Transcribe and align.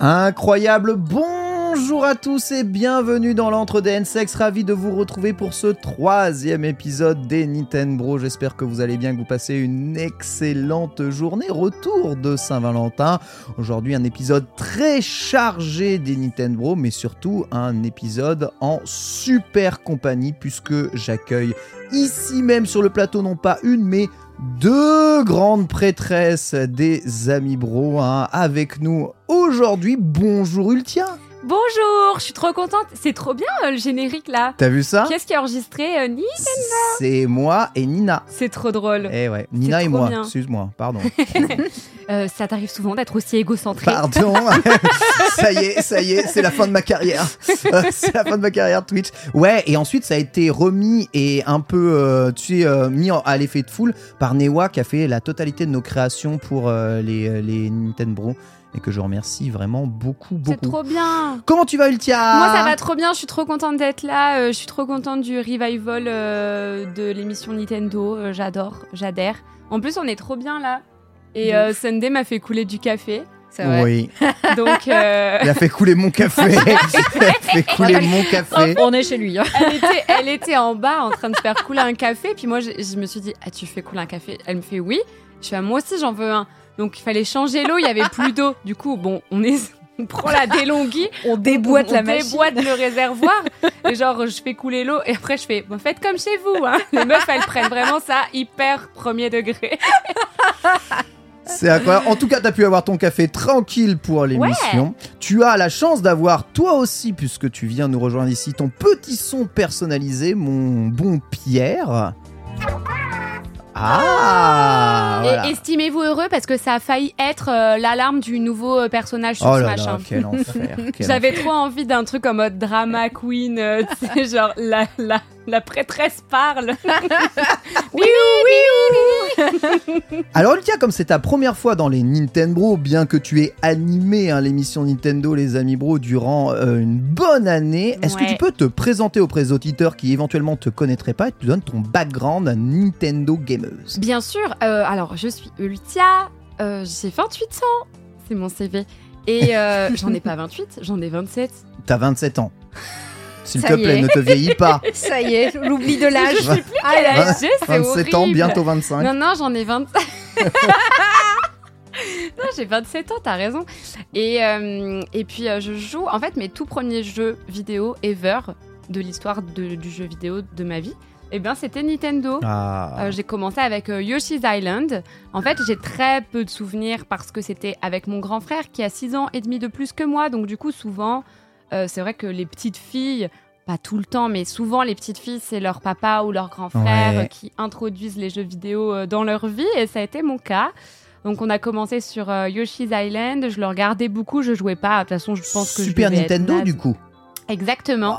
Incroyable 0.00 0.96
bonjour 1.70 2.04
à 2.04 2.14
tous 2.14 2.50
et 2.50 2.64
bienvenue 2.64 3.34
dans 3.34 3.50
l'entre 3.50 3.80
des 3.80 3.90
N-Sex, 3.90 4.34
ravi 4.36 4.64
de 4.64 4.72
vous 4.72 4.94
retrouver 4.94 5.34
pour 5.34 5.52
ce 5.52 5.66
troisième 5.66 6.64
épisode 6.64 7.26
des 7.26 7.46
Nintendo. 7.46 8.16
J'espère 8.16 8.56
que 8.56 8.64
vous 8.64 8.80
allez 8.80 8.96
bien, 8.96 9.12
que 9.12 9.18
vous 9.18 9.26
passez 9.26 9.54
une 9.54 9.96
excellente 9.96 11.10
journée. 11.10 11.48
Retour 11.50 12.16
de 12.16 12.36
Saint-Valentin. 12.36 13.18
Aujourd'hui 13.58 13.94
un 13.94 14.04
épisode 14.04 14.46
très 14.56 15.02
chargé 15.02 15.98
des 15.98 16.16
Nintendo, 16.16 16.74
mais 16.74 16.90
surtout 16.90 17.44
un 17.50 17.82
épisode 17.82 18.50
en 18.60 18.80
super 18.84 19.82
compagnie 19.82 20.32
puisque 20.32 20.94
j'accueille 20.96 21.54
ici 21.92 22.42
même 22.42 22.64
sur 22.64 22.82
le 22.82 22.90
plateau 22.90 23.20
non 23.20 23.36
pas 23.36 23.58
une 23.62 23.84
mais 23.84 24.08
deux 24.60 25.22
grandes 25.24 25.68
prêtresses 25.68 26.54
des 26.54 27.28
amis 27.28 27.56
bro 27.56 28.00
hein, 28.00 28.28
avec 28.32 28.80
nous 28.80 29.10
aujourd'hui. 29.28 29.96
Bonjour 29.98 30.72
Ultia. 30.72 31.18
Bonjour, 31.44 32.18
je 32.18 32.24
suis 32.24 32.32
trop 32.32 32.52
contente. 32.52 32.86
C'est 32.94 33.12
trop 33.12 33.32
bien 33.32 33.46
euh, 33.64 33.70
le 33.70 33.76
générique 33.76 34.26
là. 34.26 34.54
T'as 34.56 34.68
vu 34.68 34.82
ça 34.82 35.04
Qui 35.06 35.14
est-ce 35.14 35.24
qui 35.24 35.34
a 35.34 35.40
enregistré 35.40 35.98
euh, 36.00 36.08
Nina 36.08 36.26
C'est 36.98 37.26
moi 37.26 37.70
et 37.76 37.86
Nina. 37.86 38.24
C'est 38.26 38.48
trop 38.48 38.72
drôle. 38.72 39.08
Eh 39.12 39.28
ouais, 39.28 39.46
Nina 39.52 39.82
et 39.84 39.88
moi. 39.88 40.08
bien. 40.08 40.22
Excuse-moi, 40.22 40.70
pardon. 40.76 41.00
Euh, 42.10 42.26
ça 42.26 42.48
t'arrive 42.48 42.70
souvent 42.70 42.94
d'être 42.94 43.14
aussi 43.16 43.36
égocentré. 43.36 43.84
Pardon. 43.84 44.32
ça 45.36 45.52
y 45.52 45.58
est, 45.58 45.82
ça 45.82 46.00
y 46.00 46.12
est, 46.12 46.26
c'est 46.26 46.40
la 46.40 46.50
fin 46.50 46.66
de 46.66 46.72
ma 46.72 46.80
carrière. 46.80 47.26
C'est 47.42 48.14
la 48.14 48.24
fin 48.24 48.38
de 48.38 48.42
ma 48.42 48.50
carrière 48.50 48.82
Twitch. 48.86 49.08
Ouais, 49.34 49.62
et 49.66 49.76
ensuite 49.76 50.06
ça 50.06 50.14
a 50.14 50.16
été 50.16 50.48
remis 50.48 51.10
et 51.12 51.42
un 51.46 51.60
peu, 51.60 51.92
euh, 51.92 52.32
tu 52.32 52.62
sais, 52.62 52.88
mis 52.88 53.10
en- 53.10 53.20
à 53.26 53.36
l'effet 53.36 53.60
de 53.60 53.68
foule 53.70 53.92
par 54.18 54.32
Newa 54.32 54.70
qui 54.70 54.80
a 54.80 54.84
fait 54.84 55.06
la 55.06 55.20
totalité 55.20 55.66
de 55.66 55.70
nos 55.70 55.82
créations 55.82 56.38
pour 56.38 56.70
les, 56.72 57.42
les 57.42 57.68
Nintendo 57.68 58.34
et 58.74 58.80
que 58.80 58.90
je 58.90 59.00
remercie 59.00 59.48
vraiment 59.50 59.86
beaucoup, 59.86 60.34
beaucoup. 60.36 60.58
C'est 60.62 60.68
trop 60.70 60.82
bien. 60.82 61.40
Comment 61.46 61.64
tu 61.64 61.76
vas 61.78 61.88
Ultia 61.88 62.18
Moi 62.36 62.54
ça 62.54 62.62
va 62.64 62.76
trop 62.76 62.94
bien, 62.94 63.12
je 63.12 63.18
suis 63.18 63.26
trop 63.26 63.44
contente 63.46 63.76
d'être 63.78 64.02
là. 64.02 64.38
euh, 64.38 64.46
je 64.48 64.52
suis 64.52 64.66
trop 64.66 64.84
contente 64.86 65.22
du 65.22 65.38
revival 65.38 66.04
euh, 66.06 66.84
de 66.92 67.10
l'émission 67.10 67.52
Nintendo. 67.52 68.16
euh, 68.16 68.32
J'adore, 68.32 68.74
j'adhère. 68.92 69.36
En 69.70 69.80
plus 69.80 69.96
on 69.98 70.04
est 70.04 70.16
trop 70.16 70.36
bien 70.36 70.60
là. 70.60 70.80
Et 71.34 71.54
euh, 71.54 71.72
Sunday 71.74 72.10
m'a 72.10 72.24
fait 72.24 72.40
couler 72.40 72.64
du 72.64 72.78
café. 72.78 73.22
Vrai. 73.58 73.82
Oui, 73.82 74.10
Donc 74.56 74.86
euh, 74.86 75.38
il 75.42 75.48
a 75.48 75.54
fait 75.54 75.68
couler 75.68 75.94
mon 75.96 76.10
café. 76.12 76.42
il 77.16 77.24
a 77.24 77.32
fait 77.32 77.62
couler 77.64 78.00
mon 78.02 78.22
café. 78.30 78.74
On 78.78 78.92
est 78.92 79.02
chez 79.02 79.16
lui. 79.16 79.36
hein. 79.36 79.44
elle, 79.58 79.74
était, 79.76 80.04
elle 80.06 80.28
était 80.28 80.56
en 80.56 80.74
bas 80.76 81.00
en 81.02 81.10
train 81.10 81.30
de 81.30 81.36
faire 81.36 81.54
couler 81.64 81.80
un 81.80 81.94
café. 81.94 82.34
Puis 82.36 82.46
moi 82.46 82.60
je, 82.60 82.70
je 82.78 82.96
me 82.96 83.06
suis 83.06 83.20
dit, 83.20 83.32
ah 83.44 83.50
tu 83.50 83.66
fais 83.66 83.82
couler 83.82 84.02
un 84.02 84.06
café? 84.06 84.38
Elle 84.46 84.58
me 84.58 84.62
fait 84.62 84.78
oui. 84.78 85.00
Je 85.42 85.48
fais, 85.48 85.56
ah, 85.56 85.62
moi 85.62 85.78
aussi 85.80 85.98
j'en 85.98 86.12
veux 86.12 86.30
un. 86.30 86.46
Donc 86.78 86.98
il 86.98 87.02
fallait 87.02 87.24
changer 87.24 87.64
l'eau, 87.64 87.76
il 87.78 87.82
y 87.82 87.86
avait 87.86 88.08
plus 88.08 88.32
d'eau. 88.32 88.54
Du 88.64 88.74
coup, 88.74 88.96
bon, 88.96 89.20
on 89.30 89.42
est... 89.42 89.58
On 90.00 90.06
prend 90.06 90.30
la 90.30 90.46
délonguille, 90.46 91.10
On 91.24 91.36
déboîte 91.36 91.88
on 91.90 91.94
la 91.94 92.02
machine. 92.02 92.30
déboîte 92.30 92.54
le 92.54 92.72
réservoir 92.72 93.42
et 93.84 93.96
genre 93.96 94.28
je 94.28 94.40
fais 94.40 94.54
couler 94.54 94.84
l'eau 94.84 95.00
et 95.04 95.16
après 95.16 95.36
je 95.36 95.42
fais 95.42 95.62
bon, 95.62 95.76
faites 95.80 95.98
comme 95.98 96.16
chez 96.16 96.36
vous 96.36 96.64
hein. 96.64 96.78
les 96.92 97.04
meufs 97.04 97.28
elles 97.28 97.40
prennent 97.40 97.66
vraiment 97.68 97.98
ça 97.98 98.20
hyper 98.32 98.90
premier 98.94 99.28
degré 99.28 99.76
C'est 101.46 101.68
incroyable. 101.68 102.06
En 102.06 102.14
tout 102.14 102.28
cas, 102.28 102.40
tu 102.40 102.46
as 102.46 102.52
pu 102.52 102.64
avoir 102.64 102.84
ton 102.84 102.96
café 102.96 103.26
tranquille 103.26 103.98
pour 103.98 104.26
l'émission. 104.26 104.94
Tu 105.18 105.42
as 105.42 105.56
la 105.56 105.70
chance 105.70 106.02
d'avoir, 106.02 106.44
toi 106.44 106.74
aussi, 106.74 107.12
puisque 107.12 107.50
tu 107.50 107.66
viens 107.66 107.88
nous 107.88 107.98
rejoindre 107.98 108.30
ici, 108.30 108.52
ton 108.52 108.68
petit 108.68 109.16
son 109.16 109.46
personnalisé, 109.46 110.34
mon 110.34 110.88
bon 110.88 111.20
Pierre. 111.30 112.12
Ah 113.80 115.20
voilà. 115.22 115.46
et 115.48 115.50
estimez-vous 115.52 116.00
heureux 116.02 116.26
parce 116.30 116.46
que 116.46 116.56
ça 116.56 116.74
a 116.74 116.80
failli 116.80 117.14
être 117.18 117.48
euh, 117.48 117.76
l'alarme 117.78 118.20
du 118.20 118.40
nouveau 118.40 118.78
euh, 118.80 118.88
personnage 118.88 119.36
sur 119.36 119.46
Oh 119.46 119.56
ce 119.56 119.60
là 119.62 119.66
machin 119.68 119.92
là, 119.92 119.98
quel 120.06 120.26
enfer. 120.26 120.76
quel 120.76 120.92
j'avais 121.06 121.32
trop 121.32 121.50
envie 121.50 121.86
d'un 121.86 122.04
truc 122.04 122.26
en 122.26 122.34
mode 122.34 122.58
drama 122.58 123.08
queen 123.08 123.58
euh, 123.58 123.82
tu 124.00 124.06
sais, 124.06 124.36
genre 124.36 124.52
la, 124.56 124.86
la, 124.98 125.20
la 125.48 125.60
prêtresse 125.60 126.22
parle 126.28 126.74
oui 127.94 128.02
oui 128.04 129.42
oui 130.06 130.24
Alors 130.34 130.54
Lucas, 130.54 130.76
comme 130.78 130.90
c'est 130.90 131.06
ta 131.06 131.18
première 131.18 131.56
fois 131.56 131.74
dans 131.74 131.88
les 131.88 132.02
Nintendo, 132.02 132.76
bien 132.76 133.06
que 133.06 133.16
tu 133.16 133.40
aies 133.42 133.54
animé 133.62 134.30
hein, 134.30 134.40
l'émission 134.40 134.84
Nintendo 134.84 135.34
Les 135.34 135.56
Amis 135.56 135.76
Bro 135.76 135.98
durant 135.98 136.52
euh, 136.52 136.78
une 136.78 136.98
bonne 136.98 137.48
année, 137.48 137.98
est-ce 138.02 138.16
que 138.16 138.28
tu 138.28 138.36
peux 138.36 138.52
te 138.52 138.64
présenter 138.64 139.20
auprès 139.20 139.44
des 139.44 139.52
auditeurs 139.52 139.96
qui 139.96 140.12
éventuellement 140.12 140.56
te 140.56 140.68
connaîtraient 140.68 141.14
pas 141.14 141.28
et 141.28 141.32
te 141.32 141.46
donnes 141.46 141.62
ton 141.62 141.80
background 141.80 142.48
Nintendo 142.56 143.36
gameuse 143.36 143.98
Bien 143.98 144.20
sûr, 144.20 144.54
euh, 144.62 144.84
alors 144.86 145.16
je 145.16 145.28
suis 145.28 145.50
Ultia, 145.58 146.28
euh, 146.60 146.84
j'ai 146.84 147.10
28 147.10 147.44
ans, 147.44 147.86
c'est 148.28 148.34
mon 148.34 148.48
CV. 148.48 148.84
Et 149.26 149.52
j'en 149.94 150.12
ai 150.14 150.20
pas 150.20 150.36
28, 150.36 150.80
j'en 150.82 151.00
ai 151.00 151.08
27. 151.08 151.50
T'as 151.86 151.96
27 151.96 152.38
ans. 152.38 152.52
S'il 153.48 153.62
te 153.62 153.74
plaît, 153.74 154.00
ne 154.02 154.08
te 154.08 154.18
vieillis 154.18 154.54
pas. 154.54 154.80
Ça 154.92 155.20
y 155.20 155.34
est, 155.34 155.54
l'oubli 155.54 155.96
de 155.96 156.06
l'âge. 156.06 156.36
Je 156.36 156.42
sais 156.42 156.62
plus 156.62 156.72
quel 156.80 157.06
âge 157.06 157.36
j'ai, 157.40 157.48
c'est 157.58 157.66
27 157.66 158.14
ans, 158.14 158.28
bientôt 158.28 158.62
25. 158.62 159.02
Non, 159.02 159.14
non, 159.14 159.32
j'en 159.38 159.54
ai 159.54 159.64
20. 159.64 159.78
non, 162.38 162.44
j'ai 162.56 162.64
27 162.66 163.10
ans, 163.12 163.18
t'as 163.22 163.36
raison. 163.36 163.64
Et, 164.14 164.44
euh, 164.44 165.00
et 165.12 165.24
puis 165.24 165.48
euh, 165.48 165.60
je 165.60 165.74
joue, 165.74 166.06
en 166.06 166.20
fait, 166.20 166.36
mes 166.36 166.48
tout 166.48 166.66
premiers 166.66 167.02
jeux 167.02 167.38
vidéo 167.48 167.96
ever 168.02 168.40
de 168.90 169.00
l'histoire 169.00 169.42
du 169.42 169.90
jeu 169.90 170.04
vidéo 170.04 170.40
de 170.42 170.64
ma 170.64 170.80
vie, 170.80 170.94
eh 171.30 171.40
bien, 171.40 171.54
c'était 171.54 171.82
Nintendo. 171.82 172.40
Ah. 172.42 172.96
Euh, 173.00 173.10
j'ai 173.10 173.22
commencé 173.22 173.60
avec 173.60 173.90
euh, 173.90 174.02
Yoshi's 174.02 174.40
Island. 174.44 175.02
En 175.32 175.42
fait, 175.42 175.58
j'ai 175.66 175.76
très 175.76 176.22
peu 176.22 176.44
de 176.44 176.50
souvenirs 176.50 177.04
parce 177.06 177.30
que 177.30 177.42
c'était 177.42 177.76
avec 177.82 178.06
mon 178.06 178.18
grand 178.18 178.40
frère 178.40 178.70
qui 178.72 178.82
a 178.82 178.88
6 178.88 179.14
ans 179.14 179.28
et 179.34 179.40
demi 179.40 179.58
de 179.58 179.66
plus 179.66 179.92
que 179.92 180.04
moi. 180.04 180.30
Donc, 180.30 180.46
du 180.46 180.56
coup, 180.56 180.72
souvent, 180.72 181.24
euh, 181.72 181.86
c'est 181.88 182.00
vrai 182.00 182.14
que 182.14 182.26
les 182.26 182.46
petites 182.46 182.76
filles, 182.76 183.28
pas 183.66 183.78
tout 183.78 183.98
le 183.98 184.04
temps, 184.04 184.28
mais 184.28 184.44
souvent, 184.44 184.82
les 184.82 184.94
petites 184.94 185.18
filles, 185.18 185.40
c'est 185.42 185.60
leur 185.60 185.80
papa 185.80 186.22
ou 186.24 186.32
leur 186.32 186.48
grand 186.48 186.70
frère 186.70 187.14
Ouais. 187.20 187.28
qui 187.28 187.52
introduisent 187.58 188.16
les 188.16 188.30
jeux 188.30 188.42
vidéo 188.42 188.92
euh, 188.94 189.06
dans 189.06 189.24
leur 189.24 189.46
vie. 189.46 189.66
Et 189.76 189.86
ça 189.86 190.00
a 190.00 190.02
été 190.02 190.22
mon 190.22 190.38
cas. 190.38 190.70
Donc 191.24 191.42
on 191.42 191.50
a 191.50 191.58
commencé 191.58 192.00
sur 192.00 192.30
euh, 192.30 192.48
Yoshi's 192.48 192.90
Island, 192.92 193.48
je 193.50 193.60
le 193.60 193.66
regardais 193.66 194.08
beaucoup, 194.08 194.40
je 194.42 194.54
jouais 194.54 194.76
pas. 194.76 194.98
De 194.98 195.00
toute 195.02 195.08
façon, 195.10 195.34
je 195.34 195.42
pense 195.52 195.74
que 195.74 195.82
Super 195.82 196.10
Nintendo 196.10 196.60
du 196.62 196.76
coup. 196.76 196.96
Exactement. 197.48 198.18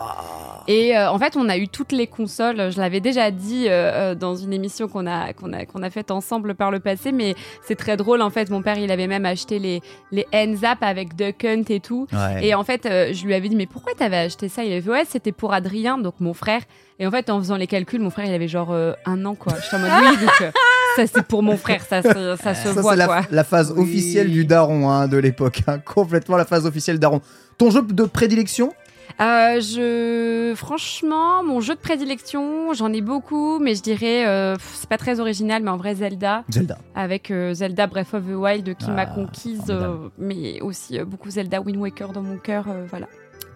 Et 0.68 0.96
euh, 0.96 1.10
en 1.10 1.18
fait, 1.18 1.36
on 1.36 1.50
a 1.50 1.58
eu 1.58 1.68
toutes 1.68 1.92
les 1.92 2.06
consoles. 2.06 2.72
Je 2.72 2.78
l'avais 2.80 3.00
déjà 3.00 3.32
dit 3.32 3.66
euh, 3.68 4.12
euh, 4.12 4.16
dans 4.16 4.36
une 4.36 4.54
émission 4.54 4.88
qu'on 4.88 5.08
a 5.08 5.34
qu'on 5.34 5.52
a 5.52 5.66
qu'on 5.66 5.82
a 5.82 5.90
faite 5.90 6.12
ensemble 6.12 6.54
par 6.54 6.70
le 6.70 6.80
passé, 6.80 7.12
mais 7.12 7.34
c'est 7.66 7.76
très 7.76 7.98
drôle. 7.98 8.22
En 8.22 8.30
fait, 8.30 8.52
mon 8.52 8.62
père, 8.62 8.78
il 8.78 8.92
avait 8.92 9.08
même 9.08 9.26
acheté 9.26 9.58
les 9.58 9.82
les 10.12 10.28
N-Zap 10.32 10.84
avec 10.84 11.16
Duck 11.16 11.44
Hunt 11.44 11.64
et 11.70 11.80
tout. 11.80 12.06
Ouais. 12.14 12.46
Et 12.48 12.54
en 12.54 12.64
fait, 12.64 12.86
euh, 12.86 13.14
je 13.14 13.26
lui 13.26 13.34
avais 13.34 13.50
dit 13.50 13.56
mais 13.56 13.66
pourquoi 13.66 13.94
t'avais 13.98 14.18
acheté 14.18 14.48
ça? 14.48 14.64
Il 14.64 14.72
avait 14.72 14.82
fait 14.82 14.90
ouais, 14.92 15.06
c'était 15.10 15.32
pour 15.32 15.54
Adrien, 15.54 15.98
donc 15.98 16.16
mon 16.20 16.36
frère. 16.36 16.62
Et 17.00 17.08
en 17.08 17.12
fait, 17.12 17.30
en 17.32 17.40
faisant 17.40 17.56
les 17.56 17.66
calculs, 17.68 18.02
mon 18.02 18.10
frère, 18.12 18.26
il 18.28 18.34
avait 18.34 18.48
genre 18.50 18.72
euh, 18.72 18.94
un 19.08 19.26
an 19.26 19.34
quoi. 19.34 19.54
J'étais 19.64 19.76
en 19.78 19.80
mode 19.80 19.92
oui, 20.02 20.18
donc 20.18 20.42
euh, 20.42 20.52
ça 20.98 21.08
c'est 21.08 21.24
pour 21.26 21.42
mon 21.42 21.58
frère, 21.58 21.82
ça 21.84 22.04
se- 22.04 22.36
ça, 22.44 22.54
se 22.54 22.74
Ça, 22.74 22.82
voit 22.82 22.92
c'est 22.92 22.98
la, 22.98 23.06
quoi. 23.08 23.22
la 23.32 23.44
phase 23.44 23.74
Oui. 23.76 23.82
officielle 23.84 24.30
du 24.30 24.46
daron 24.46 24.90
hein, 24.92 25.08
de 25.08 25.18
l'époque. 25.18 25.62
hein. 25.68 25.80
Complètement 25.80 26.38
la 26.38 26.46
phase 26.46 26.66
officielle 26.68 27.00
daron. 27.00 27.22
Ton 27.58 27.72
jeu 27.72 27.82
de 27.82 28.04
prédilection? 28.04 28.72
Euh, 29.22 29.60
je 29.60 30.54
franchement, 30.56 31.44
mon 31.44 31.60
jeu 31.60 31.76
de 31.76 31.80
prédilection, 31.80 32.74
j'en 32.74 32.92
ai 32.94 33.02
beaucoup, 33.02 33.60
mais 33.60 33.76
je 33.76 33.82
dirais 33.82 34.26
euh, 34.28 34.56
pff, 34.56 34.72
c'est 34.76 34.90
pas 34.90 34.98
très 34.98 35.20
original, 35.20 35.62
mais 35.64 35.70
en 35.72 35.78
vrai 35.78 35.96
Zelda. 35.96 36.44
Zelda. 36.50 36.78
avec 36.96 37.30
euh, 37.32 37.54
Zelda 37.54 37.88
Breath 37.88 38.14
of 38.14 38.24
the 38.26 38.36
Wild 38.36 38.76
qui 38.78 38.86
Ah, 38.88 38.92
m'a 38.94 39.06
conquise, 39.06 39.60
formidable. 39.66 39.94
euh, 40.06 40.10
mais 40.18 40.62
aussi 40.62 41.00
euh, 41.00 41.06
beaucoup 41.06 41.30
Zelda 41.30 41.60
Wind 41.62 41.78
Waker 41.78 42.14
dans 42.14 42.22
mon 42.22 42.38
cœur. 42.38 42.66
euh, 42.70 42.86
voilà. 42.90 43.08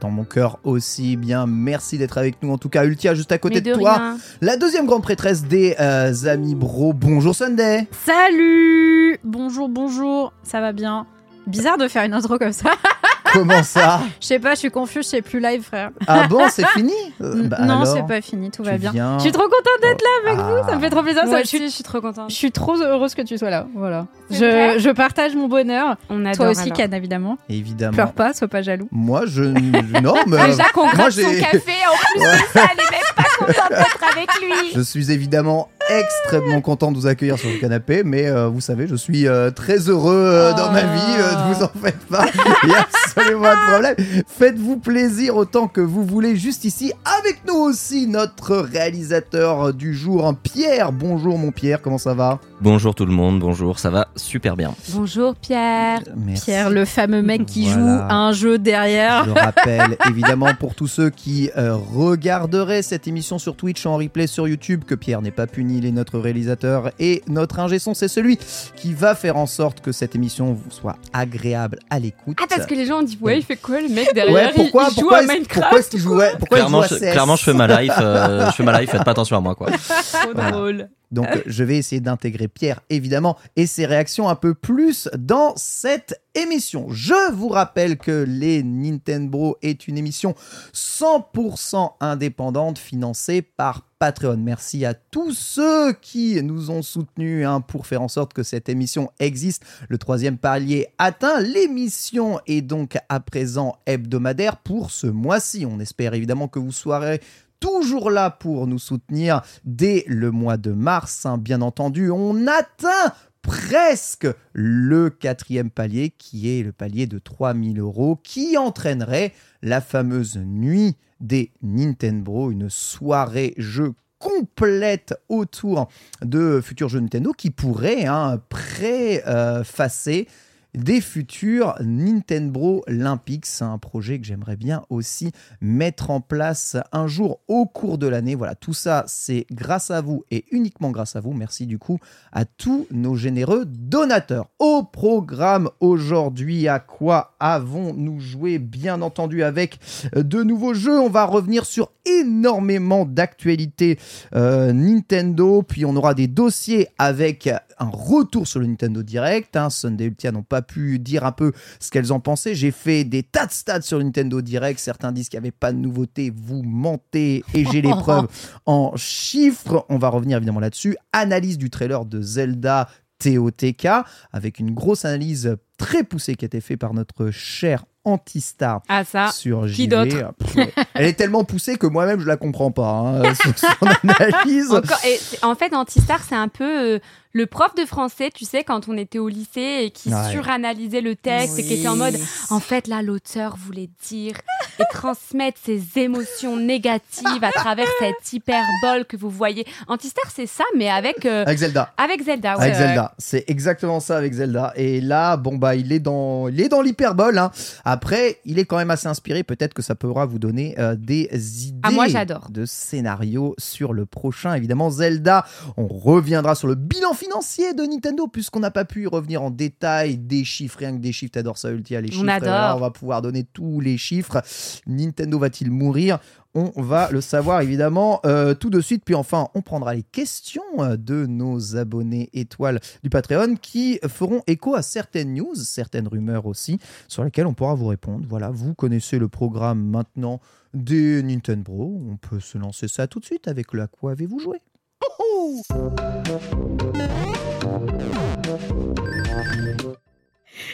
Dans 0.02 0.10
mon 0.10 0.26
cœur 0.26 0.60
aussi 0.66 1.16
bien. 1.16 1.46
Merci 1.48 1.98
d'être 1.98 2.18
avec 2.18 2.44
nous. 2.44 2.52
En 2.52 2.58
tout 2.58 2.68
cas, 2.68 2.84
Ultia, 2.84 3.14
juste 3.16 3.32
à 3.32 3.38
côté 3.38 3.56
mais 3.56 3.62
de, 3.62 3.72
de 3.72 3.80
toi, 3.80 3.94
rien. 3.96 4.18
la 4.42 4.58
deuxième 4.58 4.86
grande 4.86 5.02
prêtresse 5.04 5.46
des 5.46 5.76
euh, 5.80 6.12
amis 6.26 6.56
bro. 6.56 6.92
Bonjour 6.92 7.34
Sunday. 7.34 7.88
Salut 8.06 9.18
Bonjour, 9.24 9.70
bonjour, 9.70 10.34
ça 10.44 10.60
va 10.60 10.74
bien? 10.74 11.06
Bizarre 11.48 11.78
de 11.78 11.88
faire 11.88 12.04
une 12.04 12.14
intro 12.14 12.38
comme 12.38 12.52
ça. 12.52 12.72
Comment 13.34 13.64
ça 13.64 14.02
Je 14.22 14.28
sais 14.28 14.40
pas, 14.40 14.54
je 14.54 14.60
suis 14.60 14.72
confus, 14.72 15.00
je 15.04 15.08
sais 15.08 15.22
plus 15.22 15.40
live, 15.40 15.62
frère. 15.64 15.90
Ah 16.08 16.28
bon, 16.28 16.44
c'est 16.50 16.66
fini 16.68 16.94
Euh, 17.22 17.48
bah 17.48 17.58
non, 17.62 17.86
c'est 17.86 18.06
pas 18.06 18.22
fini, 18.22 18.52
tout 18.52 18.64
va 18.64 18.78
bien. 18.78 18.92
viens- 18.92 19.18
Je 19.18 19.24
suis 19.24 19.32
trop 19.32 19.44
contente 19.44 19.82
d'être 19.82 20.02
là 20.02 20.30
avec 20.32 20.40
Ah. 20.40 20.50
vous, 20.62 20.70
ça 20.70 20.76
me 20.76 20.82
fait 20.82 20.90
trop 20.90 21.02
plaisir. 21.04 21.24
Je, 21.26 21.68
suis, 21.70 21.84
trop 21.84 22.02
contente. 22.02 22.30
je 22.30 22.36
suis 22.36 22.52
trop 22.52 22.76
heureuse 22.82 23.16
que 23.16 23.22
tu 23.22 23.38
sois 23.38 23.50
là. 23.50 23.66
Voilà. 23.76 24.08
Je, 24.30 24.76
je 24.78 24.90
partage 24.90 25.36
mon 25.36 25.48
bonheur. 25.48 25.96
On 26.10 26.20
adore. 26.26 26.36
Toi 26.36 26.50
aussi, 26.50 26.64
alors. 26.64 26.78
Ken, 26.78 26.94
évidemment. 26.94 27.38
Évidemment. 27.50 27.94
Pleure 27.94 28.12
pas, 28.14 28.34
sois 28.34 28.48
pas 28.48 28.62
jaloux. 28.62 28.88
Moi, 28.92 29.24
je. 29.26 29.44
Non, 29.44 30.16
mais. 30.28 30.48
Déjà 30.48 30.66
qu'on 30.74 30.84
moi, 30.84 30.92
gratte 30.94 31.12
son 31.14 31.22
café, 31.22 31.72
en 31.90 31.98
plus 31.98 32.20
de 32.20 32.26
ça, 32.54 32.62
elle 32.72 32.80
est 32.80 32.92
même 32.92 33.16
pas 33.16 33.24
contente 33.38 33.70
d'être 33.70 34.12
avec 34.12 34.30
lui. 34.42 34.72
Je 34.76 34.82
suis 34.82 35.12
évidemment 35.12 35.70
extrêmement 35.90 36.62
content 36.62 36.92
de 36.92 36.98
vous 36.98 37.08
accueillir 37.08 37.38
sur 37.38 37.50
le 37.50 37.58
canapé, 37.58 38.04
mais 38.04 38.28
euh, 38.28 38.48
vous 38.48 38.62
savez, 38.62 38.88
je 38.88 38.96
suis 38.96 39.28
euh, 39.28 39.52
très 39.52 39.90
heureux 39.90 40.16
euh, 40.16 40.54
dans 40.54 40.72
ma 40.72 40.82
vie, 40.82 41.18
ne 41.18 41.54
vous 41.54 41.64
en 41.64 41.72
faites 41.82 42.00
pas, 42.06 42.26
il 42.64 42.70
n'y 42.70 42.76
a 42.76 42.82
absolument 42.82 43.42
pas 43.42 43.56
de 43.56 43.72
problème. 43.72 44.24
Faites-vous 44.28 44.78
plaisir 44.78 45.36
autant 45.36 45.68
que 45.68 45.82
vous 45.82 46.04
voulez, 46.04 46.36
juste 46.36 46.66
ici, 46.66 46.94
avec 47.20 47.42
nous 47.48 47.56
aussi, 47.56 48.08
notre 48.08 48.58
réalisateur 48.58 49.74
du 49.74 49.94
jour, 49.94 50.28
hein, 50.28 50.38
Pierre. 50.42 50.92
Bonjour 50.92 51.38
mon 51.38 51.52
Pierre, 51.52 51.82
comment 51.82 51.98
ça 51.98 52.14
va? 52.14 52.40
Bonjour 52.64 52.96
tout 52.96 53.06
le 53.06 53.12
monde, 53.12 53.42
bonjour, 53.42 53.78
ça 53.78 53.90
va 53.90 54.08
super 54.16 54.56
bien. 54.56 54.74
Bonjour 54.94 55.36
Pierre. 55.36 56.00
Merci. 56.16 56.46
Pierre, 56.46 56.70
le 56.70 56.86
fameux 56.86 57.22
mec 57.22 57.46
qui 57.46 57.66
Voilà. 57.66 57.76
joue 57.82 57.90
à 58.10 58.14
un 58.14 58.32
jeu 58.32 58.58
derrière. 58.58 59.26
Je 59.26 59.32
rappelle 59.32 59.98
évidemment 60.10 60.54
pour 60.58 60.74
tous 60.74 60.88
ceux 60.88 61.10
qui 61.10 61.50
euh, 61.58 61.76
regarderaient 61.76 62.82
cette 62.82 63.06
émission 63.06 63.38
sur 63.38 63.58
Twitch 63.58 63.86
en 63.86 63.98
replay 63.98 64.28
sur 64.28 64.48
YouTube 64.48 64.86
que 64.88 64.96
Pierre 64.96 65.22
n'est 65.22 65.32
pas 65.32 65.46
puni, 65.46 65.80
il 65.80 65.86
est 65.86 65.92
notre 65.92 66.20
réalisateur 66.20 66.92
et 67.00 67.22
notre 67.28 67.60
ingé 67.60 67.80
son, 67.80 67.94
c'est 67.94 68.08
celui 68.08 68.40
qui 68.78 68.94
va 68.94 69.14
faire 69.14 69.36
en 69.36 69.46
sorte 69.46 69.82
que 69.82 69.92
cette 69.92 70.16
émission 70.16 70.54
vous 70.54 70.72
soit 70.72 70.96
agréable 71.12 71.80
à 71.90 72.00
l'écoute. 72.00 72.38
Ah 72.42 72.46
parce 72.50 72.66
que 72.66 72.76
les 72.76 72.86
gens 72.86 73.00
ont 73.00 73.04
dit 73.04 73.18
ouais, 73.20 73.40
il 73.40 73.44
fait 73.44 73.58
quoi 73.58 73.82
le 73.82 73.90
mec 73.90 74.14
derrière? 74.16 74.34
Ouais, 74.34 74.52
pourquoi, 74.56 74.84
il, 74.84 74.92
il 74.92 74.96
joue 74.96 75.02
pourquoi, 75.02 75.18
à 75.18 75.24
est-ce- 75.24 75.34
Minecraft. 75.34 75.60
pourquoi 75.64 75.80
est-ce 75.80 75.90
qu'il 75.90 76.00
jouait 76.00 76.32
pourquoi 76.40 76.58
il 76.60 76.62
clairement, 76.62 76.78
joue 76.84 76.94
à 76.94 76.98
je, 76.98 77.04
CS? 77.04 77.12
clairement, 77.12 77.36
je 77.36 77.44
fais 77.44 77.54
ma 77.54 77.82
life, 77.82 77.92
euh, 78.00 78.46
je 78.48 78.52
fais 78.54 78.64
ma 78.64 78.80
life, 78.80 78.90
faites 78.90 79.04
pas 79.04 79.12
attention 79.12 79.36
à 79.36 79.42
moi 79.42 79.54
quoi. 79.54 79.68
Trop 80.12 80.32
Voilà. 80.34 80.52
drôle. 80.52 80.88
Donc 81.14 81.28
euh, 81.28 81.42
je 81.46 81.64
vais 81.64 81.78
essayer 81.78 82.02
d'intégrer 82.02 82.48
Pierre 82.48 82.82
évidemment 82.90 83.38
et 83.56 83.68
ses 83.68 83.86
réactions 83.86 84.28
un 84.28 84.36
peu 84.36 84.54
plus 84.54 85.08
dans 85.18 85.54
cette 85.56 86.22
émission. 86.36 86.88
Je 86.90 87.32
vous 87.34 87.50
rappelle 87.50 87.98
que 87.98 88.26
les 88.28 88.64
Nintendo 88.64 89.58
est 89.62 89.88
une 89.88 89.98
émission 89.98 90.34
100% 90.74 91.94
indépendante 92.00 92.80
financée 92.80 93.42
par 93.44 93.88
Patreon. 94.00 94.38
Merci 94.38 94.84
à 94.84 94.94
tous 94.96 95.32
ceux 95.32 95.94
qui 95.94 96.42
nous 96.44 96.72
ont 96.72 96.82
soutenus 96.82 97.46
hein, 97.46 97.62
pour 97.62 97.88
faire 97.88 98.02
en 98.02 98.08
sorte 98.08 98.34
que 98.34 98.44
cette 98.44 98.68
émission 98.68 99.12
existe. 99.20 99.64
Le 99.88 99.98
troisième 99.98 100.38
palier 100.38 100.88
atteint. 100.98 101.40
L'émission 101.40 102.40
est 102.48 102.62
donc 102.62 102.98
à 103.08 103.20
présent 103.20 103.78
hebdomadaire 103.86 104.58
pour 104.58 104.92
ce 104.92 105.08
mois-ci. 105.08 105.66
On 105.66 105.80
espère 105.80 106.16
évidemment 106.16 106.48
que 106.48 106.60
vous 106.60 106.72
soirez 106.72 107.22
toujours 107.64 108.12
là 108.12 108.30
pour 108.30 108.68
nous 108.68 108.78
soutenir 108.78 109.42
dès 109.64 110.04
le 110.08 110.32
mois 110.32 110.58
de 110.58 110.72
mars. 110.72 111.26
hein. 111.26 111.38
Bien 111.38 111.62
entendu, 111.62 112.12
on 112.12 112.46
atteint 112.46 113.14
presque 113.42 114.28
le 114.52 115.10
quatrième 115.10 115.70
palier 115.70 116.10
qui 116.10 116.50
est 116.50 116.62
le 116.62 116.74
palier 116.74 117.08
de 117.08 117.20
3000 117.20 117.80
euros 117.80 118.20
qui 118.22 118.58
entraînerait 118.58 119.32
la 119.62 119.80
fameuse 119.80 120.36
nuit 120.36 120.98
des 121.22 121.52
Nintendo, 121.62 122.52
une 122.52 122.70
soirée 122.70 123.54
jeu 123.56 123.94
complète 124.20 125.14
autour 125.30 125.88
de 126.22 126.60
futurs 126.62 126.90
jeux 126.90 127.00
Nintendo 127.00 127.32
qui 127.32 127.50
pourrait 127.50 128.08
hein, 128.08 128.42
préfacer 128.50 130.28
des 130.76 131.02
futurs 131.02 131.76
Nintendo 131.82 132.84
Olympics. 132.88 133.46
C'est 133.46 133.64
un 133.64 133.78
projet 133.78 134.20
que 134.20 134.26
j'aimerais 134.26 134.56
bien 134.56 134.84
aussi 134.90 135.32
mettre 135.62 136.10
en 136.10 136.22
place 136.22 136.78
un 136.92 137.08
jour 137.08 137.40
au 137.48 137.66
cours 137.66 137.98
de 137.98 138.08
l'année. 138.08 138.36
Voilà, 138.36 138.56
tout 138.56 138.74
ça, 138.74 139.04
c'est 139.08 139.46
grâce 139.52 139.92
à 139.92 140.02
vous 140.02 140.24
et 140.32 140.46
uniquement 140.52 140.92
grâce 140.92 141.16
à 141.16 141.20
vous. 141.22 141.34
Merci 141.34 141.68
du 141.68 141.78
coup 141.78 142.00
à 142.32 142.46
tous 142.46 142.88
nos 142.92 143.16
généreux 143.16 143.66
donateurs. 143.66 144.50
Au 144.60 144.84
programme 144.84 145.70
aujourd'hui, 145.80 146.68
à 146.68 146.80
quoi 146.80 147.36
avons-nous 147.40 148.20
joué? 148.20 148.60
Bien 148.60 149.02
entendu 149.02 149.44
avec 149.44 149.80
de 150.16 150.44
nouveaux 150.44 150.74
jeux. 150.74 151.00
On 151.00 151.10
va 151.10 151.26
revenir 151.26 151.66
sur 151.66 151.92
énormément 152.06 153.06
d'actualités 153.06 154.00
euh, 154.36 154.74
Nintendo. 154.74 155.62
Puis 155.62 155.86
on 155.86 155.96
aura 155.96 156.14
des 156.14 156.28
dossiers 156.28 156.88
avec 156.98 157.48
un 157.48 157.90
retour 157.90 158.48
sur 158.48 158.60
le 158.60 158.68
Nintendo 158.68 159.04
Direct. 159.04 159.56
Hein. 159.56 159.70
Sunday 159.70 160.06
Ultia 160.06 160.32
n'ont 160.32 160.44
pas 160.44 160.63
pu 160.64 161.00
dire 161.00 161.26
un 161.26 161.32
peu 161.32 161.52
ce 161.80 161.92
qu'elles 161.92 162.12
en 162.12 162.20
pensaient. 162.20 162.56
J'ai 162.56 162.72
fait 162.72 163.04
des 163.04 163.24
tas 163.24 163.46
de 163.46 163.52
stats 163.52 163.82
sur 163.82 164.00
Nintendo 164.00 164.42
Direct. 164.42 164.80
Certains 164.80 165.12
disent 165.12 165.30
qu'il 165.30 165.40
n'y 165.40 165.46
avait 165.46 165.52
pas 165.52 165.72
de 165.72 165.78
nouveauté. 165.78 166.32
Vous 166.36 166.64
mentez 166.64 167.44
et 167.54 167.66
j'ai 167.66 167.82
les 167.82 167.90
preuves 167.92 168.28
en 168.66 168.96
chiffres. 168.96 169.86
On 169.90 169.98
va 169.98 170.10
revenir 170.10 170.38
évidemment 170.38 170.60
là-dessus. 170.60 170.98
Analyse 171.12 171.58
du 171.58 171.70
trailer 171.70 172.06
de 172.06 172.22
Zelda 172.22 172.90
TOTK 173.20 173.88
avec 174.32 174.60
une 174.60 174.74
grosse 174.74 175.06
analyse 175.06 175.58
très 175.78 176.04
poussée 176.04 176.36
qui 176.36 176.46
a 176.46 176.48
été 176.48 176.62
faite 176.62 176.80
par 176.80 176.94
notre 176.94 177.32
cher 177.32 177.86
Antistar 178.06 178.82
Ah 178.90 179.04
ça. 179.04 179.32
sur 179.32 179.64
qui 179.66 179.86
JV. 179.86 179.88
d'autre 179.88 180.34
Pff, 180.38 180.56
ouais. 180.56 180.74
Elle 180.94 181.06
est 181.06 181.14
tellement 181.14 181.44
poussée 181.44 181.78
que 181.78 181.88
moi-même 181.88 182.20
je 182.20 182.28
la 182.28 182.38
comprends 182.38 182.72
pas 182.72 182.90
hein, 182.90 183.34
son 183.80 183.88
analyse. 184.10 184.72
Encore- 184.72 184.98
et 185.06 185.18
c'est- 185.18 185.44
en 185.44 185.56
fait, 185.56 185.74
Antistar, 185.74 186.20
c'est 186.28 186.36
un 186.36 186.50
peu 186.50 186.96
euh, 186.96 187.00
le 187.32 187.46
prof 187.48 187.74
de 187.76 187.86
français, 187.86 188.30
tu 188.34 188.46
sais, 188.46 188.64
quand 188.64 188.88
on 188.90 188.98
était 188.98 189.20
au 189.20 189.28
lycée 189.30 189.80
et 189.86 189.92
qui 189.92 190.10
Ouais. 190.14 190.32
suranalysait 190.32 191.02
le 191.02 191.16
texte 191.16 191.58
et 191.60 191.64
qui 191.64 191.74
était 191.76 191.88
en 191.88 191.96
mode 191.96 192.16
en 192.50 192.60
fait, 192.60 192.88
là, 192.88 193.02
l'auteur 193.02 193.56
voulait 193.58 193.90
dire 194.10 194.36
et 194.80 194.84
transmettre 194.92 195.60
ses 195.64 195.82
émotions 196.00 196.58
négatives 196.58 197.44
à 197.44 197.52
travers 197.52 197.88
cette 198.00 198.34
hyperbole 198.34 199.06
que 199.08 199.18
vous 199.18 199.30
voyez. 199.30 199.66
Antistar, 199.88 200.26
c'est 200.34 200.48
ça, 200.48 200.64
mais 200.78 200.90
avec, 200.90 201.26
euh, 201.26 201.44
Avec 201.46 201.58
Zelda. 201.60 201.94
avec 201.98 202.24
Zelda. 202.24 202.58
ouais. 202.58 202.64
Avec 202.64 202.76
Zelda, 202.76 203.14
c'est 203.18 203.44
exactement 203.48 204.00
ça 204.00 204.18
avec 204.18 204.34
Zelda. 204.34 204.74
Et 204.76 205.02
là, 205.02 205.38
bon 205.38 205.58
bah, 205.58 205.76
il 205.76 205.92
est 205.92 206.00
dans, 206.00 206.48
il 206.48 206.60
est 206.62 206.70
dans 206.70 206.82
l'hyperbole. 206.82 207.38
hein. 207.38 207.52
Après, 207.86 208.40
il 208.46 208.60
est 208.60 208.66
quand 208.66 208.78
même 208.78 208.92
assez 208.92 209.08
inspiré. 209.08 209.44
Peut-être 209.44 209.74
que 209.74 209.82
ça 209.82 209.96
pourra 209.96 210.26
vous 210.26 210.40
donner 210.40 210.76
euh, 210.80 210.96
des 210.96 211.28
idées 211.68 211.80
Ah, 211.84 211.92
moi, 211.92 212.08
j'adore. 212.08 212.48
de 212.50 212.66
scénario 212.66 213.56
sur 213.58 213.94
le 213.94 214.06
prochain. 214.06 214.54
Évidemment, 214.56 214.90
Zelda. 214.90 215.46
On 215.78 215.88
reviendra 215.88 216.56
sur 216.56 216.68
le 216.68 216.76
bilan 216.76 217.14
financier 217.14 217.74
de 217.74 217.84
Nintendo 217.84 218.28
puisqu'on 218.28 218.60
n'a 218.60 218.72
pas 218.72 218.86
pu 218.86 219.04
y 219.04 219.08
revenir 219.08 219.42
en 219.44 219.50
détail 219.52 220.18
des 220.18 220.44
chiffres. 220.46 220.80
Rien 220.80 220.94
que 220.94 221.02
des 221.02 221.12
chiffres, 221.12 221.32
t'adores 221.34 221.58
ça, 221.58 221.70
Ultia, 221.70 222.02
les 222.02 222.10
On 222.10 222.12
chiffres. 222.12 222.26
Et 222.26 222.32
adore. 222.32 222.50
là, 222.50 222.76
on 222.76 222.80
va 222.80 222.92
pouvoir 222.92 223.22
donner 223.22 223.44
tous 223.44 223.80
les 223.80 223.98
chiffres. 223.98 224.42
Nintendo 224.88 225.40
va-t-il 225.40 225.72
mourir? 225.72 226.20
On 226.56 226.72
va 226.82 227.10
le 227.12 227.20
savoir 227.20 227.62
évidemment 227.62 228.20
euh, 228.26 228.54
tout 228.54 228.70
de 228.70 228.80
suite. 228.80 229.04
Puis 229.04 229.16
enfin, 229.16 229.48
on 229.56 229.62
prendra 229.62 229.96
les 229.96 230.04
questions 230.04 230.62
euh, 230.80 230.98
de 230.98 231.26
nos 231.26 231.76
abonnés 231.76 232.30
étoiles 232.34 232.80
du 233.02 233.10
Patreon 233.10 233.56
qui 233.56 234.00
feront 234.08 234.44
écho 234.46 234.76
à 234.76 234.84
certaines 234.84 235.34
news, 235.34 235.56
certaines 235.56 236.08
rumeurs 236.08 236.46
aussi, 236.46 236.78
sur 237.08 237.24
lesquelles 237.24 237.48
on 237.48 237.56
pourra 237.56 237.74
vous 237.74 237.88
répondre. 237.88 238.26
Voilà, 238.30 238.52
vous 238.52 238.76
connaissez 238.76 239.18
le 239.18 239.30
programme 239.30 239.84
maintenant 239.84 240.40
des 240.76 241.24
Nintendo. 241.24 241.74
On 241.74 242.18
peut 242.18 242.40
se 242.40 242.58
lancer 242.60 242.88
ça 242.88 243.08
tout 243.08 243.20
de 243.20 243.26
suite 243.26 243.48
avec 243.48 243.74
le 243.74 243.82
à 243.82 243.88
quoi 243.88 244.12
avez-vous 244.12 244.40
joué? 244.40 244.62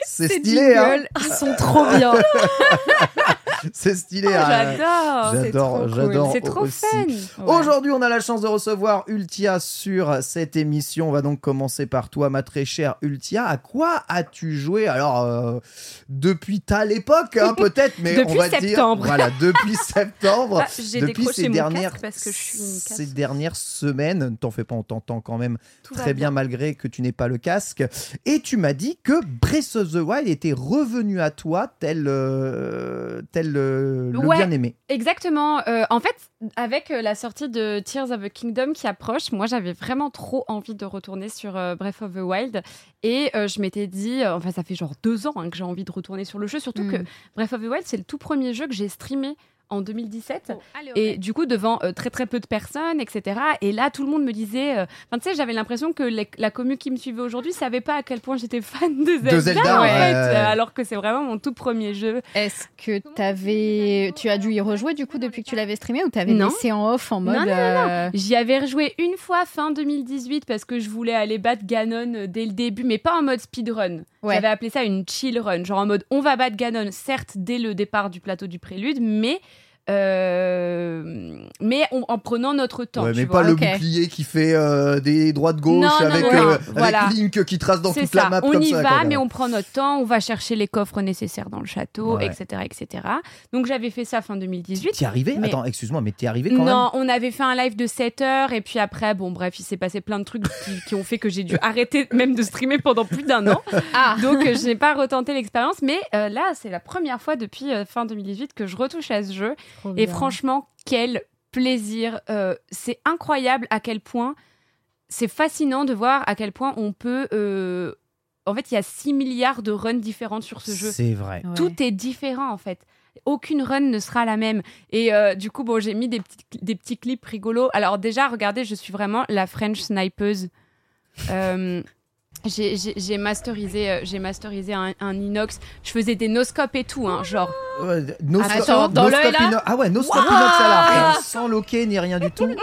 C'est 0.05 0.27
Ces 0.27 0.39
stylé, 0.39 0.75
hein? 0.75 0.97
Jingles, 0.97 1.07
Ils 1.21 1.33
sont 1.33 1.55
trop 1.57 1.85
bien. 1.95 2.13
C'est 3.73 3.95
stylé. 3.95 4.27
Oh, 4.29 4.35
hein. 4.35 4.45
j'adore, 4.77 5.31
c'est 5.33 5.43
J'adore, 5.45 5.69
trop 5.69 5.79
cool. 5.87 5.95
j'adore 5.95 6.31
C'est 6.31 6.41
trop 6.41 6.61
aussi. 6.61 6.79
fun. 6.85 7.43
Ouais. 7.43 7.55
Aujourd'hui, 7.59 7.91
on 7.91 8.01
a 8.01 8.09
la 8.09 8.19
chance 8.19 8.41
de 8.41 8.47
recevoir 8.47 9.03
Ultia 9.07 9.59
sur 9.59 10.21
cette 10.21 10.55
émission. 10.55 11.09
On 11.09 11.11
va 11.11 11.21
donc 11.21 11.41
commencer 11.41 11.85
par 11.85 12.09
toi, 12.09 12.29
ma 12.29 12.43
très 12.43 12.65
chère 12.65 12.95
Ultia. 13.01 13.45
À 13.45 13.57
quoi 13.57 14.03
as-tu 14.07 14.57
joué? 14.57 14.87
Alors, 14.87 15.23
euh, 15.23 15.59
depuis 16.09 16.61
ta 16.61 16.85
l'époque, 16.85 17.37
hein, 17.37 17.53
peut-être, 17.57 17.95
mais 17.99 18.15
Depuis 18.15 18.33
on 18.33 18.37
va 18.37 18.49
dire. 18.49 18.59
septembre. 18.61 19.05
Voilà, 19.05 19.29
depuis 19.39 19.75
septembre. 19.83 20.63
Ah, 20.65 20.71
J'ai 20.81 21.01
depuis 21.01 21.25
ces 21.33 21.47
mon 21.49 21.53
dernières, 21.53 21.91
casque 21.91 22.01
parce 22.01 22.23
que 22.23 22.31
je 22.31 22.37
suis 22.37 22.57
une 22.59 22.81
casse. 22.81 22.97
ces 22.97 23.05
dernières 23.07 23.55
semaines, 23.55 24.37
t'en 24.37 24.51
fais 24.51 24.63
pas, 24.63 24.75
on 24.75 24.83
t'entend 24.83 25.21
quand 25.21 25.37
même 25.37 25.57
Tout 25.83 25.93
très 25.95 26.13
bien 26.13 26.31
malgré 26.31 26.75
que 26.75 26.87
tu 26.87 27.01
n'aies 27.01 27.11
pas 27.11 27.27
le 27.27 27.37
casque. 27.37 27.83
Et 28.25 28.39
tu 28.41 28.57
m'as 28.57 28.73
dit 28.73 28.97
que 29.03 29.13
Breath 29.25 29.75
of 29.75 29.91
the 29.91 29.95
Wild 29.95 30.27
était 30.27 30.53
revenu 30.53 31.19
à 31.21 31.31
toi 31.31 31.71
tel, 31.79 32.05
euh, 32.07 33.21
tel 33.31 33.48
euh, 33.57 34.11
le 34.11 34.19
Ouais. 34.19 34.37
bien-aimé. 34.37 34.75
Exactement. 34.89 35.59
Euh, 35.67 35.83
en 35.89 35.99
fait, 35.99 36.15
avec 36.55 36.91
euh, 36.91 37.01
la 37.01 37.15
sortie 37.15 37.49
de 37.49 37.79
Tears 37.79 38.11
of 38.11 38.21
the 38.21 38.29
Kingdom 38.29 38.73
qui 38.73 38.87
approche, 38.87 39.31
moi 39.31 39.45
j'avais 39.45 39.73
vraiment 39.73 40.09
trop 40.09 40.45
envie 40.47 40.75
de 40.75 40.85
retourner 40.85 41.29
sur 41.29 41.55
euh, 41.57 41.75
Breath 41.75 42.01
of 42.01 42.13
the 42.13 42.17
Wild. 42.21 42.61
Et 43.03 43.31
je 43.33 43.61
m'étais 43.61 43.87
dit, 43.87 44.25
enfin 44.25 44.51
ça 44.51 44.61
fait 44.63 44.75
genre 44.75 44.93
deux 45.03 45.25
ans 45.27 45.33
hein, 45.37 45.49
que 45.49 45.55
j'ai 45.57 45.63
envie 45.63 45.85
de 45.85 45.91
retourner 45.91 46.25
sur 46.25 46.37
le 46.39 46.47
jeu, 46.47 46.59
surtout 46.59 46.83
Mm. 46.83 46.91
que 46.91 46.97
Breath 47.35 47.53
of 47.53 47.61
the 47.61 47.65
Wild 47.69 47.83
c'est 47.85 47.97
le 47.97 48.03
tout 48.03 48.17
premier 48.17 48.53
jeu 48.53 48.67
que 48.67 48.73
j'ai 48.73 48.89
streamé 48.89 49.35
en 49.69 49.81
2017. 49.81 50.51
Oh, 50.55 50.59
Et 50.95 51.17
du 51.17 51.33
coup, 51.33 51.45
devant 51.45 51.79
euh, 51.83 51.91
très 51.91 52.09
très 52.09 52.25
peu 52.25 52.39
de 52.39 52.47
personnes, 52.47 52.99
etc. 52.99 53.39
Et 53.61 53.71
là, 53.71 53.89
tout 53.91 54.03
le 54.03 54.09
monde 54.09 54.23
me 54.23 54.31
disait. 54.31 54.77
euh, 54.79 54.85
Enfin, 55.11 55.19
tu 55.21 55.29
sais, 55.29 55.35
j'avais 55.35 55.53
l'impression 55.53 55.93
que 55.93 56.03
les- 56.03 56.27
la 56.37 56.51
commu 56.51 56.77
qui 56.77 56.89
me 56.91 56.97
suivait 56.97 57.21
aujourd'hui 57.21 57.53
savait 57.53 57.81
pas 57.81 57.95
à 57.95 58.03
quel 58.03 58.19
point 58.19 58.37
j'étais 58.37 58.61
fan 58.61 59.03
de 59.03 59.11
Zelda. 59.11 59.39
Zelda, 59.39 59.79
en 59.79 59.81
ouais, 59.83 59.87
fait, 59.89 59.93
ouais, 59.95 60.11
ouais. 60.13 60.35
euh, 60.35 60.45
alors 60.47 60.73
que 60.73 60.83
c'est 60.83 60.95
vraiment 60.95 61.23
mon 61.23 61.37
tout 61.37 61.53
premier 61.53 61.93
jeu. 61.93 62.21
Est-ce 62.35 62.67
que 62.83 62.99
t'avais, 63.15 64.11
tu 64.15 64.29
as 64.29 64.37
dû 64.37 64.51
y 64.51 64.61
rejouer 64.61 64.93
du 64.93 65.05
coup 65.05 65.17
depuis 65.17 65.43
que 65.43 65.49
tu 65.49 65.55
l'avais 65.55 65.75
streamé 65.75 66.03
ou 66.03 66.09
t'avais 66.09 66.33
Non. 66.33 66.45
laissé 66.47 66.71
en 66.71 66.91
off 66.93 67.11
en 67.11 67.21
mode 67.21 67.35
Non, 67.35 67.41
non, 67.41 67.45
non, 67.45 67.53
euh, 67.55 68.09
J'y 68.13 68.35
avais 68.35 68.59
rejoué 68.59 68.93
une 68.97 69.17
fois 69.17 69.45
fin 69.45 69.71
2018 69.71 70.45
parce 70.45 70.65
que 70.65 70.79
je 70.79 70.89
voulais 70.89 71.13
aller 71.15 71.37
battre 71.37 71.63
Ganon 71.65 72.25
dès 72.27 72.45
le 72.45 72.51
début, 72.53 72.83
mais 72.83 72.97
pas 72.97 73.17
en 73.17 73.21
mode 73.23 73.39
speedrun. 73.39 74.01
J'avais 74.23 74.47
appelé 74.47 74.69
ça 74.69 74.83
une 74.83 75.05
chill 75.07 75.39
run, 75.39 75.63
genre 75.63 75.79
en 75.79 75.85
mode 75.85 76.05
on 76.09 76.21
va 76.21 76.35
battre 76.35 76.55
Ganon, 76.55 76.89
certes 76.91 77.33
dès 77.35 77.57
le 77.57 77.73
départ 77.73 78.09
du 78.09 78.19
plateau 78.19 78.47
du 78.47 78.59
prélude, 78.59 78.99
mais 79.01 79.39
euh, 79.89 81.03
mais 81.61 81.83
on- 81.91 82.03
en 82.07 82.17
prenant 82.17 82.53
notre 82.53 82.85
temps. 82.85 83.03
Ouais, 83.03 83.11
tu 83.13 83.19
mais 83.19 83.25
vois. 83.25 83.41
pas 83.41 83.47
le 83.47 83.55
bouclier 83.55 84.07
qui 84.07 84.23
fait 84.23 84.53
euh, 84.53 84.99
des 84.99 85.33
droites 85.33 85.57
gauche 85.59 85.83
Non, 85.85 85.89
avec, 86.07 86.23
non, 86.23 86.29
euh, 86.31 86.43
non, 86.43 86.49
avec 86.51 86.61
voilà. 86.75 87.09
Link 87.13 87.43
qui 87.45 87.57
trace 87.59 87.81
dans 87.81 87.93
toute 87.93 88.05
ça, 88.07 88.23
la 88.23 88.29
map 88.29 88.41
on 88.43 88.51
comme 88.51 88.61
y 88.61 88.69
ça. 88.71 88.81
va, 88.81 89.03
mais 89.05 89.17
on 89.17 89.27
prend 89.27 89.47
notre 89.49 89.71
temps, 89.71 89.97
on 89.99 90.05
va 90.05 90.19
chercher 90.19 90.55
les 90.55 90.67
coffres 90.67 91.01
nécessaires 91.01 91.49
dans 91.49 91.59
le 91.59 91.65
château, 91.65 92.17
Ouais. 92.17 92.25
etc., 92.27 92.61
etc. 92.65 93.03
Donc 93.53 93.65
j'avais 93.65 93.89
fait 93.89 94.05
ça 94.05 94.21
fin 94.21 94.35
2018. 94.37 94.91
T'y 94.91 95.03
es 95.03 95.07
arrivé? 95.07 95.35
Mais- 95.39 95.47
Attends, 95.47 95.65
excuse-moi, 95.65 96.01
mais 96.01 96.11
t'y 96.11 96.25
es 96.25 96.27
arrivé 96.27 96.51
quand 96.51 96.63
Non, 96.65 96.89
on 96.93 97.07
avait 97.09 97.31
fait 97.31 97.43
un 97.43 97.55
live 97.55 97.75
de 97.75 97.87
7 97.87 98.21
heures 98.21 98.53
et 98.53 98.61
puis 98.61 98.79
après, 98.79 99.13
bon 99.13 99.31
bref, 99.31 99.59
il 99.59 99.63
s'est 99.63 99.77
passé 99.77 100.01
plein 100.01 100.19
de 100.19 100.23
trucs 100.23 100.43
qui, 100.65 100.71
qui 100.87 100.95
ont 100.95 101.03
fait 101.03 101.17
que 101.17 101.29
j'ai 101.29 101.43
dû 101.43 101.55
arrêter 101.61 102.07
même 102.13 102.35
de 102.35 102.43
streamer 102.43 102.77
pendant 102.79 103.05
plus 103.05 103.23
d'un 103.23 103.45
an. 103.47 103.61
Ah. 103.93 104.15
Donc 104.21 104.45
euh, 104.45 104.55
je 104.55 104.65
n'ai 104.65 104.75
pas 104.75 104.93
retenté 104.93 105.33
l'expérience, 105.33 105.81
mais 105.81 105.97
euh, 106.13 106.29
là 106.29 106.51
c'est 106.53 106.69
la 106.69 106.79
première 106.79 107.21
fois 107.21 107.35
depuis 107.35 107.71
euh, 107.73 107.85
fin 107.85 108.05
2018 108.05 108.53
que 108.53 108.65
je 108.67 108.75
retouche 108.75 109.11
à 109.11 109.23
ce 109.23 109.33
jeu 109.33 109.55
Trop 109.79 109.91
et 109.97 110.05
bien. 110.05 110.13
franchement 110.13 110.69
quel 110.85 111.21
plaisir, 111.51 112.19
Euh, 112.29 112.55
c'est 112.71 112.99
incroyable 113.05 113.67
à 113.69 113.79
quel 113.79 113.99
point 114.01 114.35
c'est 115.09 115.27
fascinant 115.27 115.83
de 115.85 115.93
voir 115.93 116.23
à 116.27 116.35
quel 116.35 116.51
point 116.51 116.73
on 116.77 116.93
peut. 116.93 117.27
euh, 117.33 117.93
En 118.45 118.53
fait, 118.55 118.71
il 118.71 118.75
y 118.75 118.77
a 118.77 118.83
6 118.83 119.13
milliards 119.13 119.61
de 119.63 119.71
runs 119.71 119.95
différentes 119.99 120.43
sur 120.43 120.61
ce 120.61 120.71
jeu. 120.71 120.91
C'est 120.91 121.13
vrai. 121.13 121.41
Ouais. 121.45 121.53
Tout 121.55 121.81
est 121.83 121.91
différent 121.91 122.51
en 122.51 122.57
fait. 122.57 122.85
Aucune 123.25 123.61
run 123.63 123.79
ne 123.81 123.99
sera 123.99 124.23
la 124.25 124.37
même. 124.37 124.61
Et 124.91 125.13
euh, 125.13 125.35
du 125.35 125.49
coup, 125.51 125.63
bon, 125.63 125.79
j'ai 125.81 125.93
mis 125.93 126.07
des 126.07 126.19
petits, 126.19 126.37
des 126.61 126.75
petits 126.75 126.97
clips 126.97 127.25
rigolos. 127.25 127.69
Alors 127.73 127.97
déjà, 127.97 128.27
regardez, 128.27 128.63
je 128.63 128.75
suis 128.75 128.93
vraiment 128.93 129.25
la 129.29 129.45
French 129.47 129.79
snipeuse. 129.81 130.49
J'ai- 132.45 133.17
masterisé, 133.17 133.89
euh, 133.91 133.99
j'ai 134.03 134.19
masterisé 134.19 134.73
un, 134.73 134.93
un 135.01 135.13
inox. 135.13 135.59
Je 135.83 135.91
faisais 135.91 136.15
des 136.15 136.27
noscopes 136.29 136.75
et 136.75 136.83
tout, 136.85 137.07
hein, 137.07 137.23
genre. 137.23 137.49
Ouais, 137.83 138.03
no 138.23 138.39
Attends, 138.41 138.87
scope- 138.87 138.93
dans 138.93 139.03
no 139.03 139.09
là 139.09 139.63
Ah 139.65 139.75
ouais, 139.75 139.89
no 139.89 140.01
scope 140.01 140.23
inox 140.25 140.61
à 140.61 140.67
l'arc, 140.69 140.91
hein, 141.17 141.21
sans 141.23 141.47
loquet 141.47 141.85
ni 141.85 141.99
rien 141.99 142.19
du 142.19 142.31
tout. 142.31 142.47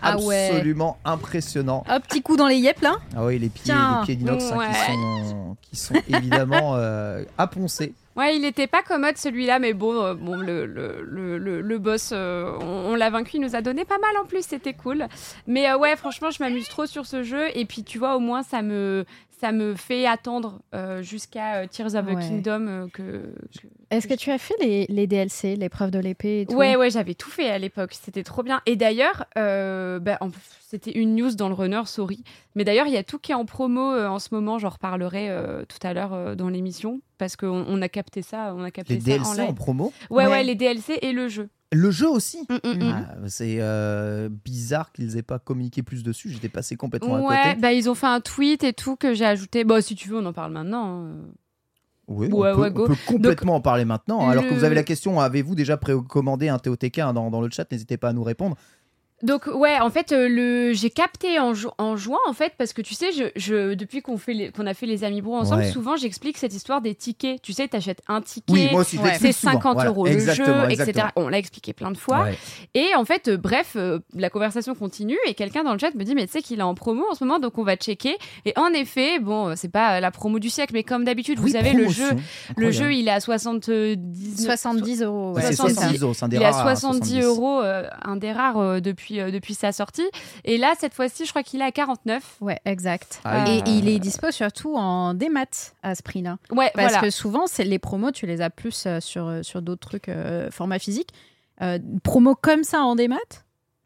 Ah 0.00 0.16
ouais. 0.18 0.50
Absolument 0.52 0.96
impressionnant. 1.04 1.82
Un 1.88 1.98
petit 1.98 2.22
coup 2.22 2.36
dans 2.36 2.46
les 2.46 2.56
yep 2.56 2.80
là. 2.82 2.98
Ah 3.16 3.24
oui, 3.24 3.38
les 3.38 3.48
pieds, 3.48 3.64
Tiens. 3.64 3.98
les 4.00 4.06
pieds 4.06 4.16
d'inox 4.16 4.44
hein, 4.52 4.68
qui, 4.70 4.90
sont, 5.26 5.56
qui 5.62 5.76
sont 5.76 5.94
évidemment 6.08 6.74
euh, 6.76 7.24
à 7.36 7.48
poncer. 7.48 7.94
Ouais, 8.18 8.34
il 8.34 8.44
était 8.44 8.66
pas 8.66 8.82
commode 8.82 9.16
celui-là, 9.16 9.60
mais 9.60 9.74
bon, 9.74 10.02
euh, 10.02 10.14
bon 10.14 10.34
le, 10.38 11.78
boss, 11.78 12.10
euh, 12.12 12.50
on, 12.60 12.90
on 12.90 12.94
l'a 12.96 13.10
vaincu, 13.10 13.36
il 13.36 13.40
nous 13.40 13.54
a 13.54 13.62
donné 13.62 13.84
pas 13.84 13.98
mal 13.98 14.10
en 14.20 14.26
plus, 14.26 14.44
c'était 14.44 14.72
cool. 14.72 15.06
Mais 15.46 15.70
euh, 15.70 15.78
ouais, 15.78 15.94
franchement, 15.94 16.32
je 16.32 16.42
m'amuse 16.42 16.68
trop 16.68 16.86
sur 16.86 17.06
ce 17.06 17.22
jeu. 17.22 17.46
Et 17.56 17.64
puis, 17.64 17.84
tu 17.84 17.96
vois, 17.96 18.16
au 18.16 18.18
moins, 18.18 18.42
ça 18.42 18.62
me, 18.62 19.04
ça 19.40 19.52
me 19.52 19.74
fait 19.74 20.06
attendre 20.06 20.60
euh, 20.74 21.02
jusqu'à 21.02 21.56
euh, 21.62 21.66
Tears 21.66 21.94
of 21.94 22.06
the 22.06 22.14
Ouais. 22.14 22.22
Kingdom. 22.22 22.66
euh, 22.66 22.86
que, 22.92 23.02
que- 23.02 23.66
Est-ce 23.90 24.08
que 24.08 24.14
tu 24.14 24.30
as 24.30 24.38
fait 24.38 24.54
les, 24.60 24.86
les 24.88 25.06
DLC, 25.06 25.56
l'épreuve 25.56 25.90
de 25.90 25.98
l'épée 25.98 26.40
et 26.42 26.46
tout? 26.46 26.54
Ouais, 26.56 26.76
ouais, 26.76 26.90
j'avais 26.90 27.14
tout 27.14 27.30
fait 27.30 27.48
à 27.50 27.58
l'époque. 27.58 27.94
C'était 28.00 28.22
trop 28.24 28.42
bien. 28.42 28.60
Et 28.66 28.76
d'ailleurs, 28.76 29.26
euh, 29.38 29.98
bah, 29.98 30.18
en- 30.20 30.30
c'était 30.60 30.92
une 30.92 31.14
news 31.14 31.34
dans 31.34 31.48
le 31.48 31.54
runner, 31.54 31.82
sorry. 31.86 32.22
Mais 32.54 32.64
d'ailleurs, 32.64 32.86
il 32.86 32.92
y 32.92 32.96
a 32.98 33.02
tout 33.04 33.18
qui 33.18 33.32
est 33.32 33.36
en 33.36 33.44
promo 33.44 33.92
euh, 33.92 34.08
en 34.08 34.18
ce 34.18 34.28
moment. 34.34 34.58
J'en 34.58 34.70
reparlerai 34.70 35.30
euh, 35.30 35.64
tout 35.66 35.78
à 35.86 35.92
l'heure 35.94 36.12
euh, 36.14 36.34
dans 36.34 36.48
l'émission 36.48 37.00
parce 37.16 37.36
qu'on 37.36 37.64
on 37.68 37.80
a 37.82 37.88
capté 37.88 38.22
ça. 38.22 38.52
On 38.56 38.62
a 38.64 38.70
capté 38.70 38.94
Les 38.94 39.00
ça 39.00 39.06
DLC 39.06 39.40
en 39.42 39.54
promo? 39.54 39.92
Ouais, 40.10 40.24
ouais, 40.24 40.30
Ouais. 40.30 40.44
les 40.44 40.54
DLC 40.56 40.98
et 41.02 41.12
le 41.12 41.28
jeu. 41.28 41.48
Le 41.72 41.90
jeu 41.90 42.08
aussi. 42.08 42.38
Mm, 42.48 42.54
mm, 42.68 42.74
mm. 42.84 42.92
Ah, 42.94 43.14
c'est 43.28 43.56
euh, 43.60 44.28
bizarre 44.30 44.90
qu'ils 44.92 45.16
aient 45.18 45.22
pas 45.22 45.38
communiqué 45.38 45.82
plus 45.82 46.02
dessus. 46.02 46.30
J'étais 46.30 46.48
passé 46.48 46.76
complètement 46.76 47.16
à 47.16 47.20
Ouais, 47.20 47.42
côté. 47.42 47.60
bah 47.60 47.72
ils 47.72 47.90
ont 47.90 47.94
fait 47.94 48.06
un 48.06 48.20
tweet 48.20 48.64
et 48.64 48.72
tout 48.72 48.96
que 48.96 49.12
j'ai 49.14 49.26
ajouté. 49.26 49.64
Bon, 49.64 49.82
si 49.82 49.94
tu 49.94 50.08
veux, 50.08 50.16
on 50.18 50.24
en 50.26 50.32
parle 50.32 50.52
maintenant. 50.52 51.04
hein. 51.04 51.16
Oui, 52.10 52.28
Ouais, 52.32 52.52
on, 52.52 52.54
peut, 52.54 52.60
ouais, 52.62 52.70
go. 52.70 52.84
on 52.84 52.86
peut 52.86 52.96
complètement 53.06 53.56
en 53.56 53.60
parler 53.60 53.84
maintenant. 53.84 54.24
le- 54.24 54.30
Alors 54.32 54.44
que 54.46 54.54
vous 54.54 54.64
avez 54.64 54.74
la 54.74 54.82
question, 54.82 55.20
avez-vous 55.20 55.54
déjà 55.54 55.76
précommandé 55.76 56.48
un 56.48 56.58
TOTK 56.58 57.00
hein, 57.00 57.12
dans, 57.12 57.30
dans 57.30 57.42
le 57.42 57.50
chat? 57.50 57.70
N'hésitez 57.70 57.98
pas 57.98 58.08
à 58.08 58.12
nous 58.14 58.24
répondre. 58.24 58.56
Donc 59.22 59.46
ouais, 59.52 59.80
en 59.80 59.90
fait, 59.90 60.12
euh, 60.12 60.28
le 60.28 60.72
j'ai 60.74 60.90
capté 60.90 61.40
en, 61.40 61.52
en 61.78 61.96
jouant 61.96 62.18
en 62.28 62.32
fait 62.32 62.52
parce 62.56 62.72
que 62.72 62.82
tu 62.82 62.94
sais, 62.94 63.10
je, 63.10 63.24
je 63.34 63.74
depuis 63.74 64.00
qu'on 64.00 64.16
fait 64.16 64.32
les- 64.32 64.50
qu'on 64.52 64.64
a 64.66 64.74
fait 64.74 64.86
les 64.86 65.02
amis 65.02 65.22
bro 65.22 65.36
ensemble, 65.36 65.62
Ouais. 65.62 65.70
souvent 65.70 65.96
j'explique 65.96 66.38
cette 66.38 66.54
histoire 66.54 66.80
des 66.80 66.94
tickets. 66.94 67.42
Tu 67.42 67.52
sais, 67.52 67.66
t'achètes 67.66 68.00
un 68.06 68.20
ticket. 68.20 68.52
Oui, 68.52 68.68
Ouais. 68.72 68.84
C'est 69.18 69.32
souvent. 69.32 69.52
50 69.54 69.74
Voilà, 69.74 69.90
euros 69.90 70.04
le 70.06 70.12
jeu, 70.12 70.18
exactement. 70.18 70.68
etc. 70.68 71.06
On 71.16 71.28
l'a 71.28 71.38
expliqué 71.38 71.72
plein 71.72 71.90
de 71.90 71.96
fois. 71.96 72.22
Ouais. 72.24 72.38
Et 72.74 72.94
en 72.96 73.04
fait, 73.04 73.26
euh, 73.28 73.36
bref, 73.36 73.72
euh, 73.76 73.98
la 74.14 74.30
conversation 74.30 74.74
continue 74.76 75.18
et 75.26 75.34
quelqu'un 75.34 75.64
dans 75.64 75.72
le 75.72 75.78
chat 75.80 75.92
me 75.96 76.04
dit, 76.04 76.14
mais 76.14 76.26
tu 76.26 76.32
sais 76.34 76.42
qu'il 76.42 76.60
est 76.60 76.62
en 76.62 76.74
promo 76.74 77.04
en 77.10 77.14
ce 77.14 77.24
moment, 77.24 77.40
donc 77.40 77.58
on 77.58 77.64
va 77.64 77.74
checker. 77.76 78.16
Et 78.44 78.52
en 78.56 78.68
effet, 78.72 79.18
bon, 79.18 79.56
c'est 79.56 79.70
pas 79.72 79.98
la 80.00 80.10
promo 80.12 80.38
du 80.38 80.48
siècle, 80.48 80.72
mais 80.74 80.84
comme 80.84 81.04
d'habitude, 81.04 81.38
vous 81.40 81.46
Oui, 81.46 81.50
savez, 81.52 81.72
le 81.72 81.88
jeu, 81.88 82.08
le 82.56 82.70
jeu, 82.70 82.92
il 82.92 83.08
est 83.08 83.10
à 83.10 83.20
70, 83.20 84.44
70 84.44 85.02
euros. 85.02 85.30
Ouais, 85.32 85.36
ouais, 85.36 85.42
c'est 85.42 85.54
70. 85.56 85.74
70 85.74 86.02
euros, 86.02 86.14
c'est 86.14 86.24
un 86.24 86.28
des 86.28 86.36
il 86.36 86.42
est 86.42 86.44
à 86.46 86.50
rares 86.52 86.66
à 86.68 86.76
70 86.76 86.98
70. 87.08 87.24
euros, 87.24 87.60
euh, 87.62 87.82
un 88.04 88.16
des 88.16 88.32
rares 88.32 88.58
euh, 88.58 88.80
depuis, 89.08 89.20
euh, 89.20 89.30
depuis 89.30 89.54
sa 89.54 89.72
sortie. 89.72 90.06
Et 90.44 90.58
là, 90.58 90.74
cette 90.78 90.94
fois-ci, 90.94 91.24
je 91.24 91.30
crois 91.30 91.42
qu'il 91.42 91.60
est 91.60 91.64
à 91.64 91.72
49. 91.72 92.36
Ouais, 92.40 92.58
exact. 92.64 93.20
Ah, 93.24 93.48
Et 93.48 93.62
il- 93.66 93.78
il 93.78 93.88
est 93.88 93.98
dispo 93.98 94.30
surtout 94.30 94.74
en 94.76 95.14
démat 95.14 95.46
à 95.82 95.94
ce 95.94 96.02
prix-là. 96.02 96.38
Ouais, 96.50 96.70
Parce 96.74 96.92
voilà. 96.92 97.00
que 97.00 97.10
souvent, 97.10 97.46
c'est 97.46 97.64
les 97.64 97.78
promos, 97.78 98.10
tu 98.10 98.26
les 98.26 98.40
as 98.40 98.50
plus 98.50 98.84
euh, 98.86 99.00
sur, 99.00 99.26
euh, 99.26 99.42
sur 99.42 99.62
d'autres 99.62 99.86
trucs, 99.88 100.08
euh, 100.08 100.50
format 100.50 100.78
physique. 100.78 101.10
Euh, 101.62 101.78
promo 102.04 102.34
comme 102.34 102.62
ça 102.64 102.82
en 102.82 102.94
démat, 102.94 103.16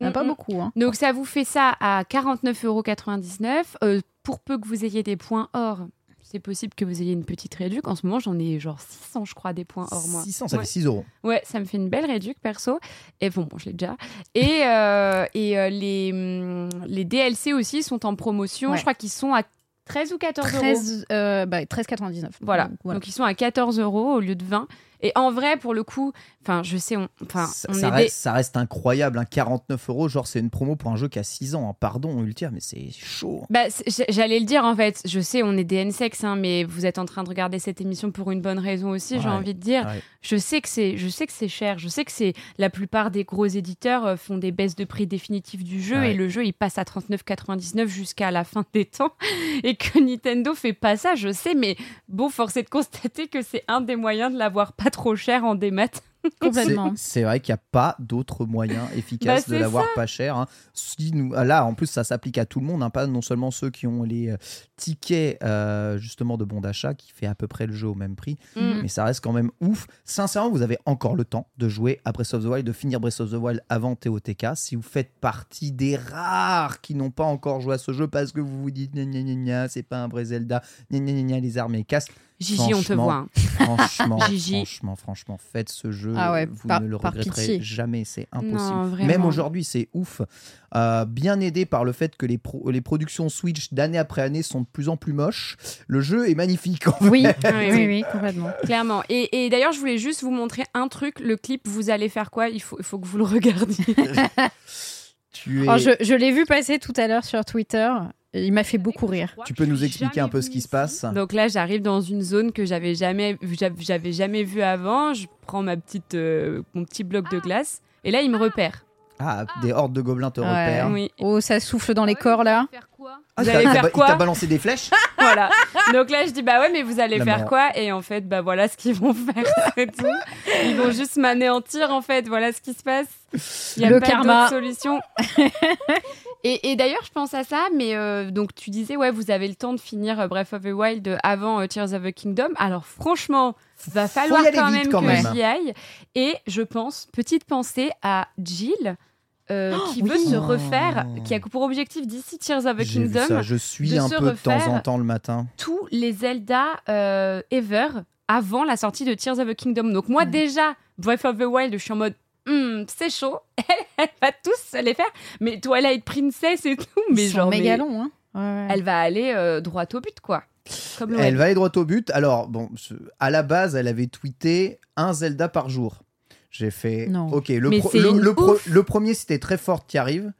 il 0.00 0.04
n'y 0.04 0.06
en 0.08 0.10
a 0.10 0.12
pas 0.12 0.22
Mm, 0.22 0.24
mm. 0.24 0.28
beaucoup. 0.28 0.60
Hein. 0.60 0.72
Donc 0.76 0.94
ça 0.94 1.12
vous 1.12 1.24
fait 1.24 1.44
ça 1.44 1.74
à 1.80 2.04
49,99 2.04 3.76
euros. 3.80 4.00
pour 4.22 4.38
peu 4.38 4.56
que 4.56 4.68
vous 4.68 4.84
ayez 4.84 5.02
des 5.02 5.16
points 5.16 5.48
or, 5.52 5.80
c'est 6.32 6.40
possible 6.40 6.72
que 6.74 6.86
vous 6.86 7.02
ayez 7.02 7.12
une 7.12 7.26
petite 7.26 7.54
réduc. 7.54 7.86
En 7.86 7.94
ce 7.94 8.06
moment, 8.06 8.18
j'en 8.18 8.38
ai 8.38 8.58
genre 8.58 8.80
600, 8.80 9.26
je 9.26 9.34
crois, 9.34 9.52
des 9.52 9.66
points 9.66 9.86
or, 9.90 10.08
moi. 10.08 10.22
600, 10.22 10.48
ça 10.48 10.56
Ouais. 10.56 10.62
fait 10.64 10.68
6 10.70 10.86
euros. 10.86 11.04
Ouais, 11.22 11.42
ça 11.44 11.60
me 11.60 11.66
fait 11.66 11.76
une 11.76 11.90
belle 11.90 12.06
réduc 12.06 12.38
perso. 12.40 12.80
Et 13.20 13.28
bon, 13.28 13.42
bon 13.42 13.58
je 13.58 13.66
l'ai 13.66 13.72
déjà. 13.74 13.96
Et, 14.34 14.62
euh, 14.64 15.26
et 15.34 15.58
euh, 15.58 15.68
les, 15.68 16.10
hum, 16.12 16.70
les 16.86 17.04
DLC 17.04 17.52
aussi 17.52 17.82
sont 17.82 18.06
en 18.06 18.16
promotion. 18.16 18.70
Ouais. 18.70 18.76
Je 18.78 18.80
crois 18.82 18.94
qu'ils 18.94 19.10
sont 19.10 19.34
à 19.34 19.42
13 19.84 20.12
ou 20.14 20.18
14 20.18 20.46
euros. 20.54 20.60
13, 20.60 21.06
euh, 21.12 21.44
bah, 21.44 21.64
13,99. 21.64 22.30
Voilà. 22.40 22.68
Donc, 22.68 22.78
voilà. 22.82 22.98
Donc 22.98 23.06
ils 23.08 23.12
sont 23.12 23.24
à 23.24 23.34
14 23.34 23.78
euros 23.78 24.14
au 24.14 24.20
lieu 24.20 24.34
de 24.34 24.44
20. 24.44 24.68
Et 25.02 25.12
en 25.16 25.30
vrai, 25.32 25.56
pour 25.56 25.74
le 25.74 25.82
coup, 25.84 26.12
enfin, 26.42 26.62
je 26.62 26.76
sais, 26.76 26.96
on, 26.96 27.08
enfin, 27.24 27.46
ça, 27.46 27.68
on 27.70 27.74
ça 27.74 27.88
est 27.88 27.90
des- 27.90 27.96
reste, 27.96 28.16
ça 28.16 28.32
reste 28.32 28.56
incroyable, 28.56 29.18
hein, 29.18 29.24
49 29.24 29.88
euros, 29.90 30.08
genre 30.08 30.26
c'est 30.26 30.38
une 30.40 30.50
promo 30.50 30.76
pour 30.76 30.90
un 30.90 30.96
jeu 30.96 31.08
qui 31.08 31.18
a 31.18 31.22
6 31.24 31.54
ans. 31.54 31.68
hein. 31.70 31.76
Pardon, 31.78 32.22
Ultia, 32.22 32.50
mais 32.50 32.60
c'est 32.60 32.88
chaud. 32.92 33.44
Bah, 33.50 33.68
c'est- 33.68 33.88
j'- 33.90 34.04
j'allais 34.08 34.38
le 34.38 34.46
dire 34.46 34.64
en 34.64 34.74
fait. 34.76 35.00
Je 35.04 35.20
sais, 35.20 35.42
on 35.42 35.52
est 35.56 35.64
des 35.64 35.76
N-sex, 35.76 36.22
hein, 36.24 36.36
mais 36.36 36.64
vous 36.64 36.86
êtes 36.86 36.98
en 36.98 37.04
train 37.04 37.22
de 37.24 37.28
regarder 37.28 37.58
cette 37.58 37.80
émission 37.80 38.10
pour 38.12 38.30
une 38.30 38.40
bonne 38.40 38.58
raison 38.58 38.90
aussi. 38.90 39.20
J'ai 39.20 39.28
envie 39.28 39.54
de 39.54 39.60
dire. 39.60 39.84
Ouais. 39.86 40.02
Je 40.20 40.36
sais 40.36 40.60
que 40.60 40.68
c'est, 40.68 40.96
je 40.96 41.08
sais 41.08 41.26
que 41.26 41.32
c'est 41.32 41.48
cher. 41.48 41.78
Je 41.80 41.88
sais 41.88 42.04
que 42.04 42.12
c'est 42.12 42.32
la 42.56 42.70
plupart 42.70 43.10
des 43.10 43.24
gros 43.24 43.46
éditeurs 43.46 44.06
euh, 44.06 44.16
font 44.16 44.38
des 44.38 44.52
baisses 44.52 44.76
de 44.76 44.84
prix 44.84 45.04
définitives 45.08 45.64
du 45.64 45.82
jeu 45.82 45.96
Ouais. 45.98 46.12
et 46.12 46.14
le 46.14 46.28
jeu 46.28 46.44
il 46.44 46.52
passe 46.52 46.78
à 46.78 46.84
39,99 46.84 47.88
jusqu'à 47.88 48.30
la 48.30 48.44
fin 48.44 48.64
des 48.72 48.84
temps 48.84 49.14
et 49.64 49.74
que 49.74 49.98
Nintendo 49.98 50.54
fait 50.54 50.72
pas 50.74 50.96
ça. 50.96 51.16
Je 51.16 51.32
sais, 51.32 51.54
mais 51.54 51.76
bon, 52.08 52.28
force 52.28 52.56
est 52.56 52.62
de 52.62 52.68
constater 52.68 53.26
que 53.26 53.42
c'est 53.42 53.64
un 53.66 53.80
des 53.80 53.96
moyens 53.96 54.32
de 54.32 54.38
l'avoir 54.38 54.74
pas 54.74 54.90
trop 54.92 55.16
cher 55.16 55.44
en 55.44 55.56
démat. 55.56 55.88
Complètement. 56.40 56.92
C'est- 56.94 57.24
vrai 57.24 57.40
qu'il 57.40 57.52
n'y 57.52 57.58
a 57.58 57.62
pas 57.72 57.96
d'autre 57.98 58.46
moyen 58.46 58.86
efficace 58.96 59.48
Bah, 59.48 59.56
de 59.56 59.60
l'avoir 59.60 59.86
pas 59.96 60.06
cher. 60.06 60.36
hein. 60.36 60.46
Si 60.72 61.10
nous, 61.12 61.32
ah, 61.34 61.42
là, 61.44 61.64
en 61.64 61.74
plus, 61.74 61.88
ça 61.88 62.04
s'applique 62.04 62.38
à 62.38 62.46
tout 62.46 62.60
le 62.60 62.66
monde, 62.66 62.80
hein, 62.84 62.90
pas 62.90 63.08
non 63.08 63.22
seulement 63.22 63.50
ceux 63.50 63.70
qui 63.70 63.88
ont 63.88 64.04
les 64.04 64.28
euh, 64.30 64.36
tickets 64.76 65.42
euh, 65.42 65.98
justement 65.98 66.36
de 66.36 66.44
bon 66.44 66.60
d'achat 66.60 66.94
qui 66.94 67.10
fait 67.10 67.26
à 67.26 67.34
peu 67.34 67.48
près 67.48 67.66
le 67.66 67.72
jeu 67.72 67.88
au 67.88 67.96
même 67.96 68.14
prix, 68.14 68.36
Mm. 68.54 68.82
mais 68.82 68.86
ça 68.88 69.04
reste 69.04 69.20
quand 69.20 69.32
même 69.32 69.50
ouf. 69.60 69.88
Sincèrement, 70.04 70.50
vous 70.50 70.62
avez 70.62 70.78
encore 70.86 71.16
le 71.16 71.24
temps 71.24 71.48
de 71.58 71.68
jouer 71.68 72.00
à 72.04 72.12
Breath 72.12 72.34
of 72.34 72.44
the 72.44 72.46
Wild, 72.46 72.66
de 72.66 72.72
finir 72.72 73.00
Breath 73.00 73.20
of 73.20 73.30
the 73.32 73.34
Wild 73.34 73.60
avant 73.68 73.96
TOTK. 73.96 74.46
Si 74.54 74.76
vous 74.76 74.82
faites 74.82 75.12
partie 75.20 75.72
des 75.72 75.96
rares 75.96 76.80
qui 76.80 76.94
n'ont 76.94 77.10
pas 77.10 77.24
encore 77.24 77.60
joué 77.60 77.74
à 77.74 77.78
ce 77.78 77.90
jeu 77.92 78.06
parce 78.06 78.30
que 78.30 78.40
vous 78.40 78.62
vous 78.62 78.70
dites 78.70 78.92
gna 78.94 79.04
gna 79.04 79.22
gna 79.22 79.68
c'est 79.68 79.82
pas 79.82 79.98
un 80.04 80.06
vrai 80.08 80.26
Zelda, 80.26 80.62
gna 80.92 81.00
gna 81.00 81.12
gna 81.12 81.40
gna, 81.40 81.40
les 81.40 81.76
les 81.78 81.84
casques. 81.84 82.12
Gigi, 82.42 82.74
on 82.74 82.82
te 82.82 82.94
Franchement, 82.94 83.04
voit. 83.04 83.14
hein. 83.14 83.28
Franchement, 83.76 84.18
Gigi. 84.28 84.52
franchement, 84.56 84.96
franchement, 84.96 85.38
faites 85.52 85.68
ce 85.70 85.90
jeu. 85.92 86.12
Ah 86.16 86.32
ouais, 86.32 86.46
vous 86.46 86.68
par- 86.68 86.80
ne 86.80 86.86
le 86.88 86.96
regretterez 86.96 87.60
jamais, 87.62 88.04
c'est 88.04 88.26
impossible. 88.32 88.58
Non. 88.98 89.06
Même 89.06 89.24
aujourd'hui, 89.24 89.64
c'est 89.64 89.88
ouf. 89.94 90.20
Euh, 90.74 91.04
bien 91.04 91.38
aidé 91.40 91.66
par 91.66 91.84
le 91.84 91.92
fait 91.92 92.16
que 92.16 92.24
les, 92.24 92.38
pro- 92.38 92.70
les 92.70 92.80
productions 92.80 93.28
Switch 93.28 93.72
d'année 93.74 93.98
après 93.98 94.22
année 94.22 94.42
sont 94.42 94.62
de 94.62 94.66
plus 94.72 94.88
en 94.88 94.96
plus 94.96 95.12
moches. 95.12 95.56
Le 95.86 96.00
jeu 96.00 96.30
est 96.30 96.34
magnifique. 96.34 96.88
en 96.88 96.94
Oui, 97.02 97.24
fait. 97.24 97.52
Oui, 97.52 97.66
oui, 97.70 97.70
oui. 97.76 97.86
oui, 97.86 98.04
complètement. 98.10 98.50
Clairement. 98.64 99.02
Et, 99.10 99.44
et 99.44 99.50
d'ailleurs, 99.50 99.72
je 99.72 99.78
voulais 99.78 99.98
juste 99.98 100.22
vous 100.22 100.30
montrer 100.30 100.62
un 100.74 100.88
truc. 100.88 101.20
Le 101.20 101.36
clip, 101.36 101.68
vous 101.68 101.90
allez 101.90 102.08
faire 102.08 102.30
quoi? 102.30 102.48
Il 102.48 102.60
faut, 102.62 102.76
il 102.78 102.84
faut 102.84 102.98
que 102.98 103.06
vous 103.06 103.18
le 103.18 103.24
regardiez. 103.24 103.84
Tu, 105.32 105.64
es- 105.64 105.68
Oh, 105.68 105.78
je 105.78 105.90
je 106.00 106.14
l'ai 106.14 106.30
vu 106.30 106.44
passer 106.44 106.78
tout 106.78 106.92
à 106.96 107.06
l'heure 107.08 107.24
sur 107.24 107.44
Twitter. 107.44 107.90
Il 108.34 108.52
m'a 108.52 108.64
fait 108.64 108.78
beaucoup 108.78 109.06
rire. 109.06 109.34
tu 109.44 109.52
peux 109.52 109.66
nous 109.66 109.84
expliquer 109.84 110.20
un 110.20 110.28
peu 110.28 110.40
ce 110.40 110.48
qui 110.48 110.60
se 110.62 110.68
passe? 110.68 111.04
Donc 111.14 111.32
là, 111.34 111.48
j'arrive 111.48 111.82
dans 111.82 112.00
une 112.00 112.22
zone 112.22 112.50
que 112.52 112.64
j'avais 112.64 112.94
jamais, 112.94 113.36
j'av- 113.58 113.74
j'avais 113.78 114.12
jamais 114.12 114.42
vue 114.42 114.62
avant. 114.62 115.12
Je 115.12 115.26
prends 115.46 115.62
ma 115.62 115.76
petite, 115.76 116.14
euh, 116.14 116.62
mon 116.74 116.84
petit 116.84 117.04
bloc 117.04 117.30
de 117.30 117.38
glace. 117.40 117.82
Et 118.04 118.10
là, 118.10 118.22
il 118.22 118.30
me 118.30 118.38
repère. 118.38 118.84
Ah, 119.18 119.44
des 119.62 119.70
hordes 119.72 119.92
de 119.92 120.00
gobelins 120.00 120.30
te 120.30 120.40
Ouais. 120.40 120.46
repèrent. 120.48 120.90
Oui. 120.90 121.10
Oh, 121.20 121.40
ça 121.40 121.60
souffle 121.60 121.92
dans 121.94 122.06
les 122.06 122.14
corps 122.14 122.42
là. 122.42 122.66
Ah, 123.10 123.42
Vous 123.42 123.44
t'as- 123.50 123.54
allez 123.56 123.64
t'as 123.64 123.72
faire 123.72 123.92
quoi 123.92 124.06
Il 124.06 124.10
t'a 124.12 124.16
balancé 124.16 124.46
des 124.46 124.58
flèches 124.58 124.90
Voilà. 125.18 125.50
Donc 125.92 126.10
là, 126.10 126.26
je 126.26 126.30
dis 126.32 126.42
bah 126.42 126.60
ouais, 126.60 126.70
mais 126.72 126.82
vous 126.82 127.00
allez 127.00 127.18
La 127.18 127.24
faire 127.24 127.36
marrant. 127.38 127.48
quoi 127.48 127.76
Et 127.78 127.92
en 127.92 128.02
fait, 128.02 128.28
bah 128.28 128.40
voilà 128.42 128.68
ce 128.68 128.76
qu'ils 128.76 128.94
vont 128.94 129.14
faire. 129.74 129.86
Tout. 129.96 130.06
Ils 130.64 130.76
vont 130.76 130.90
juste 130.90 131.16
m'anéantir 131.16 131.90
en 131.92 132.02
fait. 132.02 132.28
Voilà 132.28 132.52
ce 132.52 132.60
qui 132.60 132.72
se 132.74 132.82
passe. 132.82 133.06
Il 133.76 133.82
y 133.82 133.86
a 133.86 133.90
Le 133.90 134.00
pas 134.00 134.16
d'autre 134.16 134.48
solution. 134.50 135.00
et 136.44 136.70
et 136.72 136.76
d'ailleurs, 136.76 137.02
je 137.04 137.10
pense 137.10 137.34
à 137.34 137.44
ça, 137.44 137.66
mais 137.74 137.94
euh, 137.94 138.30
donc 138.30 138.54
tu 138.54 138.70
disais 138.70 138.96
ouais, 138.96 139.10
vous 139.10 139.30
avez 139.30 139.48
le 139.48 139.54
temps 139.54 139.72
de 139.72 139.80
finir 139.80 140.20
euh, 140.20 140.26
Breath 140.26 140.52
of 140.52 140.62
the 140.62 140.66
Wild 140.72 141.18
avant 141.22 141.60
euh, 141.60 141.66
Tears 141.66 141.92
of 141.94 142.02
the 142.02 142.12
Kingdom. 142.12 142.48
Alors 142.56 142.84
franchement, 142.84 143.54
va 143.92 144.08
falloir 144.08 144.42
quand 144.54 144.70
même 144.70 144.88
quand 144.88 145.02
que 145.02 145.14
j'y 145.32 145.42
aille. 145.42 145.72
Et 146.14 146.34
je 146.46 146.62
pense, 146.62 147.06
petite 147.12 147.44
pensée 147.44 147.90
à 148.02 148.28
Jill. 148.42 148.96
Euh, 149.52 149.76
qui 149.92 150.02
oui. 150.02 150.08
veut 150.08 150.18
se 150.18 150.36
refaire, 150.36 151.06
qui 151.24 151.34
a 151.34 151.40
pour 151.40 151.62
objectif 151.62 152.06
d'ici 152.06 152.38
Tears 152.38 152.66
of 152.66 152.76
the 152.76 152.82
J'ai 152.82 153.00
vu 153.00 153.10
Kingdom 153.10 153.26
ça, 153.26 153.42
je 153.42 153.56
suis 153.56 153.98
un 153.98 154.08
peu 154.08 154.30
de 154.30 154.36
temps 154.36 154.66
en 154.68 154.80
temps 154.80 154.98
le 154.98 155.04
matin. 155.04 155.46
tous 155.56 155.86
les 155.90 156.12
Zelda 156.12 156.80
euh, 156.88 157.42
ever 157.50 157.88
avant 158.28 158.64
la 158.64 158.76
sortie 158.76 159.04
de 159.04 159.14
Tears 159.14 159.38
of 159.38 159.48
the 159.48 159.54
Kingdom. 159.54 159.90
Donc 159.90 160.08
moi 160.08 160.24
déjà, 160.24 160.74
Breath 160.98 161.24
of 161.24 161.38
the 161.38 161.44
Wild, 161.44 161.72
je 161.72 161.78
suis 161.78 161.92
en 161.92 161.96
mode 161.96 162.14
Hmm, 162.44 162.82
c'est 162.88 163.10
chaud, 163.10 163.38
elle, 163.96 164.08
va 164.20 164.32
tous 164.32 164.76
les 164.82 164.94
faire, 164.94 165.06
mais 165.40 165.60
Twilight 165.60 166.04
Princess 166.04 166.66
et 166.66 166.76
tout, 166.76 166.86
mais 167.12 167.26
Ils 167.26 167.30
genre 167.30 167.48
méga. 167.48 167.74
Hein. 167.74 168.10
Ouais, 168.34 168.40
ouais. 168.40 168.68
elle 168.68 168.82
va 168.82 169.00
aller 169.00 169.32
euh, 169.32 169.60
droit 169.60 169.84
au 169.94 170.00
but 170.00 170.18
quoi. 170.20 170.42
Comme 170.98 171.14
Elle 171.14 171.36
va 171.36 171.44
aller 171.44 171.54
droit 171.54 171.70
au 171.76 171.84
but. 171.84 172.10
Alors, 172.10 172.48
bon, 172.48 172.70
à 173.20 173.30
la 173.30 173.42
base, 173.42 173.74
elle 173.76 173.88
avait 173.88 174.06
tweeté 174.06 174.80
un 174.96 175.12
Zelda 175.12 175.48
par 175.48 175.68
jour. 175.68 176.02
J'ai 176.52 176.70
fait. 176.70 177.06
Non. 177.08 177.32
Ok, 177.32 177.48
le, 177.48 177.70
pro- 177.80 177.90
le, 177.94 178.08
une 178.10 178.20
le 178.20 178.34
pro- 178.34 178.52
ouf. 178.52 178.66
le 178.66 178.82
premier, 178.84 179.14
c'était 179.14 179.38
très 179.40 179.56
fort 179.58 179.86
qui 179.86 179.98
arrive. 179.98 180.32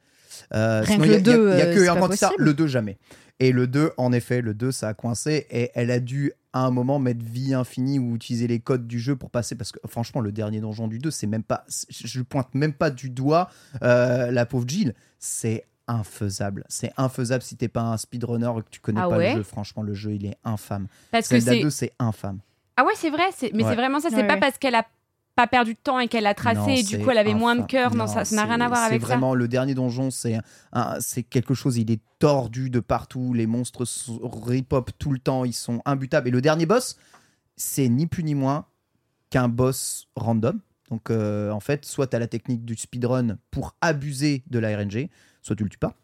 Euh, 0.53 0.81
Rien 0.85 0.95
sinon, 0.95 1.03
que 1.05 1.09
il 1.09 1.11
y 1.11 1.15
a- 1.15 1.17
le 1.17 1.21
il 1.21 1.27
y 1.27 1.31
a- 1.31 1.35
2, 1.37 1.51
il 1.53 1.57
y 1.57 1.61
a 1.61 1.65
euh, 1.65 1.75
que 1.75 1.89
un 1.89 1.99
candidat, 1.99 2.31
le 2.37 2.53
2 2.53 2.67
jamais. 2.67 2.97
Et 3.39 3.51
le 3.51 3.65
2, 3.67 3.91
en 3.97 4.13
effet, 4.13 4.41
le 4.41 4.53
2, 4.53 4.71
ça 4.71 4.89
a 4.89 4.93
coincé 4.93 5.47
et 5.49 5.71
elle 5.73 5.89
a 5.91 5.99
dû 5.99 6.31
à 6.53 6.65
un 6.65 6.71
moment 6.71 6.99
mettre 6.99 7.25
vie 7.25 7.53
infinie 7.55 7.97
ou 7.97 8.15
utiliser 8.15 8.45
les 8.47 8.59
codes 8.59 8.87
du 8.87 8.99
jeu 8.99 9.15
pour 9.15 9.31
passer 9.31 9.55
parce 9.55 9.71
que 9.71 9.79
franchement, 9.87 10.21
le 10.21 10.31
dernier 10.31 10.61
donjon 10.61 10.87
du 10.87 10.99
2, 10.99 11.09
c'est 11.09 11.25
même 11.27 11.43
pas. 11.43 11.65
Je 11.89 12.21
pointe 12.21 12.53
même 12.53 12.73
pas 12.73 12.91
du 12.91 13.09
doigt 13.09 13.49
euh, 13.81 14.29
la 14.31 14.45
pauvre 14.45 14.65
Jill. 14.67 14.93
C'est 15.17 15.65
infaisable. 15.87 16.63
C'est 16.69 16.91
infaisable 16.97 17.41
si 17.43 17.55
t'es 17.57 17.67
pas 17.67 17.81
un 17.81 17.97
speedrunner 17.97 18.51
et 18.57 18.61
que 18.61 18.69
tu 18.69 18.79
connais 18.79 19.01
Ah 19.03 19.09
pas 19.09 19.17
ouais 19.17 19.31
le 19.31 19.37
jeu. 19.37 19.43
Franchement, 19.43 19.81
le 19.83 19.93
jeu, 19.95 20.13
il 20.13 20.25
est 20.27 20.37
infâme. 20.43 20.87
Parce 21.11 21.27
que 21.27 21.39
Zelda 21.39 21.51
c'est 21.53 21.61
2, 21.63 21.69
c'est 21.71 21.91
infâme. 21.99 22.39
ah 22.77 22.85
ouais 22.85 22.93
c'est 22.95 23.09
vrai, 23.09 23.23
c'est- 23.35 23.51
mais 23.53 23.63
Ouais. 23.63 23.69
c'est 23.71 23.75
vraiment 23.75 23.99
ça. 23.99 24.09
C'est 24.09 24.17
Ouais, 24.17 24.27
pas 24.27 24.35
ouais. 24.35 24.39
parce 24.39 24.57
qu'elle 24.59 24.75
a 24.75 24.85
pas 25.35 25.47
perdu 25.47 25.73
de 25.73 25.79
temps 25.79 25.99
et 25.99 26.07
qu'elle 26.07 26.27
a 26.27 26.33
tracé 26.33 26.59
Non, 26.59 26.67
et 26.67 26.83
du 26.83 26.99
coup 26.99 27.09
elle 27.09 27.17
avait 27.17 27.33
moins 27.33 27.55
de 27.55 27.63
cœur. 27.63 27.95
Non, 27.95 28.07
ça 28.07 28.23
ça 28.25 28.35
n'a 28.35 28.43
rien 28.45 28.61
à 28.61 28.67
voir 28.67 28.83
avec 28.83 29.01
C'est 29.01 29.07
ça. 29.07 29.13
vraiment 29.13 29.33
le 29.33 29.47
dernier 29.47 29.73
donjon, 29.73 30.11
c'est 30.11 30.37
c'est 30.99 31.23
quelque 31.23 31.53
chose. 31.53 31.77
Il 31.77 31.89
est 31.91 32.01
tordu 32.19 32.69
de 32.69 32.79
partout. 32.79 33.33
Les 33.33 33.47
monstres 33.47 33.85
rip-hop 34.21 34.91
tout 34.97 35.11
le 35.11 35.19
temps. 35.19 35.45
Ils 35.45 35.53
sont 35.53 35.81
imbutables. 35.85 36.27
Et 36.27 36.31
le 36.31 36.41
dernier 36.41 36.65
boss, 36.65 36.97
c'est 37.55 37.89
ni 37.89 38.07
plus 38.07 38.23
ni 38.23 38.35
moins 38.35 38.65
qu'un 39.29 39.49
boss 39.49 40.07
random. 40.15 40.59
Donc 40.89 41.09
euh, 41.09 41.49
en 41.49 41.59
fait, 41.59 41.85
soit 41.85 42.07
tu 42.07 42.15
as 42.15 42.19
la 42.19 42.27
technique 42.27 42.65
du 42.65 42.75
speedrun 42.75 43.37
pour 43.49 43.75
abuser 43.81 44.43
de 44.47 44.59
la 44.59 44.77
RNG, 44.77 45.09
soit 45.41 45.55
tu 45.55 45.63
le 45.63 45.69
tues 45.69 45.79
pas. 45.79 45.95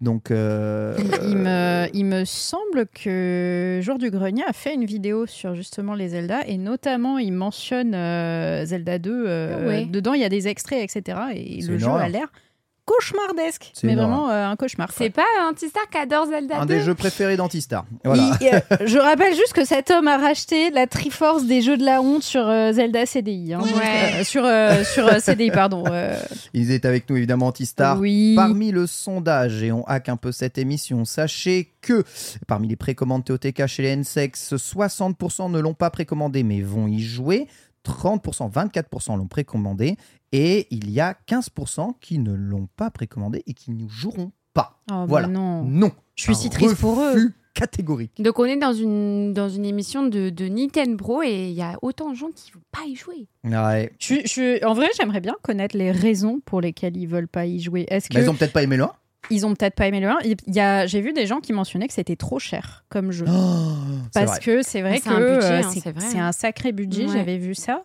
Donc 0.00 0.30
euh, 0.30 0.96
Il 1.26 1.36
me, 1.36 1.86
il 1.92 2.04
me 2.04 2.24
semble 2.24 2.86
que 2.86 3.80
Jour 3.82 3.98
du 3.98 4.10
Grenier 4.10 4.44
a 4.46 4.52
fait 4.52 4.74
une 4.74 4.84
vidéo 4.84 5.26
sur 5.26 5.54
justement 5.56 5.94
les 5.94 6.10
Zelda 6.10 6.46
et 6.46 6.56
notamment 6.56 7.18
il 7.18 7.32
mentionne 7.32 7.94
euh, 7.94 8.64
Zelda 8.64 8.98
2. 9.00 9.24
euh, 9.26 9.58
Ah 9.60 9.66
ouais. 9.66 9.84
Dedans, 9.86 10.12
il 10.14 10.20
y 10.20 10.24
a 10.24 10.28
des 10.28 10.46
extraits, 10.46 10.82
etc. 10.84 11.18
Et 11.34 11.62
le 11.62 11.78
jeu 11.78 11.86
horreur. 11.88 12.02
a 12.02 12.08
l'air 12.08 12.28
cauchemardesque. 12.88 13.70
C'est 13.74 13.86
Mais 13.86 13.94
vraiment 13.94 14.30
euh, 14.30 14.46
un 14.46 14.56
cauchemar. 14.56 14.88
C'est 14.96 15.10
pas 15.10 15.22
Antistar 15.50 15.82
qui 15.90 15.98
adore 15.98 16.26
Zelda 16.26 16.60
un 16.60 16.66
2 16.66 16.74
des 16.74 16.80
jeux 16.80 16.94
préférés 16.94 17.36
d'Antistar. 17.36 17.84
Voilà. 18.04 18.30
Il- 18.40 18.46
euh, 18.48 18.60
je 18.86 18.98
rappelle 18.98 19.34
juste 19.34 19.52
que 19.52 19.64
cet 19.64 19.90
homme 19.90 20.08
a 20.08 20.16
racheté 20.16 20.70
la 20.70 20.86
Triforce 20.86 21.44
des 21.44 21.60
jeux 21.62 21.76
de 21.76 21.84
la 21.84 22.00
honte 22.00 22.22
sur 22.22 22.46
euh, 22.48 22.72
Zelda 22.72 23.04
CDI. 23.06 23.54
hein. 23.54 23.60
Ouais. 23.60 24.20
euh, 24.20 24.24
sur 24.24 24.44
euh, 24.44 24.82
sur 24.84 25.06
euh, 25.06 25.18
CDI, 25.20 25.50
pardon. 25.50 25.84
euh, 25.90 26.16
Ils 26.54 26.70
étaient 26.70 26.88
avec 26.88 27.08
nous 27.10 27.16
évidemment 27.16 27.46
Antistar. 27.48 27.98
oui. 28.00 28.34
Parmi 28.34 28.70
le 28.70 28.86
sondage, 28.86 29.62
et 29.62 29.70
on 29.72 29.84
hack 29.86 30.08
un 30.08 30.16
peu 30.16 30.32
cette 30.32 30.56
émission, 30.58 31.04
sachez 31.04 31.72
que 31.82 32.04
parmi 32.46 32.68
les 32.68 32.76
précommandes 32.76 33.24
TOTK 33.24 33.66
chez 33.66 33.82
les 33.82 33.96
NSEX, 33.96 34.54
60% 34.54 35.50
ne 35.50 35.58
l'ont 35.60 35.74
pas 35.74 35.90
précommandé 35.90 36.42
mais 36.42 36.62
vont 36.62 36.86
y 36.88 37.00
jouer. 37.00 37.46
30%, 37.84 38.50
24% 38.52 39.16
l'ont 39.16 39.26
précommandé. 39.28 39.96
Et 40.32 40.66
il 40.70 40.90
y 40.90 41.00
a 41.00 41.16
15% 41.28 41.94
qui 42.00 42.18
ne 42.18 42.32
l'ont 42.34 42.68
pas 42.76 42.90
précommandé 42.90 43.42
et 43.46 43.54
qui 43.54 43.70
ne 43.70 43.88
joueront 43.88 44.32
pas. 44.54 44.78
Oh, 44.90 44.94
bah 44.94 45.04
voilà. 45.08 45.28
non. 45.28 45.62
Non. 45.64 45.90
Je 46.16 46.24
suis 46.24 46.34
si 46.34 46.50
triste 46.50 46.76
pour 46.76 47.00
eux. 47.00 47.10
refus 47.12 47.34
catégorique. 47.54 48.12
Donc 48.22 48.38
on 48.38 48.44
est 48.44 48.56
dans 48.56 48.72
une, 48.72 49.32
dans 49.32 49.48
une 49.48 49.64
émission 49.64 50.06
de, 50.06 50.30
de 50.30 50.46
Nintendo 50.48 51.22
et 51.24 51.48
il 51.48 51.54
y 51.54 51.62
a 51.62 51.76
autant 51.82 52.10
de 52.10 52.14
gens 52.14 52.28
qui 52.34 52.50
ne 52.50 52.54
vont 52.54 52.64
pas 52.70 52.86
y 52.86 52.94
jouer. 52.94 53.26
Ouais. 53.44 53.90
Je, 53.98 54.04
suis- 54.04 54.26
je 54.26 54.64
en 54.64 54.74
vrai, 54.74 54.86
j'aimerais 54.96 55.20
bien 55.20 55.34
connaître 55.42 55.76
les 55.76 55.90
raisons 55.90 56.40
pour 56.44 56.60
lesquelles 56.60 56.96
ils 56.96 57.06
veulent 57.08 57.26
pas 57.28 57.46
y 57.46 57.58
jouer. 57.60 57.84
Est-ce 57.88 58.08
Bah, 58.12 58.20
que 58.20 58.24
ils 58.24 58.30
ont 58.30 58.34
peut-être 58.34 58.52
pas 58.52 58.62
aimé 58.62 58.76
le 58.76 58.84
1. 58.84 58.92
ils 59.30 59.44
ont 59.46 59.54
peut-être 59.54 59.74
pas 59.74 59.88
aimé 59.88 59.98
le 60.00 60.08
1 60.08 60.18
Il 60.24 60.36
y 60.54 60.60
a, 60.60 60.86
j'ai 60.86 61.00
vu 61.00 61.12
des 61.12 61.26
gens 61.26 61.40
qui 61.40 61.52
mentionnaient 61.52 61.88
que 61.88 61.94
c'était 61.94 62.14
trop 62.16 62.38
cher 62.38 62.84
comme 62.90 63.10
jeu. 63.10 63.26
Oh, 63.28 63.72
Parce 64.14 64.26
vrai. 64.32 64.40
que 64.40 64.62
c'est 64.62 64.82
vrai 64.82 65.00
C'est 65.02 65.08
que 65.08 65.14
un 65.14 65.20
euh, 65.20 65.62
hein, 65.64 65.70
c'est, 65.98 66.18
un 66.18 66.32
sacré 66.32 66.70
budget, 66.72 67.06
Ouais. 67.06 67.12
j'avais 67.12 67.38
vu 67.38 67.54
ça. 67.56 67.82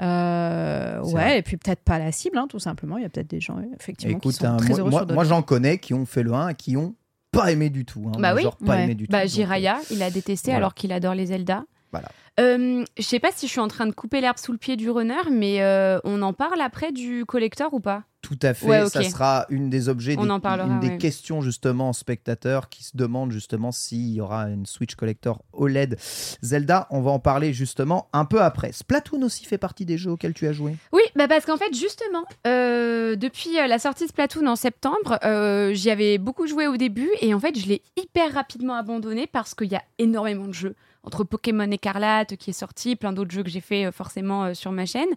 Euh, 0.00 1.00
ouais, 1.02 1.10
vrai. 1.12 1.38
et 1.38 1.42
puis 1.42 1.56
peut-être 1.56 1.82
pas 1.82 1.98
la 1.98 2.12
cible, 2.12 2.38
hein, 2.38 2.46
tout 2.48 2.58
simplement. 2.58 2.96
Il 2.98 3.02
y 3.02 3.06
a 3.06 3.08
peut-être 3.08 3.30
des 3.30 3.40
gens, 3.40 3.58
effectivement, 3.78 4.16
Écoute, 4.18 4.32
qui 4.32 4.38
sont 4.38 4.46
hein, 4.46 4.56
très 4.56 4.68
moi, 4.70 4.78
heureux 4.80 4.90
moi- 4.90 4.98
sur 5.00 5.06
d'autres. 5.06 5.14
moi, 5.14 5.24
j'en 5.24 5.42
connais 5.42 5.78
qui 5.78 5.94
ont 5.94 6.06
fait 6.06 6.22
le 6.22 6.32
1 6.34 6.48
et 6.48 6.54
qui 6.54 6.76
ont 6.76 6.94
pas 7.30 7.50
aimé 7.52 7.70
du 7.70 7.84
tout. 7.84 8.04
hein. 8.08 8.18
Bah 8.18 8.34
oui. 8.34 8.42
genre 8.42 8.56
pas 8.56 8.72
Ouais. 8.74 8.84
aimé 8.84 8.94
du 8.94 9.06
tout. 9.06 9.12
Bah 9.12 9.22
Donc, 9.22 9.30
Jiraya, 9.30 9.78
il 9.90 10.02
a 10.02 10.10
détesté 10.10 10.50
voilà. 10.52 10.58
alors 10.58 10.74
qu'il 10.74 10.92
adore 10.92 11.14
les 11.14 11.26
Zelda. 11.26 11.64
Voilà. 11.92 12.08
Euh, 12.40 12.84
je 12.98 13.02
sais 13.02 13.20
pas 13.20 13.30
si 13.32 13.46
je 13.46 13.52
suis 13.52 13.60
en 13.60 13.68
train 13.68 13.86
de 13.86 13.92
couper 13.92 14.20
l'herbe 14.20 14.38
sous 14.38 14.52
le 14.52 14.58
pied 14.58 14.76
du 14.76 14.90
runner, 14.90 15.30
mais 15.30 15.62
euh, 15.62 15.98
on 16.04 16.20
en 16.22 16.32
parle 16.32 16.60
après 16.60 16.90
du 16.90 17.24
collector 17.24 17.72
ou 17.74 17.80
pas? 17.80 18.02
Tout 18.22 18.38
à 18.40 18.54
fait, 18.54 18.66
Ouais, 18.66 18.88
ça 18.88 19.02
sera 19.02 19.44
une 19.50 19.68
des 19.68 19.90
objets, 19.90 20.16
On 20.18 20.24
des, 20.24 20.30
en 20.30 20.40
parlera, 20.40 20.66
une 20.66 20.80
des 20.80 20.88
ouais. 20.88 20.98
questions 20.98 21.42
justement 21.42 21.92
spectateurs 21.92 22.70
qui 22.70 22.82
se 22.82 22.96
demandent 22.96 23.30
justement 23.30 23.70
s'il 23.70 24.14
y 24.14 24.20
aura 24.22 24.48
une 24.48 24.64
Switch 24.64 24.94
Collector 24.94 25.42
OLED 25.52 25.98
Zelda. 26.40 26.86
On 26.90 27.02
va 27.02 27.10
en 27.10 27.18
parler 27.18 27.52
justement 27.52 28.08
un 28.14 28.24
peu 28.24 28.40
après. 28.40 28.72
Splatoon 28.72 29.20
aussi 29.22 29.44
fait 29.44 29.58
partie 29.58 29.84
des 29.84 29.98
jeux 29.98 30.12
auxquels 30.12 30.32
tu 30.32 30.46
as 30.46 30.54
joué? 30.54 30.74
Oui, 30.92 31.02
bah 31.16 31.28
parce 31.28 31.44
qu'en 31.44 31.58
fait, 31.58 31.74
justement, 31.74 32.24
euh, 32.46 33.14
depuis 33.14 33.58
euh, 33.58 33.66
la 33.66 33.78
sortie 33.78 34.04
de 34.04 34.08
Splatoon 34.08 34.46
en 34.46 34.56
septembre, 34.56 35.18
euh, 35.24 35.74
j'y 35.74 35.90
avais 35.90 36.16
beaucoup 36.16 36.46
joué 36.46 36.66
au 36.66 36.78
début 36.78 37.10
et 37.20 37.34
en 37.34 37.40
fait, 37.40 37.58
je 37.58 37.68
l'ai 37.68 37.82
hyper 37.96 38.32
rapidement 38.32 38.74
abandonné 38.74 39.26
parce 39.26 39.54
qu'il 39.54 39.70
y 39.70 39.76
a 39.76 39.82
énormément 39.98 40.46
de 40.48 40.54
jeux. 40.54 40.74
Entre 41.04 41.22
Pokémon 41.22 41.70
Écarlate 41.70 42.36
qui 42.36 42.50
est 42.50 42.54
sorti, 42.54 42.96
plein 42.96 43.12
d'autres 43.12 43.30
jeux 43.30 43.42
que 43.42 43.50
j'ai 43.50 43.60
fait 43.60 43.86
euh, 43.86 43.92
forcément 43.92 44.44
euh, 44.44 44.54
sur 44.54 44.72
ma 44.72 44.86
chaîne. 44.86 45.10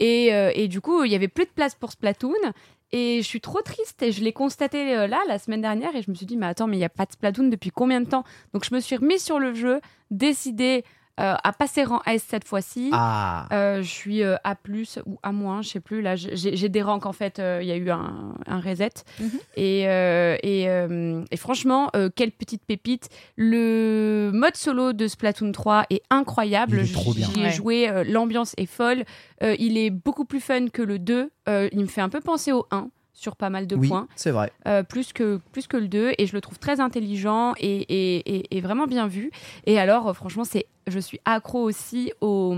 Et, 0.00 0.34
euh, 0.34 0.50
et 0.54 0.68
du 0.68 0.80
coup, 0.80 1.04
il 1.04 1.12
y 1.12 1.14
avait 1.14 1.28
plus 1.28 1.44
de 1.44 1.50
place 1.50 1.74
pour 1.74 1.92
Splatoon. 1.92 2.34
Et 2.92 3.22
je 3.22 3.26
suis 3.26 3.40
trop 3.40 3.60
triste 3.60 4.02
et 4.02 4.12
je 4.12 4.22
l'ai 4.22 4.32
constaté 4.32 4.94
là, 5.08 5.18
la 5.26 5.40
semaine 5.40 5.60
dernière, 5.60 5.96
et 5.96 6.02
je 6.02 6.10
me 6.10 6.14
suis 6.14 6.26
dit, 6.26 6.36
mais 6.36 6.46
attends, 6.46 6.68
mais 6.68 6.76
il 6.76 6.78
n'y 6.78 6.84
a 6.84 6.90
pas 6.90 7.06
de 7.06 7.12
Splatoon 7.12 7.48
depuis 7.48 7.70
combien 7.70 8.00
de 8.00 8.08
temps? 8.08 8.22
Donc 8.52 8.64
je 8.64 8.72
me 8.72 8.78
suis 8.78 8.94
remise 8.94 9.20
sur 9.20 9.40
le 9.40 9.52
jeu, 9.52 9.80
décidé 10.12 10.84
euh, 11.20 11.34
à 11.44 11.52
passer 11.52 11.84
rang 11.84 12.00
S 12.06 12.24
cette 12.28 12.46
fois-ci. 12.46 12.90
Ah 12.92 13.46
Euh, 13.52 13.82
je 13.82 13.88
suis 13.88 14.22
euh, 14.22 14.36
A 14.44 14.54
plus 14.56 14.98
ou 15.06 15.18
A 15.22 15.30
moins, 15.32 15.62
je 15.62 15.68
sais 15.68 15.80
plus. 15.80 16.02
Là, 16.02 16.16
j'ai 16.16 16.68
des 16.68 16.82
ranks 16.82 17.06
en 17.06 17.12
fait. 17.12 17.38
euh, 17.38 17.60
Il 17.62 17.68
y 17.68 17.72
a 17.72 17.76
eu 17.76 17.90
un, 17.90 18.34
un 18.46 18.60
reset. 18.60 18.90
Mhm. 19.20 19.30
Et, 19.56 19.88
euh, 19.88 20.36
et, 20.42 20.68
euh, 20.68 21.22
et 21.30 21.36
franchement, 21.36 21.90
euh, 21.94 22.08
quelle 22.14 22.32
petite 22.32 22.64
pépite. 22.66 23.08
Le 23.36 24.30
mode 24.34 24.56
solo 24.56 24.92
de 24.92 25.06
Splatoon 25.06 25.52
3 25.52 25.84
est 25.90 26.02
incroyable. 26.10 26.82
J'y 26.84 26.94
ai 27.40 27.44
Ouais. 27.44 27.50
joué. 27.52 27.88
euh, 27.88 28.04
L'ambiance 28.06 28.54
est 28.56 28.66
folle. 28.66 29.04
Euh, 29.42 29.54
il 29.58 29.78
est 29.78 29.90
beaucoup 29.90 30.24
plus 30.24 30.40
fun 30.40 30.68
que 30.68 30.82
le 30.82 30.98
2. 30.98 31.30
Euh, 31.48 31.68
il 31.72 31.80
me 31.80 31.86
fait 31.86 32.00
un 32.00 32.08
peu 32.08 32.20
penser 32.20 32.52
au 32.52 32.66
1 32.70 32.88
sur 33.14 33.36
pas 33.36 33.48
mal 33.48 33.66
de 33.66 33.76
oui, 33.76 33.88
points. 33.88 34.06
c'est 34.16 34.30
vrai. 34.32 34.52
Euh, 34.66 34.82
plus, 34.82 35.12
que, 35.12 35.40
plus 35.52 35.66
que 35.66 35.76
le 35.76 35.88
2 35.88 36.12
et 36.18 36.26
je 36.26 36.32
le 36.34 36.40
trouve 36.40 36.58
très 36.58 36.80
intelligent 36.80 37.54
et, 37.58 37.76
et, 37.76 38.36
et- 38.36 38.56
et 38.56 38.60
vraiment 38.60 38.86
bien 38.86 39.06
vu. 39.06 39.30
Et 39.66 39.78
alors, 39.78 40.08
euh, 40.08 40.12
franchement, 40.12 40.44
c'est, 40.44 40.66
je 40.88 40.98
suis 40.98 41.20
accro 41.24 41.60
aussi 41.62 42.12
au, 42.20 42.54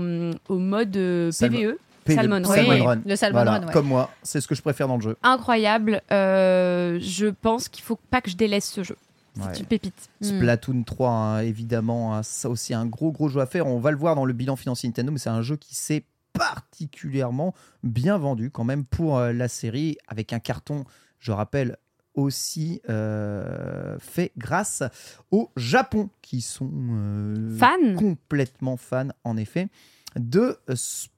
au 0.49 0.57
mode 0.57 0.97
euh, 0.97 1.31
PVE. 1.39 1.77
P- 2.05 2.15
Salmon 2.15 2.35
Run. 2.37 2.43
Salmon 2.45 2.69
Oui, 2.71 2.81
Run. 2.81 3.01
le 3.05 3.15
Salmon 3.15 3.37
Voilà, 3.37 3.51
Run, 3.59 3.67
ouais. 3.67 3.73
comme 3.73 3.87
moi, 3.87 4.09
c'est 4.23 4.41
ce 4.41 4.47
que 4.47 4.55
je 4.55 4.61
préfère 4.61 4.87
dans 4.87 4.95
le 4.97 5.01
jeu. 5.03 5.15
Incroyable. 5.23 6.01
Euh, 6.11 6.97
je 7.01 7.27
pense 7.27 7.67
qu'il 7.69 7.83
faut 7.83 7.99
pas 8.09 8.21
que 8.21 8.29
je 8.29 8.35
délaisse 8.37 8.69
ce 8.69 8.83
jeu. 8.83 8.95
C'est 9.35 9.43
Ouais. 9.45 9.59
une 9.59 9.65
pépite. 9.65 10.09
Mm. 10.21 10.25
Splatoon 10.25 10.83
3, 10.83 11.09
hein, 11.11 11.39
évidemment, 11.41 12.15
hein, 12.15 12.23
ça 12.23 12.49
aussi 12.49 12.73
un 12.73 12.87
gros 12.87 13.11
gros 13.11 13.29
jeu 13.29 13.39
à 13.39 13.45
faire. 13.45 13.67
On 13.67 13.77
va 13.79 13.91
le 13.91 13.97
voir 13.97 14.15
dans 14.15 14.25
le 14.25 14.33
bilan 14.33 14.55
financier 14.55 14.89
Nintendo, 14.89 15.11
mais 15.11 15.19
c'est 15.19 15.29
un 15.29 15.43
jeu 15.43 15.57
qui 15.57 15.75
s'est 15.75 16.03
particulièrement 16.37 17.53
bien 17.83 18.17
vendu 18.17 18.51
quand 18.51 18.63
même 18.63 18.85
pour 18.85 19.17
euh, 19.17 19.33
la 19.33 19.47
série, 19.47 19.97
avec 20.07 20.33
un 20.33 20.39
carton, 20.39 20.85
je 21.19 21.31
rappelle, 21.31 21.77
aussi 22.13 22.81
euh, 22.89 23.97
fait 23.99 24.31
grâce 24.37 24.83
au 25.31 25.51
Japon, 25.55 26.09
qui 26.21 26.41
sont 26.41 26.71
euh, 26.73 27.57
Fan 27.57 27.95
complètement 27.95 28.75
fans, 28.75 29.09
en 29.23 29.37
effet, 29.37 29.67
de 30.15 30.59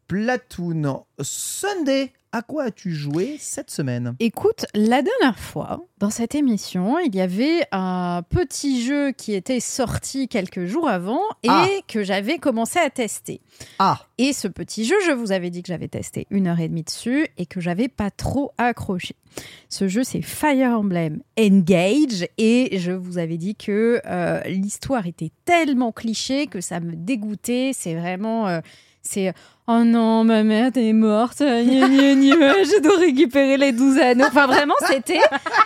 Splatoon. 0.09 1.03
Sunday, 1.21 2.11
à 2.31 2.41
quoi 2.41 2.63
as-tu 2.63 2.91
joué 2.95 3.35
cette 3.39 3.69
semaine? 3.69 4.15
Écoute, 4.19 4.65
la 4.73 5.03
dernière 5.03 5.37
fois, 5.37 5.85
dans 5.99 6.09
cette 6.09 6.33
émission, 6.33 6.97
il 6.97 7.13
y 7.15 7.21
avait 7.21 7.61
un 7.71 8.23
petit 8.27 8.83
jeu 8.83 9.11
qui 9.11 9.33
était 9.35 9.59
sorti 9.59 10.27
quelques 10.27 10.65
jours 10.65 10.87
avant 10.89 11.21
et 11.43 11.49
Ah. 11.49 11.67
que 11.87 12.03
j'avais 12.03 12.39
commencé 12.39 12.79
à 12.79 12.89
tester. 12.89 13.39
Ah, 13.77 13.99
Et 14.17 14.33
ce 14.33 14.47
petit 14.47 14.83
jeu, 14.83 14.95
je 15.05 15.11
vous 15.11 15.31
avais 15.31 15.51
dit 15.51 15.61
que 15.61 15.67
j'avais 15.67 15.87
testé 15.87 16.25
une 16.31 16.47
heure 16.47 16.59
et 16.59 16.69
demie 16.69 16.83
dessus 16.83 17.27
et 17.37 17.45
que 17.45 17.61
j'avais 17.61 17.87
pas 17.87 18.09
trop 18.09 18.51
accroché. 18.57 19.15
Ce 19.69 19.87
jeu, 19.87 20.03
c'est 20.03 20.21
Fire 20.23 20.71
Emblem 20.79 21.21
Engage 21.39 22.27
et 22.39 22.79
je 22.79 22.91
vous 22.91 23.17
avais 23.19 23.37
dit 23.37 23.55
que 23.55 24.01
euh, 24.05 24.41
l'histoire 24.45 25.05
était 25.05 25.31
tellement 25.45 25.91
cliché 25.91 26.47
que 26.47 26.61
ça 26.61 26.79
me 26.79 26.95
dégoûtait. 26.95 27.71
C'est 27.73 27.93
vraiment, 27.95 28.47
euh, 28.47 28.59
c'est 29.01 29.33
oh 29.69 29.83
non, 29.83 30.23
ma 30.23 30.43
mère 30.43 30.71
est 30.75 30.93
morte, 30.93 31.39
gna, 31.39 31.63
gna, 31.63 32.15
gna, 32.15 32.63
je 32.63 32.81
dois 32.81 32.97
récupérer 32.97 33.57
les 33.57 33.71
12 33.71 33.97
anneaux. 33.99 34.25
Enfin, 34.27 34.47
vraiment, 34.47 34.75
c'était 34.87 35.21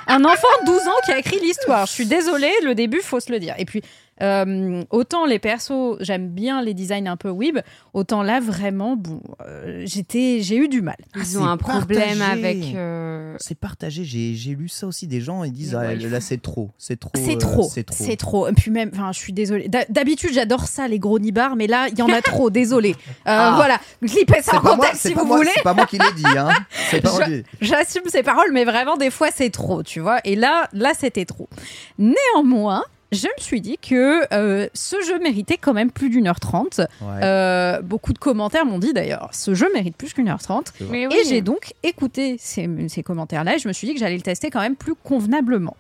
un 0.08 0.24
enfant 0.26 0.48
de 0.62 0.66
12 0.66 0.82
ans 0.88 1.00
qui 1.06 1.12
a 1.12 1.20
écrit 1.20 1.40
l'histoire. 1.40 1.86
Je 1.86 1.94
suis 1.94 2.06
désolée, 2.06 2.52
le 2.64 2.76
début, 2.76 3.02
faut 3.02 3.20
se 3.20 3.32
le 3.32 3.40
dire. 3.40 3.56
Et 3.58 3.66
puis, 3.66 3.82
euh, 4.22 4.84
autant 4.92 5.26
les 5.26 5.40
persos, 5.40 5.98
j'aime 6.00 6.30
bien 6.30 6.62
les 6.62 6.74
designs 6.74 7.08
un 7.08 7.18
peu 7.18 7.30
weeb, 7.30 7.60
autant 7.94 8.22
là, 8.24 8.40
vraiment, 8.40 8.96
bon, 8.96 9.22
euh, 9.46 9.82
j'étais, 9.86 10.40
j'ai 10.42 10.56
eu 10.58 10.68
du 10.68 10.82
mal. 10.82 10.96
Ah, 11.14 11.20
Ils 11.20 11.26
c'est 11.26 11.38
ont 11.38 11.46
un 11.46 11.58
problème 11.58 12.20
partagé. 12.20 12.46
avec. 12.48 12.76
euh, 12.76 13.36
c'est 13.40 13.58
partagé. 13.58 14.04
J'ai 14.04 14.36
j'ai 14.36 14.56
lu 14.56 14.70
ça 14.70 14.86
aussi 14.88 15.08
des 15.08 15.20
gens. 15.22 15.44
Ils 15.44 15.52
disent 15.52 15.76
ouais, 15.76 15.86
ah, 15.88 15.94
il 15.94 16.10
là 16.10 16.20
faut- 16.20 16.26
c'est 16.28 16.42
trop, 16.42 16.70
c'est 16.78 17.00
trop, 17.00 17.12
C'est 17.16 17.36
euh, 17.36 17.38
trop, 17.40 17.64
c'est 17.64 17.84
trop. 17.84 18.04
c'est 18.04 18.16
trop. 18.18 18.48
Et 18.48 18.54
puis 18.54 18.70
même, 18.72 18.92
enfin, 18.94 19.12
je 19.12 19.20
suis 19.20 19.34
désolée. 19.34 19.68
D'ha- 19.68 19.86
D'habitude, 19.90 20.32
j'adore 20.34 20.66
ça, 20.68 20.88
les 20.88 21.00
gros 21.00 21.18
nibards, 21.20 21.56
mais 21.56 21.68
là, 21.68 21.88
il 21.92 21.98
y 21.98 22.02
en 22.02 22.10
a 22.10 22.22
trop. 22.22 22.50
Désolée. 22.50 22.92
Euh, 22.92 23.14
Ah. 23.26 23.54
Voilà, 23.56 23.80
je 24.02 24.14
lis 24.16 24.26
pas 24.26 24.42
ça 24.42 24.58
en 24.58 24.62
contexte 24.62 25.08
si 25.08 25.14
vous 25.14 25.26
moi, 25.26 25.38
voulez. 25.38 25.50
c'est 25.56 25.64
pas 25.64 25.74
moi 25.74 25.86
qui 25.86 25.98
l'ai 25.98 26.12
dit. 26.16 26.24
Hein. 26.38 26.50
J'assume 27.62 28.04
ces 28.08 28.24
paroles, 28.24 28.52
mais 28.54 28.66
vraiment, 28.66 28.98
des 28.98 29.10
fois, 29.10 29.30
c'est 29.34 29.50
trop, 29.50 29.84
tu 29.84 30.00
vois. 30.00 30.20
Et 30.24 30.36
là, 30.36 30.70
là, 30.74 30.92
c'était 30.98 31.26
trop. 31.26 31.50
Néanmoins, 31.98 32.84
je 33.14 33.28
me 33.28 33.42
suis 33.42 33.62
dit 33.62 33.78
que 33.78 34.24
euh, 34.34 34.68
ce 34.74 34.96
jeu 35.06 35.20
méritait 35.20 35.58
quand 35.58 35.74
même 35.74 35.92
plus 35.92 36.10
d'une 36.10 36.28
heure 36.28 36.40
trente. 36.40 36.82
Euh, 37.04 37.82
beaucoup 37.82 38.14
de 38.14 38.18
commentaires 38.20 38.66
m'ont 38.66 38.80
dit 38.80 38.94
d'ailleurs, 38.94 39.30
ce 39.34 39.54
jeu 39.54 39.68
mérite 39.74 39.96
plus 39.96 40.14
qu'une 40.14 40.28
heure 40.30 40.42
trente. 40.42 40.74
Oui. 40.82 41.08
Et 41.12 41.24
j'ai 41.28 41.42
donc 41.42 41.74
écouté 41.84 42.36
ces, 42.40 42.70
ces 42.90 43.04
commentaires-là 43.04 43.56
et 43.56 43.60
je 43.60 43.68
me 43.68 43.74
suis 43.74 43.88
dit 43.88 43.94
que 43.94 44.00
j'allais 44.00 44.16
le 44.18 44.22
tester 44.22 44.50
quand 44.50 44.62
même 44.62 44.76
plus 44.76 44.96
convenablement. 44.96 45.78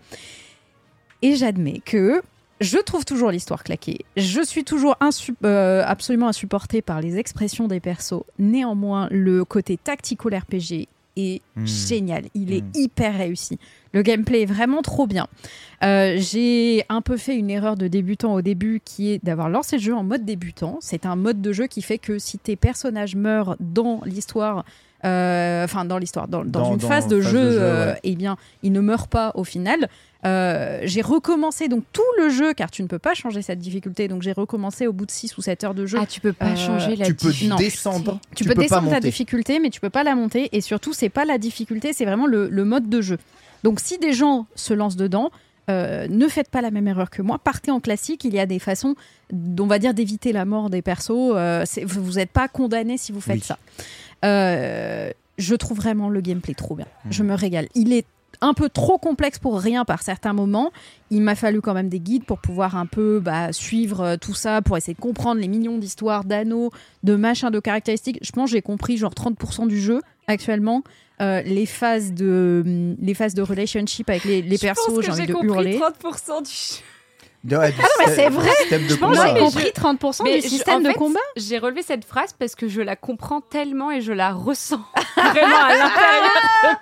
Et 1.21 1.35
j'admets 1.35 1.81
que 1.85 2.21
je 2.61 2.77
trouve 2.77 3.03
toujours 3.05 3.31
l'histoire 3.31 3.63
claquée. 3.63 4.05
Je 4.15 4.41
suis 4.41 4.63
toujours 4.63 4.95
insu- 5.01 5.33
euh, 5.43 5.83
absolument 5.85 6.27
insupportée 6.29 6.81
par 6.81 7.01
les 7.01 7.17
expressions 7.17 7.67
des 7.67 7.79
persos. 7.79 8.23
Néanmoins, 8.39 9.07
le 9.11 9.43
côté 9.43 9.77
tactical 9.77 10.35
RPG 10.35 10.87
est 11.15 11.41
Hmm. 11.56 11.65
génial. 11.65 12.23
Il 12.34 12.54
est 12.54 12.62
Hmm. 12.62 12.71
hyper 12.76 13.17
réussi. 13.17 13.60
Le 13.93 14.02
gameplay 14.02 14.41
est 14.41 14.45
vraiment 14.47 14.82
trop 14.82 15.06
bien. 15.08 15.28
Euh, 15.84 16.15
J'ai 16.17 16.84
un 16.89 17.02
peu 17.02 17.17
fait 17.17 17.36
une 17.36 17.49
erreur 17.49 17.76
de 17.76 17.88
débutant 17.88 18.34
au 18.34 18.41
début 18.41 18.82
qui 18.84 19.12
est 19.12 19.23
d'avoir 19.23 19.49
lancé 19.49 19.78
le 19.78 19.82
jeu 19.82 19.93
en 19.95 20.04
mode 20.04 20.26
débutant. 20.26 20.78
C'est 20.82 21.06
un 21.06 21.15
mode 21.15 21.41
de 21.41 21.52
jeu 21.54 21.67
qui 21.67 21.82
fait 21.82 21.97
que 21.99 22.17
si 22.19 22.38
tes 22.39 22.56
personnages 22.56 23.15
meurent 23.15 23.56
dans 23.60 24.02
l'histoire, 24.06 24.65
enfin 25.03 25.85
dans 25.85 25.97
l'histoire, 25.97 26.27
dans, 26.27 26.43
dans 26.45 26.61
Dans- 26.61 26.71
une 26.73 26.77
dans 26.77 26.87
phase 26.87 27.07
de 27.07 27.21
phase 27.21 27.31
jeu, 27.31 27.43
de 27.45 27.49
jeu, 27.51 27.57
euh, 27.61 27.93
ouais. 27.93 27.99
eh 28.03 28.15
bien, 28.15 28.37
ils 28.63 28.71
ne 28.71 28.79
meurent 28.81 29.07
pas 29.07 29.31
au 29.35 29.43
final. 29.43 29.87
Euh, 30.25 30.79
j'ai 30.83 31.01
recommencé 31.01 31.67
donc 31.67 31.83
tout 31.91 32.01
le 32.17 32.29
jeu 32.29 32.53
car 32.53 32.71
tu 32.71 32.81
ne 32.81 32.87
peux 32.87 32.99
pas 32.99 33.13
changer 33.13 33.41
cette 33.41 33.59
difficulté. 33.59 34.07
Donc 34.07 34.21
j'ai 34.21 34.31
recommencé 34.31 34.87
au 34.87 34.93
bout 34.93 35.05
de 35.05 35.11
6 35.11 35.37
ou 35.37 35.41
7 35.41 35.63
heures 35.65 35.73
de 35.73 35.85
jeu. 35.85 35.97
Ah, 36.01 36.05
tu 36.05 36.21
peux 36.21 36.31
pas 36.31 36.51
Euh, 36.51 36.55
changer 36.55 36.95
la 36.95 37.05
tu 37.07 37.13
peux 37.15 37.27
difficulté. 37.29 37.63
descendre. 37.65 38.19
Tu, 38.33 38.45
peux, 38.45 38.53
pas 38.55 38.61
descendre 38.61 38.87
ta 38.89 38.95
monter. 38.95 39.07
difficulté, 39.07 39.59
mais 39.59 39.69
tu 39.69 39.81
peux 39.81 39.89
pas 39.89 40.03
la 40.03 40.15
monter. 40.15 40.47
Et 40.55 40.61
surtout, 40.61 40.93
c'est 40.93 41.09
pas 41.09 41.25
la 41.25 41.37
difficulté, 41.37 41.91
c'est 41.91 42.05
vraiment 42.05 42.25
le, 42.27 42.47
le 42.49 42.63
mode 42.63 42.87
de 42.87 43.01
jeu. 43.01 43.17
Donc, 43.63 43.81
si 43.81 43.97
des 43.97 44.13
gens 44.13 44.45
se 44.55 44.73
lancent 44.73 44.95
dedans, 44.95 45.29
euh, 45.69 46.07
ne 46.09 46.27
faites 46.29 46.49
pas 46.49 46.61
la 46.61 46.71
même 46.71 46.87
erreur 46.87 47.09
que 47.09 47.21
moi. 47.21 47.37
Partez 47.37 47.71
en 47.71 47.79
classique. 47.81 48.23
Il 48.25 48.33
y 48.33 48.39
a 48.39 48.45
des 48.45 48.59
façons, 48.59 48.95
on 49.59 49.67
va 49.67 49.79
dire, 49.79 49.93
d'éviter 49.93 50.31
la 50.33 50.43
mort 50.45 50.69
des 50.69 50.81
persos. 50.81 51.11
Euh, 51.35 51.63
vous 51.85 52.13
n'êtes 52.13 52.31
pas 52.31 52.47
condamné 52.47 52.97
si 52.97 53.11
vous 53.11 53.21
faites 53.21 53.35
Oui. 53.35 53.41
ça. 53.41 53.57
Euh, 54.23 55.12
je 55.38 55.55
trouve 55.55 55.77
vraiment 55.77 56.09
le 56.09 56.21
gameplay 56.21 56.53
trop 56.53 56.75
bien. 56.75 56.88
Mhm. 57.05 57.12
Je 57.12 57.23
me 57.23 57.33
régale. 57.33 57.67
Il 57.75 57.93
est 57.93 58.05
un 58.41 58.53
peu 58.53 58.69
trop 58.69 58.97
complexe 58.97 59.39
pour 59.39 59.59
rien 59.59 59.86
par 59.86 60.01
certains 60.01 60.33
moments. 60.33 60.71
Il 61.12 61.21
m'a 61.21 61.36
fallu 61.36 61.62
quand 61.62 61.73
même 61.73 61.89
des 61.89 61.99
guides 61.99 62.25
pour 62.25 62.39
pouvoir 62.39 62.75
un 62.75 62.86
peu 62.86 63.19
bah, 63.19 63.53
suivre 63.53 64.01
euh, 64.01 64.17
tout 64.17 64.33
ça, 64.33 64.62
pour 64.62 64.75
essayer 64.77 64.93
de 64.93 64.99
comprendre 64.99 65.39
les 65.39 65.47
millions 65.47 65.77
d'histoires, 65.77 66.25
d'anneaux, 66.25 66.71
de 67.03 67.15
machins, 67.15 67.49
de 67.49 67.59
caractéristiques. 67.59 68.19
Je 68.21 68.31
pense 68.31 68.49
que 68.49 68.55
j'ai 68.55 68.62
compris 68.62 68.97
genre 68.97 69.13
30% 69.13 69.67
du 69.67 69.79
jeu 69.79 70.01
actuellement. 70.27 70.83
Euh, 71.21 71.41
les 71.43 71.67
phases 71.67 72.12
de 72.12 72.95
les 72.99 73.13
phases 73.13 73.36
de 73.36 73.43
relationship 73.43 74.09
avec 74.09 74.25
les, 74.25 74.41
les 74.41 74.57
persos, 74.57 74.99
j'ai 75.01 75.12
envie 75.12 75.27
de 75.27 75.33
hurler. 75.43 75.77
30% 75.77 76.43
du 76.43 76.51
jeu. 76.51 76.81
Ah 77.51 77.60
mais 77.60 77.71
système- 77.71 78.15
c'est 78.15 78.29
vrai, 78.29 78.51
Je 78.69 78.95
pense 78.95 79.17
que 79.17 79.27
j'ai 79.27 79.34
mais 79.34 79.39
compris 79.39 79.63
je- 79.75 79.82
30% 79.82 80.23
Mais 80.23 80.36
du 80.38 80.43
je- 80.43 80.47
système 80.47 80.82
de 80.84 80.88
fait, 80.89 80.93
combat. 80.93 81.19
J'ai 81.36 81.58
relevé 81.58 81.82
cette 81.84 82.06
phrase 82.06 82.34
parce 82.38 82.56
que 82.56 82.67
je 82.69 82.79
la 82.82 82.95
comprends 82.95 83.41
tellement 83.41 83.91
et 83.91 83.99
je 84.01 84.13
la 84.13 84.32
ressens 84.32 84.79
vraiment 85.17 85.58
à 85.58 85.75
l'intérieur 85.75 86.32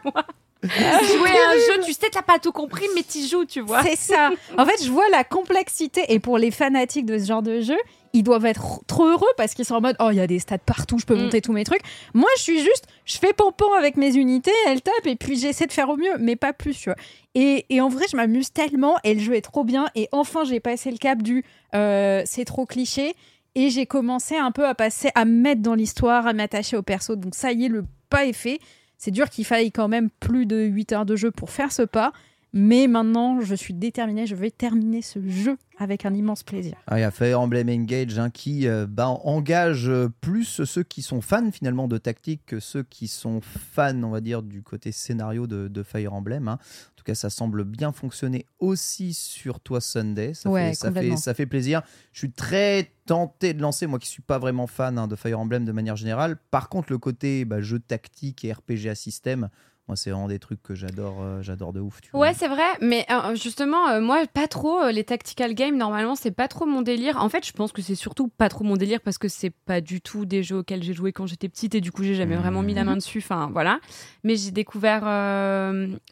de 0.05 0.11
moi. 0.13 0.25
Jouer 0.63 1.31
à 1.31 1.49
un 1.49 1.55
jeu, 1.55 1.81
tu 1.83 1.93
sais, 1.93 2.09
t'as 2.11 2.21
pas 2.21 2.37
tout 2.37 2.51
compris, 2.51 2.85
mais 2.95 3.01
tu 3.01 3.25
joues, 3.25 3.45
tu 3.45 3.61
vois. 3.61 3.81
C'est 3.81 3.95
ça. 3.97 4.29
En 4.59 4.65
fait, 4.65 4.83
je 4.85 4.91
vois 4.91 5.09
la 5.09 5.23
complexité. 5.23 6.03
Et 6.09 6.19
pour 6.19 6.37
les 6.37 6.51
fanatiques 6.51 7.07
de 7.07 7.17
ce 7.17 7.25
genre 7.25 7.41
de 7.41 7.61
jeu, 7.61 7.77
ils 8.13 8.23
doivent 8.23 8.45
être 8.45 8.81
trop 8.87 9.05
heureux 9.05 9.27
parce 9.37 9.53
qu'ils 9.53 9.65
sont 9.65 9.75
en 9.75 9.81
mode 9.81 9.95
Oh, 9.99 10.09
il 10.11 10.17
y 10.17 10.19
a 10.21 10.27
des 10.27 10.39
stats 10.39 10.57
partout, 10.57 10.97
je 10.99 11.05
peux 11.05 11.15
Mm. 11.15 11.23
monter 11.23 11.41
tous 11.41 11.53
mes 11.53 11.63
trucs. 11.63 11.81
Moi, 12.13 12.29
je 12.37 12.41
suis 12.43 12.59
juste, 12.59 12.85
je 13.05 13.17
fais 13.17 13.33
pompon 13.33 13.71
avec 13.77 13.97
mes 13.97 14.15
unités, 14.15 14.51
elles 14.67 14.81
tapent 14.81 15.05
et 15.07 15.15
puis 15.15 15.37
j'essaie 15.37 15.65
de 15.67 15.71
faire 15.73 15.89
au 15.89 15.97
mieux, 15.97 16.17
mais 16.19 16.35
pas 16.35 16.53
plus, 16.53 16.77
tu 16.77 16.89
vois. 16.89 16.97
Et, 17.35 17.65
et 17.69 17.79
en 17.81 17.89
vrai, 17.89 18.05
je 18.11 18.17
m'amuse 18.17 18.51
tellement 18.51 18.95
et 19.03 19.13
le 19.13 19.19
jeu 19.19 19.35
est 19.35 19.41
trop 19.41 19.63
bien. 19.63 19.87
Et 19.95 20.09
enfin, 20.11 20.43
j'ai 20.43 20.59
passé 20.59 20.91
le 20.91 20.97
cap 20.97 21.21
du 21.21 21.43
euh, 21.75 22.21
C'est 22.25 22.45
trop 22.45 22.65
cliché. 22.65 23.15
Et 23.55 23.69
j'ai 23.69 23.85
commencé 23.85 24.37
un 24.37 24.51
peu 24.51 24.65
à 24.65 24.75
passer, 24.75 25.09
à 25.13 25.25
me 25.25 25.31
mettre 25.33 25.61
dans 25.61 25.75
l'histoire, 25.75 26.25
à 26.25 26.31
m'attacher 26.31 26.77
au 26.77 26.81
perso. 26.83 27.17
Donc, 27.17 27.35
ça 27.35 27.51
y 27.51 27.65
est, 27.65 27.67
le 27.67 27.83
pas 28.09 28.25
est 28.25 28.31
fait. 28.33 28.59
C'est 28.97 29.11
dur 29.11 29.29
qu'il 29.29 29.45
faille 29.45 29.71
quand 29.73 29.87
même 29.89 30.09
plus 30.21 30.45
de 30.45 30.57
8 30.61 30.93
heures 30.93 31.05
de 31.05 31.15
jeu 31.17 31.31
pour 31.31 31.49
faire 31.49 31.71
ce 31.73 31.81
pas. 31.81 32.13
Mais 32.53 32.87
maintenant, 32.87 33.39
je 33.39 33.55
suis 33.55 33.73
déterminée, 33.73 34.27
je 34.27 34.35
vais 34.35 34.51
terminer 34.51 35.01
ce 35.01 35.25
jeu 35.25 35.57
avec 35.77 36.05
un 36.05 36.13
immense 36.13 36.43
plaisir. 36.43 36.75
Ah, 36.87 36.99
il 36.99 37.01
y 37.01 37.05
a 37.05 37.11
Fire 37.11 37.39
Emblem 37.39 37.69
Engage 37.69 38.19
hein, 38.19 38.29
qui 38.29 38.67
euh, 38.67 38.85
bah, 38.87 39.07
engage 39.07 39.87
euh, 39.87 40.09
plus 40.21 40.61
ceux 40.65 40.83
qui 40.83 41.01
sont 41.01 41.21
fans 41.21 41.49
finalement 41.51 41.87
de 41.87 41.97
tactique 41.97 42.41
que 42.45 42.59
ceux 42.59 42.83
qui 42.83 43.07
sont 43.07 43.39
fans, 43.41 44.03
on 44.03 44.09
va 44.09 44.19
dire, 44.21 44.43
du 44.43 44.61
côté 44.63 44.91
scénario 44.91 45.47
de, 45.47 45.69
de 45.69 45.83
Fire 45.83 46.13
Emblem. 46.13 46.49
hein. 46.49 46.59
En 46.61 46.95
tout 46.97 47.03
cas, 47.05 47.15
ça 47.15 47.29
semble 47.31 47.63
bien 47.63 47.91
fonctionner 47.93 48.45
aussi 48.59 49.13
sur 49.13 49.59
toi 49.59 49.81
Sunday. 49.81 50.33
Ça, 50.35 50.49
Ouais, 50.49 50.69
fait, 50.69 50.73
ça, 50.75 50.87
fait, 50.89 50.93
complètement. 50.93 51.17
ça 51.17 51.33
fait 51.33 51.45
plaisir. 51.47 51.81
Je 52.13 52.19
suis 52.19 52.31
très 52.31 52.91
tenté 53.07 53.53
de 53.55 53.61
lancer, 53.61 53.87
moi 53.87 53.97
qui 53.97 54.07
suis 54.09 54.21
pas 54.21 54.37
vraiment 54.37 54.67
fan 54.67 54.99
hein, 54.99 55.07
de 55.07 55.15
Fire 55.15 55.39
Emblem 55.39 55.65
de 55.65 55.71
manière 55.71 55.95
générale. 55.95 56.37
Par 56.51 56.69
contre, 56.69 56.91
le 56.91 56.99
côté 56.99 57.43
bah, 57.45 57.59
jeu 57.61 57.79
tactique 57.79 58.45
et 58.45 58.51
RPG 58.53 58.87
à 58.87 58.93
système, 58.95 59.49
moi, 59.87 59.95
c'est 59.95 60.11
vraiment 60.11 60.27
des 60.27 60.39
trucs 60.39 60.61
que 60.61 60.75
j'adore, 60.75 61.21
euh, 61.21 61.41
j'adore 61.41 61.73
de 61.73 61.79
ouf. 61.79 62.01
Tu. 62.01 62.15
Ouais, 62.15 62.33
c'est 62.33 62.47
vrai, 62.47 62.67
mais 62.81 63.05
euh, 63.09 63.35
justement, 63.35 63.89
euh, 63.89 63.99
moi, 63.99 64.25
pas 64.27 64.47
trop. 64.47 64.87
les 64.89 65.03
tactical 65.03 65.53
games, 65.53 65.75
normalement, 65.75 66.15
c'est 66.15 66.31
pas 66.31 66.47
trop 66.47 66.65
mon 66.65 66.81
délire. 66.81 67.17
En 67.17 67.29
fait, 67.29 67.45
je 67.45 67.51
pense 67.51 67.71
que 67.71 67.81
c'est 67.81 67.95
surtout 67.95 68.27
pas 68.27 68.47
trop 68.47 68.63
mon 68.63 68.77
délire 68.77 69.01
parce 69.01 69.17
que 69.17 69.27
c'est 69.27 69.49
pas 69.49 69.81
du 69.81 69.99
tout 69.99 70.25
des 70.25 70.43
jeux 70.43 70.57
auxquels 70.57 70.83
j'ai 70.83 70.93
joué 70.93 71.11
quand 71.11 71.25
j'étais 71.25 71.49
petite 71.49 71.75
et 71.75 71.81
du 71.81 71.91
coup, 71.91 72.03
j'ai 72.03 72.15
jamais 72.15 72.35
vraiment 72.35 72.61
mis 72.61 72.73
la 72.73 72.83
main 72.83 72.95
dessus. 72.95 73.19
Enfin, 73.19 73.49
voilà. 73.51 73.79
Mais 74.23 74.35
j'ai 74.35 74.51
découvert 74.51 75.01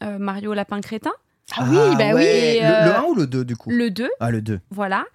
Mario 0.02 0.54
Lapin 0.54 0.82
Crétin, 0.82 1.14
Ah 1.58 1.66
oui, 1.68 1.96
bah 1.98 2.12
oui. 2.16 2.24
Et, 2.24 2.60
Le, 2.62 2.68
le 2.68 2.92
euh, 2.92 2.98
1 3.00 3.04
ou 3.04 3.16
le 3.16 3.28
2 3.28 3.46
du 3.46 3.56
coup 3.56 3.70
le 3.70 3.90
2. 3.90 4.10
Ah, 4.20 4.32
le 4.32 4.42
2. 4.42 4.60
Voilà. 4.70 5.06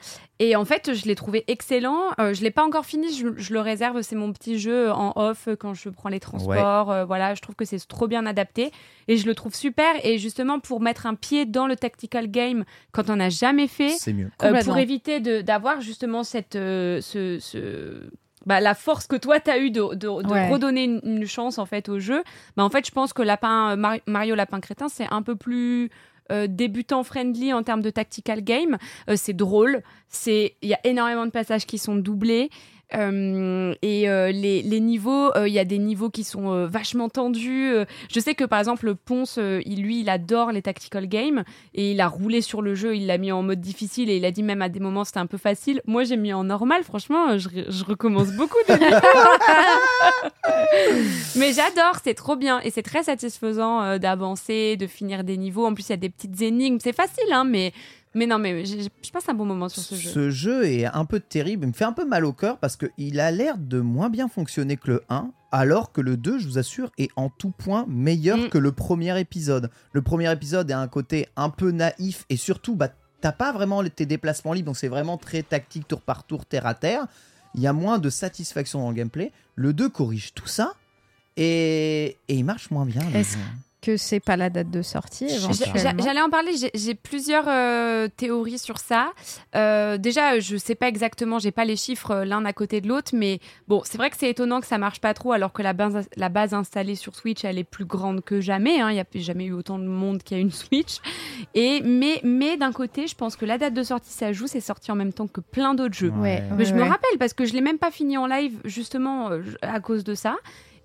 Et 0.40 0.56
en 0.56 0.64
fait, 0.64 0.92
je 0.94 1.04
l'ai 1.06 1.14
trouvé 1.14 1.44
excellent. 1.46 2.00
Euh, 2.20 2.34
je 2.34 2.42
l'ai 2.42 2.50
pas 2.50 2.64
encore 2.64 2.84
fini. 2.84 3.14
Je, 3.14 3.28
je 3.36 3.52
le 3.54 3.60
réserve. 3.60 4.02
C'est 4.02 4.16
mon 4.16 4.32
petit 4.32 4.58
jeu 4.58 4.90
en 4.90 5.12
off 5.16 5.46
euh, 5.46 5.54
quand 5.56 5.74
je 5.74 5.88
prends 5.90 6.08
les 6.08 6.18
transports. 6.20 6.90
Euh, 6.90 7.04
voilà. 7.04 7.34
Je 7.34 7.40
trouve 7.40 7.54
que 7.54 7.64
c'est 7.64 7.78
trop 7.86 8.08
bien 8.08 8.26
adapté 8.26 8.72
et 9.06 9.16
je 9.16 9.26
le 9.26 9.34
trouve 9.34 9.54
super. 9.54 9.86
Et 10.04 10.18
justement, 10.18 10.58
pour 10.58 10.80
mettre 10.80 11.06
un 11.06 11.14
pied 11.14 11.46
dans 11.46 11.66
le 11.68 11.76
tactical 11.76 12.28
game 12.28 12.64
quand 12.92 13.10
on 13.10 13.16
n'a 13.16 13.28
jamais 13.30 13.68
fait, 13.68 13.90
C'est 13.90 14.12
mieux. 14.12 14.30
euh, 14.42 14.60
pour 14.64 14.76
éviter 14.78 15.20
d'avoir 15.42 15.80
justement 15.80 16.24
cette 16.24 16.56
euh, 16.56 17.00
ce, 17.00 17.38
ce- 17.38 18.10
bah, 18.44 18.60
la 18.60 18.74
force 18.74 19.06
que 19.06 19.16
toi 19.16 19.40
t'as 19.40 19.58
eu 19.58 19.70
de, 19.70 19.94
de- 19.94 19.96
de 20.22 20.28
Ouais. 20.28 20.50
redonner 20.50 20.84
une, 20.84 21.00
une 21.04 21.26
chance 21.26 21.58
en 21.58 21.64
fait 21.64 21.88
au 21.88 21.98
jeu. 22.00 22.22
Bah, 22.56 22.64
en 22.64 22.68
fait, 22.70 22.84
je 22.86 22.90
pense 22.92 23.12
que 23.12 23.22
Lapin, 23.22 23.76
Mar- 23.76 23.98
Mario 24.06 24.34
Lapin 24.34 24.60
Crétin, 24.60 24.88
c'est 24.88 25.06
un 25.10 25.22
peu 25.22 25.36
plus 25.36 25.90
euh, 26.32 26.46
débutant 26.48 27.02
friendly 27.04 27.52
en 27.52 27.62
termes 27.62 27.82
de 27.82 27.90
tactical 27.90 28.42
game. 28.42 28.78
Euh, 29.08 29.16
c'est 29.16 29.32
drôle, 29.34 29.82
c'est 30.08 30.56
il 30.62 30.68
y 30.68 30.74
a 30.74 30.80
énormément 30.84 31.26
de 31.26 31.30
passages 31.30 31.66
qui 31.66 31.78
sont 31.78 31.96
doublés. 31.96 32.50
Euh, 32.94 33.74
et 33.82 34.08
euh, 34.08 34.30
les, 34.30 34.62
les 34.62 34.80
niveaux, 34.80 35.34
euh, 35.36 35.48
il 35.48 35.54
y 35.54 35.58
a 35.58 35.64
des 35.64 35.78
niveaux 35.78 36.10
qui 36.10 36.24
sont 36.24 36.66
vachement 36.66 37.08
tendus. 37.08 37.74
Je 38.10 38.20
sais 38.20 38.34
que 38.34 38.44
par 38.44 38.58
exemple, 38.58 38.94
Ponce, 38.94 39.38
il, 39.38 39.82
lui, 39.82 40.00
il 40.00 40.08
adore 40.08 40.52
les 40.52 40.62
tactical 40.62 41.06
games 41.06 41.44
et 41.74 41.92
il 41.92 42.00
a 42.00 42.08
roulé 42.08 42.40
sur 42.40 42.62
le 42.62 42.74
jeu, 42.74 42.96
il 42.96 43.06
l'a 43.06 43.18
mis 43.18 43.32
en 43.32 43.42
mode 43.42 43.60
difficile 43.60 44.10
et 44.10 44.16
il 44.16 44.24
a 44.24 44.30
dit 44.30 44.42
même 44.42 44.62
à 44.62 44.68
des 44.68 44.80
moments 44.80 45.04
c'était 45.04 45.18
un 45.18 45.26
peu 45.26 45.38
facile. 45.38 45.82
Moi 45.86 46.04
j'ai 46.04 46.16
mis 46.16 46.32
en 46.32 46.44
normal, 46.44 46.84
franchement, 46.84 47.38
je, 47.38 47.48
recommence 47.84 48.32
beaucoup 48.32 48.56
de 48.68 48.74
Mais 51.38 51.52
j'adore, 51.52 51.96
c'est 52.02 52.14
trop 52.14 52.36
bien 52.36 52.60
et 52.60 52.70
c'est 52.70 52.82
très 52.82 53.02
satisfaisant 53.02 53.98
d'avancer, 53.98 54.76
de 54.76 54.86
finir 54.86 55.24
des 55.24 55.36
niveaux. 55.36 55.66
En 55.66 55.74
plus, 55.74 55.88
il 55.88 55.90
y 55.90 55.94
a 55.94 55.98
des 55.98 56.08
petites 56.08 56.40
énigmes, 56.40 56.78
c'est 56.80 56.94
facile, 56.94 57.32
hein, 57.32 57.44
mais, 57.44 57.72
mais 58.14 58.26
non, 58.26 58.38
mais 58.38 58.64
je 58.64 59.10
passe 59.12 59.28
un 59.28 59.34
bon 59.34 59.44
moment 59.44 59.68
sur 59.68 59.82
ce 59.82 59.94
jeu. 59.94 60.10
Ce 60.10 60.30
jeu 60.30 60.64
est 60.66 60.84
un 60.86 61.04
peu 61.04 61.20
terrible, 61.20 61.64
il 61.64 61.68
me 61.68 61.72
fait 61.72 61.84
un 61.84 61.92
peu 61.92 62.04
mal 62.06 62.24
au 62.24 62.32
cœur 62.32 62.58
parce 62.58 62.76
qu'il 62.76 63.20
a 63.20 63.30
l'air 63.30 63.58
de 63.58 63.80
moins 63.80 64.10
bien 64.10 64.28
fonctionner 64.28 64.76
que 64.76 64.90
le 64.90 65.02
1, 65.08 65.30
alors 65.52 65.92
que 65.92 66.00
le 66.00 66.16
2, 66.16 66.38
je 66.38 66.46
vous 66.46 66.58
assure, 66.58 66.90
est 66.98 67.10
en 67.16 67.28
tout 67.30 67.50
point 67.50 67.84
meilleur 67.88 68.38
Mm. 68.38 68.48
que 68.48 68.58
le 68.58 68.72
premier 68.72 69.18
épisode. 69.20 69.70
Le 69.92 70.02
premier 70.02 70.30
épisode 70.32 70.70
a 70.72 70.78
un 70.80 70.88
côté 70.88 71.28
un 71.36 71.50
peu 71.50 71.70
naïf 71.70 72.24
et 72.28 72.36
surtout, 72.36 72.74
bah, 72.74 72.88
t'as 73.20 73.32
pas 73.32 73.52
vraiment 73.52 73.82
tes 73.84 74.06
déplacements 74.06 74.52
libres, 74.52 74.66
donc 74.66 74.76
c'est 74.76 74.88
vraiment 74.88 75.16
très 75.16 75.42
tactique, 75.42 75.86
tour 75.88 76.00
par 76.00 76.24
tour, 76.24 76.44
terre 76.46 76.66
à 76.66 76.74
terre. 76.74 77.06
Il 77.54 77.60
y 77.60 77.66
a 77.68 77.72
moins 77.72 77.98
de 77.98 78.10
satisfaction 78.10 78.80
dans 78.80 78.88
le 78.90 78.96
gameplay. 78.96 79.30
Le 79.54 79.72
2 79.72 79.88
corrige 79.88 80.34
tout 80.34 80.48
ça 80.48 80.74
et, 81.36 82.16
et 82.28 82.34
il 82.34 82.44
marche 82.44 82.70
moins 82.70 82.84
bien. 82.86 83.02
Est-ce. 83.14 83.36
Que 83.84 83.96
c'est 83.98 84.20
pas 84.20 84.36
la 84.36 84.48
date 84.48 84.70
de 84.70 84.80
sortie. 84.80 85.28
J'allais 86.02 86.20
en 86.22 86.30
parler, 86.30 86.52
j'ai- 86.74 86.94
plusieurs 86.94 87.44
euh, 87.48 88.08
théories 88.16 88.58
sur 88.58 88.78
ça. 88.78 89.12
Euh, 89.54 89.98
déjà, 89.98 90.38
je 90.40 90.56
sais 90.56 90.74
pas 90.74 90.88
exactement, 90.88 91.38
j'ai 91.38 91.50
pas 91.50 91.64
les 91.66 91.76
chiffres 91.76 92.10
euh, 92.12 92.24
l'un 92.24 92.44
à 92.46 92.52
côté 92.54 92.80
de 92.80 92.88
l'autre, 92.88 93.10
mais 93.14 93.40
bon, 93.68 93.82
c'est 93.84 93.98
vrai 93.98 94.08
que 94.08 94.16
c'est 94.16 94.30
étonnant 94.30 94.60
que 94.60 94.66
ça 94.66 94.78
marche 94.78 95.00
pas 95.00 95.12
trop 95.12 95.32
alors 95.32 95.52
que 95.52 95.60
la 95.62 95.74
base, 95.74 96.08
la 96.16 96.28
base 96.30 96.54
installée 96.54 96.94
sur 96.94 97.14
Switch, 97.14 97.44
elle 97.44 97.58
est 97.58 97.64
plus 97.64 97.84
grande 97.84 98.22
que 98.24 98.40
jamais. 98.40 98.80
hein. 98.80 98.90
Il 98.90 98.96
y 98.96 99.00
a 99.00 99.04
jamais 99.16 99.44
eu 99.44 99.52
autant 99.52 99.78
de 99.78 99.84
monde 99.84 100.22
qui 100.22 100.34
a 100.34 100.38
une 100.38 100.50
Switch. 100.50 100.96
Et, 101.54 101.82
mais 101.82 102.20
mais 102.24 102.56
d'un 102.56 102.72
côté, 102.72 103.06
je 103.06 103.14
pense 103.14 103.36
que 103.36 103.44
la 103.44 103.58
date 103.58 103.74
de 103.74 103.82
sortie, 103.82 104.12
ça 104.12 104.32
joue, 104.32 104.46
c'est 104.46 104.60
sorti 104.60 104.90
en 104.92 104.96
même 104.96 105.12
temps 105.12 105.26
que 105.26 105.40
plein 105.42 105.74
d'autres 105.74 105.94
jeux. 105.94 106.12
Ouais, 106.20 106.42
Mais 106.52 106.56
ouais, 106.58 106.64
je 106.64 106.72
me 106.74 106.82
rappelle 106.82 107.18
parce 107.18 107.34
que 107.34 107.44
je 107.44 107.52
l'ai 107.52 107.60
même 107.60 107.78
pas 107.78 107.90
fini 107.90 108.16
en 108.16 108.26
live 108.26 108.58
justement 108.64 109.30
euh, 109.30 109.42
à 109.62 109.80
cause 109.80 110.04
de 110.04 110.14
ça. 110.14 110.36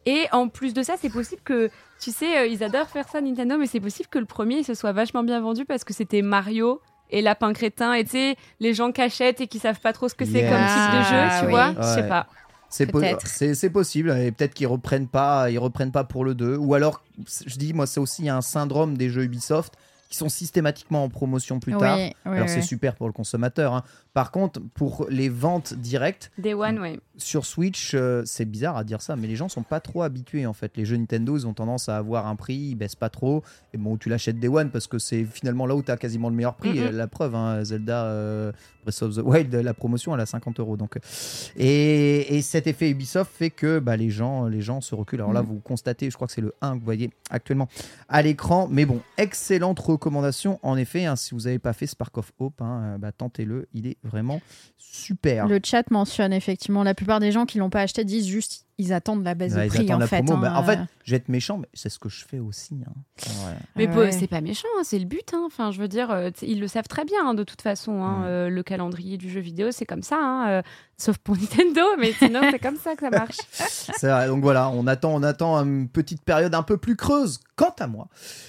Et 0.06 0.26
en 0.32 0.48
plus 0.48 0.74
de 0.74 0.82
ça, 0.84 0.94
c'est 1.00 1.10
possible 1.10 1.42
que, 1.44 1.70
tu 2.00 2.12
sais, 2.12 2.38
euh, 2.40 2.48
ils 2.48 2.64
adorent 2.64 2.88
faire 2.90 3.08
ça 3.10 3.22
Nintendo, 3.22 3.58
mais 3.58 3.68
c'est 3.68 3.80
possible 3.80 4.08
que 4.10 4.20
le 4.20 4.26
premier 4.26 4.60
il 4.60 4.64
se 4.66 4.74
soit 4.74 4.92
vachement 4.94 5.24
bien 5.24 5.40
vendu 5.42 5.66
parce 5.66 5.84
que 5.84 5.94
c'était 5.94 6.22
Mario 6.22 6.82
et 7.12 7.22
Lapin 7.22 7.54
Crétin 7.54 7.94
et 7.94 8.04
tu 8.04 8.12
sais, 8.12 8.36
les 8.60 8.74
gens 8.74 8.92
cachètent 8.92 9.42
et 9.42 9.48
qui 9.48 9.60
savent 9.60 9.80
pas 9.80 9.94
trop 9.94 10.08
ce 10.10 10.16
que 10.16 10.26
c'est 10.26 10.42
comme 10.42 10.58
type 10.58 11.00
de 11.00 11.04
jeu, 11.04 11.16
Ah, 11.20 11.38
tu 11.40 11.46
oui. 11.48 11.52
vois. 11.52 11.74
Je 11.78 11.88
sais 11.96 12.02
Ouais. 12.02 12.08
pas. 12.08 12.28
C'est 12.72 12.86
po- 12.86 13.00
Peut-être. 13.00 13.26
c'est 13.26 13.56
c'est 13.56 13.72
possible 13.72 14.12
et 14.12 14.32
peut-être 14.32 14.54
qu'ils 14.54 14.68
reprennent 14.68 15.08
pas 15.08 15.50
ils 15.50 15.58
reprennent 15.58 15.92
pas 15.92 16.04
pour 16.04 16.24
le 16.24 16.36
2 16.36 16.56
ou 16.56 16.76
alors 16.76 17.02
je 17.48 17.56
dis 17.58 17.74
moi 17.74 17.88
c'est 17.88 18.00
aussi 18.00 18.30
un 18.30 18.42
syndrome 18.42 18.96
des 18.96 19.10
jeux 19.10 19.24
Ubisoft 19.24 19.74
qui 20.10 20.18
sont 20.18 20.28
systématiquement 20.30 21.04
en 21.04 21.10
promotion 21.10 21.60
plus 21.60 21.74
Oui, 21.76 21.80
tard. 21.80 21.98
oui, 21.98 22.14
Alors 22.26 22.48
oui. 22.48 22.52
c'est 22.54 22.62
super 22.64 22.96
pour 22.96 23.06
le 23.08 23.14
consommateur. 23.14 23.74
hein. 23.76 23.84
Par 24.14 24.32
contre, 24.32 24.60
pour 24.74 25.06
les 25.10 25.30
ventes 25.30 25.76
directes 25.76 26.32
Day 26.40 26.56
One, 26.56 26.80
ouais. 26.80 27.00
sur 27.16 27.46
Switch, 27.46 27.92
euh, 27.94 28.24
c'est 28.26 28.46
bizarre 28.46 28.76
à 28.76 28.84
dire 28.84 29.02
ça, 29.04 29.16
mais 29.16 29.28
les 29.28 29.36
gens 29.36 29.50
sont 29.50 29.62
pas 29.62 29.80
trop 29.80 30.02
habitués 30.02 30.48
en 30.48 30.54
fait. 30.54 30.76
Les 30.78 30.84
jeux 30.86 30.98
Nintendo, 30.98 31.38
ils 31.38 31.46
ont 31.46 31.54
tendance 31.54 31.90
à 31.90 31.98
avoir 31.98 32.26
un 32.26 32.36
prix, 32.36 32.56
ils 32.56 32.76
baissent 32.76 32.96
pas 32.96 33.10
trop. 33.10 33.44
Et 33.74 33.78
bon, 33.78 33.98
tu 33.98 34.10
l'achètes 34.10 34.40
Day 34.40 34.48
One 34.48 34.72
parce 34.72 34.88
que 34.88 34.98
c'est 34.98 35.26
finalement 35.26 35.68
là 35.68 35.76
où 35.76 35.84
tu 35.84 35.92
as 35.92 35.98
quasiment 35.98 36.30
le 36.30 36.36
meilleur 36.36 36.56
prix. 36.56 36.72
Mhm. 36.80 36.88
Euh, 36.88 36.92
La 36.92 37.08
preuve, 37.08 37.36
hein, 37.36 37.64
Zelda 37.64 38.06
euh, 38.06 38.52
Breath 38.84 39.04
of 39.04 39.16
the 39.16 39.22
Wild, 39.24 39.54
la 39.54 39.74
promotion, 39.76 40.16
elle 40.16 40.22
a 40.22 40.26
50 40.26 40.60
euros. 40.60 40.76
Donc, 40.76 40.98
et, 41.56 42.36
et 42.36 42.42
cet 42.42 42.68
effet 42.68 42.90
Ubisoft 42.90 43.32
fait 43.32 43.50
que 43.52 43.80
bah, 43.80 43.96
les, 43.96 44.10
gens, 44.10 44.48
les 44.48 44.62
gens 44.62 44.82
se 44.82 44.96
reculent. 44.96 45.20
Alors 45.22 45.34
là, 45.34 45.42
Mhm. 45.44 45.48
vous 45.50 45.60
constatez, 45.60 46.10
je 46.10 46.16
crois 46.16 46.28
que 46.28 46.34
c'est 46.34 46.42
le 46.42 46.54
1 46.62 46.74
que 46.74 46.80
vous 46.80 46.86
voyez 46.86 47.12
actuellement 47.30 47.68
à 48.08 48.22
l'écran. 48.22 48.68
Mais 48.72 48.86
bon, 48.86 49.00
excellente 49.18 49.80
recommandation 50.00 50.60
en 50.64 50.78
effet. 50.78 51.06
hein, 51.06 51.16
si 51.16 51.34
vous 51.36 51.42
n'avez 51.42 51.60
pas 51.60 51.74
fait 51.74 51.88
Spark 51.88 52.18
of 52.18 52.32
Hope, 52.40 52.62
hein, 52.62 52.96
euh, 52.96 52.98
bah, 52.98 53.12
tentez-le. 53.12 53.68
Il 53.74 53.88
est 53.88 53.98
vraiment 54.04 54.42
super. 54.78 55.48
Le 55.48 55.60
chat 55.64 55.90
mentionne 55.92 56.34
effectivement, 56.34 56.84
la 56.84 56.96
plupart 56.96 57.20
des 57.20 57.32
gens 57.32 57.46
qui 57.46 57.58
l'ont 57.58 57.70
pas 57.70 57.82
acheté 57.82 58.04
disent 58.06 58.28
juste 58.28 58.66
ils 58.80 58.94
attendent 58.94 59.24
la 59.24 59.36
baisse 59.36 59.54
Ouais, 59.54 59.66
de 59.66 59.70
prix 59.70 59.94
en 59.94 60.00
la 60.00 60.08
fait. 60.08 60.24
promo. 60.24 60.34
hein, 60.34 60.42
Bah, 60.42 60.58
en 60.58 60.64
fait, 60.64 60.80
je 61.04 61.12
vais 61.12 61.18
être 61.18 61.30
méchant, 61.30 61.58
mais 61.60 61.68
c'est 61.76 61.90
ce 61.90 62.00
que 62.00 62.10
je 62.10 62.26
fais 62.26 62.40
aussi. 62.40 62.80
hein. 62.88 62.94
Ouais. 63.46 63.56
Mais 63.76 63.88
Ah 63.92 63.98
ouais. 63.98 64.12
c'est 64.12 64.26
pas 64.28 64.42
méchant, 64.42 64.68
hein, 64.78 64.82
c'est 64.84 64.98
le 64.98 65.06
but. 65.06 65.34
hein. 65.34 65.44
Enfin, 65.46 65.70
je 65.72 65.80
veux 65.80 65.88
dire, 65.88 66.10
euh, 66.10 66.32
ils 66.42 66.60
le 66.60 66.68
savent 66.68 66.88
très 66.88 67.06
bien 67.06 67.20
hein, 67.28 67.34
de 67.36 67.44
toute 67.44 67.62
façon. 67.62 68.02
hein, 68.04 68.22
Mm. 68.22 68.26
euh, 68.26 68.50
le 68.50 68.64
calendrier 68.64 69.18
du 69.18 69.30
jeu 69.30 69.40
vidéo, 69.42 69.72
c'est 69.72 69.86
comme 69.86 70.02
ça. 70.04 70.18
hein, 70.20 70.50
euh, 70.50 70.62
sauf 70.98 71.18
pour 71.20 71.36
Nintendo, 71.38 71.82
mais 72.00 72.14
sinon, 72.14 72.42
c'est 72.52 72.60
comme 72.60 72.78
ça 72.78 72.96
que 72.96 73.02
ça 73.02 73.10
marche. 73.10 73.38
C'est 74.00 74.08
vrai, 74.10 74.28
donc 74.28 74.42
voilà, 74.42 74.70
on 74.70 74.88
attend, 74.88 75.14
on 75.14 75.24
attend 75.24 75.58
une 75.58 75.90
petite 75.90 76.24
période 76.24 76.56
un 76.56 76.64
peu 76.64 76.78
plus 76.78 76.96
creuse. 76.96 77.40
Quant 77.58 77.76
à 77.80 77.88
moi, 77.88 78.08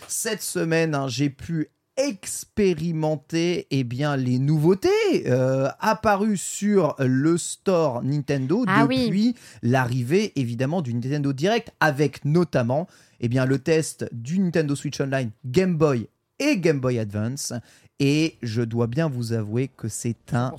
cette 0.08 0.42
semaine, 0.42 0.94
hein, 0.94 1.08
j'ai 1.08 1.28
pu 1.30 1.68
expérimenter 2.00 3.66
eh 3.70 3.84
bien, 3.84 4.16
les 4.16 4.38
nouveautés 4.38 4.88
euh, 5.26 5.68
apparues 5.80 6.38
sur 6.38 6.96
le 6.98 7.36
store 7.36 8.02
Nintendo 8.02 8.64
Ah 8.66 8.86
oui. 8.88 9.06
depuis 9.06 9.34
l'arrivée 9.62 10.32
évidemment 10.36 10.80
du 10.80 10.94
Nintendo 10.94 11.32
Direct 11.32 11.72
avec 11.78 12.24
notamment 12.24 12.86
eh 13.20 13.28
bien, 13.28 13.44
le 13.44 13.58
test 13.58 14.08
du 14.12 14.38
Nintendo 14.38 14.74
Switch 14.74 14.98
Online 15.00 15.30
Game 15.44 15.76
Boy 15.76 16.08
et 16.38 16.58
Game 16.58 16.80
Boy 16.80 16.98
Advance 16.98 17.52
et 17.98 18.38
je 18.40 18.62
dois 18.62 18.86
bien 18.86 19.08
vous 19.08 19.34
avouer 19.34 19.68
que 19.68 19.88
c'est 19.88 20.32
un 20.32 20.54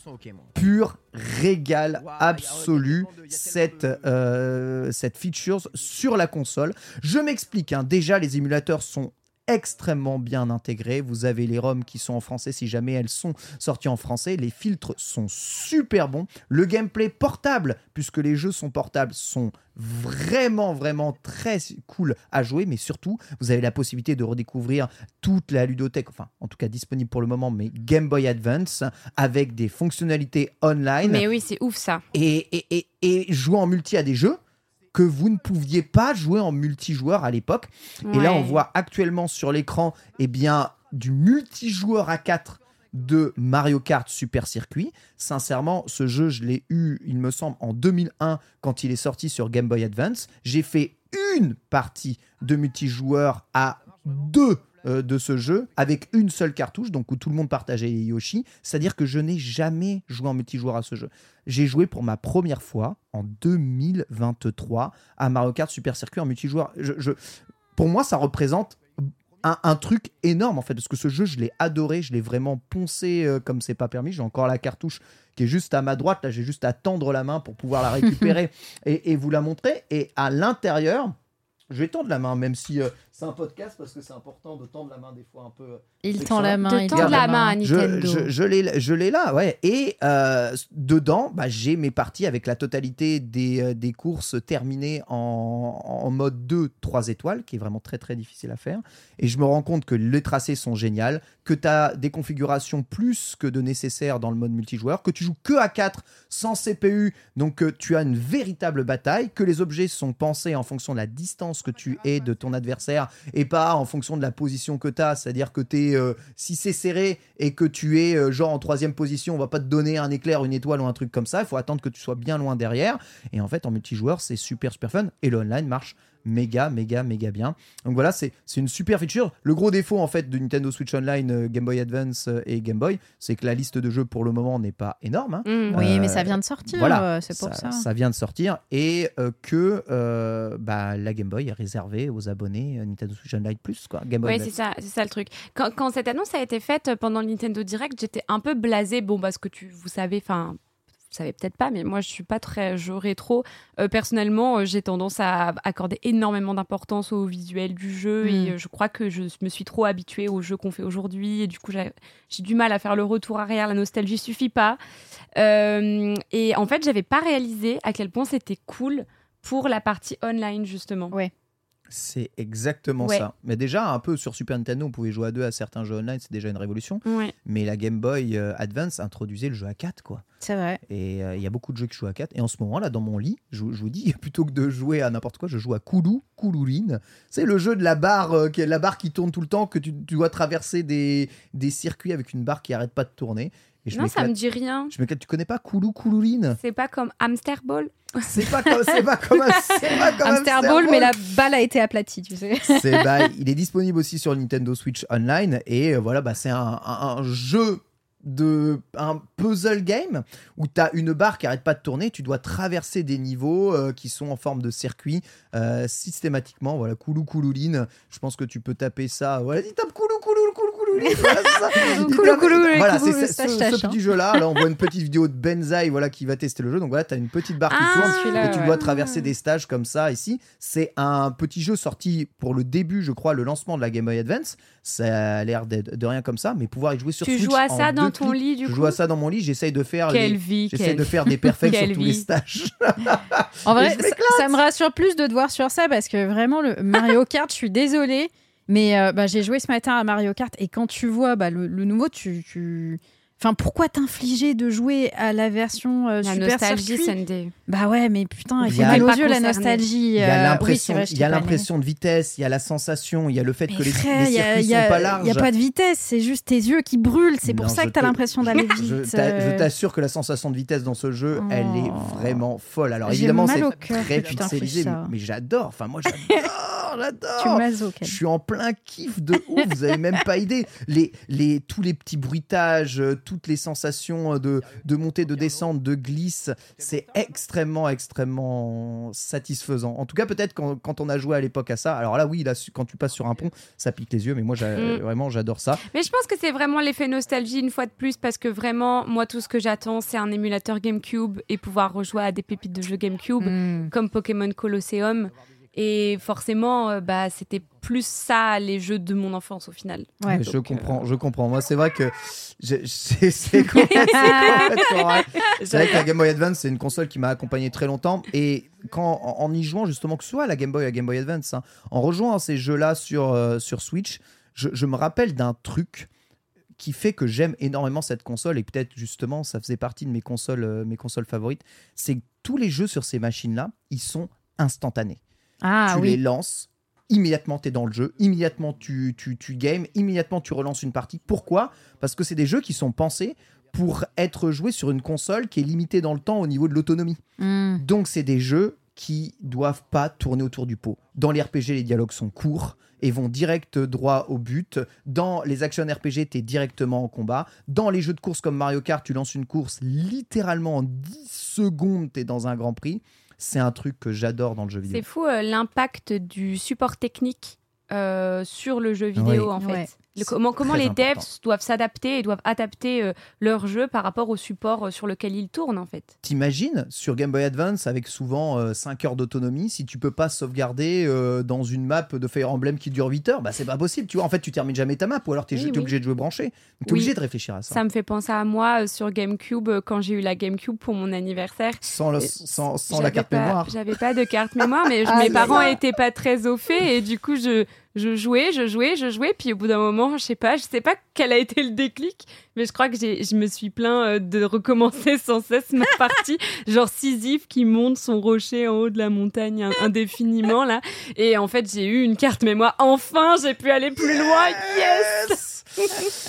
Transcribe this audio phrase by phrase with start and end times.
[0.54, 6.74] pur régal absolu cette, euh, cette feature sur la console.
[7.02, 7.84] Je m'explique, hein.
[7.84, 9.12] déjà les émulateurs sont
[9.48, 11.02] extrêmement bien intégrés.
[11.02, 14.38] Vous avez les ROM qui sont en français si jamais elles sont sorties en français.
[14.38, 16.28] Les filtres sont super bons.
[16.50, 22.66] Le gameplay portable, puisque les jeux sont portables, sont vraiment, vraiment très cool à jouer.
[22.66, 24.88] Mais surtout, vous avez la possibilité de redécouvrir
[25.22, 28.84] toute la ludothèque, enfin en tout cas disponible pour le moment, mais Game Boy Advance
[29.18, 32.02] avec des fonctionnalités online mais oui, c'est ouf ça.
[32.14, 34.38] et, et, et, et jouer en multi à des jeux.
[34.94, 37.68] Que vous ne pouviez pas jouer en multijoueur à l'époque.
[38.14, 42.60] Et là, on voit actuellement sur l'écran, eh bien, du multijoueur à 4
[42.94, 44.92] de Mario Kart Super Circuit.
[45.16, 49.30] Sincèrement, ce jeu, je l'ai eu, il me semble, en 2001 quand il est sorti
[49.30, 50.28] sur Game Boy Advance.
[50.44, 50.98] J'ai fait
[51.38, 57.12] une partie de multijoueur à deux euh, de ce jeu avec une seule cartouche, donc
[57.12, 58.46] où tout le monde partageait les Yoshi.
[58.64, 61.10] C'est-à-dire que je n'ai jamais joué en multijoueur à ce jeu.
[61.48, 66.72] J'ai joué pour ma première fois en 2023 à Mario Kart Super Circuit en multijoueur.
[66.78, 67.12] Je, je-
[67.76, 68.78] pour moi, ça représente
[69.44, 72.22] un, un truc énorme en fait, parce que ce jeu, je l'ai adoré, je l'ai
[72.22, 74.12] vraiment poncé euh, comme c'est pas permis.
[74.12, 75.00] J'ai encore la cartouche
[75.36, 77.82] qui est juste à ma droite, là j'ai juste à tendre la main pour pouvoir
[77.82, 78.52] la récupérer
[78.86, 79.84] et, et vous la montrer.
[79.90, 81.12] Et à l'intérieur,
[81.72, 84.56] je vais tendre la main, même si euh, c'est un podcast, parce que c'est important
[84.58, 85.80] de tendre la main des fois un peu.
[86.04, 86.70] Il C'est tend la main.
[86.70, 88.08] De il tendre tend la main à Je, Nintendo.
[88.08, 89.58] je, je l'ai, je l'ai là, ouais.
[89.64, 95.02] Et euh, dedans, bah, j'ai mes parties avec la totalité des, euh, des courses terminées
[95.08, 98.80] en, en mode 2, 3 étoiles, qui est vraiment très très difficile à faire.
[99.20, 102.84] Et je me rends compte que les tracés sont géniaux, que tu as des configurations
[102.84, 106.54] plus que de nécessaire dans le mode multijoueur, que tu joues que à 4 sans
[106.54, 110.94] CPU, donc euh, tu as une véritable bataille, que les objets sont pensés en fonction
[110.94, 114.32] de la distance que tu es de ton adversaire et pas en fonction de la
[114.32, 115.16] position que tu as.
[115.16, 119.36] C'est-à-dire que euh, si c'est serré et que tu es euh, genre en troisième position,
[119.36, 121.42] on va pas te donner un éclair, une étoile ou un truc comme ça.
[121.42, 123.00] Il faut attendre que tu sois bien loin derrière.
[123.32, 125.08] Et en fait, en multijoueur, c'est super, super fun.
[125.22, 127.56] Et le online marche méga, méga, méga bien.
[127.86, 129.32] Donc voilà, c'est c'est une super feature.
[129.44, 132.62] Le gros défaut en fait de Nintendo Switch Online, euh, Game Boy Advance euh, et
[132.62, 135.36] Game Boy, c'est que la liste de jeux pour le moment n'est pas énorme.
[135.36, 135.44] hein.
[135.46, 135.76] Mm.
[135.78, 136.80] Oui, mais Euh, ça vient de sortir.
[136.80, 137.94] Voilà, euh, c'est pour ça.
[137.94, 142.80] vient de sortir et euh, que euh, bah, la Game Boy est réservée aux abonnés
[142.80, 144.02] euh, Nintendo Switch Online Plus, quoi.
[144.06, 145.28] Game Boy Oui, c'est ça, c'est ça le truc.
[145.54, 149.02] Quand, quand cette annonce a été faite pendant le Nintendo Direct, j'étais un peu blasée.
[149.02, 150.56] Bon, parce que tu, vous savez, enfin,
[151.12, 153.44] vous savez peut-être pas, mais moi, je suis pas très jeu rétro.
[153.80, 158.58] Euh, personnellement, euh, j'ai tendance à accorder énormément d'importance au visuel du jeu et euh,
[158.58, 161.60] je crois que je me suis trop habituée aux jeux qu'on fait aujourd'hui et du
[161.60, 161.92] coup, j'ai
[162.44, 163.68] du mal à faire le retour arrière.
[163.68, 164.78] La nostalgie suffit pas.
[165.36, 169.06] Et en fait, j'avais pas réalisé à quel point c'était cool
[169.42, 171.10] pour la partie online justement.
[171.10, 171.34] Ouais.
[171.92, 173.18] C'est exactement Ouais.
[173.18, 173.36] ça.
[173.44, 175.96] Mais déjà, un peu sur Super Nintendo, on pouvait jouer à deux à certains jeux
[175.98, 177.00] online, c'est déjà une révolution.
[177.06, 177.34] Ouais.
[177.46, 180.24] Mais la Game Boy euh, Advance introduisait le jeu à 4, quoi.
[180.40, 180.80] C'est vrai.
[180.90, 182.32] Et euh, il y a beaucoup de jeux qui jouent à 4.
[182.36, 184.70] Et en ce moment, là, dans mon lit, je, je vous dis, plutôt que de
[184.70, 187.00] jouer à n'importe quoi, je joue à Koulou, Koulouline.
[187.30, 189.48] C'est le jeu de la barre, euh, qui est la barre qui tourne tout le
[189.48, 193.04] temps, que tu, tu dois traverser des, des circuits avec une barre qui arrête pas
[193.04, 193.52] de tourner.
[193.86, 194.88] Et je Non, ça me dit rien.
[194.92, 195.20] Je m'éclate.
[195.20, 196.56] Tu connais pas Koulou, Koulouline?
[196.62, 197.90] C'est pas comme Hamster Ball?
[198.22, 199.42] C'est pas comme, c'est pas comme
[199.80, 202.60] c'est pas comme Hamster Ball, mais la balle a été aplatie, tu sais.
[202.82, 206.50] C'est- bah, il est disponible aussi sur Nintendo Switch Online et euh, voilà, bah, c'est
[206.50, 207.80] un, un- un jeu
[208.24, 210.22] de un puzzle game
[210.56, 213.74] où tu as une barre qui arrête pas de tourner, tu dois traverser des niveaux
[213.74, 215.22] euh, qui sont en forme de circuit
[215.56, 216.78] euh, systématiquement.
[216.78, 219.40] Voilà, Koulou Koulouline, je pense que tu peux taper ça.
[219.40, 220.71] Voilà, il tape Koulou Koulou Koulou.
[222.78, 223.90] Voilà, c'est ce, je tâche, hein.
[223.90, 224.38] petit jeu-là.
[224.40, 226.80] Là, on voit une petite vidéo de Benzaï voilà, qui va tester le jeu.
[226.80, 229.34] Donc voilà, tu as une petite barre qui Ah, tourne et tu dois traverser des
[229.34, 230.40] stages comme ça ici.
[230.60, 234.06] C'est un petit jeu sorti pour le début, je crois, le lancement de la Game
[234.06, 234.58] Boy Advance.
[234.84, 237.50] Ça a l'air de, de rien comme ça, mais pouvoir y jouer sur Tu Switch
[237.50, 238.42] joues à ça dans ton clics.
[238.42, 240.38] lit, du Je coup joue à ça dans mon lit, j'essaye de faire Quelle les-
[240.38, 242.64] vie, J'essaie quelle de faire des perfects sur tous les stages.
[243.66, 244.06] En vrai, je
[244.38, 247.50] ça me rassure plus de te voir sur ça parce que vraiment, le Mario Kart,
[247.52, 248.30] je suis désolée.
[248.68, 251.50] Mais euh, bah, j'ai joué ce matin à Mario Kart et quand tu vois bah,
[251.50, 253.00] le, nouveau, tu...
[253.44, 257.50] Enfin, pourquoi t'infliger de jouer à la version euh, La Super nostalgie, Sandy.
[257.68, 259.96] Bah ouais, mais putain, il Il y fait a- mal aux Pas yeux la nostalgie.
[260.10, 261.30] Il y euh, a oui, l'impression, il y a
[261.80, 263.90] de vitesse, il y a la sensation, il y a le fait Mais que les,
[263.92, 265.24] frère, les il y a- circuits il y a- sont pas Il larges.
[265.24, 267.38] n'y a pas de vitesse, c'est juste tes yeux qui brûlent.
[267.42, 268.86] C'est pour Non, ça que tu as te- l'impression d'aller vite.
[268.86, 269.58] je euh.
[269.58, 272.18] t'assure que la sensation de vitesse dans ce jeu, elle est Oh.
[272.20, 272.94] vraiment folle.
[272.94, 273.64] Alors évidemment, c'est
[274.04, 275.66] très pixelisé, mais, j'adore.
[275.68, 276.20] Enfin, moi, j'adore,
[277.42, 277.92] Tu j'adore.
[278.02, 280.66] Je suis en plein kiff de ouf, vous avez même pas idée.
[280.88, 285.82] Les, les, tous les petits bruitages, euh, toutes les sensations de, de montée, de descente,
[285.82, 289.96] de glisse, c'est extrêmement, extrêmement satisfaisant.
[289.98, 291.96] En tout cas, peut-être quand, quand on a joué à l'époque à ça.
[291.98, 294.42] Alors là, oui, là, quand tu passes sur un pont, ça pique les yeux, mais
[294.42, 294.98] moi, j'a- Mm.
[295.02, 295.78] vraiment, j'adore ça.
[295.94, 299.08] Mais je pense que c'est vraiment l'effet nostalgie une fois de plus parce que vraiment,
[299.08, 302.74] moi, tout ce que j'attends, c'est un émulateur GameCube et pouvoir rejouer à des pépites
[302.74, 303.90] de jeux GameCube Mm.
[303.92, 305.30] comme Pokémon Colosseum.
[305.74, 310.06] Et forcément, euh, bah, c'était plus ça les jeux de mon enfance au final.
[310.26, 310.44] Ouais.
[310.44, 311.48] Je Donc, comprends, je comprends.
[311.48, 312.12] Moi, c'est vrai que
[312.60, 315.24] c'est complètement- vrai.
[315.64, 318.24] C'est vrai que la Game Boy Advance, c'est une console qui m'a accompagné très longtemps.
[318.34, 320.92] Et quand, en, en y jouant, justement, que ce soit la Game Boy ou la
[320.92, 324.20] Game Boy Advance, hein, en rejoignant ces jeux-là sur, euh, sur Switch,
[324.56, 326.10] je, je me rappelle d'un truc
[326.78, 330.22] qui fait que j'aime énormément cette console et peut-être justement ça faisait partie de mes
[330.22, 331.62] consoles, euh, mes consoles favorites,
[331.96, 335.20] c'est que tous les jeux sur ces machines-là, ils sont instantanés.
[335.62, 336.10] Ah tu oui.
[336.12, 336.70] les lances,
[337.10, 340.92] immédiatement tu es dans le jeu, immédiatement tu, tu, tu games, immédiatement tu relances une
[340.92, 341.20] partie.
[341.20, 341.72] Pourquoi?
[342.00, 343.36] Parce que c'est des jeux qui sont pensés
[343.72, 346.74] pour être joués sur une console qui est limitée dans le temps au niveau de
[346.74, 347.18] l'autonomie.
[347.40, 347.78] Hmm.
[347.86, 350.98] Donc c'est des jeux qui doivent pas tourner autour du pot.
[351.16, 354.80] Dans les RPG, les dialogues sont courts et vont direct droit au but.
[355.06, 357.48] Dans les actions RPG, tu es directement en combat.
[357.68, 361.28] Dans les jeux de course comme Mario Kart, tu lances une course littéralement en 10
[361.28, 363.02] secondes, tu es dans un Grand Prix.
[363.44, 364.98] C'est un truc que j'adore dans le jeu vidéo.
[365.00, 367.58] C'est fou euh, l'impact du support technique
[367.92, 369.52] euh, sur le jeu vidéo Oui.
[369.52, 369.72] en fait.
[369.74, 369.88] Ouais.
[370.18, 371.28] Le- comment les devs important.
[371.44, 375.36] doivent s'adapter et doivent adapter euh, leur jeu par rapport au support euh, sur lequel
[375.36, 376.04] ils tournent en fait?
[376.22, 381.06] T'imagines sur Game Boy Advance avec souvent 5 heures d'autonomie, si tu peux pas sauvegarder
[381.08, 384.08] euh, dans une map de Fire Emblem qui dure 8 heures, bah c'est pas possible.
[384.08, 385.78] Tu vois, en fait, tu termines jamais ta map ou alors Oui, t'es oui.
[385.78, 386.50] obligé de jouer branché.
[386.50, 386.56] T'es
[386.92, 387.00] Oui.
[387.00, 387.74] obligé de réfléchir à ça.
[387.76, 390.78] Ça me fait penser à moi euh, sur GameCube euh, quand j'ai eu la GameCube
[390.78, 391.74] pour mon anniversaire.
[391.80, 393.70] Sans, le- Euh, sans, sans la carte pas- mémoire.
[393.70, 396.58] J'avais pas de carte mémoire, mais je- Ah mes là parents étaient pas très au
[396.58, 399.78] fait et du coup je je jouais, je jouais, je jouais, puis au bout d'un
[399.78, 402.26] moment, je sais pas, je sais pas quel a été le déclic,
[402.56, 405.86] mais je crois que j'ai, je me suis plaint euh, de recommencer sans cesse ma
[405.98, 406.38] partie,
[406.68, 410.80] genre Sisyphe qui monte son rocher en haut de la montagne in- indéfiniment là,
[411.18, 412.76] et en fait j'ai eu une carte mémoire.
[412.80, 414.48] Enfin, j'ai pu aller plus loin.
[414.78, 415.64] Yes.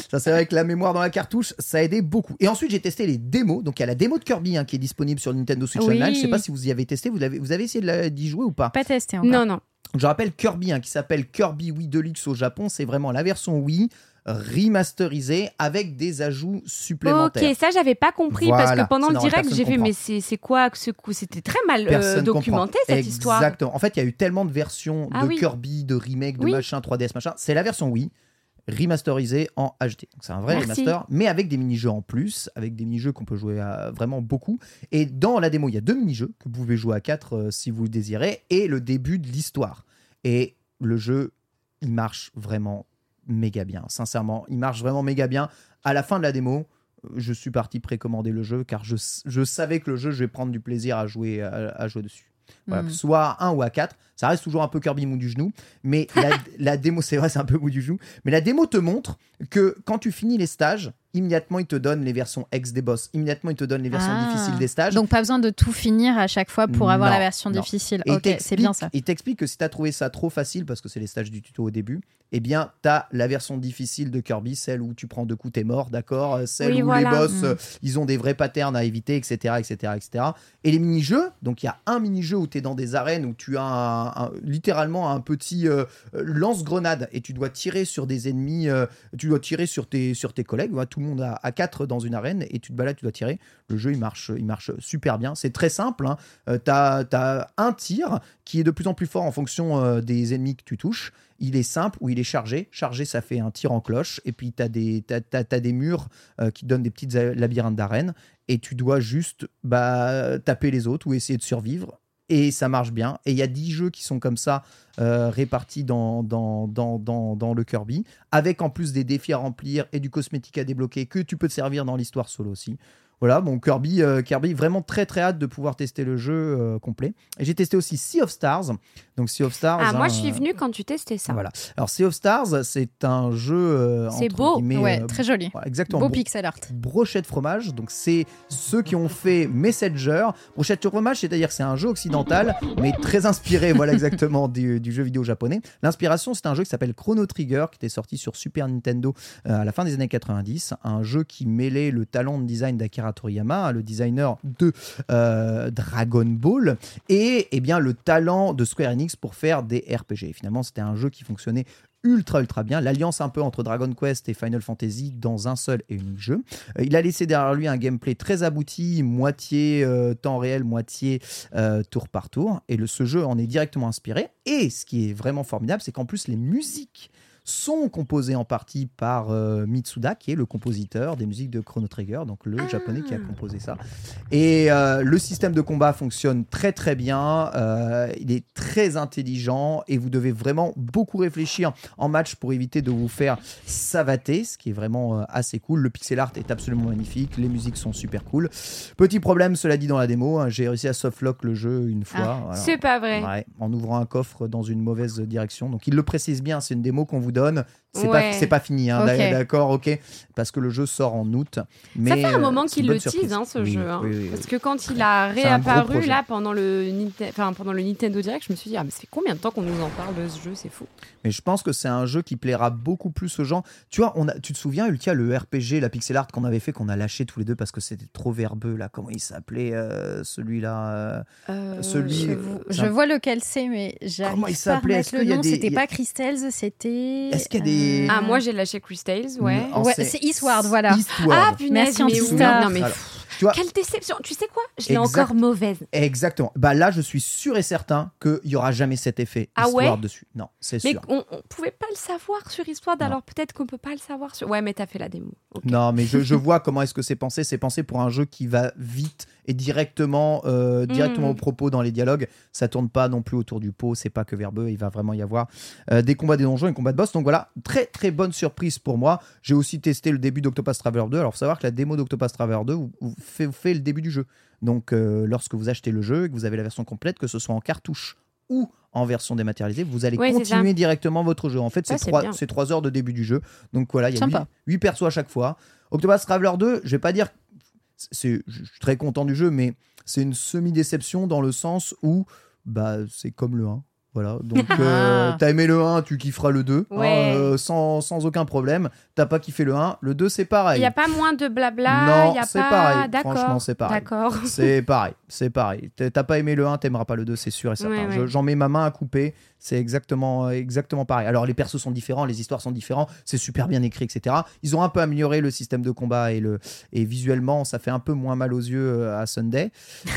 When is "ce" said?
20.78-20.90, 52.88-52.96, 172.88-173.04, 174.68-174.84, 194.44-194.56, 213.44-213.58, 220.26-220.40, 277.26-277.38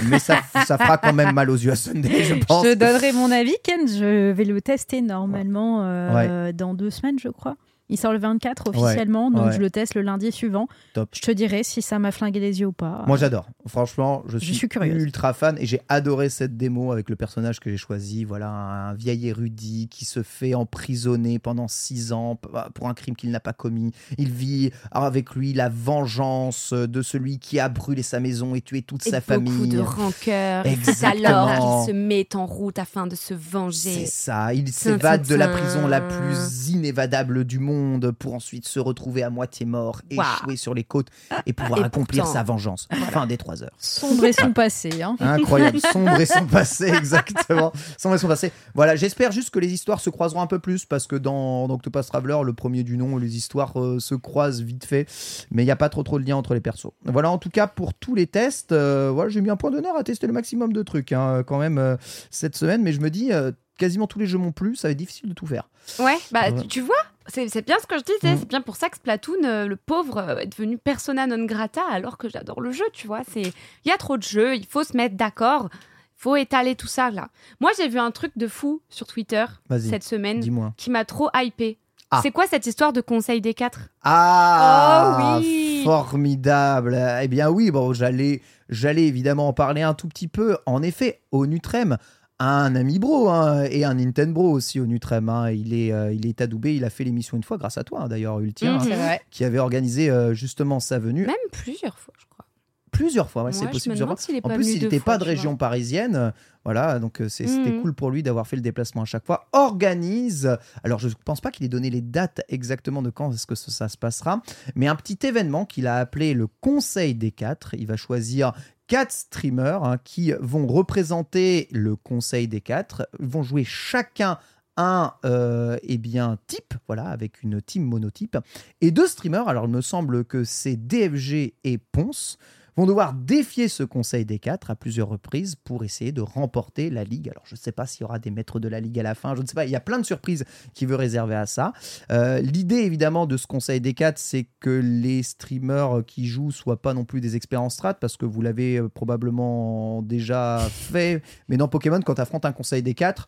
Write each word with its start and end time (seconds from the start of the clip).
mais 0.09 0.17
ça, 0.17 0.39
ça 0.65 0.79
fera 0.79 0.97
quand 0.97 1.13
même 1.13 1.35
mal 1.35 1.51
aux 1.51 1.55
yeux 1.55 1.71
à 1.71 1.75
Sunday, 1.75 2.23
je 2.23 2.33
pense. 2.33 2.65
Je 2.65 2.73
donnerai 2.73 3.11
mon 3.11 3.29
avis, 3.31 3.55
Ken. 3.63 3.87
Je 3.87 4.31
vais 4.31 4.45
le 4.45 4.59
tester 4.61 5.03
normalement 5.03 5.83
euh, 5.83 6.51
dans 6.51 6.73
deux 6.73 6.89
semaines, 6.89 7.19
je 7.19 7.29
crois. 7.29 7.55
Il 7.87 7.97
sort 7.99 8.13
le 8.13 8.17
24 8.19 8.69
officiellement, 8.69 9.29
donc 9.29 9.45
ouais. 9.47 9.51
je 9.53 9.59
le 9.59 9.69
teste 9.69 9.93
le 9.93 10.01
lundi 10.01 10.31
suivant. 10.31 10.67
Top. 10.93 11.09
Je 11.13 11.21
te 11.21 11.29
dirai 11.29 11.63
si 11.63 11.83
ça 11.83 11.99
m'a 11.99 12.11
flingué 12.11 12.39
les 12.39 12.59
yeux 12.59 12.65
ou 12.67 12.71
pas. 12.71 13.03
Moi 13.05 13.15
j'adore. 13.17 13.47
Franchement, 13.67 14.23
je 14.27 14.39
suis, 14.39 14.55
suis 14.55 14.67
curieuse. 14.67 15.03
ultra 15.03 15.33
fan 15.33 15.55
et 15.59 15.67
j'ai 15.67 15.81
adoré 15.87 16.29
cette 16.29 16.57
démo 16.57 16.91
avec 16.91 17.09
le 17.11 17.15
personnage 17.15 17.59
que 17.59 17.69
j'ai 17.69 17.77
choisi. 17.77 18.23
Voilà, 18.23 18.49
un 18.49 18.93
vieil 18.95 19.27
érudit 19.27 19.87
qui 19.89 20.03
se 20.05 20.23
fait 20.23 20.55
emprisonner 20.55 21.37
pendant 21.37 21.67
six 21.67 22.11
ans 22.11 22.37
p- 22.37 22.49
pour 22.73 22.87
un 22.89 22.95
crime 22.95 23.15
qu'il 23.15 23.29
n'a 23.29 23.39
pas 23.39 23.53
commis. 23.53 23.91
Il 24.17 24.31
vit 24.31 24.71
avec 24.91 25.35
lui 25.35 25.53
la 25.53 25.69
vengeance 25.69 26.73
de 26.73 27.01
celui 27.03 27.37
qui 27.37 27.59
a 27.59 27.69
brûlé 27.69 28.01
sa 28.01 28.19
maison 28.19 28.55
et 28.55 28.61
tué 28.61 28.81
toute 28.81 29.05
Et 29.05 29.11
sa 29.11 29.19
beaucoup 29.19 29.51
famille. 29.51 29.69
de 29.69 29.79
rancœur. 29.79 30.65
Et 30.65 30.75
c'est 30.81 30.89
Exactement. 30.91 31.45
alors 31.45 31.85
qu'il 31.85 31.93
se 31.93 31.97
met 31.97 32.35
en 32.35 32.47
route 32.47 32.79
afin 32.79 33.05
de 33.05 33.15
se 33.15 33.25
C'est 33.27 33.35
venger. 33.35 34.05
ça, 34.07 34.53
il 34.55 34.71
s'évade 34.71 35.27
de 35.27 35.35
la 35.35 35.47
prison 35.49 35.87
la 35.87 36.01
plus 36.01 36.69
inévadable 36.69 37.43
du 37.45 37.59
monde 37.59 37.74
pour 38.19 38.33
ensuite 38.33 38.67
se 38.67 38.79
retrouver 38.79 39.23
à 39.23 39.29
moitié 39.29 39.65
mort, 39.65 40.01
Waouh. 40.11 40.27
échoué 40.41 40.55
sur 40.57 40.73
les 40.73 40.83
côtes 40.83 41.07
et 41.45 41.53
pouvoir 41.53 41.81
Et 41.81 41.83
accomplir 41.83 42.23
pourtant- 42.23 42.33
sa 42.39 42.43
vengeance. 42.43 42.87
Fin 43.11 43.25
des 43.27 43.37
trois 43.37 43.63
heures. 43.63 43.71
Sombre 43.77 44.25
et 44.25 44.33
son 44.33 44.51
passé. 44.53 45.01
Hein. 45.01 45.15
Incroyable, 45.19 45.79
sombre 45.91 46.19
et 46.19 46.25
son 46.25 46.45
passé, 46.45 46.85
exactement. 46.87 47.71
Sombre 47.97 48.15
et 48.15 48.17
son 48.19 48.27
passé. 48.27 48.51
Voilà, 48.73 48.95
j'espère 48.95 49.31
juste 49.31 49.49
que 49.49 49.59
les 49.59 49.71
histoires 49.73 49.99
se 49.99 50.09
croiseront 50.09 50.41
un 50.41 50.47
peu 50.47 50.59
plus 50.59 50.85
parce 50.85 51.07
que 51.07 51.15
dans, 51.15 51.67
dans 51.67 51.75
Octopus 51.75 52.05
Traveler, 52.07 52.37
le 52.43 52.53
premier 52.53 52.83
du 52.83 52.97
nom, 52.97 53.17
les 53.17 53.35
histoires 53.37 53.79
euh, 53.79 53.99
se 53.99 54.15
croisent 54.15 54.61
vite 54.61 54.85
fait, 54.85 55.07
mais 55.51 55.63
il 55.63 55.65
n'y 55.65 55.71
a 55.71 55.75
pas 55.75 55.89
trop 55.89 56.03
trop 56.03 56.19
de 56.19 56.25
lien 56.25 56.35
entre 56.35 56.53
les 56.53 56.61
persos. 56.61 56.91
Voilà, 57.05 57.29
en 57.31 57.37
tout 57.37 57.49
cas, 57.49 57.67
pour 57.67 57.93
tous 57.93 58.15
les 58.15 58.27
tests, 58.27 58.71
euh, 58.71 59.11
voilà, 59.13 59.29
j'ai 59.29 59.41
mis 59.41 59.49
un 59.49 59.55
point 59.55 59.71
d'honneur 59.71 59.95
à 59.97 60.03
tester 60.03 60.27
le 60.27 60.33
maximum 60.33 60.73
de 60.73 60.83
trucs 60.83 61.11
hein, 61.11 61.43
quand 61.45 61.57
même 61.59 61.77
euh, 61.77 61.95
cette 62.31 62.55
semaine, 62.55 62.81
mais 62.83 62.91
je 62.93 62.99
me 63.01 63.09
dis, 63.09 63.31
euh, 63.31 63.51
quasiment 63.77 64.07
tous 64.07 64.19
les 64.19 64.27
jeux 64.27 64.37
m'ont 64.37 64.51
plu, 64.51 64.75
ça 64.75 64.87
va 64.87 64.91
être 64.93 64.97
difficile 64.97 65.29
de 65.29 65.33
tout 65.33 65.45
faire. 65.47 65.69
Ouais, 65.99 66.17
bah 66.31 66.51
tu 66.69 66.81
vois, 66.81 66.95
c'est 67.27 67.65
bien 67.65 67.77
ce 67.81 67.87
que 67.87 67.97
je 67.97 68.03
disais, 68.03 68.35
Mm. 68.35 68.37
c'est 68.39 68.47
bien 68.47 68.61
pour 68.61 68.75
ça 68.75 68.89
que 68.89 68.97
Splatoon, 68.97 69.43
euh, 69.43 69.67
le 69.67 69.75
pauvre, 69.75 70.17
euh, 70.17 70.37
est 70.37 70.47
devenu 70.47 70.77
persona 70.77 71.27
non 71.27 71.43
grata 71.45 71.81
alors 71.91 72.17
que 72.17 72.29
j'adore 72.29 72.61
le 72.61 72.71
jeu, 72.71 72.85
tu 72.93 73.07
vois. 73.07 73.21
C'est 73.31 73.41
Il 73.41 73.89
y 73.89 73.91
a 73.91 73.97
trop 73.97 74.17
de 74.17 74.23
jeux, 74.23 74.55
il 74.55 74.65
faut 74.65 74.83
se 74.83 74.95
mettre 74.95 75.15
d'accord, 75.15 75.69
il 75.71 75.77
faut 76.17 76.35
étaler 76.35 76.75
tout 76.75 76.87
ça 76.87 77.09
là. 77.11 77.29
Moi 77.59 77.71
j'ai 77.77 77.87
vu 77.87 77.99
un 77.99 78.11
truc 78.11 78.31
de 78.35 78.47
fou 78.47 78.81
sur 78.89 79.07
Twitter 79.07 79.45
cette 79.79 80.03
semaine 80.03 80.41
qui 80.77 80.89
m'a 80.89 81.05
trop 81.05 81.29
hypé. 81.35 81.77
Ah. 82.11 82.19
C'est 82.21 82.29
quoi 82.31 82.45
cette 82.45 82.67
histoire 82.67 82.93
de 82.93 83.01
conseil 83.01 83.41
des 83.41 83.55
quatre? 83.55 83.89
Ah, 84.03 85.37
Oh 85.37 85.39
oui. 85.41 85.81
formidable. 85.83 86.97
Eh 87.21 87.27
bien 87.27 87.49
oui, 87.49 87.71
bon, 87.71 87.93
j'allais, 87.93 88.41
j'allais 88.69 89.05
évidemment 89.07 89.47
en 89.47 89.53
parler 89.53 89.81
un 89.81 89.93
tout 89.95 90.07
petit 90.07 90.27
peu. 90.27 90.55
En 90.67 90.83
effet, 90.83 91.21
au 91.31 91.47
Nutrem, 91.47 91.97
un 92.39 92.75
ami 92.75 92.99
bro 92.99 93.29
hein, 93.29 93.63
et 93.69 93.85
un 93.85 93.93
Nintendo 93.93 94.33
bro 94.33 94.51
aussi 94.51 94.79
au 94.79 94.85
Nutrem. 94.85 95.29
hein. 95.29 95.51
Il 95.51 95.73
est, 95.73 95.91
euh, 95.91 96.11
il 96.13 96.25
est 96.25 96.41
adoubé. 96.41 96.75
Il 96.75 96.83
a 96.83 96.89
fait 96.89 97.03
l'émission 97.03 97.37
une 97.37 97.43
fois 97.43 97.57
grâce 97.57 97.77
à 97.77 97.83
toi 97.83 98.01
hein, 98.03 98.07
d'ailleurs, 98.07 98.39
Ultien, 98.39 98.77
Mhm. 98.79 98.91
hein, 98.91 99.17
qui 99.31 99.43
avait 99.45 99.59
organisé 99.59 100.09
euh, 100.09 100.33
justement 100.33 100.79
sa 100.79 100.99
venue 100.99 101.25
Même 101.25 101.35
plusieurs 101.51 101.97
fois, 101.97 102.13
je 102.19 102.25
crois. 102.25 102.45
plusieurs 102.91 103.29
fois. 103.29 103.43
ouais, 103.43 103.51
c'est 103.53 103.67
possible. 103.67 103.83
je 103.83 103.89
me 103.89 103.93
plusieurs 103.93 104.07
demande 104.07 104.17
fois. 104.17 104.25
s'il 104.25 104.35
est 104.35 104.45
En 104.45 104.49
plus, 104.49 104.71
il 104.73 104.81
n'était 104.83 104.99
pas 104.99 105.17
de 105.17 105.23
vois. 105.23 105.31
région 105.31 105.55
parisienne. 105.57 106.33
Voilà, 106.65 106.97
donc 106.97 107.21
euh, 107.21 107.29
c'était 107.29 107.69
Mhm. 107.71 107.81
cool 107.81 107.93
pour 107.93 108.09
lui 108.09 108.23
d'avoir 108.23 108.47
fait 108.47 108.55
le 108.55 108.61
déplacement 108.63 109.03
à 109.03 109.05
chaque 109.05 109.23
fois. 109.25 109.47
Organise, 109.53 110.57
alors 110.83 110.97
je 110.99 111.07
ne 111.09 111.13
pense 111.23 111.39
pas 111.39 111.51
qu'il 111.51 111.63
ait 111.65 111.69
donné 111.69 111.89
les 111.91 112.01
dates 112.01 112.41
exactement 112.49 113.01
de 113.03 113.11
quand 113.11 113.31
est-ce 113.31 113.45
que 113.45 113.53
ça, 113.53 113.69
ça 113.71 113.87
se 113.87 113.97
passera, 113.97 114.41
mais 114.75 114.87
un 114.87 114.95
petit 114.95 115.19
événement 115.27 115.65
qu'il 115.65 115.85
a 115.85 115.97
appelé 115.97 116.33
le 116.33 116.47
Conseil 116.47 117.13
des 117.13 117.31
quatre. 117.31 117.75
Il 117.75 117.85
va 117.85 117.97
choisir 117.97 118.53
quatre 118.87 119.11
streamers 119.11 119.83
hein, 119.83 119.97
qui 120.03 120.33
vont 120.39 120.67
représenter 120.67 121.67
le 121.71 121.95
Conseil 121.95 122.47
des 122.47 122.61
quatre, 122.61 123.07
vont 123.19 123.43
jouer 123.43 123.63
chacun 123.63 124.37
un 124.77 125.13
euh, 125.23 125.77
eh 125.83 125.97
bien 125.97 126.37
type, 126.47 126.73
voilà, 126.87 127.07
avec 127.07 127.43
une 127.43 127.61
team 127.61 127.83
monotype, 127.83 128.37
et 128.81 128.91
deux 128.91 129.07
streamers. 129.07 129.47
Alors 129.47 129.65
il 129.65 129.71
me 129.71 129.81
semble 129.81 130.25
que 130.25 130.43
c'est 130.43 130.75
DFG 130.75 131.53
et 131.63 131.77
Ponce 131.77 132.37
vont 132.77 132.85
devoir 132.85 133.13
défier 133.13 133.67
ce 133.67 133.83
conseil 133.83 134.25
des 134.25 134.39
quatre 134.39 134.69
à 134.71 134.75
plusieurs 134.75 135.07
reprises 135.07 135.55
pour 135.55 135.83
essayer 135.83 136.11
de 136.11 136.21
remporter 136.21 136.89
la 136.89 137.03
ligue. 137.03 137.29
Alors 137.29 137.43
je 137.45 137.55
ne 137.55 137.59
sais 137.59 137.71
pas 137.71 137.85
s'il 137.85 138.01
y 138.01 138.03
aura 138.03 138.19
des 138.19 138.31
maîtres 138.31 138.59
de 138.59 138.67
la 138.67 138.79
ligue 138.81 138.99
à 138.99 139.03
la 139.03 139.15
fin, 139.15 139.35
je 139.35 139.41
ne 139.41 139.47
sais 139.47 139.53
pas, 139.53 139.65
il 139.65 139.71
y 139.71 139.75
a 139.75 139.79
plein 139.79 139.97
de 139.99 140.05
surprises 140.05 140.43
qui 140.73 140.85
veut 140.85 140.95
réserver 140.95 141.35
à 141.35 141.45
ça. 141.45 141.73
Euh, 142.11 142.39
L'idée 142.39 142.77
évidemment 142.77 143.25
de 143.27 143.37
ce 143.37 143.47
conseil 143.47 143.79
des 143.81 143.93
quatre, 143.93 144.17
c'est 144.17 144.47
que 144.59 144.69
les 144.83 145.23
streamers 145.23 146.03
qui 146.05 146.27
jouent 146.27 146.51
soient 146.51 146.81
pas 146.81 146.93
non 146.93 147.05
plus 147.05 147.21
des 147.21 147.35
experts 147.35 147.61
en 147.61 147.69
strat, 147.69 147.93
parce 147.95 148.17
que 148.17 148.25
vous 148.25 148.41
l'avez 148.41 148.77
euh, 148.77 148.89
probablement 148.89 150.01
déjà 150.01 150.59
fait, 150.69 151.21
mais 151.47 151.57
dans 151.57 151.67
Pokémon, 151.67 151.99
quand 152.01 152.15
tu 152.15 152.21
affrontes 152.21 152.45
un 152.45 152.51
conseil 152.51 152.83
des 152.83 152.93
quatre, 152.93 153.27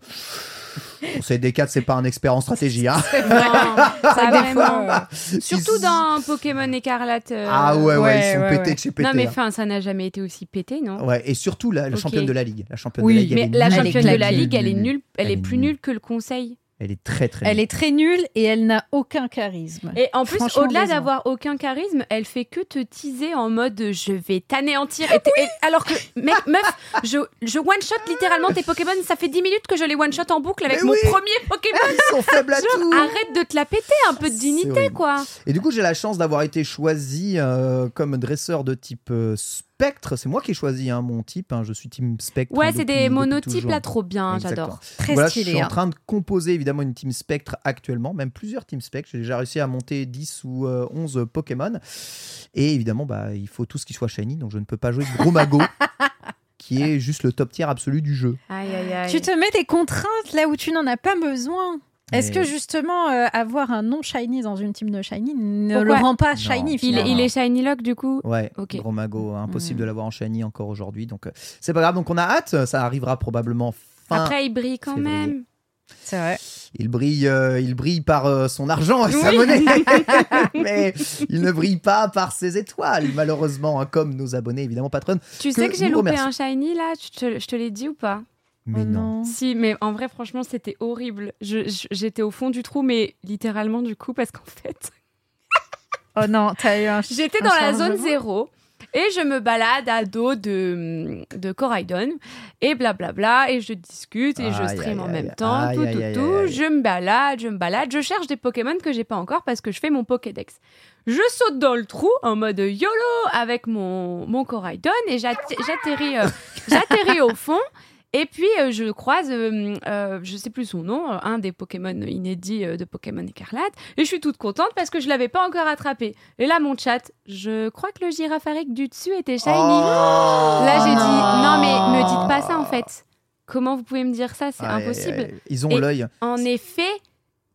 conseil 1.15 1.39
des 1.39 1.53
quatre, 1.53 1.69
c'est 1.71 1.81
pas 1.81 1.93
un 1.95 2.03
expert 2.03 2.35
en 2.35 2.41
stratégie. 2.41 2.87
Hein. 2.87 3.01
Non, 3.29 4.13
vraiment. 4.13 4.87
Surtout 5.39 5.79
dans 5.79 6.21
Pokémon 6.25 6.71
Écarlate. 6.71 7.31
euh, 7.31 7.47
Ah 7.49 7.75
ouais, 7.77 7.95
ouais, 7.95 7.97
Ouais, 7.97 8.19
ils 8.31 8.33
sont 8.35 8.41
ouais, 8.41 8.57
pétés 8.57 8.73
de 8.73 8.79
chez 8.79 8.91
pétés. 8.91 9.07
Non 9.09 9.13
mais 9.15 9.27
hein. 9.27 9.31
Enfin, 9.37 9.51
ça 9.51 9.65
n'a 9.65 9.79
jamais 9.79 10.07
été 10.07 10.21
aussi 10.21 10.45
pété, 10.45 10.81
non? 10.81 11.05
Ouais, 11.05 11.21
et 11.29 11.33
surtout 11.33 11.71
la, 11.71 11.89
la 11.89 11.95
Ok. 11.95 12.01
championne 12.01 12.25
de 12.25 12.31
la 12.31 12.43
ligue. 12.43 12.65
La 12.69 12.75
championne 12.75 13.05
Oui, 13.05 13.13
de 13.13 13.19
la 13.19 13.23
ligue, 13.25 13.33
Mais 13.35 13.41
elle 13.43 13.55
est 13.55 13.59
la 13.59 13.69
championne 13.69 14.11
de 14.13 14.17
la 14.17 14.31
ligue, 14.31 14.55
elle 14.55 14.67
est 14.67 14.73
nulle, 14.73 15.01
elle, 15.17 15.27
Elle 15.27 15.31
est 15.33 15.37
plus 15.37 15.57
nulle 15.57 15.77
que 15.77 15.91
le 15.91 15.99
conseil. 15.99 16.57
Elle 16.79 16.91
est 16.91 17.03
très 17.03 17.27
très. 17.27 17.47
Elle 17.47 17.55
nulle. 17.57 17.63
est 17.63 17.71
très 17.71 17.89
nulle 17.91 18.27
et 18.35 18.43
elle 18.43 18.67
n'a 18.67 18.85
aucun 18.91 19.27
charisme. 19.27 19.91
Et 19.97 20.09
en 20.13 20.25
plus, 20.25 20.37
au-delà 20.57 20.85
d'avoir 20.85 21.25
aucun 21.25 21.57
charisme, 21.57 22.05
elle 22.09 22.25
fait 22.25 22.45
que 22.45 22.59
te 22.61 22.77
teaser 22.79 23.33
en 23.33 23.49
mode 23.49 23.81
je 23.91 24.13
vais 24.13 24.41
t'anéantir. 24.41 25.11
Et- 25.11 25.19
alors 25.65 25.83
que, 25.85 25.93
mec, 26.15 26.35
meuf, 26.47 26.71
je, 27.03 27.17
je 27.41 27.57
one-shot 27.57 27.95
littéralement 28.07 28.49
tes 28.49 28.61
Pokémon. 28.61 28.91
Ça 29.03 29.15
fait 29.15 29.27
10 29.27 29.41
minutes 29.41 29.65
que 29.67 29.75
je 29.75 29.85
les 29.85 29.95
one-shot 29.95 30.29
en 30.31 30.39
boucle 30.39 30.65
avec 30.65 30.77
Mais 30.77 30.83
mon 30.83 30.91
oui. 30.91 30.99
premier 31.09 31.31
Pokémon. 31.49 31.79
Ils 31.91 32.15
sont 32.15 32.21
faibles 32.21 32.53
à 32.53 32.57
Genre, 32.61 32.67
tout. 32.75 32.91
arrête 32.93 33.35
de 33.35 33.41
te 33.43 33.55
la 33.55 33.65
péter, 33.65 33.83
un 34.09 34.13
peu 34.13 34.29
de 34.29 34.35
dignité, 34.37 34.89
quoi. 34.89 35.23
Et 35.47 35.53
du 35.53 35.61
coup, 35.61 35.71
j'ai 35.71 35.81
la 35.81 35.95
chance 35.95 36.19
d'avoir 36.19 36.43
été 36.43 36.63
choisi 36.63 37.39
euh, 37.39 37.89
comme 37.89 38.17
dresseur 38.17 38.63
de 38.63 38.75
type 38.75 39.09
euh, 39.09 39.35
spectre. 39.79 40.15
C'est 40.15 40.27
moi 40.27 40.41
qui 40.41 40.51
ai 40.51 40.53
choisi 40.55 40.89
hein, 40.89 41.01
mon 41.03 41.21
type. 41.21 41.53
hein. 41.53 41.63
Je 41.63 41.71
suis 41.71 41.87
team 41.87 42.17
spectre. 42.19 42.55
Ouais, 42.57 42.71
c'est 42.71 42.83
des 42.85 43.09
monotypes 43.09 43.65
là, 43.65 43.79
trop 43.79 44.01
bien, 44.01 44.39
j'adore. 44.39 44.79
Très 44.97 45.13
Voilà, 45.13 45.27
je 45.27 45.33
stylé. 45.33 45.51
suis 45.51 45.61
en 45.61 45.65
hein. 45.65 45.69
train 45.69 45.87
de 45.87 45.95
composer 46.07 46.53
évidemment 46.55 46.81
une 46.81 46.95
team 46.95 47.11
spectre 47.11 47.57
actuellement, 47.63 48.13
même 48.15 48.31
plusieurs 48.31 48.65
team 48.65 48.81
spectre. 48.81 49.09
J'ai 49.11 49.19
déjà 49.19 49.37
réussi 49.37 49.59
à 49.59 49.67
monter 49.67 50.07
10 50.07 50.41
ou 50.45 50.65
euh, 50.65 50.87
11 50.91 51.27
Pokémon. 51.31 51.73
Et 52.55 52.73
évidemment, 52.73 53.05
bah, 53.05 53.35
il 53.35 53.47
faut 53.47 53.65
tout 53.67 53.77
ce 53.77 53.85
qui 53.85 53.93
soit 53.93 54.07
shiny, 54.07 54.35
donc 54.37 54.51
je 54.51 54.57
ne 54.57 54.65
peux 54.65 54.77
pas 54.77 54.91
jouer 54.91 55.05
Bromago, 55.19 55.61
qui 56.57 56.81
est 56.81 56.99
juste 56.99 57.21
le 57.21 57.31
top 57.31 57.51
tier 57.51 57.65
absolu 57.65 58.01
du 58.01 58.15
jeu. 58.15 58.35
Aïe, 58.49 58.73
aïe, 58.73 58.93
aïe. 58.93 59.11
Tu 59.11 59.21
te 59.21 59.29
mets 59.29 59.51
des 59.53 59.65
contraintes 59.65 60.33
là 60.33 60.47
où 60.47 60.55
tu 60.55 60.71
n'en 60.71 60.87
as 60.87 60.97
pas 60.97 61.13
besoin. 61.21 61.79
Est-ce 62.13 62.31
que 62.31 62.43
justement 62.43 63.09
euh, 63.09 63.25
avoir 63.33 63.71
un 63.71 63.81
non 63.83 64.01
shiny 64.01 64.41
dans 64.41 64.55
une 64.55 64.71
team 64.71 64.89
no 64.89 65.01
shiny 65.03 65.33
ne 65.35 65.75
Pourquoi 65.75 65.97
le 65.97 66.01
rend 66.01 66.15
pas 66.15 66.31
Non. 66.31 66.35
shiny 66.37 66.71
il, 66.71 66.75
est- 66.75 66.77
finalement 66.77 67.09
il 67.11 67.19
est 67.19 67.29
Shiny 67.29 67.61
Lock, 67.61 67.81
du 67.81 67.95
coup. 67.95 68.21
Ouais, 68.23 68.51
Ok. 68.57 68.77
Bromago, 68.77 69.33
impossible 69.35 69.77
Mm. 69.77 69.81
de 69.81 69.85
l'avoir 69.85 70.05
en 70.05 70.11
shiny 70.11 70.43
encore 70.43 70.69
aujourd'hui, 70.69 71.05
donc 71.05 71.27
euh, 71.27 71.31
c'est 71.59 71.73
pas 71.73 71.81
grave. 71.81 71.95
Donc 71.95 72.09
on 72.09 72.17
a 72.17 72.23
hâte, 72.23 72.65
ça 72.65 72.83
arrivera 72.85 73.17
probablement 73.19 73.73
fin. 74.07 74.23
Après, 74.23 74.45
il 74.45 74.53
brille 74.53 74.79
quand 74.79 74.95
février. 74.95 75.17
même. 75.17 75.43
C'est 76.03 76.17
vrai. 76.17 76.37
Il 76.79 76.89
brille, 76.89 77.27
euh, 77.27 77.59
il 77.61 77.73
brille 77.73 78.01
par 78.01 78.25
euh, 78.25 78.47
son 78.49 78.67
argent 78.69 79.07
et 79.07 79.11
sa 79.13 79.31
monnaie, 79.31 79.63
mais 80.53 80.93
il 81.29 81.41
ne 81.41 81.51
brille 81.51 81.77
pas 81.77 82.07
par 82.09 82.31
ses 82.33 82.57
étoiles, 82.57 83.07
malheureusement, 83.15 83.79
hein, 83.79 83.85
comme 83.85 84.13
nos 84.13 84.35
abonnés 84.35 84.63
évidemment 84.63 84.89
patronnes. 84.89 85.19
Tu 85.39 85.51
sais 85.53 85.67
Que 85.67 85.71
que 85.71 85.77
j'ai 85.77 85.85
loupé 85.89 86.11
remercions. 86.11 86.25
un 86.27 86.31
Shiny 86.31 86.73
là? 86.75 86.93
Je 87.01 87.17
te, 87.19 87.39
je 87.39 87.47
te 87.47 87.55
l'ai 87.55 87.71
dit 87.71 87.87
ou 87.89 87.93
pas? 87.93 88.21
Mais 88.67 88.81
Oh 88.81 88.85
non. 88.85 89.23
Si, 89.23 89.55
mais 89.55 89.75
en 89.81 89.91
vrai, 89.93 90.07
franchement, 90.09 90.43
c'était 90.43 90.75
horrible. 90.79 91.33
J'étais 91.41 92.21
au 92.21 92.31
fond 92.31 92.49
du 92.49 92.63
trou, 92.63 92.81
mais 92.81 93.15
littéralement, 93.23 93.81
du 93.81 93.95
coup, 93.95 94.13
parce 94.13 94.31
qu'en 94.31 94.43
fait, 94.45 94.91
Oh 96.15 96.25
non, 96.27 96.53
t'as 96.57 96.81
eu 96.81 96.85
un. 96.87 97.01
j'étais 97.09 97.39
dans 97.41 97.53
la 97.61 97.73
zone 97.73 97.97
zéro. 97.97 98.49
Et 98.93 99.03
je 99.15 99.21
me 99.21 99.39
balade 99.39 99.89
à 99.89 100.05
dos 100.05 100.35
de, 100.35 101.25
de 101.35 101.51
Coraidon 101.51 102.09
et 102.61 102.73
blablabla 102.75 103.51
et 103.51 103.59
je 103.59 103.73
discute 103.73 104.39
et 104.39 104.51
je 104.51 104.61
stream 104.67 104.99
en 104.99 105.07
même 105.07 105.33
temps, 105.35 105.71
tout, 105.73 105.81
tout, 105.83 105.99
tout. 106.13 106.47
Je 106.47 106.69
me 106.69 106.81
balade, 106.81 107.39
je 107.39 107.47
me 107.47 107.57
balade, 107.57 107.91
je 107.91 108.01
cherche 108.01 108.27
des 108.27 108.37
Pokémon 108.37 108.75
que 108.81 108.93
j'ai 108.93 109.03
pas 109.03 109.15
encore 109.15 109.43
parce 109.43 109.61
que 109.61 109.71
je 109.71 109.79
fais 109.79 109.89
mon 109.89 110.03
Pokédex. 110.03 110.55
Je 111.07 111.19
saute 111.29 111.57
dans 111.59 111.75
le 111.75 111.85
trou 111.85 112.09
en 112.21 112.35
mode 112.35 112.59
YOLO 112.59 113.29
avec 113.31 113.65
mon, 113.67 114.25
mon 114.27 114.45
Coraidon 114.45 114.91
et 115.07 115.17
j'atte- 115.17 115.55
j'atterris 115.65 116.17
euh, 116.19 116.27
j'atterris 116.69 117.21
au 117.21 117.35
fond. 117.35 117.59
Et 118.13 118.25
puis 118.25 118.47
euh, 118.59 118.71
je 118.71 118.89
croise, 118.91 119.29
euh, 119.29 119.75
euh, 119.85 120.19
je 120.23 120.37
sais 120.37 120.49
plus 120.49 120.65
son 120.65 120.81
nom, 120.81 121.11
euh, 121.11 121.17
un 121.23 121.39
des 121.39 121.51
Pokémon 121.51 121.89
inédits 121.89 122.63
euh, 122.65 122.77
de 122.77 122.85
Pokémon 122.85 123.25
Écarlate, 123.27 123.73
et 123.97 124.01
je 124.03 124.07
suis 124.07 124.21
toute 124.21 124.37
contente 124.37 124.69
parce 124.75 124.89
que 124.89 124.99
je 125.01 125.09
l'avais 125.09 125.27
pas 125.27 125.45
encore 125.45 125.67
attrapé. 125.67 126.15
Et 126.39 126.45
là, 126.47 126.59
mon 126.61 126.77
chat, 126.77 127.11
je 127.27 127.67
crois 127.69 127.89
que 127.91 128.05
le 128.05 128.11
girapharique 128.11 128.73
du 128.73 128.87
dessus 128.87 129.11
était 129.13 129.37
shiny. 129.37 129.53
Oh 129.55 130.61
Là, 130.65 130.79
j'ai 130.85 130.95
non. 130.95 131.01
dit 131.01 131.43
non, 131.43 131.57
mais 131.59 131.99
me 131.99 132.07
dites 132.07 132.27
pas 132.29 132.41
ça 132.41 132.57
en 132.57 132.65
fait. 132.65 133.05
Comment 133.45 133.75
vous 133.75 133.83
pouvez 133.83 134.03
me 134.03 134.13
dire 134.13 134.35
ça? 134.35 134.51
C'est 134.51 134.65
Aïe, 134.65 134.83
impossible. 134.85 135.19
aïe. 135.19 135.33
Ils 135.49 135.65
ont 135.67 135.69
Et- 135.69 135.79
l'œil. 135.79 136.07
En 136.21 136.37
effet, 136.37 136.81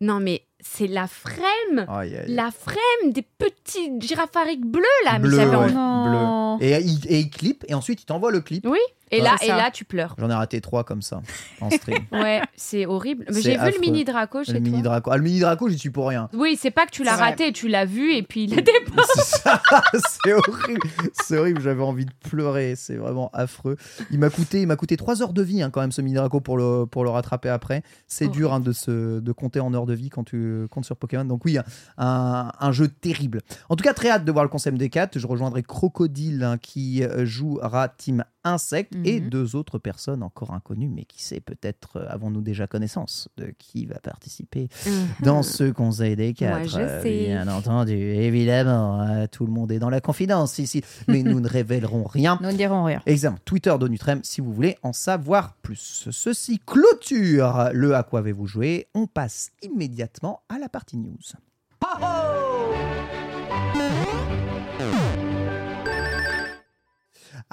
non, 0.01 0.21
mais 0.21 0.43
c'est 0.61 0.87
la 0.87 1.07
frême, 1.07 1.87
Aïe, 1.89 2.15
aïe. 2.17 2.25
la 2.29 2.51
frême 2.51 3.13
des 3.13 3.23
petits 3.23 3.91
giraphariques 4.01 4.65
bleus 4.65 4.83
là. 5.05 5.19
Bleu, 5.19 5.31
mais 5.31 5.37
j'avais 5.45 5.57
ouais. 5.57 5.63
envie- 5.65 5.75
Non. 5.75 6.59
Et 6.61 6.79
il, 6.81 7.07
et 7.09 7.19
il 7.21 7.31
clip, 7.31 7.65
et 7.69 7.75
ensuite 7.75 8.03
il 8.03 8.05
t'envoie 8.07 8.31
le 8.31 8.41
clip. 8.41 8.67
Oui. 8.67 8.79
Et 9.13 9.21
là, 9.21 9.37
et 9.43 9.49
là, 9.49 9.71
tu 9.71 9.85
pleures. 9.85 10.15
J'en 10.19 10.31
ai 10.31 10.35
raté 10.35 10.61
trois 10.61 10.85
comme 10.85 11.03
ça 11.03 11.21
en 11.61 11.71
stream. 11.71 11.99
Ouais, 12.13 12.41
c'est 12.57 12.87
horrible. 12.87 13.25
Mais 13.33 13.41
J'ai 13.43 13.57
vu 13.59 13.71
le 13.75 13.81
mini 13.81 14.05
Draco 14.05 14.43
chez 14.45 14.53
le 14.53 14.61
mini. 14.61 14.83
Draco. 14.83 15.11
Ah, 15.13 15.17
le 15.17 15.23
mini 15.23 15.41
Draco, 15.41 15.69
j'y 15.69 15.79
suis 15.79 15.91
pour 15.91 16.09
rien. 16.09 16.29
Oui, 16.33 16.59
c'est 16.61 16.71
pas 16.71 16.87
que 16.87 16.91
tu 16.91 17.05
l'as 17.05 17.17
vrai. 17.17 17.31
raté, 17.31 17.53
tu 17.53 17.69
l'as 17.69 17.85
vu 17.85 18.15
et 18.15 18.23
puis 18.23 18.45
il 18.45 18.59
a 18.59 18.63
des 18.63 18.73
C'est 20.25 20.33
horrible. 20.33 20.81
C'est 21.13 21.39
horrible, 21.39 21.61
j'avais 21.61 21.83
envie 21.83 22.07
de 22.07 22.13
pleurer. 22.29 22.75
C'est 22.77 22.97
vraiment 22.97 23.31
affreux. 23.33 23.77
Il 24.11 24.19
m'a 24.19 24.31
coûté, 24.31 24.63
il 24.63 24.67
m'a 24.67 24.77
coûté 24.77 24.97
3 24.97 25.23
heures 25.23 25.33
de 25.33 25.43
vie 25.43 25.63
hein, 25.63 25.71
quand 25.71 25.81
même 25.81 25.93
ce 25.93 26.01
mini 26.01 26.15
Draco 26.17 26.41
pour 26.41 26.57
le, 26.57 26.87
pour 26.87 27.05
le 27.05 27.11
rattraper 27.11 27.49
après. 27.49 27.83
C'est 28.09 28.25
Horrible. 28.25 28.37
dur 28.39 28.53
hein, 28.55 28.61
de, 28.61 28.73
se, 28.73 29.21
de 29.21 29.33
compter 29.33 29.61
en 29.61 29.75
heures 29.75 29.87
de 29.87 29.95
vie 29.95 30.09
quand 30.11 30.25
tu 30.25 30.67
comptes 30.71 30.85
sur 30.85 30.97
Pokémon. 30.97 31.25
Donc 31.25 31.45
oui, 31.45 31.59
un, 31.99 32.53
un 32.59 32.73
jeu 32.73 32.89
terrible. 32.89 33.41
En 33.69 33.77
tout 33.77 33.85
cas, 33.85 33.95
très 33.95 34.11
hâte 34.11 34.25
de 34.25 34.33
voir 34.33 34.45
le 34.45 34.51
concept 34.51 34.79
des 34.79 34.91
4. 34.91 35.19
Je 35.19 35.27
rejoindrai 35.27 35.63
Crocodile 35.63 36.43
hein, 36.45 36.59
qui 36.59 37.03
euh, 37.05 37.25
jouera 37.27 37.89
Team 37.89 38.25
Insect 38.45 38.95
et 39.05 39.21
Mhm. 39.21 39.29
deux 39.29 39.57
autres 39.57 39.79
personnes 39.79 40.23
encore 40.23 40.53
inconnues, 40.53 40.89
mais 40.89 41.05
qui 41.05 41.23
sait 41.23 41.41
peut-être 41.41 41.97
euh, 41.99 42.07
avons-nous 42.09 42.41
déjà 42.41 42.67
connaissance 42.67 43.29
de 43.37 43.53
qui 43.59 43.87
va 43.87 43.99
participer 44.01 44.69
dans 45.23 45.43
ce 45.43 45.71
conseil 45.71 46.17
des 46.17 46.35
quatre. 46.35 46.59
Moi, 46.59 46.67
je 46.67 46.79
euh, 46.81 47.03
sais. 47.03 47.27
Bien 47.27 47.47
entendu, 47.49 47.93
évidemment. 47.95 49.01
euh, 49.03 49.27
tout 49.31 49.47
le 49.47 49.53
monde 49.53 49.71
est 49.71 49.79
dans 49.79 49.91
la 49.91 50.01
confidence 50.01 50.59
ici, 50.59 50.83
mais 51.09 51.23
nous 51.23 51.41
ne 51.41 51.49
révélerons 51.49 52.05
rien. 52.05 52.39
Nous 52.43 52.51
ne 52.51 52.57
dirons 52.57 52.85
rien. 52.85 53.01
Exemple, 53.07 53.41
Twitter 53.45 53.75
d'Onutrem 53.79 54.21
si 54.25 54.41
vous 54.41 54.53
voulez 54.53 54.77
en 54.83 54.93
savoir 54.93 55.55
plus. 55.63 56.09
Ceci 56.11 56.59
clôture 56.67 57.71
le 57.73 57.95
À 57.95 58.03
quoi 58.03 58.19
avez-vous 58.21 58.47
joué? 58.47 58.89
On 58.95 59.07
passe 59.07 59.51
immédiatement 59.63 60.41
à 60.49 60.59
la 60.59 60.69
partie 60.69 60.97
news. 60.97 61.17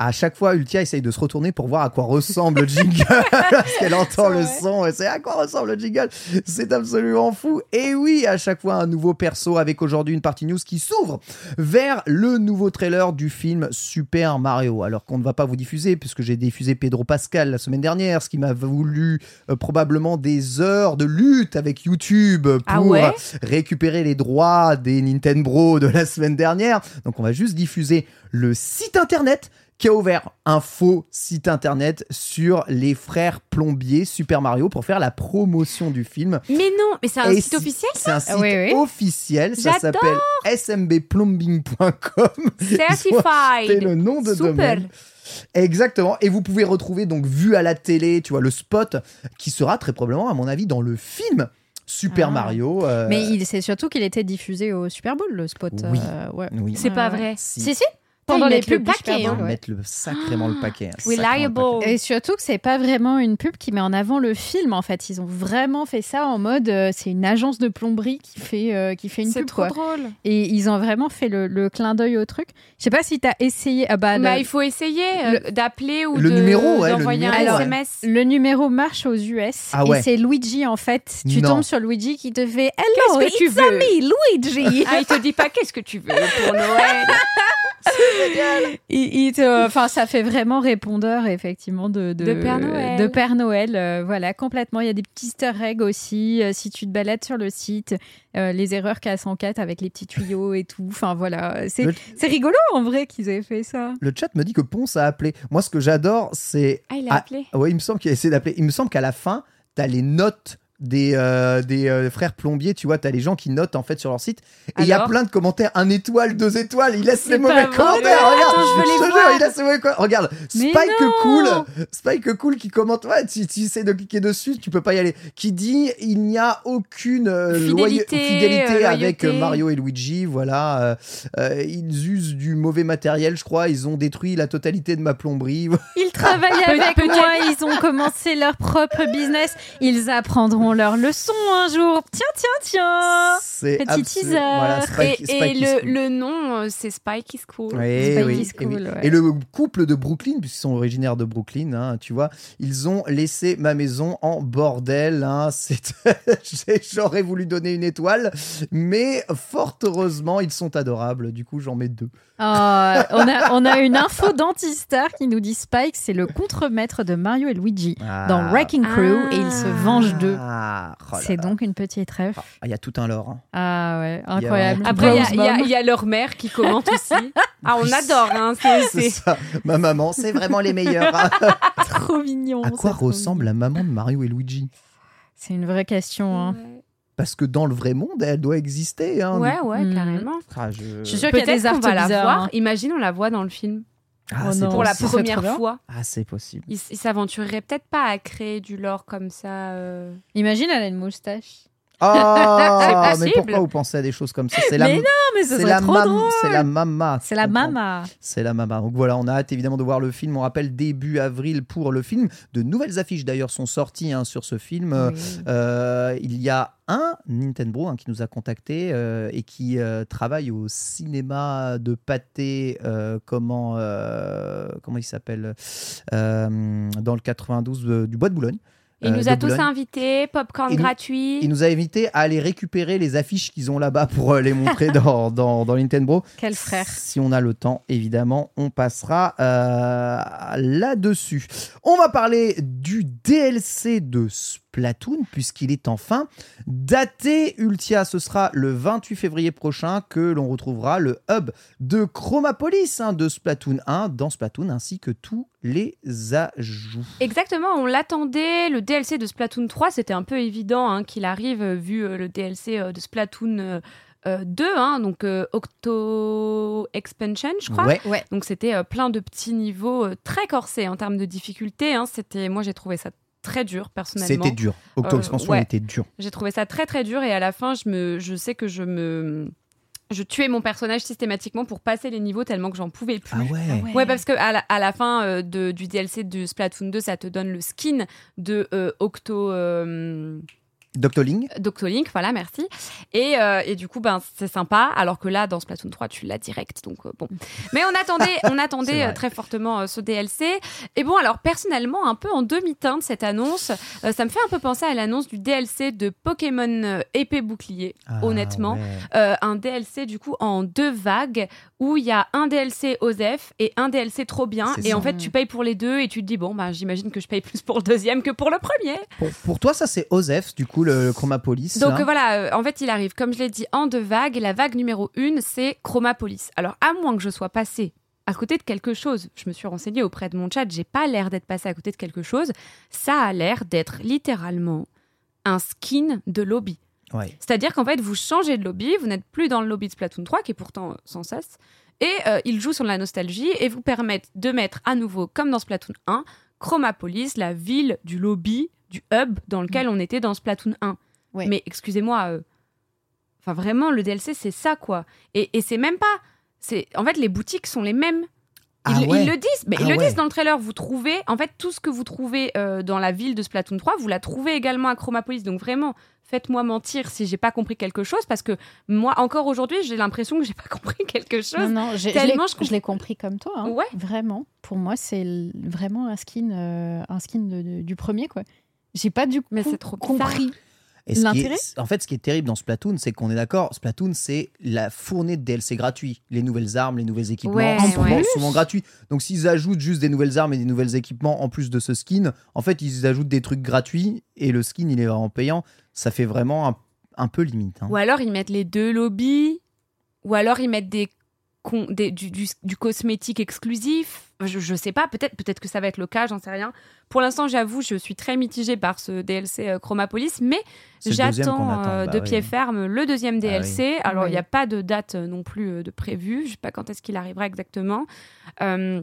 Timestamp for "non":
36.77-36.97, 81.41-81.49, 121.01-121.11, 204.97-205.03, 371.59-371.69, 371.69-371.91, 415.27-415.43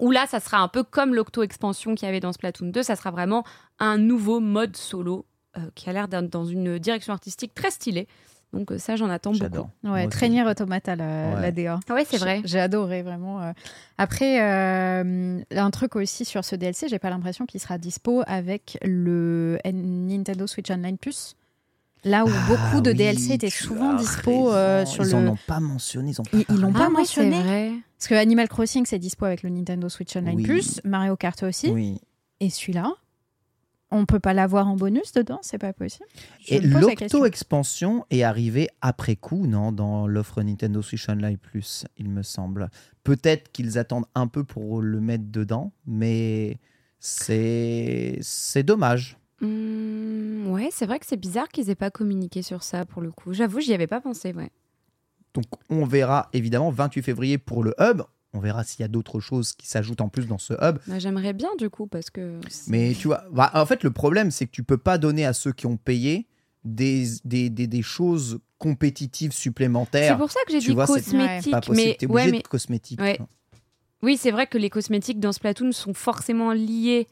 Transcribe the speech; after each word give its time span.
où 0.00 0.10
là, 0.10 0.26
ça 0.26 0.40
sera 0.40 0.58
un 0.58 0.68
peu 0.68 0.82
comme 0.82 1.14
l'octo-expansion 1.14 1.94
qu'il 1.94 2.06
y 2.06 2.08
avait 2.08 2.20
dans 2.20 2.32
Splatoon 2.32 2.68
2, 2.70 2.82
ça 2.82 2.96
sera 2.96 3.10
vraiment 3.10 3.44
un 3.78 3.98
nouveau 3.98 4.40
mode 4.40 4.76
solo 4.76 5.26
euh, 5.58 5.60
qui 5.74 5.90
a 5.90 5.92
l'air 5.92 6.08
d'être 6.08 6.30
dans 6.30 6.46
une 6.46 6.78
direction 6.78 7.12
artistique 7.12 7.54
très 7.54 7.70
stylée. 7.70 8.08
Donc 8.52 8.70
euh, 8.70 8.78
ça, 8.78 8.96
j'en 8.96 9.08
attends 9.08 9.32
beaucoup. 9.32 9.68
Ouais, 9.84 10.00
aussi. 10.00 10.08
très 10.08 10.28
Nier 10.28 10.44
Automata, 10.44 10.94
la, 10.94 11.04
Ouais. 11.34 11.40
la 11.40 11.50
DA. 11.52 11.80
Ouais, 11.90 12.04
c'est 12.08 12.18
vrai. 12.18 12.42
J'ai 12.44 12.60
adoré 12.60 13.02
vraiment. 13.02 13.40
euh. 13.40 13.52
Après, 13.98 14.42
euh, 14.42 15.40
un 15.54 15.70
truc 15.70 15.96
aussi 15.96 16.24
sur 16.24 16.44
ce 16.44 16.54
DLC, 16.56 16.88
j'ai 16.88 16.98
pas 16.98 17.10
l'impression 17.10 17.46
qu'il 17.46 17.60
sera 17.60 17.78
dispo 17.78 18.22
avec 18.26 18.78
le 18.82 19.58
Nintendo 19.64 20.46
Switch 20.46 20.70
Online 20.70 20.98
Plus. 20.98 21.34
Là 22.04 22.24
où 22.24 22.28
Ah 22.30 22.46
beaucoup 22.48 22.80
de 22.80 22.90
oui, 22.90 22.96
DLC 22.96 23.32
étaient 23.34 23.48
souvent 23.48 23.94
dispo 23.94 24.52
euh, 24.52 24.84
sur 24.84 25.04
Ils 25.04 25.10
le. 25.12 25.16
en 25.16 25.26
ont 25.28 25.38
pas 25.46 25.60
mentionné, 25.60 26.10
ils 26.10 26.20
ont 26.20 26.24
pas 26.24 26.36
Ils- 26.36 26.44
ils 26.50 26.60
l'ont 26.60 26.72
pas 26.72 26.80
Ah 26.82 26.86
c'est 26.88 26.92
mentionné. 26.98 27.40
vrai. 27.42 27.72
Parce 27.96 28.08
que 28.08 28.14
Animal 28.16 28.48
Crossing, 28.48 28.84
c'est 28.86 28.98
dispo 28.98 29.24
avec 29.24 29.44
le 29.44 29.50
Nintendo 29.50 29.88
Switch 29.88 30.16
Online 30.16 30.34
Oui. 30.36 30.42
Plus, 30.42 30.80
Mario 30.84 31.14
Kart 31.16 31.40
aussi. 31.44 31.70
Oui. 31.70 32.00
Et 32.40 32.50
celui-là, 32.50 32.90
on 33.92 34.06
peut 34.06 34.18
pas 34.18 34.32
l'avoir 34.32 34.68
en 34.68 34.76
bonus 34.76 35.12
dedans, 35.12 35.38
c'est 35.42 35.58
pas 35.58 35.72
possible. 35.72 36.08
Je 36.40 36.54
Et 36.54 36.60
l'octo-expansion 36.60 38.04
est 38.10 38.22
arrivée 38.22 38.68
après 38.80 39.16
coup, 39.16 39.46
non, 39.46 39.70
dans 39.70 40.06
l'offre 40.06 40.42
Nintendo 40.42 40.82
Switch 40.82 41.08
Online 41.08 41.36
Plus, 41.36 41.84
il 41.98 42.08
me 42.08 42.22
semble. 42.22 42.70
Peut-être 43.04 43.52
qu'ils 43.52 43.78
attendent 43.78 44.06
un 44.14 44.26
peu 44.26 44.44
pour 44.44 44.80
le 44.80 45.00
mettre 45.00 45.24
dedans, 45.26 45.72
mais 45.86 46.58
c'est 46.98 48.18
c'est 48.22 48.62
dommage. 48.62 49.18
Hum, 49.42 50.50
ouais, 50.50 50.70
c'est 50.72 50.86
vrai 50.86 50.98
que 50.98 51.06
c'est 51.06 51.16
bizarre 51.16 51.48
qu'ils 51.48 51.68
aient 51.68 51.74
pas 51.74 51.90
communiqué 51.90 52.42
sur 52.42 52.62
ça 52.62 52.86
pour 52.86 53.02
le 53.02 53.12
coup. 53.12 53.32
J'avoue, 53.32 53.60
j'y 53.60 53.74
avais 53.74 53.86
pas 53.86 54.00
pensé, 54.00 54.32
ouais. 54.32 54.50
Donc 55.34 55.44
on 55.70 55.84
verra 55.84 56.28
évidemment 56.32 56.70
28 56.70 57.02
février 57.02 57.38
pour 57.38 57.62
le 57.62 57.74
hub. 57.78 58.02
On 58.34 58.40
verra 58.40 58.64
s'il 58.64 58.80
y 58.80 58.84
a 58.84 58.88
d'autres 58.88 59.20
choses 59.20 59.52
qui 59.52 59.66
s'ajoutent 59.66 60.00
en 60.00 60.08
plus 60.08 60.26
dans 60.26 60.38
ce 60.38 60.54
hub. 60.54 60.78
Bah, 60.86 60.98
J'aimerais 60.98 61.34
bien 61.34 61.50
du 61.58 61.68
coup 61.68 61.86
parce 61.86 62.08
que. 62.10 62.40
c'est- 62.48 62.70
Mais 62.70 62.94
tu 62.98 63.08
vois, 63.08 63.24
bah, 63.30 63.50
en 63.54 63.66
fait, 63.66 63.82
le 63.84 63.90
problème, 63.90 64.30
c'est 64.30 64.46
que 64.46 64.50
tu 64.52 64.62
peux 64.62 64.78
pas 64.78 64.96
donner 64.98 65.26
à 65.26 65.32
ceux 65.34 65.52
qui 65.52 65.66
ont 65.66 65.76
payé 65.76 66.26
des, 66.64 67.06
des, 67.24 67.50
des, 67.50 67.66
des 67.66 67.82
choses 67.82 68.38
compétitives 68.58 69.32
c'est 69.32 69.40
supplémentaires. 69.40 70.16
pour 70.16 70.30
ça 70.30 70.40
que 70.46 70.52
j'ai 70.52 70.60
dit 70.60 70.72
vois, 70.72 70.86
c'est 70.86 71.02
cosmétique. 71.02 71.50
Pas 71.52 71.60
possible, 71.60 71.88
mais 71.88 71.96
t'es 71.98 72.06
obligé 72.06 72.24
ouais, 72.26 72.32
mais 72.32 72.38
de. 72.38 73.02
Ouais. 73.02 73.18
oui, 74.02 74.16
c'est 74.16 74.30
vrai 74.30 74.46
que 74.46 74.56
les 74.58 74.70
cosmétiques 74.70 75.20
dans 75.20 75.32
Splatoon 75.32 75.72
sont 75.72 75.92
forcément 75.94 76.52
liés 76.52 77.08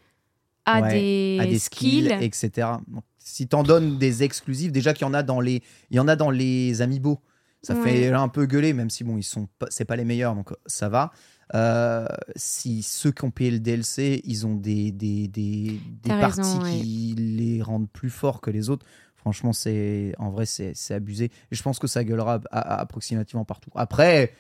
à, 0.65 0.81
Ouais, 0.81 0.93
des, 0.93 1.39
à 1.41 1.47
des 1.47 1.59
skills, 1.59 2.09
skills. 2.09 2.25
etc. 2.25 2.69
Donc, 2.89 3.03
si 3.19 3.47
t'en 3.47 3.63
donnes 3.63 3.99
des 3.99 4.23
exclusifs, 4.23 4.73
déjà 4.73 4.95
qu'il 4.95 5.07
y 5.07 5.11
en 5.11 5.15
a 5.15 5.23
dans 5.23 5.41
les, 5.41 5.63
il 5.91 5.97
y 5.97 6.01
en 6.01 6.09
a 6.09 6.17
dans 6.17 6.31
les 6.31 6.81
amiibo. 6.81 7.19
Ça 7.63 7.75
Ouais. 7.75 7.83
fait 7.83 8.09
un 8.13 8.29
peu 8.29 8.47
gueuler, 8.47 8.73
même 8.73 8.89
si 8.91 9.05
bon, 9.05 9.19
ils 9.19 9.23
sont, 9.23 9.47
pas- 9.59 9.67
c'est 9.71 9.85
pas 9.85 9.97
les 9.97 10.05
meilleurs, 10.05 10.35
donc 10.35 10.51
ça 10.67 10.89
va. 10.89 11.13
Euh, 11.55 12.07
si 12.37 12.83
ceux 12.83 13.11
qui 13.11 13.25
ont 13.25 13.31
payé 13.31 13.51
le 13.51 13.59
DLC, 13.59 14.23
ils 14.25 14.47
ont 14.47 14.55
des 14.55 14.93
des, 14.93 15.27
des, 15.29 15.81
parties 16.07 16.41
raison, 16.41 16.63
ouais. 16.63 16.81
qui 16.81 17.15
les 17.19 17.61
rendent 17.61 17.91
plus 17.91 18.09
forts 18.11 18.41
que 18.41 18.51
les 18.51 18.71
autres. 18.71 18.87
Franchement, 19.17 19.53
c'est 19.53 20.15
en 20.19 20.31
vrai, 20.31 20.47
c'est 20.47 20.73
c'est 20.75 20.95
abusé. 20.95 21.25
Et 21.51 21.55
je 21.57 21.63
pense 21.63 21.79
que 21.79 21.87
ça 21.87 22.05
gueulera 22.05 22.41
à- 22.51 22.59
à- 22.77 22.81
approximativement 22.81 23.45
partout. 23.45 23.71
Après, 23.75 24.33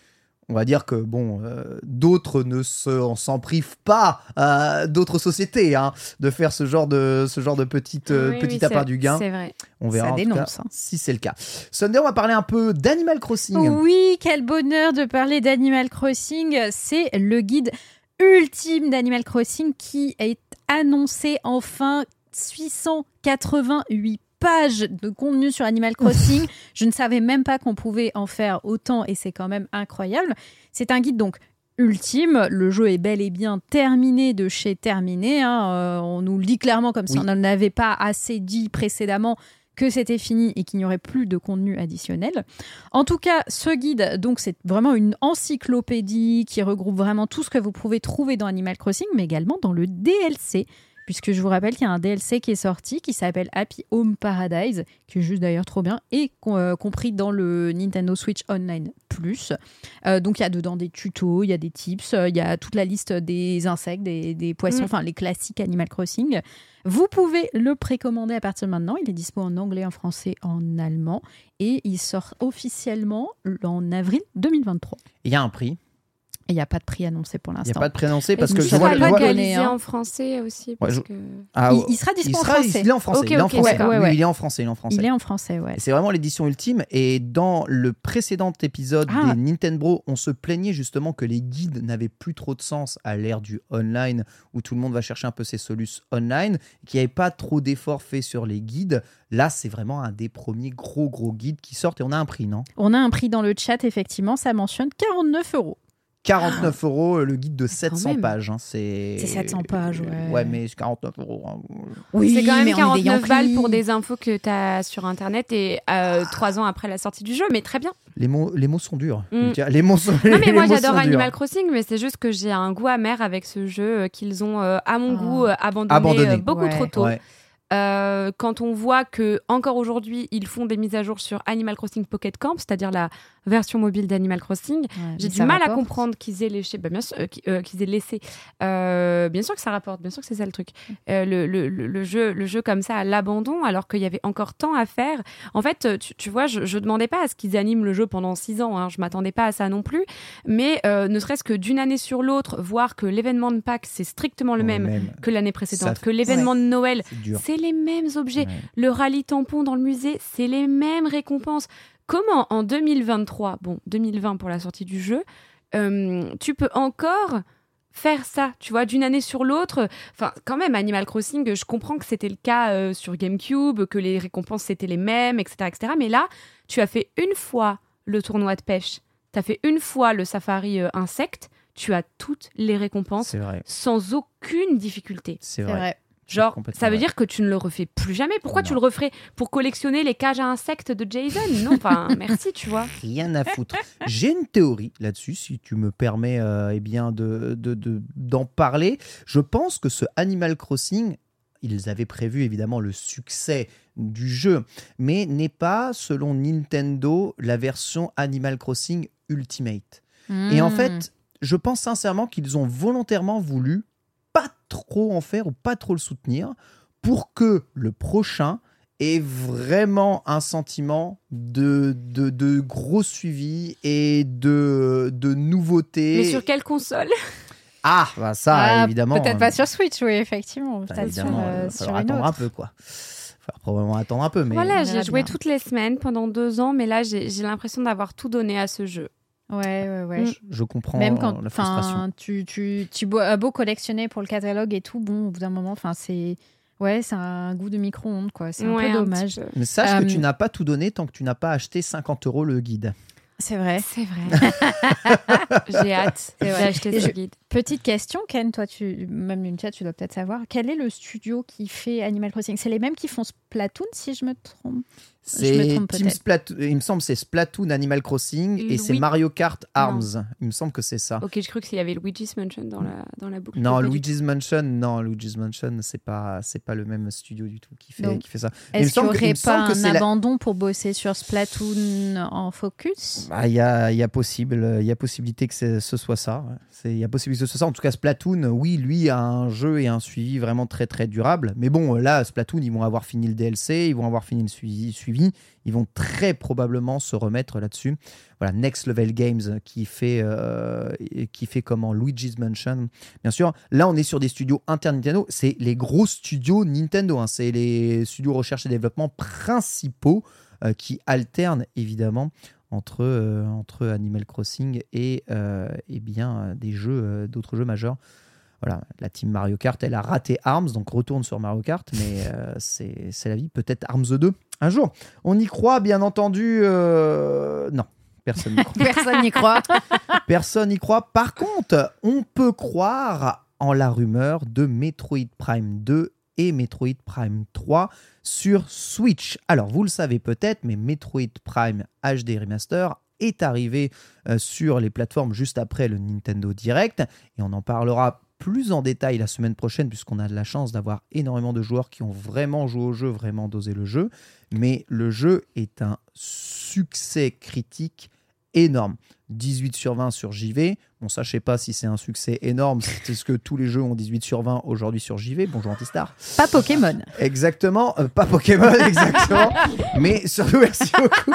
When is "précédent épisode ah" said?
87.92-89.32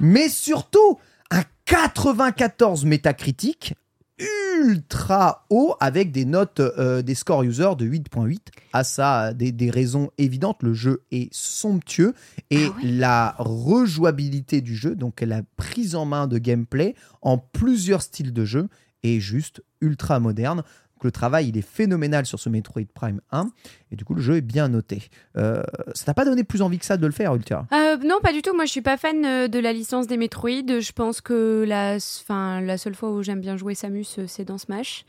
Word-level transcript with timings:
Mais 0.00 0.28
surtout, 0.28 0.98
un 1.30 1.42
94 1.64 2.84
métacritique 2.84 3.72
ultra 4.18 5.46
haut 5.48 5.76
avec 5.80 6.12
des 6.12 6.26
notes, 6.26 6.60
euh, 6.60 7.00
des 7.00 7.14
scores 7.14 7.42
user 7.42 7.70
de 7.78 7.86
8.8. 7.86 8.38
À 8.74 8.84
ça, 8.84 9.32
des, 9.32 9.50
des 9.50 9.70
raisons 9.70 10.10
évidentes. 10.18 10.62
Le 10.62 10.74
jeu 10.74 11.02
est 11.10 11.32
somptueux 11.32 12.12
et 12.50 12.66
la 12.82 13.34
rejouabilité 13.38 14.60
du 14.60 14.76
jeu, 14.76 14.94
donc 14.94 15.22
la 15.22 15.40
prise 15.56 15.94
en 15.94 16.04
main 16.04 16.26
de 16.26 16.36
gameplay 16.36 16.94
en 17.22 17.38
plusieurs 17.38 18.02
styles 18.02 18.34
de 18.34 18.44
jeu, 18.44 18.68
est 19.06 19.20
juste 19.20 19.62
ultra 19.80 20.20
moderne. 20.20 20.58
Donc, 20.58 21.04
le 21.04 21.10
travail, 21.10 21.48
il 21.48 21.58
est 21.58 21.66
phénoménal 21.66 22.24
sur 22.24 22.40
ce 22.40 22.48
Metroid 22.48 22.84
Prime 22.94 23.20
1 23.30 23.50
et 23.92 23.96
du 23.96 24.04
coup, 24.04 24.14
le 24.14 24.22
jeu 24.22 24.36
est 24.36 24.40
bien 24.40 24.68
noté. 24.68 25.10
Euh, 25.36 25.62
ça 25.94 26.06
t'a 26.06 26.14
pas 26.14 26.24
donné 26.24 26.42
plus 26.42 26.62
envie 26.62 26.78
que 26.78 26.86
ça 26.86 26.96
de 26.96 27.06
le 27.06 27.12
faire, 27.12 27.34
Ultra 27.34 27.66
Euh, 27.72 27.98
non, 27.98 28.16
pas 28.22 28.32
du 28.32 28.40
tout. 28.40 28.54
Moi, 28.54 28.64
je 28.64 28.70
suis 28.70 28.80
pas 28.80 28.96
fan 28.96 29.24
euh, 29.24 29.48
de 29.48 29.58
la 29.58 29.74
licence 29.74 30.06
des 30.06 30.16
Metroid. 30.16 30.80
Je 30.80 30.92
pense 30.92 31.20
que 31.20 31.64
la, 31.66 31.96
enfin, 31.96 32.62
la 32.62 32.78
seule 32.78 32.94
fois 32.94 33.10
où 33.12 33.22
j'aime 33.22 33.40
bien 33.40 33.58
jouer 33.58 33.74
Samus, 33.74 34.20
c'est 34.26 34.44
dans 34.44 34.58
Smash. 34.58 35.04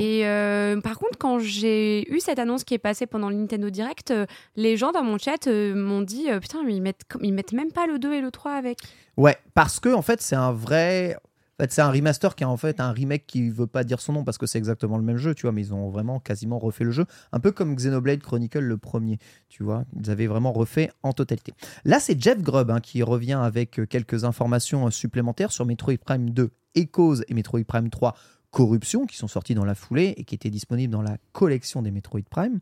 Et 0.00 0.26
euh, 0.26 0.80
par 0.80 0.98
contre, 0.98 1.18
quand 1.18 1.38
j'ai 1.38 2.10
eu 2.12 2.20
cette 2.20 2.38
annonce 2.38 2.64
qui 2.64 2.74
est 2.74 2.78
passée 2.78 3.06
pendant 3.06 3.28
le 3.28 3.36
Nintendo 3.36 3.70
Direct, 3.70 4.10
euh, 4.10 4.26
les 4.56 4.76
gens 4.76 4.92
dans 4.92 5.02
mon 5.02 5.18
chat 5.18 5.46
euh, 5.46 5.74
m'ont 5.74 6.02
dit 6.02 6.28
Putain, 6.40 6.62
mais 6.64 6.74
ils 6.74 6.82
mettent, 6.82 7.02
ils 7.22 7.32
mettent 7.32 7.52
même 7.52 7.72
pas 7.72 7.86
le 7.86 7.98
2 7.98 8.14
et 8.14 8.20
le 8.20 8.30
3 8.30 8.52
avec. 8.52 8.78
Ouais, 9.16 9.36
parce 9.54 9.80
que 9.80 9.92
en 9.92 10.02
fait, 10.02 10.22
c'est 10.22 10.36
un 10.36 10.52
vrai. 10.52 11.16
En 11.58 11.62
fait, 11.62 11.72
c'est 11.72 11.80
un 11.80 11.90
remaster 11.90 12.34
qui 12.34 12.42
est 12.42 12.46
en 12.46 12.58
fait 12.58 12.80
un 12.80 12.92
remake 12.92 13.26
qui 13.26 13.48
veut 13.48 13.66
pas 13.66 13.82
dire 13.82 14.00
son 14.00 14.12
nom 14.12 14.24
parce 14.24 14.36
que 14.36 14.44
c'est 14.44 14.58
exactement 14.58 14.98
le 14.98 15.02
même 15.02 15.16
jeu, 15.16 15.34
tu 15.34 15.42
vois, 15.42 15.52
mais 15.52 15.62
ils 15.62 15.72
ont 15.72 15.88
vraiment 15.88 16.20
quasiment 16.20 16.58
refait 16.58 16.84
le 16.84 16.90
jeu, 16.90 17.06
un 17.32 17.40
peu 17.40 17.50
comme 17.50 17.74
Xenoblade 17.74 18.20
Chronicle 18.20 18.58
le 18.58 18.76
premier, 18.76 19.18
tu 19.48 19.62
vois, 19.62 19.84
ils 19.98 20.10
avaient 20.10 20.26
vraiment 20.26 20.52
refait 20.52 20.90
en 21.02 21.14
totalité. 21.14 21.54
Là, 21.86 21.98
c'est 21.98 22.20
Jeff 22.20 22.42
Grubb 22.42 22.70
hein, 22.70 22.80
qui 22.80 23.02
revient 23.02 23.40
avec 23.40 23.80
euh, 23.80 23.86
quelques 23.86 24.24
informations 24.24 24.86
euh, 24.86 24.90
supplémentaires 24.90 25.50
sur 25.50 25.64
Metroid 25.64 25.96
Prime 25.96 26.28
2 26.28 26.50
Echoes 26.74 27.22
et 27.26 27.32
Metroid 27.32 27.64
Prime 27.64 27.88
3 27.88 28.14
Corruption 28.50 29.06
qui 29.06 29.16
sont 29.16 29.28
sortis 29.28 29.54
dans 29.54 29.64
la 29.64 29.74
foulée 29.74 30.14
et 30.16 30.24
qui 30.24 30.34
étaient 30.34 30.50
disponibles 30.50 30.92
dans 30.92 31.02
la 31.02 31.16
collection 31.32 31.80
des 31.80 31.90
Metroid 31.90 32.20
Prime. 32.30 32.60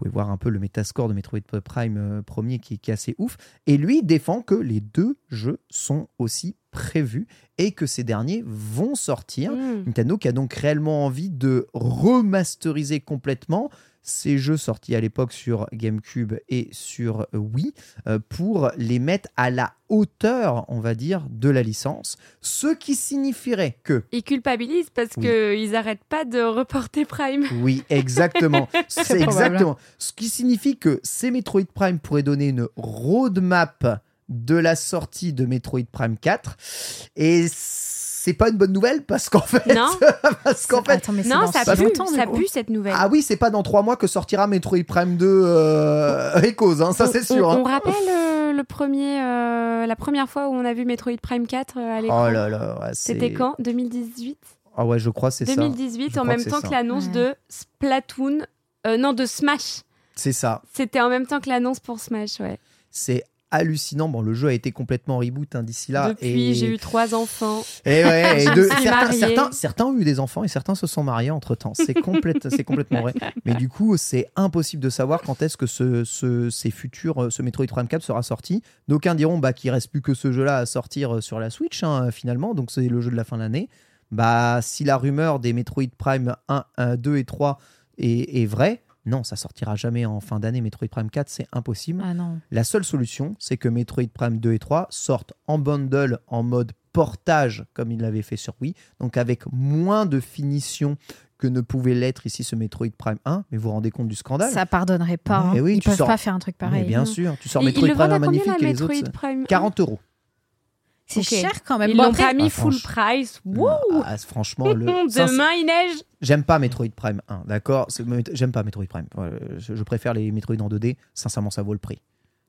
Vous 0.00 0.04
pouvez 0.04 0.14
voir 0.14 0.30
un 0.30 0.38
peu 0.38 0.48
le 0.48 0.58
métascore 0.58 1.08
de 1.08 1.12
Metroid 1.12 1.40
Prime 1.62 1.96
euh, 1.98 2.22
premier 2.22 2.58
qui, 2.58 2.78
qui 2.78 2.90
est 2.90 2.94
assez 2.94 3.14
ouf. 3.18 3.36
Et 3.66 3.76
lui 3.76 4.02
défend 4.02 4.40
que 4.40 4.54
les 4.54 4.80
deux 4.80 5.18
jeux 5.28 5.60
sont 5.68 6.08
aussi 6.18 6.56
prévus 6.70 7.26
et 7.58 7.72
que 7.72 7.84
ces 7.84 8.02
derniers 8.02 8.42
vont 8.46 8.94
sortir. 8.94 9.52
Mm. 9.52 9.84
Nintendo 9.84 10.16
qui 10.16 10.28
a 10.28 10.32
donc 10.32 10.54
réellement 10.54 11.04
envie 11.04 11.28
de 11.28 11.66
remasteriser 11.74 13.00
complètement 13.00 13.68
ces 14.02 14.38
jeux 14.38 14.56
sortis 14.56 14.94
à 14.94 15.00
l'époque 15.00 15.32
sur 15.32 15.66
GameCube 15.72 16.34
et 16.48 16.68
sur 16.72 17.26
Wii 17.32 17.72
euh, 18.06 18.18
pour 18.28 18.70
les 18.76 18.98
mettre 18.98 19.28
à 19.36 19.50
la 19.50 19.74
hauteur, 19.88 20.64
on 20.68 20.80
va 20.80 20.94
dire, 20.94 21.26
de 21.30 21.48
la 21.50 21.62
licence. 21.62 22.16
Ce 22.40 22.68
qui 22.74 22.94
signifierait 22.94 23.76
que 23.82 24.04
Ils 24.12 24.22
culpabilisent 24.22 24.90
parce 24.90 25.10
Oui. 25.16 25.26
qu'ils 25.26 25.76
arrêtent 25.76 26.04
pas 26.08 26.24
de 26.24 26.40
reporter 26.40 27.04
Prime. 27.04 27.44
Oui, 27.62 27.82
exactement. 27.90 28.68
C'est 28.88 29.20
exactement. 29.20 29.76
Ce 29.98 30.12
qui 30.12 30.28
signifie 30.28 30.76
que 30.78 31.00
ces 31.02 31.30
Metroid 31.30 31.64
Prime 31.74 31.98
pourraient 31.98 32.22
donner 32.22 32.48
une 32.48 32.68
roadmap 32.76 34.02
de 34.28 34.54
la 34.54 34.76
sortie 34.76 35.32
de 35.32 35.44
Metroid 35.44 35.80
Prime 35.90 36.16
4. 36.16 36.56
Et 37.16 37.46
c'est 38.22 38.34
pas 38.34 38.50
une 38.50 38.56
bonne 38.58 38.72
nouvelle 38.72 39.02
parce 39.02 39.30
qu'en 39.30 39.40
fait, 39.40 39.64
Non. 39.74 39.88
parce 40.44 40.66
qu'en 40.66 40.82
fait, 40.84 40.92
Attends, 40.92 41.12
mais 41.12 41.22
Non, 41.22 41.40
dans 41.40 41.52
ça 41.52 41.60
pue, 41.74 41.88
ça 42.14 42.26
pue 42.26 42.46
cette 42.48 42.68
nouvelle. 42.68 42.92
ah 42.96 43.08
oui, 43.10 43.22
c'est 43.22 43.36
pas 43.38 43.48
dans 43.48 43.62
trois 43.62 43.80
mois 43.82 43.96
que 43.96 44.06
sortira 44.06 44.46
Metroid 44.46 44.84
Prime 44.86 45.16
2 45.16 45.26
euh, 45.26 46.40
Echoes, 46.42 46.82
hein, 46.82 46.92
ça 46.92 47.06
c'est 47.06 47.22
sûr. 47.24 47.46
On, 47.48 47.50
hein. 47.52 47.56
on 47.60 47.64
rappelle 47.64 47.94
euh, 48.10 48.52
le 48.52 48.64
premier, 48.64 49.20
euh, 49.22 49.86
la 49.86 49.96
première 49.96 50.28
fois 50.28 50.48
où 50.48 50.52
on 50.52 50.64
a 50.66 50.74
vu 50.74 50.84
Metroid 50.84 51.16
Prime 51.22 51.46
4 51.46 51.78
euh, 51.78 51.98
à 51.98 52.00
l'écran. 52.02 52.26
Oh 52.26 52.30
là 52.30 52.48
là, 52.50 52.78
ouais, 52.80 52.88
c'est- 52.92 53.14
C'était 53.14 53.32
quand 53.32 53.54
2018 53.58 54.36
Ah 54.76 54.84
ouais, 54.84 54.98
je 54.98 55.08
crois 55.08 55.30
c'est 55.30 55.46
ça. 55.46 55.54
2018, 55.56 56.12
Je 56.14 56.20
en 56.20 56.24
même 56.24 56.44
que 56.44 56.50
temps 56.50 56.60
ça. 56.60 56.68
que 56.68 56.72
l'annonce 56.72 57.06
Ouais. 57.06 57.12
de 57.12 57.34
Splatoon. 57.48 58.40
euh, 58.86 58.96
non, 58.96 59.12
de 59.12 59.24
Smash. 59.26 59.80
C'est 60.14 60.32
ça. 60.32 60.62
C'était 60.74 61.00
en 61.00 61.08
même 61.08 61.26
temps 61.26 61.40
que 61.40 61.48
l'annonce 61.48 61.80
pour 61.80 61.98
Smash, 62.00 62.40
ouais. 62.40 62.58
C'est 62.90 63.24
hallucinant. 63.50 64.08
Bon, 64.08 64.22
le 64.22 64.34
jeu 64.34 64.48
a 64.48 64.52
été 64.52 64.72
complètement 64.72 65.18
reboot 65.18 65.54
hein, 65.54 65.62
d'ici 65.62 65.92
là. 65.92 66.10
Depuis, 66.10 66.50
et... 66.50 66.54
j'ai 66.54 66.66
eu 66.66 66.78
trois 66.78 67.14
enfants. 67.14 67.62
Et 67.84 68.04
ouais, 68.04 68.44
et 68.44 68.50
de- 68.54 68.62
certains, 68.64 68.90
mariée. 68.90 69.18
certains, 69.18 69.52
certains 69.52 69.84
ont 69.86 69.96
eu 69.98 70.04
des 70.04 70.20
enfants 70.20 70.44
et 70.44 70.48
certains 70.48 70.74
se 70.74 70.86
sont 70.86 71.02
mariés 71.02 71.30
entre 71.30 71.54
temps. 71.54 71.72
C'est 71.74 71.94
complète, 71.94 72.48
c'est 72.50 72.64
complètement 72.64 73.02
vrai. 73.02 73.14
Mais 73.44 73.54
du 73.54 73.68
coup, 73.68 73.96
c'est 73.96 74.28
impossible 74.36 74.82
de 74.82 74.90
savoir 74.90 75.22
quand 75.22 75.42
est-ce 75.42 75.56
que 75.56 75.66
ce, 75.66 76.04
ce, 76.04 76.50
ces 76.50 76.70
futurs, 76.70 77.24
euh, 77.24 77.30
ce 77.30 77.42
Metroid 77.42 77.66
Prime 77.66 77.88
4 77.88 78.02
sera 78.02 78.22
sorti. 78.22 78.62
D'aucuns 78.88 79.14
diront 79.14 79.38
bah, 79.38 79.52
qu'il 79.52 79.70
reste 79.70 79.90
plus 79.90 80.02
que 80.02 80.14
ce 80.14 80.32
jeu-là 80.32 80.58
à 80.58 80.66
sortir 80.66 81.16
euh, 81.16 81.20
sur 81.20 81.40
la 81.40 81.50
Switch 81.50 81.82
hein, 81.82 82.10
finalement, 82.10 82.54
donc 82.54 82.70
c'est 82.70 82.88
le 82.88 83.00
jeu 83.00 83.10
de 83.10 83.16
la 83.16 83.24
fin 83.24 83.36
de 83.36 83.42
l'année. 83.42 83.68
Bah, 84.10 84.58
si 84.62 84.84
la 84.84 84.96
rumeur 84.96 85.38
des 85.38 85.52
Metroid 85.52 85.84
Prime 85.96 86.34
1, 86.48 86.64
1, 86.76 86.96
2 86.96 87.16
et 87.18 87.24
3 87.24 87.58
est, 87.98 88.42
est 88.42 88.46
vraie, 88.46 88.82
non, 89.06 89.24
ça 89.24 89.36
sortira 89.36 89.76
jamais 89.76 90.04
en 90.06 90.20
fin 90.20 90.40
d'année. 90.40 90.60
Metroid 90.60 90.88
Prime 90.88 91.10
4, 91.10 91.28
c'est 91.28 91.46
impossible. 91.52 92.02
Ah 92.04 92.14
non. 92.14 92.38
La 92.50 92.64
seule 92.64 92.84
solution, 92.84 93.34
c'est 93.38 93.56
que 93.56 93.68
Metroid 93.68 94.08
Prime 94.12 94.38
2 94.38 94.52
et 94.52 94.58
3 94.58 94.86
sortent 94.90 95.32
en 95.46 95.58
bundle 95.58 96.18
en 96.26 96.42
mode 96.42 96.72
portage, 96.92 97.64
comme 97.72 97.92
il 97.92 98.00
l'avait 98.00 98.22
fait 98.22 98.36
sur 98.36 98.54
Wii, 98.60 98.74
donc 99.00 99.16
avec 99.16 99.44
moins 99.52 100.06
de 100.06 100.20
finition 100.20 100.96
que 101.38 101.46
ne 101.46 101.60
pouvait 101.62 101.94
l'être 101.94 102.26
ici 102.26 102.44
ce 102.44 102.54
Metroid 102.56 102.88
Prime 102.98 103.18
1. 103.24 103.44
Mais 103.50 103.56
vous 103.56 103.64
vous 103.64 103.70
rendez 103.70 103.90
compte 103.90 104.08
du 104.08 104.16
scandale 104.16 104.52
Ça 104.52 104.66
pardonnerait 104.66 105.16
pas. 105.16 105.38
Hein. 105.38 105.60
oui, 105.60 105.76
Ils 105.76 105.82
peuvent 105.82 105.96
sors- 105.96 106.06
pas 106.06 106.18
faire 106.18 106.34
un 106.34 106.38
truc 106.38 106.56
Mais 106.60 106.66
pareil. 106.66 106.84
Bien 106.84 106.98
non. 107.00 107.06
sûr, 107.06 107.36
tu 107.40 107.48
sors 107.48 107.62
Metroid 107.62 107.86
Prime 107.88 107.96
vendent 107.96 108.12
1 108.12 108.14
à 108.14 108.18
combien, 108.26 108.30
magnifique 108.44 108.62
et 108.62 108.66
les 108.66 108.72
Metroid 108.72 108.94
autres. 108.98 109.12
Prime 109.12 109.44
40 109.46 109.80
euros. 109.80 110.00
C'est 111.10 111.22
cher 111.22 111.62
quand 111.64 111.78
même. 111.78 111.90
Ils 111.90 111.96
Bon, 111.96 112.04
l'ont 112.04 112.12
pas 112.14 112.32
mis 112.34 112.44
Ah, 112.46 112.50
full 112.50 112.74
price. 112.82 113.40
Wouh 113.44 113.68
Ah, 114.04 114.16
franchement, 114.18 114.72
le... 114.72 114.86
ça, 115.08 115.26
c'est- 115.26 115.32
Demain, 115.32 115.50
il 115.58 115.66
neige. 115.66 115.98
j'aime 116.20 116.44
pas 116.44 116.58
Metroid 116.58 116.88
Prime 116.94 117.20
1, 117.28 117.42
d'accord? 117.46 117.88
J'aime 118.32 118.52
pas 118.52 118.62
Metroid 118.62 118.86
Prime. 118.86 119.06
Je, 119.58 119.82
préfère 119.82 120.14
les 120.14 120.30
Metroid 120.32 120.56
en 120.60 120.68
2D. 120.68 120.96
Sincèrement, 121.14 121.50
ça 121.50 121.62
vaut 121.62 121.72
le 121.72 121.78
prix. 121.78 122.00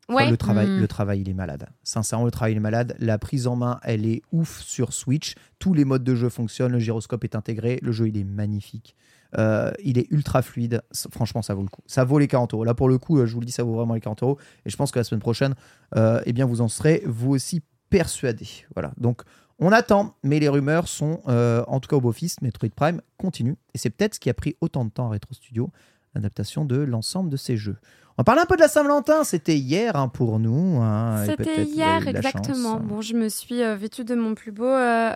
Enfin, 0.10 0.26
Ouais. 0.26 0.30
le, 0.32 0.36
travail, 0.38 0.68
Mm. 0.68 0.80
le 0.80 0.88
travail, 0.88 1.22
il 1.22 1.30
est 1.30 1.34
malade. 1.34 1.70
Sincèrement, 1.84 2.26
le 2.26 2.32
travail, 2.32 2.54
il 2.54 2.58
est 2.58 2.60
malade. 2.62 2.96
La 3.00 3.18
prise 3.18 3.48
en 3.48 3.56
main, 3.56 3.80
elle 3.84 4.06
est 4.06 4.22
ouf 4.34 4.60
sur 4.62 4.92
Switch. 4.94 5.36
Tous 5.60 5.74
les 5.74 5.86
modes 5.86 6.04
de 6.04 6.16
jeu 6.16 6.28
fonctionnent. 6.30 6.72
Le 6.74 6.80
gyroscope 6.80 7.24
est 7.24 7.36
intégré. 7.36 7.80
Le 7.82 7.92
jeu, 7.94 8.10
il 8.10 8.18
est 8.18 8.24
magnifique. 8.26 8.96
Euh, 9.38 9.72
il 9.82 9.98
est 9.98 10.08
ultra 10.12 10.42
fluide. 10.42 10.82
Franchement, 11.12 11.42
ça 11.42 11.54
vaut 11.54 11.62
le 11.62 11.70
coup. 11.70 11.82
Ça 11.86 12.04
vaut 12.04 12.20
les 12.20 12.28
40 12.28 12.54
euros. 12.54 12.66
Là, 12.66 12.74
pour 12.74 12.90
le 12.90 12.98
coup, 12.98 13.20
euh, 13.20 13.26
je 13.26 13.34
vous 13.34 13.40
le 13.40 13.46
dis, 13.46 13.54
ça 13.54 13.64
vaut 13.64 13.74
vraiment 13.76 13.94
les 13.94 14.02
40 14.02 14.22
euros. 14.24 14.38
Et 14.66 14.70
je 14.70 14.76
pense 14.76 14.92
que 14.92 15.00
la 15.00 15.06
semaine 15.06 15.22
prochaine, 15.22 15.56
euh, 15.96 16.20
eh 16.26 16.34
bien, 16.34 16.46
vous 16.46 16.60
en 16.60 16.68
serez 16.68 17.04
vous 17.06 17.32
aussi 17.32 17.62
persuadés. 17.92 18.66
Voilà. 18.74 18.92
Donc, 18.98 19.22
on 19.60 19.72
attend, 19.72 20.16
mais 20.24 20.40
les 20.40 20.50
rumeurs 20.50 20.88
sont, 20.88 21.22
euh, 21.28 21.64
en 21.68 21.80
tout 21.80 21.88
cas 21.88 21.98
au 21.98 22.02
beau-fils, 22.02 22.42
Metroid 22.42 22.70
Prime 22.76 23.02
continue. 23.20 23.58
Et 23.76 23.78
c'est 23.78 23.92
peut-être 23.92 24.16
ce 24.16 24.20
qui 24.20 24.32
a 24.32 24.34
pris 24.34 24.56
autant 24.62 24.86
de 24.86 24.90
temps 24.90 25.06
à 25.08 25.10
Retro 25.14 25.34
Studio, 25.36 25.70
l'adaptation 26.16 26.66
de 26.66 26.78
l'ensemble 26.78 27.30
de 27.30 27.38
ces 27.38 27.58
jeux. 27.58 27.78
On 28.18 28.24
parler 28.24 28.42
un 28.42 28.46
peu 28.46 28.56
de 28.56 28.62
la 28.62 28.68
Saint-Valentin. 28.68 29.24
C'était 29.24 29.58
hier 29.58 29.96
hein, 29.96 30.08
pour 30.10 30.38
nous. 30.38 30.80
hein, 30.82 31.24
C'était 31.26 31.64
hier, 31.64 32.06
exactement. 32.08 32.74
chance. 32.78 32.82
Bon, 32.82 33.02
je 33.02 33.14
me 33.16 33.30
suis 33.30 33.64
euh, 33.64 33.76
vêtue 33.76 34.04
de 34.04 34.16
mon 34.16 34.36
plus 34.36 34.52
beau 34.52 34.66
euh, 34.66 34.68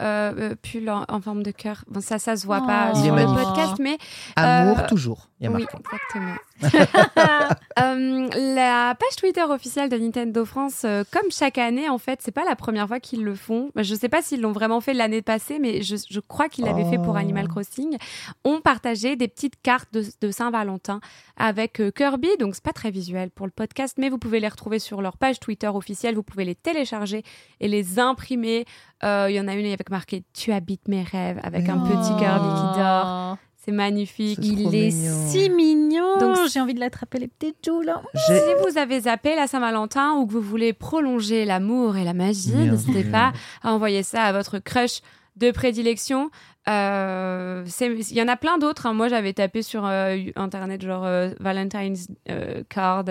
euh, 0.01 0.55
pull 0.61 0.89
en, 0.89 1.03
en 1.09 1.21
forme 1.21 1.43
de 1.43 1.51
cœur. 1.51 1.83
Bon, 1.89 1.99
ça, 2.01 2.19
ça 2.19 2.35
se 2.37 2.45
voit 2.45 2.61
Oh. 2.63 2.67
pas 2.67 2.91
Il 2.95 3.03
sur 3.03 3.15
le 3.15 3.25
podcast, 3.25 3.73
mais 3.79 3.97
Amour 4.37 4.79
Euh, 4.79 4.87
toujours. 4.87 5.29
Il 5.45 5.51
y 5.51 5.53
a 5.53 5.57
oui, 5.57 5.63
marqué. 5.63 5.77
exactement. 5.77 6.35
Euh, 7.77 8.29
la 8.55 8.95
page 8.97 9.17
Twitter 9.17 9.43
officielle 9.43 9.89
de 9.89 9.97
Nintendo 9.97 10.45
France, 10.45 10.83
euh, 10.85 11.03
comme 11.11 11.29
chaque 11.29 11.57
année, 11.57 11.89
en 11.89 11.97
fait, 11.97 12.19
c'est 12.21 12.31
pas 12.31 12.45
la 12.45 12.55
première 12.55 12.87
fois 12.87 13.01
qu'ils 13.01 13.21
le 13.23 13.35
font. 13.35 13.69
Bah, 13.75 13.83
Je 13.83 13.93
sais 13.93 14.07
pas 14.07 14.21
s'ils 14.21 14.39
l'ont 14.39 14.53
vraiment 14.53 14.79
fait 14.79 14.93
l'année 14.93 15.21
passée, 15.21 15.59
mais 15.59 15.81
je, 15.81 15.97
je 16.09 16.19
crois 16.21 16.47
qu'ils 16.47 16.63
l'avaient 16.63 16.89
fait 16.89 16.97
pour 16.97 17.15
Oh. 17.15 17.17
Animal 17.17 17.49
Crossing. 17.49 17.97
Ont 18.45 18.61
partagé 18.61 19.17
des 19.17 19.27
petites 19.27 19.61
cartes 19.61 19.89
de, 19.93 20.05
de 20.21 20.31
Saint-Valentin 20.31 21.01
avec 21.35 21.81
euh, 21.81 21.91
Kirby. 21.91 22.29
Donc, 22.39 22.55
c'est 22.55 22.63
pas 22.63 22.71
très 22.73 22.91
visuel 22.91 23.29
pour 23.29 23.45
le 23.45 23.51
podcast, 23.51 23.97
mais 23.99 24.07
vous 24.09 24.17
pouvez 24.17 24.39
les 24.39 24.47
retrouver 24.47 24.79
sur 24.79 25.01
leur 25.01 25.17
page 25.17 25.41
Twitter 25.41 25.67
officielle. 25.67 26.15
Vous 26.15 26.23
pouvez 26.23 26.45
les 26.45 26.55
télécharger 26.55 27.23
et 27.59 27.67
les 27.67 27.99
imprimer. 27.99 28.63
Il 29.03 29.31
y 29.31 29.39
en 29.39 29.47
a 29.49 29.53
une 29.53 29.65
avec 29.71 29.89
marqué 29.91 30.23
Tu 30.33 30.51
habites 30.53 30.87
mes 30.87 31.03
rêves 31.03 31.39
avec 31.43 31.67
un 31.69 31.77
Oh. 31.77 31.87
petit 31.87 32.15
Kirby 32.17 32.47
qui 32.47 32.79
dort. 32.79 33.37
C'est 33.65 33.71
magnifique. 33.71 34.37
Il 34.43 34.75
est 34.75 34.91
mignon. 34.91 35.27
si 35.27 35.49
mignon. 35.49 36.19
Donc, 36.19 36.37
j'ai 36.53 36.59
envie 36.59 36.75
de 36.75 36.79
l'attraper 36.79 37.17
les 37.17 37.27
petites 37.27 37.57
joues 37.65 37.81
là. 37.81 38.01
Si 38.13 38.31
vous 38.63 38.77
avez 38.77 39.01
zappé 39.01 39.35
la 39.35 39.47
Saint-Valentin 39.47 40.13
ou 40.13 40.27
que 40.27 40.33
vous 40.33 40.41
voulez 40.41 40.71
prolonger 40.73 41.45
l'amour 41.45 41.97
et 41.97 42.03
la 42.03 42.13
magie, 42.13 42.53
n'hésitez 42.53 43.03
pas 43.03 43.33
à 43.63 43.71
envoyer 43.73 44.03
ça 44.03 44.23
à 44.23 44.31
votre 44.33 44.59
crush 44.59 45.01
de 45.35 45.49
prédilection. 45.51 46.29
Euh, 46.69 47.65
Il 47.81 48.13
y 48.17 48.21
en 48.21 48.27
a 48.27 48.37
plein 48.37 48.57
d'autres. 48.57 48.85
hein. 48.85 48.93
Moi, 48.93 49.07
j'avais 49.07 49.33
tapé 49.33 49.61
sur 49.61 49.85
euh, 49.85 50.17
Internet 50.35 50.81
genre 50.83 51.05
euh, 51.05 51.29
Valentine's 51.39 52.07
euh, 52.29 52.63
card. 52.69 53.05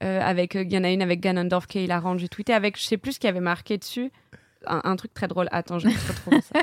avec, 0.00 0.54
il 0.54 0.72
y 0.72 0.78
en 0.78 0.84
a 0.84 0.90
une 0.90 1.02
avec 1.02 1.20
Ganondorf 1.20 1.66
qui 1.66 1.78
est 1.78 1.84
hilarante. 1.84 2.18
J'ai 2.20 2.28
tweeté 2.28 2.54
avec, 2.54 2.78
je 2.78 2.84
sais 2.84 2.96
plus 2.96 3.12
ce 3.12 3.20
qu'il 3.20 3.28
y 3.28 3.30
avait 3.30 3.40
marqué 3.40 3.76
dessus. 3.78 4.10
Un, 4.66 4.80
un 4.84 4.96
truc 4.96 5.14
très 5.14 5.26
drôle. 5.28 5.48
Attends, 5.52 5.78
je 5.78 5.88
vais 5.88 5.94
te 5.94 6.08
retrouver 6.08 6.40
ça. 6.52 6.60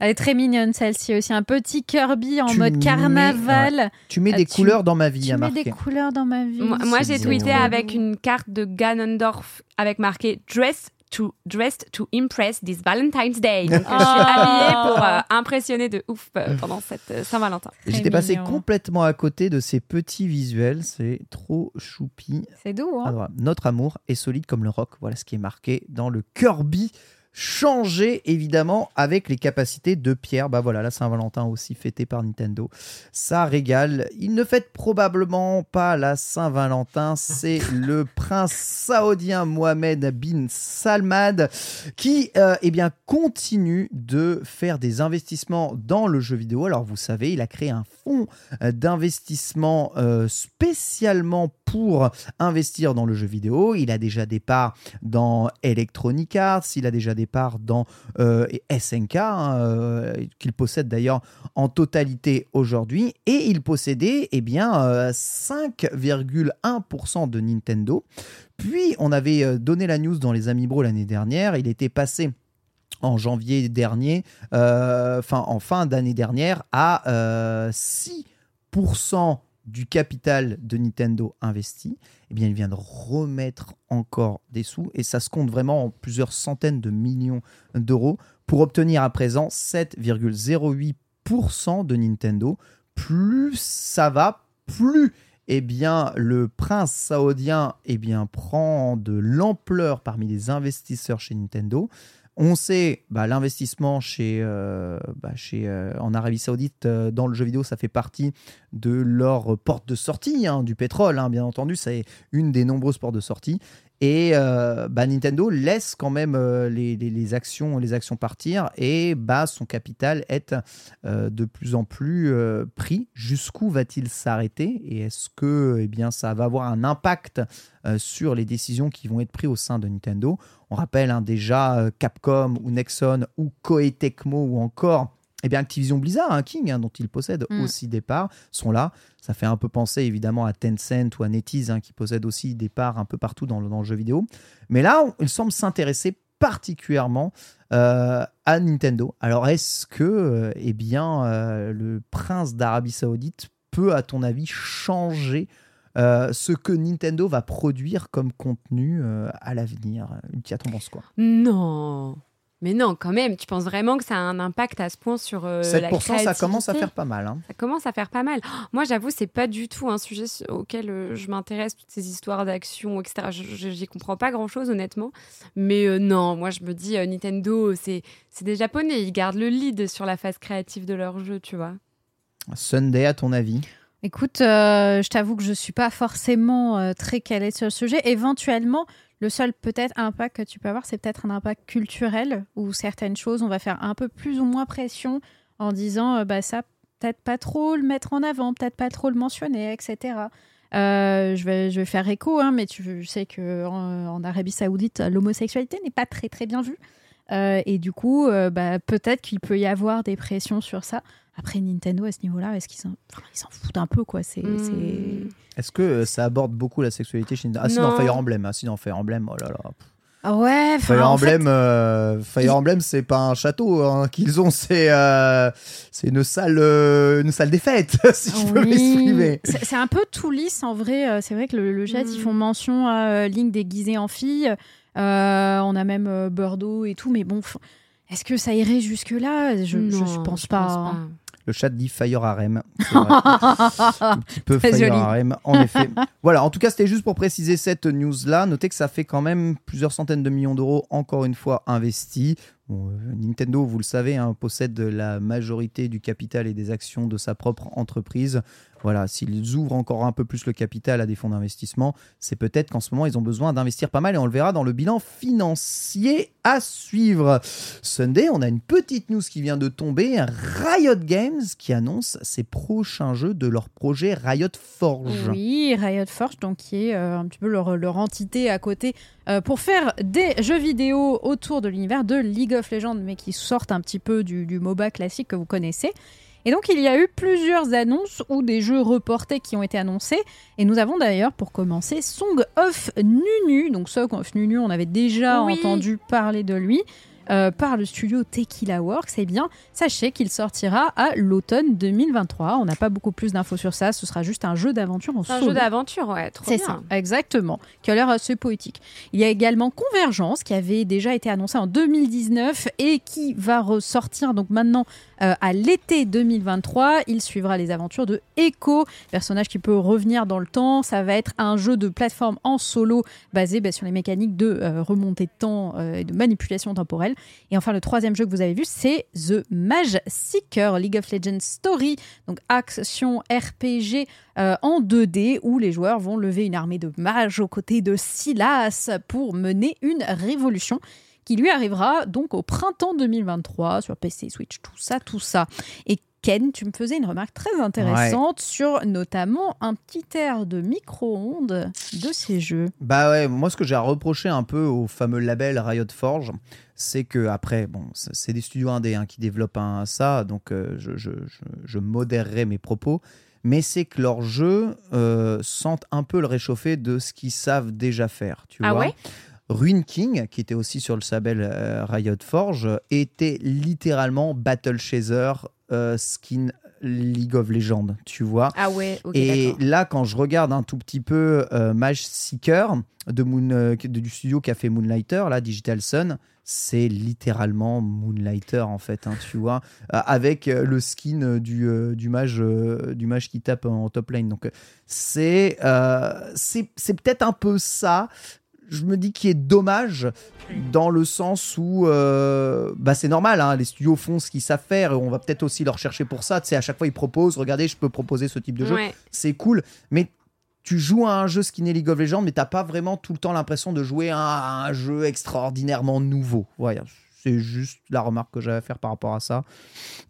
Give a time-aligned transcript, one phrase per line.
[0.00, 1.32] Elle est très mignonne celle-ci aussi.
[1.32, 3.90] Un petit Kirby en Tu mode mets- carnaval.
[4.08, 6.24] Tu mets Ah, des tu- couleurs dans ma vie, Tu a mets des couleurs dans
[6.24, 6.60] ma vie.
[6.62, 12.60] moi, j'ai tweeté avec une carte de Ganondorf avec marqué Dress to, dressed to impress
[12.64, 13.66] this Valentine's Day.
[13.66, 14.68] Donc, je suis Ah.
[14.68, 17.70] habillée pour euh, impressionner de ouf euh, pendant cette euh, Saint-Valentin.
[17.86, 20.82] J'étais passé complètement à côté de ces petits visuels.
[20.82, 22.42] C'est trop choupi.
[22.62, 23.28] C'est doux, hein Ah.
[23.38, 24.90] Notre amour est solide comme le roc.
[25.00, 26.90] Voilà ce qui est marqué dans le Kirby.
[27.38, 30.48] Changé évidemment avec les capacités de pierre.
[30.48, 32.70] Bah voilà, la Saint-Valentin aussi fêtée par Nintendo.
[33.12, 34.08] Ça régale.
[34.18, 37.14] Il ne fête probablement pas la Saint-Valentin.
[37.14, 41.48] C'est le prince saoudien Mohamed bin Salman
[41.96, 46.64] qui euh, eh bien, continue de faire des investissements dans le jeu vidéo.
[46.64, 48.28] Alors vous savez, il a créé un fonds
[48.62, 52.08] d'investissement euh, spécialement pour
[52.38, 53.74] investir dans le jeu vidéo.
[53.74, 57.84] Il a déjà des parts dans Electronic Arts, il a déjà des parts dans
[58.18, 61.20] euh, SNK, hein, euh, qu'il possède d'ailleurs
[61.54, 63.12] en totalité aujourd'hui.
[63.26, 68.02] Et il possédait eh bien, euh, 5,1% de Nintendo.
[68.56, 72.30] Puis on avait euh, donné la news dans les Amibro l'année dernière, il était passé
[73.02, 80.76] en janvier dernier, euh, enfin en fin d'année dernière, à euh, 6% du capital de
[80.76, 81.98] Nintendo investi,
[82.30, 85.90] eh bien, il vient de remettre encore des sous et ça se compte vraiment en
[85.90, 87.42] plusieurs centaines de millions
[87.74, 92.56] d'euros pour obtenir à présent 7,08% de Nintendo.
[92.94, 95.12] Plus ça va, plus
[95.48, 101.88] eh bien, le prince saoudien eh bien, prend de l'ampleur parmi les investisseurs chez Nintendo.
[102.38, 107.62] On sait, bah, l'investissement euh, bah, euh, en Arabie Saoudite euh, dans le jeu vidéo,
[107.62, 108.34] ça fait partie
[108.74, 111.76] de leur porte de sortie, hein, du pétrole, hein, bien entendu.
[111.76, 113.58] C'est une des nombreuses portes de sortie.
[114.00, 118.70] Et euh, bah, Nintendo laisse quand même euh, les, actions, les actions partir.
[118.76, 120.54] Et bah, son capital est
[121.04, 122.34] euh, de plus en plus
[122.74, 123.08] pris.
[123.14, 124.80] Jusqu'où va-t-il s'arrêter?
[124.84, 127.40] Et est-ce que eh ça va avoir un impact
[127.98, 130.38] sur les décisions qui vont être prises au sein de Nintendo?
[130.70, 133.96] On rappelle hein, déjà Capcom ou Nexon ou Koei
[134.26, 135.15] ou encore
[135.46, 137.60] eh bien, Activision Blizzard, un King, hein, dont il possède Mm.
[137.62, 138.92] aussi des parts, sont là.
[139.20, 142.54] Ça fait un peu penser évidemment à Tencent ou à NetEase, hein, qui possèdent aussi
[142.54, 144.24] des parts un peu partout dans le, dans le jeu vidéo.
[144.68, 147.32] Mais là, on- il semble s'intéresser particulièrement
[147.72, 149.14] euh, à Nintendo.
[149.20, 154.46] Alors, est-ce que euh, eh bien, euh, le prince d'Arabie Saoudite peut, à ton avis,
[154.46, 155.48] changer
[155.98, 160.08] euh, ce que Nintendo va produire comme contenu euh, à l'avenir?
[160.32, 161.02] Ultia, t'en penses quoi?
[161.16, 162.16] Non.
[162.62, 165.18] Mais non, quand même, tu penses vraiment que ça a un impact à ce point
[165.18, 167.26] sur euh, la 7%, ça commence à faire pas mal.
[167.26, 167.38] hein.
[167.48, 168.40] Ça commence à faire pas mal.
[168.44, 171.90] Oh, Moi, j'avoue, c'est pas du tout un sujet su- auquel euh, je m'intéresse, toutes
[171.90, 173.28] ces histoires d'action, etc.
[173.30, 175.12] J'y comprends pas grand-chose, honnêtement.
[175.54, 178.00] Mais euh, non, moi, je me dis, euh, Nintendo, c'est
[178.30, 179.02] c'est des Japonais.
[179.02, 181.74] Ils gardent le lead sur la phase créative de leur jeu, tu vois.
[182.54, 183.60] Sunday, à ton avis?
[184.02, 188.00] Écoute, euh, je t'avoue que je suis pas forcément euh, très calée sur le sujet.
[188.04, 188.86] Éventuellement,
[189.20, 193.16] le seul peut-être impact que tu peux avoir, c'est peut-être un impact culturel où certaines
[193.16, 195.20] choses, on va faire un peu plus ou moins pression
[195.58, 196.62] en disant, euh, bah ça,
[196.98, 200.18] peut-être pas trop le mettre en avant, peut-être pas trop le mentionner, etc.
[200.74, 205.00] Euh, je, vais, je vais faire écho, hein, mais tu sais que en, Arabie Saoudite,
[205.00, 206.78] l'homosexualité n'est pas très très bien vue.
[207.32, 211.02] Euh, et du coup, bah, peut-être qu'il peut y avoir des pressions sur ça.
[211.38, 214.22] Après, Nintendo, à ce niveau-là, est-ce qu'ils s'en enfin, ils s'en foutent un peu, quoi
[214.22, 215.28] C'est Hmm.
[215.56, 217.66] Est-ce que euh, ça aborde beaucoup la sexualité chez Nintendo?
[217.66, 217.96] Ah, si, dans.
[217.96, 218.44] Fire Emblem.
[218.46, 219.70] Ah, si, dans Fire Emblem, oh là là.
[220.22, 224.08] Ah ouais, enfin, Fire en fait, Emblem, euh, Fire Emblem, c'est pas un château hein,
[224.08, 225.50] qu'ils ont, c'est euh,
[225.92, 229.40] c'est une salle, euh, une salle des fêtes, si je peux m'exprimer.
[229.44, 231.20] C'est un peu tout lisse en vrai.
[231.22, 234.48] C'est vrai que le, le chat, ils font mention à Link déguisé en fille.
[234.96, 237.40] Euh, on a même Bordeaux et tout, mais bon,
[238.10, 239.56] est-ce que ça irait jusque-là?
[239.58, 240.66] Je, je, Non, je pense pas.
[240.66, 241.08] hein.
[241.46, 242.62] Le chat dit Fire Harem.
[242.92, 245.00] un petit peu Très Fire joli.
[245.00, 245.88] Harem, en effet.
[246.22, 248.46] voilà, en tout cas, c'était juste pour préciser cette news-là.
[248.46, 252.34] Notez que ça fait quand même plusieurs centaines de millions d'euros, encore une fois, investis.
[252.68, 252.74] Euh,
[253.16, 257.34] Nintendo, vous le savez, hein, possède la majorité du capital et des actions de sa
[257.34, 258.42] propre entreprise.
[258.82, 262.70] Voilà, s'ils ouvrent encore un peu plus le capital à des fonds d'investissement, c'est peut-être
[262.70, 264.72] qu'en ce moment, ils ont besoin d'investir pas mal et on le verra dans le
[264.72, 267.40] bilan financier à suivre.
[267.82, 270.20] Sunday, on a une petite news qui vient de tomber.
[270.20, 275.30] Riot Games qui annonce ses prochains jeux de leur projet Riot Forge.
[275.30, 278.94] Oui, Riot Forge, donc qui est euh, un petit peu leur entité à côté
[279.28, 283.32] euh, pour faire des jeux vidéo autour de l'univers de League of Legends, mais qui
[283.32, 285.92] sortent un petit peu du, du MOBA classique que vous connaissez.
[286.44, 289.78] Et donc il y a eu plusieurs annonces ou des jeux reportés qui ont été
[289.78, 290.20] annoncés.
[290.58, 293.70] Et nous avons d'ailleurs pour commencer Song of Nunu.
[293.70, 295.54] Donc Song of Nunu, on avait déjà Oui.
[295.58, 296.82] entendu parler de lui.
[297.30, 302.58] Euh, par le studio Tequila Works, eh bien, sachez qu'il sortira à l'automne 2023.
[302.60, 303.92] On n'a pas beaucoup plus d'infos sur ça.
[303.92, 305.46] Ce sera juste un jeu d'aventure en un solo.
[305.48, 306.66] jeu d'aventure, ouais, trop C'est bien.
[306.66, 308.80] ça, exactement, qui a l'air assez poétique.
[309.12, 313.60] Il y a également Convergence, qui avait déjà été annoncé en 2019 et qui va
[313.60, 314.84] ressortir donc maintenant
[315.22, 317.00] euh, à l'été 2023.
[317.08, 320.82] Il suivra les aventures de Echo, personnage qui peut revenir dans le temps.
[320.82, 324.58] Ça va être un jeu de plateforme en solo basé bah, sur les mécaniques de
[324.62, 327.15] euh, remontée de temps et de manipulation temporelle.
[327.50, 331.10] Et enfin, le troisième jeu que vous avez vu, c'est The Mage Seeker League of
[331.10, 336.78] Legends Story, donc action RPG euh, en 2D où les joueurs vont lever une armée
[336.78, 340.80] de mages aux côtés de Silas pour mener une révolution
[341.26, 345.46] qui lui arrivera donc au printemps 2023 sur PC, Switch, tout ça, tout ça.
[345.86, 350.60] Et Ken, tu me faisais une remarque très intéressante sur notamment un petit air de
[350.60, 352.66] micro-ondes de ces jeux.
[352.80, 356.32] Bah ouais, moi ce que j'ai à reprocher un peu au fameux label Riot Forge,
[356.74, 360.50] c'est que après, bon, c'est c'est des studios indés hein, qui développent un, ça, donc
[360.50, 363.00] euh, je, je, je, je modérerai mes propos,
[363.44, 367.70] mais c'est que leurs jeux euh, sentent un peu le réchauffé de ce qu'ils savent
[367.70, 368.80] déjà faire, tu Ah vois.
[368.80, 368.94] ouais?
[369.48, 375.32] Ruin King, qui était aussi sur le label euh, Riot Forge, était littéralement Battle Chaser
[375.72, 376.48] euh, skin
[376.82, 378.50] League of Legends, tu vois.
[378.56, 383.22] Ah ouais, Et là, quand je regarde un tout petit peu euh, Mage Seeker de
[383.22, 389.06] Moon, du studio qui a fait Moonlighter, là, Digital Sun, c'est littéralement Moonlighter en fait,
[389.06, 392.40] hein, tu vois, avec le skin du, du, mage,
[392.94, 394.28] du mage qui tape en top lane.
[394.28, 394.48] Donc,
[394.86, 398.08] c'est euh, c'est c'est peut-être un peu ça.
[398.68, 400.08] Je me dis qu'il est dommage
[400.72, 404.62] dans le sens où euh, bah c'est normal, hein, les studios font ce qu'ils savent
[404.66, 406.40] faire et on va peut-être aussi leur chercher pour ça.
[406.40, 408.74] Tu sais, à chaque fois ils proposent, regardez, je peux proposer ce type de jeu
[408.74, 408.94] Ouais.
[409.10, 410.10] c'est cool, mais
[410.66, 413.18] tu joues à un jeu skinné League of Legends, mais t'as pas vraiment tout le
[413.18, 416.44] temps l'impression de jouer à un, jeu extraordinairement nouveau.
[416.58, 416.82] Voilà,
[417.26, 419.42] c'est juste la remarque que j'avais à faire par rapport à ça.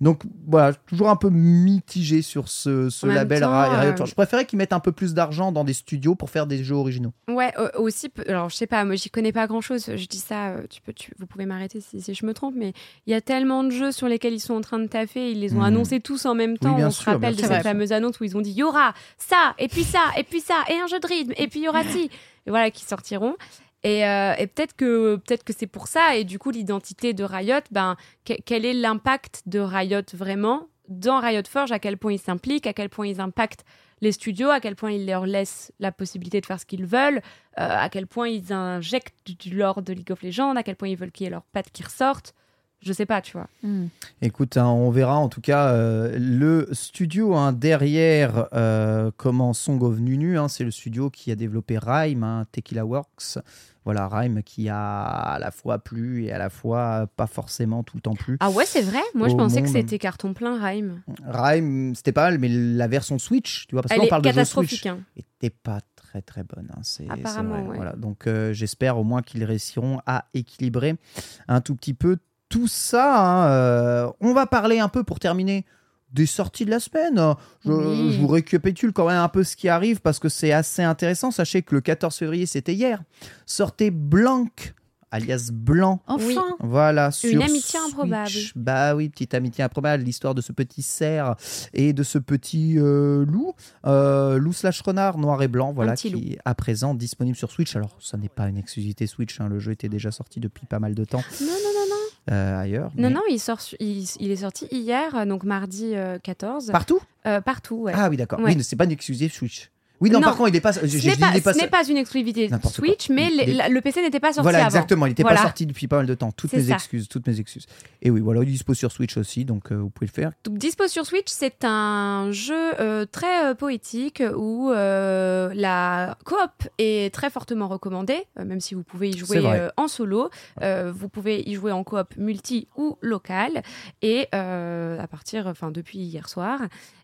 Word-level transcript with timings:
Donc 0.01 0.23
voilà, 0.47 0.75
toujours 0.75 1.09
un 1.09 1.17
peu 1.17 1.31
mitigé 1.31 2.21
sur 2.23 2.49
ce, 2.49 2.91
ce 2.91 3.07
label 3.07 3.41
temps, 3.41 3.61
Riot. 3.81 3.95
euh, 4.03 4.05
Je 4.07 4.15
préférais 4.15 4.45
qu'ils 4.45 4.59
mettent 4.59 4.73
un 4.75 4.81
peu 4.81 4.93
plus 4.93 5.15
d'argent 5.15 5.51
dans 5.53 5.65
des 5.65 5.73
studios 5.73 6.15
pour 6.15 6.29
faire 6.31 6.47
des 6.47 6.63
jeux 6.63 6.75
originaux. 6.75 7.13
Ouais, 7.29 7.53
aussi, 7.79 8.11
alors 8.29 8.51
je 8.51 8.57
sais 8.57 8.67
pas, 8.67 8.85
moi 8.85 8.97
j'y 8.97 9.09
connais 9.11 9.33
pas 9.33 9.47
grand 9.47 9.61
chose. 9.63 9.87
Je 9.95 10.07
dis 10.07 10.19
ça, 10.19 10.49
euh, 10.49 10.63
tu 10.69 10.81
peux, 10.83 10.93
tu, 10.93 11.13
vous 11.19 11.27
pouvez 11.27 11.47
m'arrêter 11.47 11.81
si, 11.81 12.01
si 12.03 12.15
je 12.15 12.27
me 12.27 12.35
trompe, 12.35 12.55
mais 12.57 12.73
il 13.07 13.13
y 13.13 13.15
a 13.15 13.21
tellement 13.23 13.65
de 13.65 13.71
jeux 13.71 13.93
sur 13.93 14.09
lesquels 14.09 14.35
ils 14.35 14.41
sont 14.41 14.55
en 14.55 14.61
train 14.61 14.79
de 14.79 14.87
taffer. 14.87 15.31
Ils 15.33 15.41
les 15.41 15.55
ont 15.55 15.59
Mhm. 15.61 15.63
annoncés 15.63 16.01
tous 16.01 16.27
en 16.27 16.35
même 16.35 16.59
temps. 16.59 16.77
On 16.77 16.91
sûr, 16.91 17.05
se 17.05 17.11
rappelle 17.11 17.35
de 17.37 17.41
cette 17.41 17.63
fameuse 17.63 17.93
annonce 17.93 18.21
où 18.21 18.25
ils 18.25 18.37
ont 18.37 18.41
dit 18.43 18.51
il 18.51 18.57
y 18.59 18.63
aura 18.63 18.93
ça, 19.17 19.55
et 19.59 19.69
puis 19.69 19.85
ça, 19.85 20.01
et 20.19 20.23
puis 20.25 20.41
ça, 20.41 20.63
et 20.69 20.75
un 20.75 20.87
jeu 20.87 21.01
de 21.01 21.07
rythme, 21.07 21.33
et 21.37 21.49
puis 21.49 21.61
il 21.61 21.65
y 21.65 21.69
aura 21.69 21.83
ci. 21.91 22.11
Et 22.47 22.51
voilà, 22.51 22.71
qui 22.71 22.85
sortiront. 22.85 23.35
Et, 23.83 24.05
euh, 24.07 24.35
et 24.39 24.47
peut-être 24.47 24.75
que, 24.75 25.17
peut 25.17 25.37
que 25.45 25.53
c'est 25.57 25.67
pour 25.67 25.87
ça. 25.87 26.17
Et 26.17 26.25
du 26.25 26.39
coup, 26.39 26.51
l'identité 26.51 27.13
de 27.13 27.25
Riot, 27.25 27.61
ben, 27.71 27.97
que- 28.25 28.41
quel 28.45 28.65
est 28.65 28.73
l'impact 28.73 29.43
de 29.47 29.61
Riot 29.61 30.03
vraiment 30.15 30.69
dans 30.89 31.21
Riot 31.21 31.43
Forge? 31.49 31.73
À 31.73 31.79
quel 31.79 31.97
point 31.99 32.13
ils 32.13 32.19
s'impliquent? 32.19 32.67
À 32.67 32.73
quel 32.73 32.89
point 32.89 33.07
ils 33.07 33.21
impactent 33.21 33.65
les 34.01 34.13
studios? 34.13 34.51
À 34.51 34.61
quel 34.61 34.77
point 34.77 34.91
ils 34.91 35.07
leur 35.07 35.27
laissent 35.27 35.73
la 35.79 35.93
possibilité 35.93 36.41
de 36.41 36.47
faire 36.47 36.59
ce 36.61 36.67
qu'ils 36.67 36.87
veulent? 36.87 37.19
Euh, 37.59 37.69
à 37.69 37.89
quel 37.89 38.07
point 38.07 38.29
ils 38.29 38.53
injectent 38.53 39.15
du 39.25 39.55
lore 39.55 39.83
de 39.83 39.93
League 39.93 40.11
of 40.11 40.23
Legends, 40.23 40.57
à 40.57 40.63
quel 40.63 40.77
point 40.77 40.89
ils 40.89 40.97
veulent 40.97 41.13
qu'il 41.13 41.25
y 41.25 41.27
ait 41.29 41.31
leurs 41.31 41.45
pattes 41.45 41.71
qui 41.71 41.83
ressortent. 41.85 42.35
Je 42.83 42.93
sais 42.93 43.07
pas, 43.07 43.21
tu 43.21 43.33
vois. 43.33 43.49
Hmm. 43.63 43.87
Écoute, 44.23 44.57
hein, 44.57 44.67
on 44.69 44.91
verra 44.91 45.17
en 45.17 45.29
tout 45.29 45.41
cas 45.41 45.71
euh, 45.73 46.17
le 46.19 46.69
studio 46.73 47.35
hein, 47.35 47.53
derrière 47.53 48.47
euh, 48.53 49.11
comment 49.17 49.53
Song 49.55 49.83
of 49.83 49.99
Nunu, 49.99 50.39
hein, 50.39 50.49
c'est 50.49 50.63
le 50.65 50.71
studio 50.71 51.11
qui 51.11 51.33
a 51.33 51.35
développé 51.37 51.79
Rhyme, 51.79 52.45
Tequila 52.53 52.85
Works. 52.85 53.39
Voilà, 53.85 54.09
Rhyme 54.09 54.43
qui 54.43 54.69
a 54.69 55.05
à 55.11 55.39
la 55.39 55.53
fois 55.53 55.79
plu 55.79 56.25
et 56.25 56.33
à 56.33 56.39
la 56.39 56.51
fois 56.51 57.07
pas 57.17 57.29
forcément 57.29 57.85
tout 57.85 57.97
le 57.97 58.01
temps 58.03 58.15
plu. 58.15 58.37
Ah 58.41 58.51
ouais, 58.51 58.67
c'est 58.67 58.83
vrai 58.83 58.99
Moi, 59.15 59.29
je 59.29 59.35
pensais 59.37 59.63
que 59.63 59.69
c'était 59.69 59.99
carton 59.99 60.35
plein, 60.35 60.61
Rhyme. 60.61 61.03
Rhyme, 61.25 61.95
c'était 61.95 62.11
pas 62.13 62.25
mal, 62.31 62.39
mais 62.41 62.49
la 62.49 62.89
version 62.89 63.19
Switch, 63.19 63.67
tu 63.69 63.75
vois, 63.77 63.83
parce 63.83 63.91
que 63.91 63.95
Elle 63.95 63.99
là, 64.01 64.05
on 64.05 64.07
est 64.07 64.11
parle 64.11 64.23
de 64.23 64.33
jeu. 64.33 64.45
Switch, 64.45 64.85
était 65.17 65.51
pas 65.51 65.79
très 65.95 66.21
très 66.21 66.43
bonne. 66.43 66.69
c'est- 66.83 67.05
c'est 67.05 67.11
Apparemment, 67.13 67.61
vrai, 67.61 67.69
ouais. 67.69 67.77
Voilà, 67.77 67.93
donc 67.95 68.27
euh, 68.27 68.53
j'espère 68.53 68.99
au 68.99 69.05
moins 69.05 69.23
qu'ils 69.23 69.45
réussiront 69.45 70.01
à 70.05 70.25
équilibrer 70.35 70.97
un 71.47 71.61
tout 71.61 71.77
petit 71.77 71.95
peu 71.95 72.17
tout 72.49 72.67
ça. 72.69 73.21
hein, 73.21 73.49
euh, 73.51 74.11
on 74.21 74.33
va 74.35 74.47
parler 74.47 74.79
un 74.79 74.89
peu 74.89 75.03
pour 75.05 75.19
terminer 75.19 75.65
des 76.13 76.27
sorties 76.27 76.65
de 76.65 76.71
la 76.71 76.81
semaine. 76.81 77.21
Je, 77.65 77.71
Oui. 77.73 78.13
je 78.13 78.19
vous 78.21 78.29
récapitule 78.29 78.93
quand 78.93 79.07
même 79.09 79.19
un 79.19 79.29
peu 79.29 79.45
ce 79.45 79.57
qui 79.57 79.69
arrive 79.69 80.01
parce 80.01 80.19
que 80.19 80.29
c'est 80.29 80.53
assez 80.53 80.83
intéressant. 80.83 81.31
Sachez 81.31 81.63
que 81.63 81.75
le 81.75 81.81
14 81.81 82.15
février, 82.17 82.47
c'était 82.47 82.75
hier, 82.75 83.03
sortait 83.45 83.91
Blanc, 83.91 84.47
alias 85.11 85.51
Blanc. 85.53 86.01
Enfin, 86.07 86.57
Voilà, 86.61 87.11
sur 87.11 87.43
amitié 87.43 87.79
improbable. 87.87 88.31
Bah 88.55 88.95
oui, 88.95 89.09
petite 89.09 89.35
amitié 89.35 89.63
improbable, 89.65 90.05
l'histoire 90.05 90.35
de 90.35 90.41
ce 90.41 90.53
petit 90.53 90.83
cerf 90.83 91.35
et 91.75 91.93
de 91.93 92.03
ce 92.03 92.19
petit 92.19 92.79
euh, 92.79 93.25
loup, 93.27 93.55
euh, 93.85 94.39
loup 94.39 94.53
slash 94.53 94.81
renard 94.83 95.19
noir 95.19 95.43
et 95.43 95.49
blanc, 95.49 95.73
voilà, 95.73 95.97
qui 95.97 96.33
est 96.35 96.39
à 96.45 96.55
présent 96.55 96.95
disponible 96.95 97.37
sur 97.37 97.51
Switch. 97.51 97.75
Alors, 97.77 97.97
ça 98.01 98.17
n'est 98.17 98.29
pas 98.31 98.49
une 98.49 98.57
exclusivité 98.57 99.07
Switch, 99.07 99.39
hein, 99.41 99.49
le 99.49 99.59
jeu 99.59 99.73
était 99.73 99.89
déjà 99.91 100.13
sorti 100.13 100.41
depuis 100.41 100.67
pas 100.67 100.79
mal 100.79 100.95
de 100.95 101.05
temps 101.05 101.23
non, 101.41 101.47
non, 101.47 101.53
non. 101.53 101.86
Euh, 102.31 102.61
ailleurs. 102.61 102.91
Non, 102.97 103.09
mais- 103.09 103.15
non, 103.15 103.21
il, 103.31 103.39
sort, 103.39 103.61
il, 103.81 104.05
il 104.21 104.31
est 104.31 104.37
sorti 104.37 104.67
hier, 104.71 105.15
euh, 105.15 105.25
donc 105.25 105.45
mardi 105.45 105.93
euh, 105.95 106.19
14. 106.19 106.71
Partout? 106.73 107.01
Euh, 107.27 107.41
partout, 107.41 107.77
ouais. 107.77 107.93
Ah 107.95 108.09
oui, 108.09 108.17
d'accord. 108.17 108.39
Ouais. 108.41 108.55
Oui, 108.57 108.63
c'est 108.65 108.77
pas 108.77 108.85
une 108.85 108.93
exclusivité 108.93 109.35
Switch. 109.35 109.71
Oui, 110.01 110.11
non, 110.11 110.19
Non. 110.21 110.27
par 110.27 110.37
contre, 110.37 110.51
il 110.51 110.57
est 110.57 110.61
pas. 110.61 110.73
ce 110.73 110.81
n'est 110.85 111.17
pas, 111.17 111.41
pas- 111.41 111.53
ce 111.55 111.59
n'est 111.59 111.69
pas 111.69 111.87
une 111.89 111.97
exclusivité. 111.97 112.51
Switch, 112.71 113.09
mais 113.11 113.31
les- 113.31 113.69
le 113.69 113.81
PC 113.81 114.03
n'était 114.03 114.21
pas 114.21 114.29
sorti 114.33 114.43
Voilà, 114.43 114.59
avant. 114.59 114.67
exactement. 114.67 115.07
Il 115.07 115.11
n'était 115.11 115.23
Voilà. 115.23 115.39
pas 115.39 115.43
sorti 115.45 115.67
depuis 115.67 115.89
pas 115.89 115.97
mal 115.97 116.07
de 116.07 116.15
temps. 116.15 116.33
Toutes 116.33 116.53
mes 116.53 116.63
ça. 116.65 116.75
excuses, 116.75 117.09
toutes 117.09 117.27
mes 117.27 117.41
excuses. 117.41 117.67
Et 118.03 118.11
oui, 118.11 118.21
voilà, 118.21 118.43
il 118.43 118.49
est 118.49 118.53
dispo 118.53 118.75
sur 118.75 118.93
Switch 118.93 119.17
aussi, 119.17 119.45
donc 119.45 119.73
euh, 119.73 119.77
vous 119.77 119.89
pouvez 119.91 120.07
le 120.07 120.13
faire. 120.13 120.33
Donc, 120.45 120.59
Dispo 120.59 120.87
sur 120.89 121.07
Switch, 121.07 121.29
c'est 121.29 121.65
un 121.65 122.29
jeu 122.33 122.55
euh, 122.81 123.07
très 123.07 123.47
euh, 123.51 123.55
poétique 123.55 124.23
où 124.37 124.71
la 124.71 126.17
coop 126.25 126.69
est 126.79 127.13
très 127.15 127.31
fortement 127.31 127.69
recommandée, 127.69 128.25
même 128.37 128.61
si 128.61 128.75
vous 128.75 128.83
pouvez 128.83 129.11
y 129.11 129.17
jouer 129.17 129.43
en 129.77 129.89
solo. 129.89 130.31
Vous 130.63 131.09
pouvez 131.09 131.49
y 131.49 131.55
jouer 131.55 131.73
en 131.73 131.85
coop 131.85 132.15
multi 132.17 132.69
ou 132.77 132.97
local 133.01 133.63
et 134.03 134.29
à 134.33 135.07
partir, 135.11 135.47
enfin 135.47 135.71
depuis 135.71 135.99
hier 135.99 136.29
soir. 136.29 136.61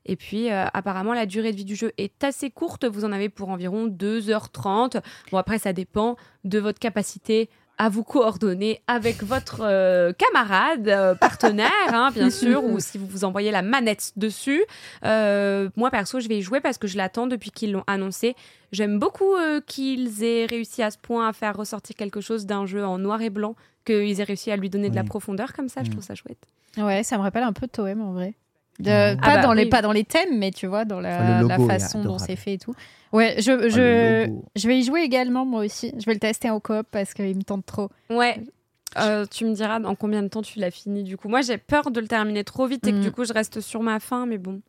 Et 0.06 0.16
puis 0.16 0.50
euh, 0.50 0.64
apparemment 0.74 1.12
la 1.14 1.26
durée 1.26 1.52
de 1.52 1.56
vie 1.56 1.64
du 1.64 1.76
jeu 1.76 1.92
est 1.98 2.24
assez 2.24 2.50
courte. 2.50 2.84
Vous 2.84 3.04
en 3.04 3.12
avez 3.12 3.28
pour 3.28 3.48
environ 3.50 3.86
2h30. 3.88 5.00
Bon 5.30 5.38
après 5.38 5.58
ça 5.58 5.72
dépend 5.72 6.16
de 6.44 6.58
votre 6.58 6.78
capacité 6.78 7.48
à 7.78 7.88
vous 7.88 8.04
coordonner 8.04 8.80
avec 8.86 9.22
votre 9.24 9.60
euh, 9.62 10.12
camarade, 10.12 10.88
euh, 10.88 11.14
partenaire, 11.14 11.70
hein, 11.88 12.10
bien 12.12 12.30
sûr, 12.30 12.62
ou 12.64 12.78
si 12.80 12.98
vous 12.98 13.06
vous 13.06 13.24
envoyez 13.24 13.50
la 13.50 13.62
manette 13.62 14.12
dessus. 14.16 14.62
Euh, 15.04 15.68
moi, 15.76 15.90
perso, 15.90 16.20
je 16.20 16.28
vais 16.28 16.38
y 16.38 16.42
jouer 16.42 16.60
parce 16.60 16.78
que 16.78 16.86
je 16.86 16.96
l'attends 16.96 17.26
depuis 17.26 17.50
qu'ils 17.50 17.72
l'ont 17.72 17.82
annoncé. 17.86 18.36
J'aime 18.72 18.98
beaucoup 18.98 19.34
euh, 19.34 19.60
qu'ils 19.66 20.22
aient 20.22 20.46
réussi 20.46 20.82
à 20.82 20.90
ce 20.90 20.98
point 20.98 21.26
à 21.26 21.32
faire 21.32 21.56
ressortir 21.56 21.96
quelque 21.96 22.20
chose 22.20 22.44
d'un 22.46 22.66
jeu 22.66 22.84
en 22.84 22.98
noir 22.98 23.22
et 23.22 23.30
blanc, 23.30 23.56
qu'ils 23.84 24.20
aient 24.20 24.24
réussi 24.24 24.50
à 24.52 24.56
lui 24.56 24.68
donner 24.70 24.90
de 24.90 24.94
la 24.96 25.02
profondeur 25.04 25.52
comme 25.54 25.68
ça. 25.68 25.82
Je 25.82 25.88
Mm. 25.88 25.92
trouve 25.92 26.04
ça 26.04 26.14
chouette. 26.14 26.38
ouais, 26.76 27.02
ça 27.02 27.16
me 27.16 27.22
rappelle 27.22 27.42
un 27.42 27.52
peu 27.54 27.66
Toem 27.68 28.00
en 28.02 28.12
vrai. 28.12 28.34
De- 28.82 28.90
Ah 28.90 29.16
pas, 29.16 29.36
bah 29.36 29.42
dans 29.42 29.52
les, 29.52 29.64
oui. 29.64 29.68
pas 29.70 29.82
dans 29.82 29.92
les 29.92 30.04
thèmes, 30.04 30.38
mais 30.38 30.50
tu 30.50 30.66
vois, 30.66 30.84
dans 30.84 31.00
la, 31.00 31.46
façon 31.68 32.02
dont 32.02 32.18
c'est 32.18 32.36
fait 32.36 32.54
et 32.54 32.58
tout. 32.58 32.74
Ouais, 33.12 33.36
je, 33.38 33.52
Ah, 33.52 33.68
je, 33.68 34.32
je 34.60 34.68
vais 34.68 34.78
y 34.78 34.84
jouer 34.84 35.00
également, 35.02 35.44
moi 35.44 35.64
aussi. 35.64 35.92
Je 35.98 36.04
vais 36.06 36.14
le 36.14 36.18
tester 36.20 36.48
en 36.50 36.60
coop 36.60 36.86
parce 36.90 37.12
qu'il 37.14 37.36
me 37.36 37.42
tente 37.42 37.66
trop. 37.66 37.90
Ouais. 38.10 38.40
Euh, 38.98 39.24
tu 39.30 39.44
me 39.46 39.54
diras 39.54 39.80
dans 39.80 39.94
combien 39.94 40.22
de 40.22 40.28
temps 40.28 40.42
tu 40.42 40.58
l'as 40.58 40.70
fini 40.70 41.02
du 41.02 41.16
coup. 41.16 41.28
Moi 41.30 41.40
j'ai 41.40 41.56
peur 41.56 41.90
de 41.90 41.98
le 41.98 42.06
terminer 42.06 42.44
trop 42.44 42.66
vite 42.66 42.86
et 42.86 42.92
que 42.92 42.96
Mm. 42.98 43.00
du 43.00 43.10
coup 43.10 43.24
je 43.24 43.32
reste 43.32 43.60
sur 43.60 43.82
ma 43.82 43.98
fin, 44.00 44.26
mais 44.26 44.36
bon. 44.36 44.60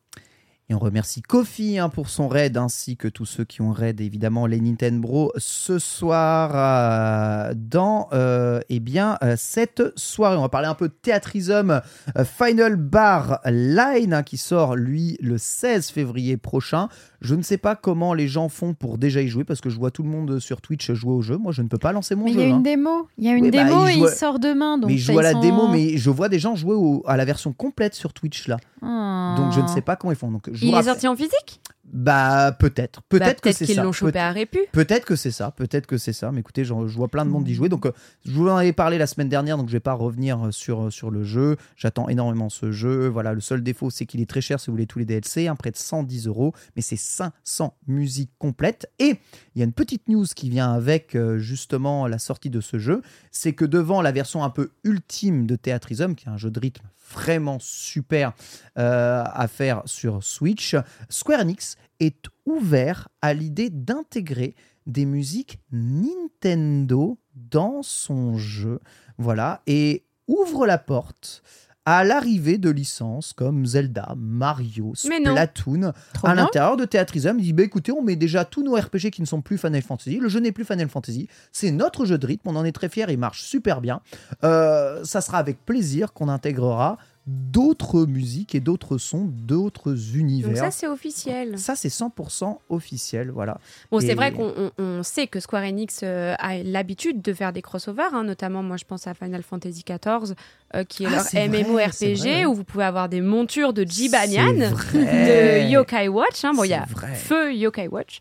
Et 0.70 0.74
on 0.76 0.80
remercie 0.80 1.22
Kofi 1.22 1.78
hein, 1.78 1.90
pour 1.90 2.08
son 2.08 2.30
raid, 2.30 2.56
ainsi 2.56 2.96
que 2.96 3.10
tous 3.10 3.26
ceux 3.26 3.44
qui 3.44 3.62
ont 3.62 3.72
raid, 3.72 4.00
évidemment, 4.00 4.48
les 4.48 4.62
Nintendo 4.62 5.30
ce 5.36 5.78
soir 5.78 6.52
euh, 6.56 7.54
dans 7.56 8.08
euh, 8.14 8.62
eh 8.70 8.80
bien, 8.80 9.18
euh, 9.24 9.36
cette 9.38 9.84
soirée. 9.98 10.38
On 10.38 10.42
va 10.42 10.48
parler 10.50 10.68
un 10.70 10.74
peu 10.74 10.88
de 10.88 10.94
Théâtrisum 10.94 11.82
euh, 12.18 12.24
Final 12.24 12.78
Bar 12.78 13.40
Line 13.46 14.14
hein, 14.14 14.24
qui 14.24 14.38
sort, 14.38 14.78
lui, 14.78 15.18
le 15.22 15.38
16 15.38 15.90
février 15.90 16.38
prochain. 16.38 16.88
Je 17.20 17.36
ne 17.36 17.42
sais 17.42 17.58
pas 17.58 17.76
comment 17.76 18.14
les 18.14 18.28
gens 18.30 18.48
font 18.48 18.74
pour 18.74 18.98
déjà 18.98 19.22
y 19.22 19.28
jouer, 19.28 19.44
parce 19.44 19.60
que 19.62 19.70
je 19.70 19.78
vois 19.78 19.92
tout 19.92 20.04
le 20.04 20.10
monde 20.10 20.40
sur 20.40 20.62
Twitch 20.62 20.92
jouer 20.94 21.12
au 21.14 21.22
jeu. 21.22 21.38
Moi, 21.38 21.52
je 21.52 21.62
ne 21.62 21.68
peux 21.68 21.78
pas 21.78 21.92
lancer 21.92 22.16
mon 22.16 22.24
Mais 22.26 22.32
il 22.32 22.36
jeu. 22.36 22.40
y 22.40 22.44
a 22.44 22.48
hein. 22.48 22.58
une 22.58 22.64
démo. 22.64 23.08
Il 23.18 23.26
y 23.26 23.28
a 23.30 23.34
une 23.34 23.46
Oui, 23.46 23.52
bah, 23.52 23.64
démo 23.66 23.88
il 23.88 23.92
et 23.92 24.00
il 24.00 24.08
sort 24.10 24.40
demain. 24.40 24.78
Donc 24.78 24.90
mais 24.92 24.98
je 24.98 25.12
joue 25.12 25.20
à 25.20 25.24
la 25.24 25.32
sont- 25.34 25.40
démo, 25.42 25.68
mais 25.68 25.98
je 25.98 26.10
vois 26.10 26.30
des 26.30 26.40
gens 26.40 26.56
jouer 26.56 26.76
au- 26.76 27.04
à 27.06 27.18
la 27.18 27.26
version 27.26 27.52
complète 27.52 27.96
sur 27.96 28.14
Twitch 28.14 28.48
là. 28.48 28.58
Ah. 28.82 29.36
Donc 29.38 29.52
je 29.52 29.60
ne 29.62 29.68
sais 29.68 29.82
pas 29.82 29.96
comment 29.98 30.12
ils 30.12 30.18
font. 30.18 30.32
Donc, 30.32 30.50
je 30.54 30.66
Il 30.66 30.70
est 30.70 30.74
rappelle- 30.74 30.92
sorti 30.94 31.08
en 31.08 31.16
physique? 31.16 31.62
Bah 31.94 32.52
peut-être, 32.58 33.02
Bah, 33.02 33.06
peut-être 33.20 33.40
que 33.42 33.52
c'est 33.52 33.66
qu'ils 33.66 33.76
ça. 33.76 33.84
l'ont 33.84 33.92
chopé 33.92 34.18
à 34.18 34.32
Répu. 34.32 34.58
Peut-être 34.72 35.06
que 35.06 35.16
c'est 35.16 35.30
ça, 35.32 35.52
peut-être 35.52 35.86
que 35.86 35.98
c'est 36.00 36.12
ça. 36.12 36.32
Mais 36.32 36.40
écoutez, 36.40 36.66
j'en- 36.66 36.88
je 36.88 36.96
vois 36.98 37.08
plein 37.08 37.24
de 37.24 37.30
monde 37.30 37.48
y 37.48 37.54
jouer. 37.54 37.70
Donc, 37.70 37.86
euh, 37.86 37.92
je 38.26 38.32
vous 38.32 38.50
en 38.50 38.56
avais 38.58 38.74
parlé 38.74 38.98
la 38.98 39.06
semaine 39.06 39.30
dernière, 39.30 39.58
donc 39.58 39.68
je 39.68 39.74
vais 39.74 39.80
pas 39.80 39.94
revenir 39.94 40.48
euh, 40.48 40.52
sur, 40.52 40.86
euh, 40.86 40.90
sur 40.90 41.12
le 41.12 41.24
jeu. 41.24 41.56
J'attends 41.76 42.10
énormément 42.10 42.50
ce 42.50 42.72
jeu. 42.72 43.08
Voilà, 43.08 43.34
le 43.34 43.42
seul 43.42 43.62
défaut, 43.62 43.92
c'est 43.92 44.06
qu'il 44.08 44.22
est 44.22 44.30
très 44.30 44.42
cher 44.42 44.60
si 44.60 44.68
vous 44.68 44.74
voulez 44.74 44.88
tous 44.88 44.98
les 45.00 45.06
DLC, 45.06 45.48
hein, 45.48 45.56
près 45.56 45.70
de 45.70 45.78
110 45.78 46.26
euros. 46.28 46.54
Mais 46.76 46.82
c'est 46.82 46.98
500 46.98 47.76
musiques 47.88 48.32
complètes. 48.40 48.92
Et 48.98 49.20
il 49.56 49.60
y 49.60 49.62
a 49.62 49.66
une 49.66 49.72
petite 49.74 50.08
news 50.08 50.26
qui 50.36 50.50
vient 50.50 50.74
avec 50.74 51.16
euh, 51.16 51.38
justement 51.38 52.08
la 52.08 52.18
sortie 52.18 52.50
de 52.50 52.60
ce 52.60 52.80
jeu. 52.80 53.04
C'est 53.32 53.54
que 53.54 53.66
devant 53.66 54.02
la 54.02 54.12
version 54.12 54.44
un 54.44 54.50
peu 54.50 54.72
ultime 54.84 55.46
de 55.46 55.56
Theatrism, 55.56 56.16
qui 56.16 56.26
est 56.28 56.32
un 56.32 56.38
jeu 56.38 56.50
de 56.50 56.60
rythme 56.60 56.88
vraiment 57.14 57.58
super 57.60 58.34
euh, 58.80 59.24
à 59.26 59.48
faire 59.48 59.84
sur 59.86 60.24
Switch, 60.24 60.76
Square 61.10 61.42
Enix 61.42 61.76
est 62.00 62.26
ouvert 62.46 63.10
à 63.22 63.34
l'idée 63.34 63.70
d'intégrer 63.70 64.56
des 64.86 65.06
musiques 65.06 65.60
Nintendo 65.72 67.18
dans 67.36 67.84
son 67.84 68.38
jeu. 68.38 68.80
Voilà, 69.18 69.62
et 69.68 70.04
ouvre 70.28 70.66
la 70.66 70.78
porte 70.78 71.44
à 71.86 72.04
l'arrivée 72.04 72.58
de 72.58 72.70
licences 72.70 73.34
comme 73.34 73.66
Zelda, 73.66 74.14
Mario. 74.18 74.94
Splatoon 74.96 75.92
à 76.24 76.36
l'intérieur 76.36 76.78
de 76.78 76.86
Theatrism. 76.86 77.38
Il 77.40 77.44
dit 77.44 77.54
bah, 77.54 77.64
écoutez, 77.64 77.92
on 77.92 78.02
met 78.02 78.16
déjà 78.16 78.46
tous 78.46 78.64
nos 78.64 78.76
RPG 78.76 79.12
qui 79.12 79.22
ne 79.22 79.26
sont 79.28 79.42
plus 79.42 79.58
Final 79.58 79.82
Fantasy. 79.82 80.18
Le 80.18 80.30
jeu 80.30 80.40
n'est 80.40 80.52
plus 80.52 80.66
Final 80.66 80.88
Fantasy. 80.88 81.28
C'est 81.52 81.72
notre 81.72 82.06
jeu 82.06 82.18
de 82.18 82.26
rythme. 82.26 82.50
On 82.50 82.56
en 82.56 82.64
est 82.64 82.72
très 82.72 82.90
fiers. 82.90 83.06
Il 83.10 83.18
marche 83.18 83.44
super 83.44 83.82
bien. 83.82 84.02
Euh, 84.44 85.04
ça 85.04 85.20
sera 85.22 85.40
avec 85.40 85.66
plaisir 85.66 86.14
qu'on 86.14 86.30
intégrera 86.30 86.98
d'autres 87.26 88.06
musiques 88.06 88.54
et 88.54 88.60
d'autres 88.60 88.98
sons, 88.98 89.30
d'autres 89.32 90.16
univers. 90.18 90.50
Donc 90.50 90.58
ça 90.58 90.72
c'est 90.72 90.88
officiel. 90.88 91.58
Ça, 91.58 91.76
c'est 91.76 91.88
100% 91.90 92.58
officiel, 92.70 93.32
voilà. 93.32 93.58
Bon, 93.92 94.00
Et- 94.00 94.06
c'est 94.08 94.14
vrai 94.14 94.34
qu'on 94.34 94.52
on- 94.58 94.72
on 94.84 95.04
sait 95.04 95.28
que 95.28 95.40
Square 95.40 95.64
Enix 95.64 96.02
euh, 96.04 96.36
a 96.40 96.58
l'habitude 96.58 97.22
de 97.22 97.34
faire 97.34 97.54
des 97.54 97.62
crossovers, 97.62 98.14
hein, 98.14 98.24
notamment 98.26 98.62
moi 98.62 98.76
je 98.76 98.84
pense 98.84 99.08
à 99.08 99.14
Final 99.14 99.42
Fantasy 99.42 99.84
XIV, 99.88 100.36
euh, 100.76 100.84
qui 100.84 101.04
est 101.04 101.08
Ah, 101.08 101.12
leur 101.34 101.50
MMORPG, 101.50 101.92
c'est 101.94 102.14
vrai, 102.16 102.30
ouais. 102.40 102.46
où 102.46 102.54
vous 102.56 102.64
pouvez 102.66 102.84
avoir 102.84 103.08
des 103.08 103.22
montures 103.22 103.72
de 103.72 103.84
Jibanyan, 103.86 104.54
de 104.94 105.70
Yokai 105.70 106.10
Watch. 106.10 106.44
hein. 106.44 106.52
Bon, 106.54 106.66
il 106.66 106.72
y 106.72 106.74
a 106.74 106.86
vrai. 106.90 107.14
Feu 107.16 107.54
Yokai 107.54 107.88
Watch. 107.88 108.20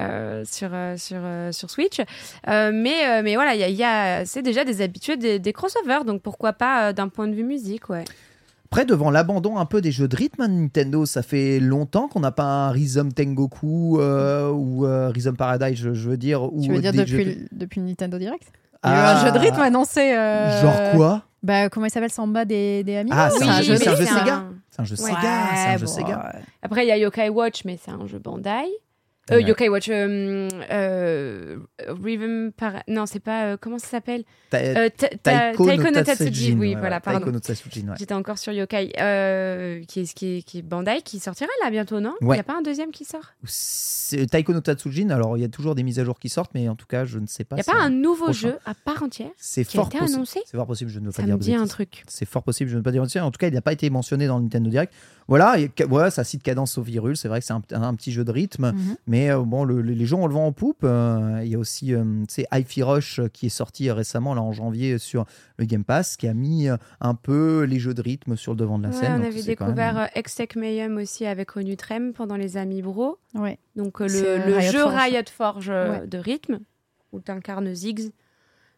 euh, 0.00 0.42
sur, 0.44 0.70
sur, 0.96 1.20
sur 1.52 1.70
Switch. 1.70 2.00
Euh, 2.48 2.72
mais, 2.74 3.22
mais 3.22 3.36
voilà, 3.36 3.54
il 3.54 3.60
y 3.60 3.62
a, 3.62 3.68
il 3.68 3.76
y 3.76 3.84
a- 3.84 4.24
c'est 4.26 4.42
déjà 4.42 4.64
des 4.64 4.82
habitués 4.82 5.16
des, 5.16 5.38
des 5.38 5.52
crossovers, 5.52 6.04
donc 6.04 6.20
pourquoi 6.20 6.52
pas 6.52 6.92
d'un 6.92 7.08
point 7.08 7.28
de 7.28 7.32
vue 7.34 7.44
musique, 7.44 7.88
ouais. 7.90 8.02
Après, 8.74 8.86
devant 8.86 9.12
l'abandon 9.12 9.56
un 9.56 9.66
peu 9.66 9.80
des 9.80 9.92
jeux 9.92 10.08
de 10.08 10.16
rythme, 10.16 10.40
hein, 10.42 10.48
Nintendo, 10.48 11.06
ça 11.06 11.22
fait 11.22 11.60
longtemps 11.60 12.08
qu'on 12.08 12.18
n'a 12.18 12.32
pas 12.32 12.42
un 12.42 12.70
Rhythm 12.72 13.12
Tengoku 13.12 14.00
euh, 14.00 14.50
ou 14.50 14.84
euh, 14.84 15.10
Rhythm 15.10 15.36
Paradise, 15.36 15.78
je, 15.78 15.94
je 15.94 16.10
veux 16.10 16.16
dire. 16.16 16.42
Ou 16.52 16.60
Tu 16.60 16.72
veux 16.72 16.80
dire 16.80 16.90
des 16.90 16.98
depuis, 16.98 17.12
jeux 17.12 17.24
de- 17.24 17.30
le- 17.30 17.48
depuis 17.52 17.80
le 17.80 17.86
Nintendo 17.86 18.18
Direct? 18.18 18.42
Il 18.82 18.90
y 18.90 18.92
a 18.92 18.96
eu 18.96 18.98
Ah, 18.98 19.20
un 19.20 19.24
jeu 19.26 19.30
de 19.30 19.38
rythme 19.38 19.60
annoncé. 19.60 20.00
euh, 20.16 20.60
Genre 20.60 20.96
quoi? 20.96 21.22
bah, 21.44 21.68
Comment 21.70 21.86
il 21.86 21.90
s'appelle 21.90 22.10
Samba 22.10 22.44
des, 22.44 22.82
des 22.82 22.96
Amiibo 22.96 23.16
Ah, 23.16 23.30
c'est 23.30 23.44
Oui, 23.44 23.48
un 23.48 23.62
jeu, 23.62 23.76
c'est 23.76 23.86
un 23.88 23.94
Sega. 23.96 24.34
un- 24.38 24.54
C'est 24.72 24.80
un 24.82 24.84
jeu 24.84 24.96
Ouais. 24.96 25.02
Sega. 25.10 25.20
C'est 25.54 25.68
un 25.68 25.76
jeu 25.78 25.86
bon, 25.86 25.92
Sega. 25.92 26.32
Après, 26.60 26.84
il 26.84 26.88
y 26.88 26.90
a 26.90 26.96
Yokai 26.98 27.28
Watch, 27.28 27.64
mais 27.64 27.78
c'est 27.80 27.92
un 27.92 28.04
jeu 28.08 28.18
Bandai. 28.18 28.64
Euh, 29.30 29.36
Ouais. 29.36 29.42
Yokai 29.44 29.68
Watch, 29.70 29.88
euh, 29.88 30.48
euh, 30.70 31.56
Rhythm 31.88 32.50
Para- 32.52 32.82
Non, 32.88 33.06
c'est 33.06 33.20
pas. 33.20 33.44
euh, 33.44 33.56
comment 33.58 33.78
ça 33.78 33.86
s'appelle 33.86 34.24
Ta- 34.50 34.58
euh, 34.58 34.88
ta- 34.94 35.08
ta- 35.08 35.16
Taiko 35.52 35.64
no 35.66 35.90
no 35.90 36.02
Tatsujin, 36.02 36.58
Oui, 36.58 36.74
ouais, 36.74 36.80
voilà, 36.80 37.00
pardon. 37.00 37.20
Taiko 37.20 37.30
no 37.32 37.40
Tatsujin, 37.40 37.88
ouais. 37.88 37.94
J'étais 37.98 38.12
encore 38.14 38.36
sur 38.38 38.52
Yokai, 38.52 38.92
euh, 39.00 39.82
qui, 39.88 40.00
est, 40.00 40.12
qui, 40.14 40.36
est, 40.38 40.42
qui 40.42 40.58
est 40.58 40.62
Bandai, 40.62 41.00
qui 41.02 41.20
sortira 41.20 41.48
là 41.62 41.70
bientôt, 41.70 42.00
non? 42.00 42.14
Il 42.20 42.26
n'y 42.28 42.38
a 42.38 42.42
pas 42.42 42.58
un 42.58 42.62
deuxième 42.62 42.90
qui 42.90 43.04
sort? 43.06 43.32
Taiko 44.30 44.52
no 44.52 44.60
Tatsujin, 44.60 45.08
alors 45.10 45.36
il 45.38 45.40
y 45.40 45.44
a 45.44 45.48
toujours 45.48 45.74
des 45.74 45.82
mises 45.82 45.98
à 45.98 46.04
jour 46.04 46.18
qui 46.18 46.28
sortent, 46.28 46.52
mais 46.54 46.68
en 46.68 46.76
tout 46.76 46.86
cas, 46.86 47.04
je 47.06 47.18
ne 47.18 47.26
sais 47.26 47.44
pas. 47.44 47.56
Il 47.56 47.62
n'y 47.66 47.68
a 47.68 47.72
pas 47.72 47.80
un 47.82 47.90
nouveau 47.90 48.24
prochain. 48.26 48.48
jeu 48.48 48.58
à 48.66 48.74
part 48.74 49.02
entière 49.02 49.30
C'est 49.38 49.64
qui 49.64 49.78
a 49.78 49.80
fort 49.80 49.88
été 49.88 49.98
annoncé? 50.04 50.40
C'est 50.44 50.56
fort 50.56 50.66
possible, 50.66 50.90
je 50.90 50.98
ne 51.00 51.06
veux 51.06 51.12
pas 51.12 51.16
Ça 51.16 51.22
dire 51.22 51.34
me 51.34 51.38
de 51.40 51.44
dit 51.44 51.54
un 51.54 51.66
truc. 51.66 52.04
C'est 52.08 52.26
fort 52.28 52.42
possible, 52.42 52.68
je 52.68 52.74
ne 52.74 52.80
veux 52.80 52.82
pas 52.82 52.92
dire. 52.92 53.02
En 53.02 53.30
tout 53.30 53.38
cas, 53.38 53.48
il 53.48 53.54
n'a 53.54 53.62
pas 53.62 53.72
été 53.72 53.88
mentionné 53.90 54.26
dans 54.26 54.36
le 54.36 54.42
Nintendo 54.44 54.68
Direct. 54.68 54.92
Voilà, 55.26 55.58
et, 55.58 55.70
ouais, 55.88 56.10
ça 56.10 56.22
cite 56.22 56.42
Cadence 56.42 56.76
au 56.76 56.82
virus. 56.82 57.20
C'est 57.20 57.28
vrai 57.28 57.40
que 57.40 57.46
c'est 57.46 57.54
un, 57.54 57.62
un 57.72 57.94
petit 57.94 58.12
jeu 58.12 58.24
de 58.24 58.30
rythme. 58.30 58.72
Mhm. 58.72 58.96
Mais 59.06 59.13
euh, 59.30 59.42
bon, 59.42 59.64
le- 59.64 59.80
les 59.82 60.06
gens 60.06 60.20
ont 60.20 60.26
le 60.26 60.32
vent 60.34 60.46
en 60.46 60.52
poupe. 60.52 60.82
Euh, 60.84 61.40
Il 61.44 61.48
y 61.50 61.54
a 61.54 61.58
aussi, 61.58 61.92
euh, 61.94 62.02
tu 62.28 62.34
sais, 62.34 62.46
Hi-Fi 62.52 62.82
Rush 62.82 63.18
euh, 63.20 63.28
qui 63.28 63.46
est 63.46 63.50
sorti 63.50 63.90
récemment, 63.90 64.34
là 64.34 64.40
en 64.42 64.52
janvier, 64.52 64.98
sur 64.98 65.26
le 65.58 65.64
Game 65.66 65.84
Pass, 65.84 66.16
qui 66.16 66.26
a 66.26 66.34
mis 66.34 66.68
euh, 66.68 66.76
un 67.00 67.14
peu 67.14 67.62
les 67.64 67.78
jeux 67.78 67.94
de 67.94 68.00
rythme 68.02 68.36
sur 68.36 68.52
le 68.52 68.56
devant 68.58 68.78
de 68.78 68.84
la 68.84 68.88
Ouais, 68.90 68.94
scène. 68.96 69.20
on 69.20 69.24
avait 69.24 69.40
c'est 69.40 69.46
découvert 69.48 69.94
même- 69.94 70.04
euh, 70.04 70.08
Extech 70.14 70.56
Mayhem 70.56 70.96
aussi 70.96 71.26
avec 71.26 71.56
Onutrem 71.56 72.12
pendant 72.12 72.36
les 72.36 72.56
Amis 72.56 72.82
Bro. 72.82 73.18
Ouais. 73.34 73.58
Donc 73.76 74.00
euh, 74.00 74.08
C'est, 74.08 74.22
le, 74.22 74.28
euh, 74.28 74.46
le 74.46 74.56
Riot 74.56 74.72
jeu 74.72 74.80
Forge. 74.82 74.94
Riot 74.94 75.22
Forge 75.30 75.68
euh, 75.70 75.90
Ouais. 76.00 76.06
de 76.06 76.18
rythme, 76.18 76.58
où 77.12 77.20
tu 77.20 77.30
incarnes 77.30 77.74
Ziggs. 77.74 78.10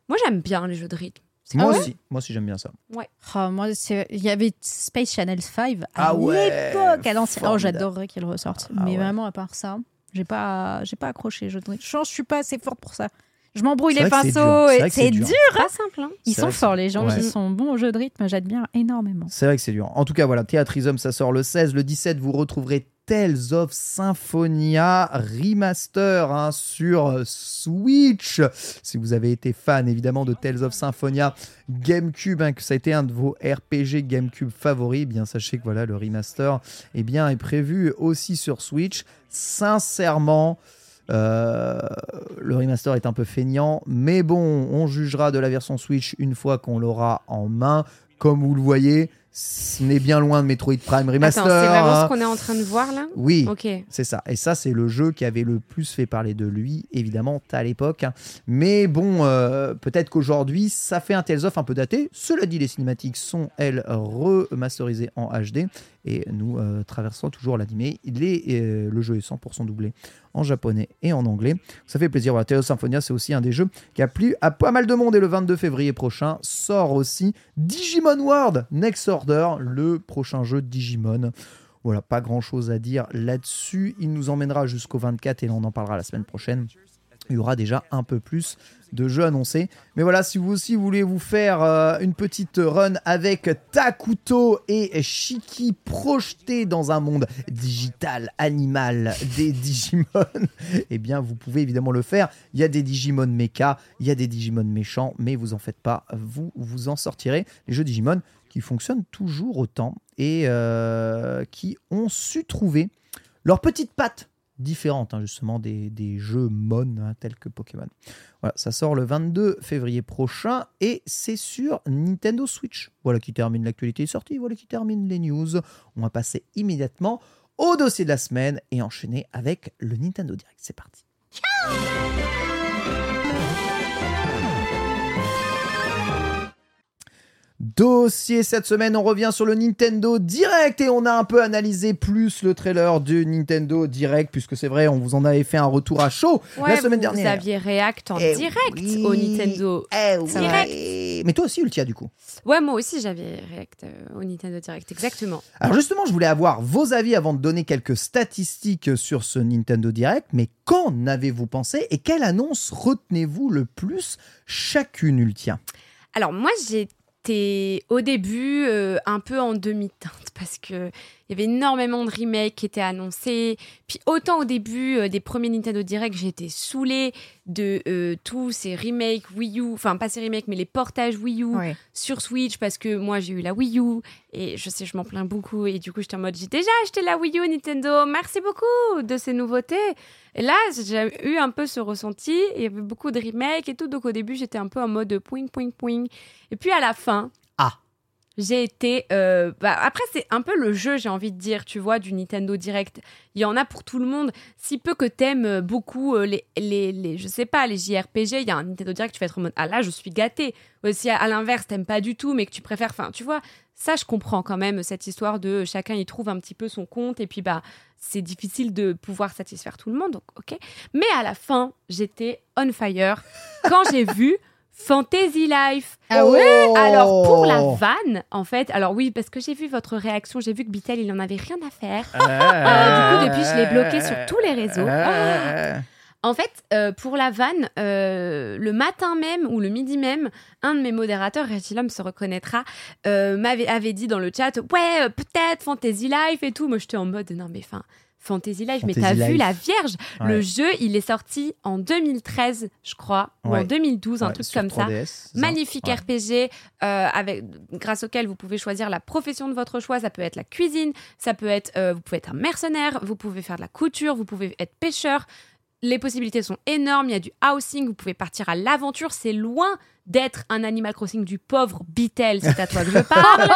Moi 0.08 0.18
j'aime 0.24 0.40
bien 0.40 0.66
les 0.66 0.74
jeux 0.74 0.88
de 0.88 0.96
rythme. 0.96 1.22
C'est 1.48 1.58
Moi 1.58 1.70
aussi, 1.78 1.96
moi 2.10 2.18
aussi 2.18 2.32
j'aime 2.32 2.46
bien 2.46 2.58
ça. 2.58 2.72
Oh, 2.92 3.50
moi, 3.52 3.72
c'est- 3.72 4.08
il 4.10 4.20
y 4.20 4.30
avait 4.30 4.52
Space 4.60 5.12
Channel 5.12 5.40
5 5.40 5.78
à 5.94 6.08
Ah 6.08 6.14
ouais, 6.16 6.72
l'époque, 6.72 7.14
l'ancienne. 7.14 7.46
Oh, 7.48 7.56
j'adorerais 7.56 8.08
qu'il 8.08 8.24
ressorte. 8.24 8.68
Ah 8.76 8.82
Mais 8.84 8.90
ouais. 8.92 8.96
vraiment, 8.96 9.26
à 9.26 9.30
part 9.30 9.54
ça, 9.54 9.78
j'ai 10.16 10.24
pas, 10.24 10.82
j'ai 10.84 10.96
pas 10.96 11.08
accroché. 11.08 11.50
Je, 11.50 11.58
je 11.58 11.98
je 11.98 12.04
suis 12.04 12.22
pas 12.24 12.38
assez 12.38 12.58
forte 12.58 12.80
pour 12.80 12.94
ça. 12.94 13.08
Je 13.54 13.62
m'embrouille 13.62 13.94
les 13.94 14.00
que 14.02 14.10
c'est 14.22 14.32
dur. 14.32 14.34
pinceaux. 14.34 14.88
C'est 14.90 15.10
dur. 15.10 15.24
Pas 15.54 15.68
simple, 15.70 16.00
hein 16.02 16.10
Ils 16.26 16.34
sont 16.34 16.50
forts, 16.50 16.76
les 16.76 16.90
gens 16.90 17.06
Ouais. 17.06 17.14
qui 17.16 17.22
sont 17.22 17.48
bons 17.48 17.72
au 17.72 17.76
jeu 17.78 17.90
de 17.90 17.96
rythme. 17.98 18.28
J'admire 18.28 18.66
énormément. 18.74 19.26
C'est 19.30 19.46
vrai 19.46 19.56
que 19.56 19.62
c'est 19.62 19.72
dur. 19.72 19.90
En 19.96 20.04
tout 20.04 20.12
cas, 20.12 20.26
voilà, 20.26 20.44
Theatrism, 20.44 20.98
ça 20.98 21.10
sort 21.12 21.32
le 21.32 21.42
16. 21.42 21.72
Le 21.74 21.82
17, 21.82 22.18
vous 22.18 22.32
retrouverez 22.32 22.86
Tales 23.06 23.52
of 23.52 23.72
Symphonia 23.72 25.06
Remaster 25.06 26.32
hein, 26.32 26.50
sur 26.50 27.22
Switch. 27.24 28.42
Si 28.82 28.96
vous 28.96 29.12
avez 29.12 29.30
été 29.30 29.52
fan, 29.52 29.88
évidemment, 29.88 30.24
de 30.24 30.34
Tales 30.34 30.64
of 30.64 30.74
Symphonia 30.74 31.32
GameCube, 31.70 32.42
hein, 32.42 32.52
que 32.52 32.62
ça 32.62 32.74
a 32.74 32.76
été 32.76 32.92
un 32.92 33.04
de 33.04 33.12
vos 33.12 33.36
RPG 33.40 34.08
GameCube 34.08 34.50
favoris, 34.50 35.02
eh 35.02 35.06
bien 35.06 35.24
sachez 35.24 35.58
que 35.58 35.62
voilà, 35.62 35.86
le 35.86 35.96
remaster 35.96 36.60
eh 36.96 37.04
bien, 37.04 37.28
est 37.28 37.36
prévu 37.36 37.92
aussi 37.96 38.36
sur 38.36 38.60
Switch. 38.60 39.04
Sincèrement, 39.30 40.58
euh, 41.10 41.78
le 42.40 42.56
remaster 42.56 42.96
est 42.96 43.06
un 43.06 43.12
peu 43.12 43.24
feignant, 43.24 43.82
mais 43.86 44.24
bon, 44.24 44.36
on 44.36 44.88
jugera 44.88 45.30
de 45.30 45.38
la 45.38 45.48
version 45.48 45.78
Switch 45.78 46.16
une 46.18 46.34
fois 46.34 46.58
qu'on 46.58 46.80
l'aura 46.80 47.22
en 47.28 47.48
main. 47.48 47.84
Comme 48.18 48.40
vous 48.40 48.54
le 48.54 48.62
voyez, 48.62 49.10
ce 49.38 49.82
n'est 49.82 49.98
bien 49.98 50.18
loin 50.18 50.42
de 50.42 50.48
Metroid 50.48 50.78
Prime 50.78 51.10
Remaster. 51.10 51.44
Attends, 51.44 51.60
c'est 51.60 51.68
vraiment 51.68 51.90
hein. 51.90 52.02
ce 52.04 52.08
qu'on 52.08 52.20
est 52.22 52.24
en 52.24 52.36
train 52.36 52.54
de 52.54 52.62
voir 52.62 52.90
là 52.90 53.06
Oui, 53.16 53.46
c'est 53.90 54.04
ça. 54.04 54.22
Et 54.26 54.34
ça, 54.34 54.54
c'est 54.54 54.72
le 54.72 54.88
jeu 54.88 55.12
qui 55.12 55.26
avait 55.26 55.42
le 55.42 55.60
plus 55.60 55.92
fait 55.92 56.06
parler 56.06 56.32
de 56.32 56.46
lui, 56.46 56.86
évidemment, 56.90 57.42
à 57.52 57.62
l'époque. 57.62 58.06
Mais 58.46 58.86
bon, 58.86 59.26
euh, 59.26 59.74
peut-être 59.74 60.08
qu'aujourd'hui, 60.08 60.70
ça 60.70 61.00
fait 61.00 61.12
un 61.12 61.22
Tales 61.22 61.44
of 61.44 61.58
un 61.58 61.64
peu 61.64 61.74
daté. 61.74 62.08
Cela 62.12 62.46
dit, 62.46 62.58
les 62.58 62.66
cinématiques 62.66 63.18
sont, 63.18 63.50
elles, 63.58 63.84
remasterisées 63.86 65.10
en 65.16 65.28
HD. 65.38 65.66
Et 66.06 66.24
nous 66.32 66.58
euh, 66.58 66.82
traversons 66.84 67.28
toujours 67.28 67.58
l'animé. 67.58 68.00
Euh, 68.06 68.88
le 68.90 69.00
jeu 69.02 69.16
est 69.16 69.28
100% 69.28 69.66
doublé 69.66 69.92
en 70.36 70.42
japonais 70.42 70.88
et 71.02 71.12
en 71.12 71.26
anglais. 71.26 71.54
Ça 71.86 71.98
fait 71.98 72.08
plaisir. 72.08 72.32
Voilà, 72.34 72.58
of 72.58 72.64
Symphonia, 72.64 73.00
c'est 73.00 73.12
aussi 73.12 73.34
un 73.34 73.40
des 73.40 73.52
jeux 73.52 73.68
qui 73.94 74.02
a 74.02 74.08
plu 74.08 74.36
à 74.40 74.50
pas 74.50 74.70
mal 74.70 74.86
de 74.86 74.94
monde. 74.94 75.16
Et 75.16 75.20
le 75.20 75.26
22 75.26 75.56
février 75.56 75.92
prochain 75.92 76.38
sort 76.42 76.92
aussi 76.92 77.34
Digimon 77.56 78.20
World 78.20 78.66
Next 78.70 79.08
Order, 79.08 79.56
le 79.58 79.98
prochain 79.98 80.44
jeu 80.44 80.62
Digimon. 80.62 81.32
Voilà, 81.82 82.02
pas 82.02 82.20
grand 82.20 82.40
chose 82.40 82.70
à 82.70 82.78
dire 82.78 83.06
là-dessus. 83.12 83.94
Il 83.98 84.12
nous 84.12 84.28
emmènera 84.28 84.66
jusqu'au 84.66 84.98
24 84.98 85.44
et 85.44 85.50
on 85.50 85.62
en 85.64 85.72
parlera 85.72 85.96
la 85.96 86.02
semaine 86.02 86.24
prochaine. 86.24 86.66
Il 87.30 87.34
y 87.34 87.38
aura 87.38 87.56
déjà 87.56 87.84
un 87.90 88.02
peu 88.02 88.20
plus 88.20 88.56
de 88.92 89.08
jeux 89.08 89.24
annoncés. 89.24 89.68
Mais 89.96 90.02
voilà, 90.02 90.22
si 90.22 90.38
vous 90.38 90.52
aussi 90.52 90.74
voulez 90.74 91.02
vous 91.02 91.18
faire 91.18 91.62
euh, 91.62 91.98
une 92.00 92.14
petite 92.14 92.60
run 92.62 92.94
avec 93.04 93.50
Takuto 93.72 94.60
et 94.68 95.02
Shiki 95.02 95.72
projetés 95.72 96.66
dans 96.66 96.92
un 96.92 97.00
monde 97.00 97.26
digital, 97.50 98.30
animal 98.38 99.14
des 99.36 99.52
Digimon, 99.52 100.04
eh 100.90 100.98
bien 100.98 101.20
vous 101.20 101.34
pouvez 101.34 101.62
évidemment 101.62 101.92
le 101.92 102.02
faire. 102.02 102.28
Il 102.54 102.60
y 102.60 102.64
a 102.64 102.68
des 102.68 102.82
Digimon 102.82 103.26
mecha, 103.26 103.78
il 104.00 104.06
y 104.06 104.10
a 104.10 104.14
des 104.14 104.28
Digimon 104.28 104.64
méchants, 104.64 105.14
mais 105.18 105.36
vous 105.36 105.54
en 105.54 105.58
faites 105.58 105.80
pas, 105.80 106.04
vous 106.12 106.52
vous 106.56 106.88
en 106.88 106.96
sortirez. 106.96 107.44
Les 107.68 107.74
jeux 107.74 107.84
Digimon 107.84 108.22
qui 108.48 108.60
fonctionnent 108.60 109.04
toujours 109.10 109.58
autant 109.58 109.96
et 110.18 110.44
euh, 110.46 111.44
qui 111.50 111.76
ont 111.90 112.08
su 112.08 112.44
trouver 112.44 112.88
leur 113.44 113.60
petite 113.60 113.92
patte 113.92 114.28
différente 114.58 115.14
hein, 115.14 115.20
justement 115.20 115.58
des, 115.58 115.90
des 115.90 116.18
jeux 116.18 116.48
mon 116.48 116.98
hein, 116.98 117.14
tels 117.18 117.36
que 117.36 117.48
Pokémon. 117.48 117.86
Voilà, 118.42 118.52
ça 118.56 118.72
sort 118.72 118.94
le 118.94 119.04
22 119.04 119.58
février 119.60 120.02
prochain 120.02 120.66
et 120.80 121.02
c'est 121.06 121.36
sur 121.36 121.80
Nintendo 121.86 122.46
Switch. 122.46 122.90
Voilà 123.04 123.20
qui 123.20 123.32
termine 123.32 123.64
l'actualité 123.64 124.04
est 124.04 124.06
sortie, 124.06 124.38
voilà 124.38 124.54
qui 124.54 124.66
termine 124.66 125.08
les 125.08 125.18
news. 125.18 125.56
On 125.96 126.00
va 126.00 126.10
passer 126.10 126.44
immédiatement 126.54 127.20
au 127.58 127.76
dossier 127.76 128.04
de 128.04 128.10
la 128.10 128.18
semaine 128.18 128.60
et 128.70 128.82
enchaîner 128.82 129.26
avec 129.32 129.74
le 129.78 129.96
Nintendo 129.96 130.34
Direct. 130.34 130.58
C'est 130.58 130.76
parti. 130.76 131.04
Dossier 137.58 138.42
cette 138.42 138.66
semaine, 138.66 138.96
on 138.96 139.02
revient 139.02 139.30
sur 139.32 139.46
le 139.46 139.54
Nintendo 139.54 140.18
Direct 140.18 140.78
et 140.82 140.90
on 140.90 141.06
a 141.06 141.12
un 141.12 141.24
peu 141.24 141.42
analysé 141.42 141.94
plus 141.94 142.42
le 142.42 142.52
trailer 142.52 143.00
du 143.00 143.24
Nintendo 143.24 143.86
Direct 143.86 144.30
puisque 144.30 144.56
c'est 144.56 144.68
vrai, 144.68 144.88
on 144.88 144.98
vous 144.98 145.14
en 145.14 145.24
avait 145.24 145.42
fait 145.42 145.56
un 145.56 145.64
retour 145.64 146.02
à 146.02 146.10
chaud 146.10 146.42
Ouais, 146.58 146.70
la 146.74 146.76
semaine 146.76 146.94
vous, 146.94 147.00
dernière. 147.00 147.24
Vous 147.32 147.32
aviez 147.38 147.56
React 147.56 148.10
en 148.10 148.18
Eh 148.18 148.34
direct 148.36 148.58
oui. 148.74 149.02
au 149.06 149.14
Nintendo. 149.16 149.86
Eh 149.90 150.18
oui. 150.18 150.28
vrai. 150.30 151.22
Mais 151.24 151.32
toi 151.32 151.46
aussi, 151.46 151.62
Ultia, 151.62 151.86
du 151.86 151.94
coup. 151.94 152.10
Ouais, 152.44 152.60
moi 152.60 152.74
aussi 152.74 153.00
j'avais 153.00 153.40
React 153.54 153.84
euh, 153.84 154.20
au 154.20 154.24
Nintendo 154.24 154.60
Direct, 154.60 154.92
exactement. 154.92 155.42
Alors 155.58 155.74
justement, 155.74 156.04
je 156.06 156.12
voulais 156.12 156.26
avoir 156.26 156.60
vos 156.60 156.92
avis 156.92 157.16
avant 157.16 157.32
de 157.32 157.38
donner 157.40 157.64
quelques 157.64 157.96
statistiques 157.96 158.90
sur 158.98 159.24
ce 159.24 159.38
Nintendo 159.38 159.90
Direct. 159.92 160.26
Mais 160.34 160.50
qu'en 160.66 161.06
avez-vous 161.06 161.46
pensé 161.46 161.86
et 161.90 161.98
quelle 161.98 162.22
annonce 162.22 162.70
retenez-vous 162.70 163.48
le 163.48 163.64
plus 163.64 164.18
chacune, 164.44 165.18
Ultia? 165.20 165.58
Alors 166.14 166.32
moi 166.32 166.50
au 167.88 168.00
début 168.00 168.66
euh, 168.66 168.98
un 169.06 169.20
peu 169.20 169.40
en 169.40 169.54
demi-teinte 169.54 170.30
parce 170.34 170.58
que 170.58 170.90
il 171.28 171.32
y 171.38 171.42
avait 171.42 171.50
énormément 171.52 172.04
de 172.04 172.10
remakes 172.10 172.54
qui 172.54 172.66
étaient 172.66 172.80
annoncés. 172.80 173.56
Puis 173.88 173.98
autant 174.06 174.38
au 174.38 174.44
début 174.44 174.96
euh, 174.96 175.08
des 175.08 175.20
premiers 175.20 175.48
Nintendo 175.48 175.82
Direct, 175.82 176.14
j'étais 176.16 176.48
saoulée 176.48 177.12
de 177.46 177.82
euh, 177.88 178.16
tous 178.24 178.52
ces 178.52 178.74
remakes 178.76 179.24
Wii 179.36 179.60
U, 179.60 179.72
enfin 179.72 179.96
pas 179.96 180.08
ces 180.08 180.22
remakes 180.24 180.46
mais 180.48 180.56
les 180.56 180.64
portages 180.64 181.16
Wii 181.16 181.42
U 181.42 181.56
Ouais. 181.56 181.76
sur 181.92 182.20
Switch 182.20 182.58
parce 182.58 182.76
que 182.78 182.96
moi 182.96 183.20
j'ai 183.20 183.34
eu 183.34 183.40
la 183.40 183.54
Wii 183.54 183.78
U 183.78 184.00
et 184.32 184.56
je 184.56 184.68
sais 184.70 184.84
je 184.84 184.96
m'en 184.96 185.04
plains 185.04 185.24
beaucoup 185.24 185.66
et 185.66 185.78
du 185.78 185.92
coup 185.92 186.00
j'étais 186.00 186.16
en 186.16 186.20
mode 186.20 186.36
j'ai 186.36 186.48
déjà 186.48 186.70
acheté 186.82 187.02
la 187.02 187.16
Wii 187.18 187.38
U 187.38 187.48
Nintendo 187.48 188.04
merci 188.06 188.40
beaucoup 188.40 189.02
de 189.02 189.16
ces 189.16 189.32
nouveautés 189.32 189.76
et 190.34 190.42
là 190.42 190.54
j'ai 190.84 191.28
eu 191.28 191.36
un 191.38 191.50
peu 191.50 191.66
ce 191.66 191.78
ressenti 191.78 192.36
il 192.56 192.62
y 192.62 192.66
avait 192.66 192.80
beaucoup 192.80 193.12
de 193.12 193.20
remakes 193.20 193.68
et 193.68 193.74
tout 193.76 193.86
donc 193.86 194.04
au 194.06 194.12
début 194.12 194.34
j'étais 194.34 194.58
un 194.58 194.66
peu 194.68 194.80
en 194.82 194.88
mode 194.88 195.16
point 195.20 195.46
point 195.46 195.70
point 195.70 196.04
et 196.50 196.56
puis 196.56 196.70
à 196.72 196.80
la 196.80 196.92
fin. 196.94 197.30
J'ai 198.38 198.62
été. 198.62 199.06
euh, 199.12 199.52
bah, 199.60 199.76
après, 199.80 200.04
c'est 200.12 200.26
un 200.30 200.42
peu 200.42 200.56
le 200.56 200.72
jeu, 200.72 200.96
j'ai 200.98 201.08
envie 201.08 201.32
de 201.32 201.38
dire, 201.38 201.64
tu 201.64 201.78
vois, 201.78 201.98
du 201.98 202.12
Nintendo 202.12 202.56
Direct. 202.56 203.00
Il 203.34 203.42
y 203.42 203.44
en 203.44 203.56
a 203.56 203.64
pour 203.64 203.84
tout 203.84 203.98
le 203.98 204.06
monde. 204.06 204.30
Si 204.56 204.78
peu 204.78 204.94
que 204.94 205.06
t'aimes 205.06 205.46
euh, 205.46 205.60
beaucoup 205.60 206.16
euh, 206.16 206.26
les, 206.26 206.44
les, 206.56 207.18
je 207.18 207.28
sais 207.28 207.46
pas, 207.46 207.66
les 207.66 207.78
JRPG, 207.78 208.40
il 208.42 208.48
y 208.48 208.50
a 208.50 208.56
un 208.56 208.64
Nintendo 208.64 208.92
Direct, 208.92 209.14
tu 209.14 209.20
vas 209.20 209.26
être 209.26 209.38
en 209.38 209.42
mode 209.42 209.52
ah 209.56 209.66
là, 209.66 209.82
je 209.82 209.90
suis 209.90 210.10
gâté. 210.10 210.54
Ou 210.84 210.92
si 210.92 211.10
à, 211.10 211.16
à 211.16 211.28
l'inverse, 211.28 211.66
t'aimes 211.66 211.86
pas 211.86 212.00
du 212.00 212.16
tout, 212.16 212.34
mais 212.34 212.46
que 212.46 212.52
tu 212.52 212.62
préfères. 212.62 212.90
Enfin, 212.90 213.10
tu 213.10 213.24
vois, 213.24 213.40
ça, 213.74 213.94
je 213.96 214.04
comprends 214.04 214.42
quand 214.42 214.56
même 214.56 214.82
cette 214.82 215.06
histoire 215.06 215.38
de 215.38 215.64
chacun 215.64 215.94
y 215.94 216.06
trouve 216.06 216.28
un 216.28 216.40
petit 216.40 216.54
peu 216.54 216.68
son 216.68 216.86
compte 216.86 217.20
et 217.20 217.26
puis 217.26 217.42
bah 217.42 217.62
c'est 217.98 218.22
difficile 218.22 218.72
de 218.72 218.92
pouvoir 218.94 219.32
satisfaire 219.32 219.76
tout 219.76 219.90
le 219.90 219.98
monde, 219.98 220.12
donc 220.12 220.22
ok. 220.36 220.58
Mais 220.94 221.06
à 221.14 221.22
la 221.22 221.34
fin, 221.34 221.72
j'étais 221.88 222.40
on 222.56 222.72
fire 222.72 223.22
quand 223.64 223.82
j'ai 223.90 224.04
vu 224.04 224.36
Fantasy 224.78 225.48
Life. 225.48 225.98
Ah 226.10 226.26
ouais 226.26 226.68
Alors 226.76 227.22
pour 227.24 227.46
la 227.46 227.62
Oh. 227.62 227.74
vanne, 227.74 228.22
en 228.30 228.44
fait, 228.44 228.70
alors 228.70 228.92
oui, 228.92 229.10
parce 229.10 229.30
que 229.30 229.40
j'ai 229.40 229.54
vu 229.54 229.66
votre 229.68 229.96
réaction, 229.96 230.38
j'ai 230.40 230.52
vu 230.52 230.64
que 230.64 230.70
Bitel, 230.70 231.00
il 231.00 231.10
en 231.10 231.18
avait 231.18 231.36
rien 231.36 231.56
à 231.66 231.70
faire. 231.70 232.04
Euh, 232.14 233.18
du 233.18 233.18
coup, 233.18 233.24
depuis, 233.30 233.44
je 233.50 233.56
l'ai 233.56 233.66
bloqué 233.66 234.00
sur 234.00 234.14
tous 234.26 234.38
les 234.44 234.52
réseaux. 234.52 234.86
Euh, 234.86 235.74
En 236.22 236.34
fait, 236.34 236.50
euh, 236.72 236.92
pour 236.92 237.16
la 237.16 237.30
vanne, 237.30 237.68
euh, 237.78 238.58
le 238.58 238.72
matin 238.72 239.14
même 239.14 239.46
ou 239.48 239.60
le 239.60 239.68
midi 239.68 239.96
même, 239.96 240.28
un 240.62 240.74
de 240.74 240.80
mes 240.80 240.92
modérateurs, 240.92 241.46
Regilum 241.48 241.88
se 241.88 242.02
reconnaîtra, 242.02 242.64
euh, 243.06 243.36
m'avait 243.36 243.68
avait 243.68 243.92
dit 243.92 244.08
dans 244.08 244.18
le 244.18 244.30
chat, 244.36 244.56
ouais, 244.72 245.08
peut-être 245.10 245.62
Fantasy 245.62 246.08
Life 246.08 246.42
et 246.42 246.52
tout. 246.52 246.68
Moi, 246.68 246.78
j'étais 246.78 246.96
en 246.96 247.06
mode, 247.06 247.30
non 247.30 247.46
mais 247.50 247.60
enfin, 247.64 247.82
Fantasy 248.26 248.64
Life, 248.66 248.82
mais 248.86 248.94
t'as 248.94 249.14
vu 249.14 249.36
la 249.36 249.52
Vierge 249.52 249.94
Ouais. 250.20 250.28
Le 250.28 250.40
jeu, 250.40 250.66
il 250.80 250.96
est 250.96 251.06
sorti 251.06 251.54
en 251.64 251.78
2013, 251.78 252.68
je 252.82 252.94
crois, 252.94 253.30
ou 253.44 253.48
en 253.48 253.52
Ouais. 253.52 253.64
2012, 253.64 254.22
un 254.22 254.30
truc 254.32 254.46
comme 254.52 254.70
ça. 254.70 254.86
3DS, 254.86 255.04
c'est 255.06 255.28
ça 255.34 255.40
Magnifique. 255.40 255.86
RPG 255.88 256.50
euh, 256.82 257.06
avec, 257.12 257.44
grâce 257.72 258.02
auquel 258.04 258.26
vous 258.26 258.34
pouvez 258.36 258.58
choisir 258.58 258.90
la 258.90 259.00
profession 259.00 259.48
de 259.48 259.54
votre 259.54 259.80
choix. 259.80 260.00
Ça 260.00 260.10
peut 260.10 260.22
être 260.22 260.36
la 260.36 260.44
cuisine, 260.44 260.92
ça 261.18 261.34
peut 261.34 261.46
être, 261.46 261.72
euh, 261.76 261.94
vous 261.94 262.00
pouvez 262.00 262.18
être 262.18 262.30
un 262.30 262.34
mercenaire, 262.34 262.98
vous 263.02 263.16
pouvez 263.16 263.42
faire 263.42 263.56
de 263.56 263.62
la 263.62 263.68
couture, 263.68 264.14
vous 264.14 264.24
pouvez 264.24 264.54
être 264.58 264.74
pêcheur. 264.78 265.26
Les 265.82 265.98
possibilités 265.98 266.42
sont 266.42 266.56
énormes. 266.66 267.08
Il 267.08 267.12
y 267.12 267.16
a 267.16 267.20
du 267.20 267.30
housing, 267.44 267.86
vous 267.86 267.94
pouvez 267.94 268.14
partir 268.14 268.48
à 268.48 268.54
l'aventure. 268.56 269.12
C'est 269.12 269.32
loin 269.32 269.66
d'être 270.06 270.44
un 270.48 270.62
Animal 270.62 270.94
Crossing 270.94 271.24
du 271.24 271.36
pauvre 271.36 271.80
Beatle, 271.88 272.38
c'est 272.40 272.60
à 272.60 272.68
toi 272.68 272.84
que 272.84 272.92
je 272.92 272.98
parle. 273.00 273.50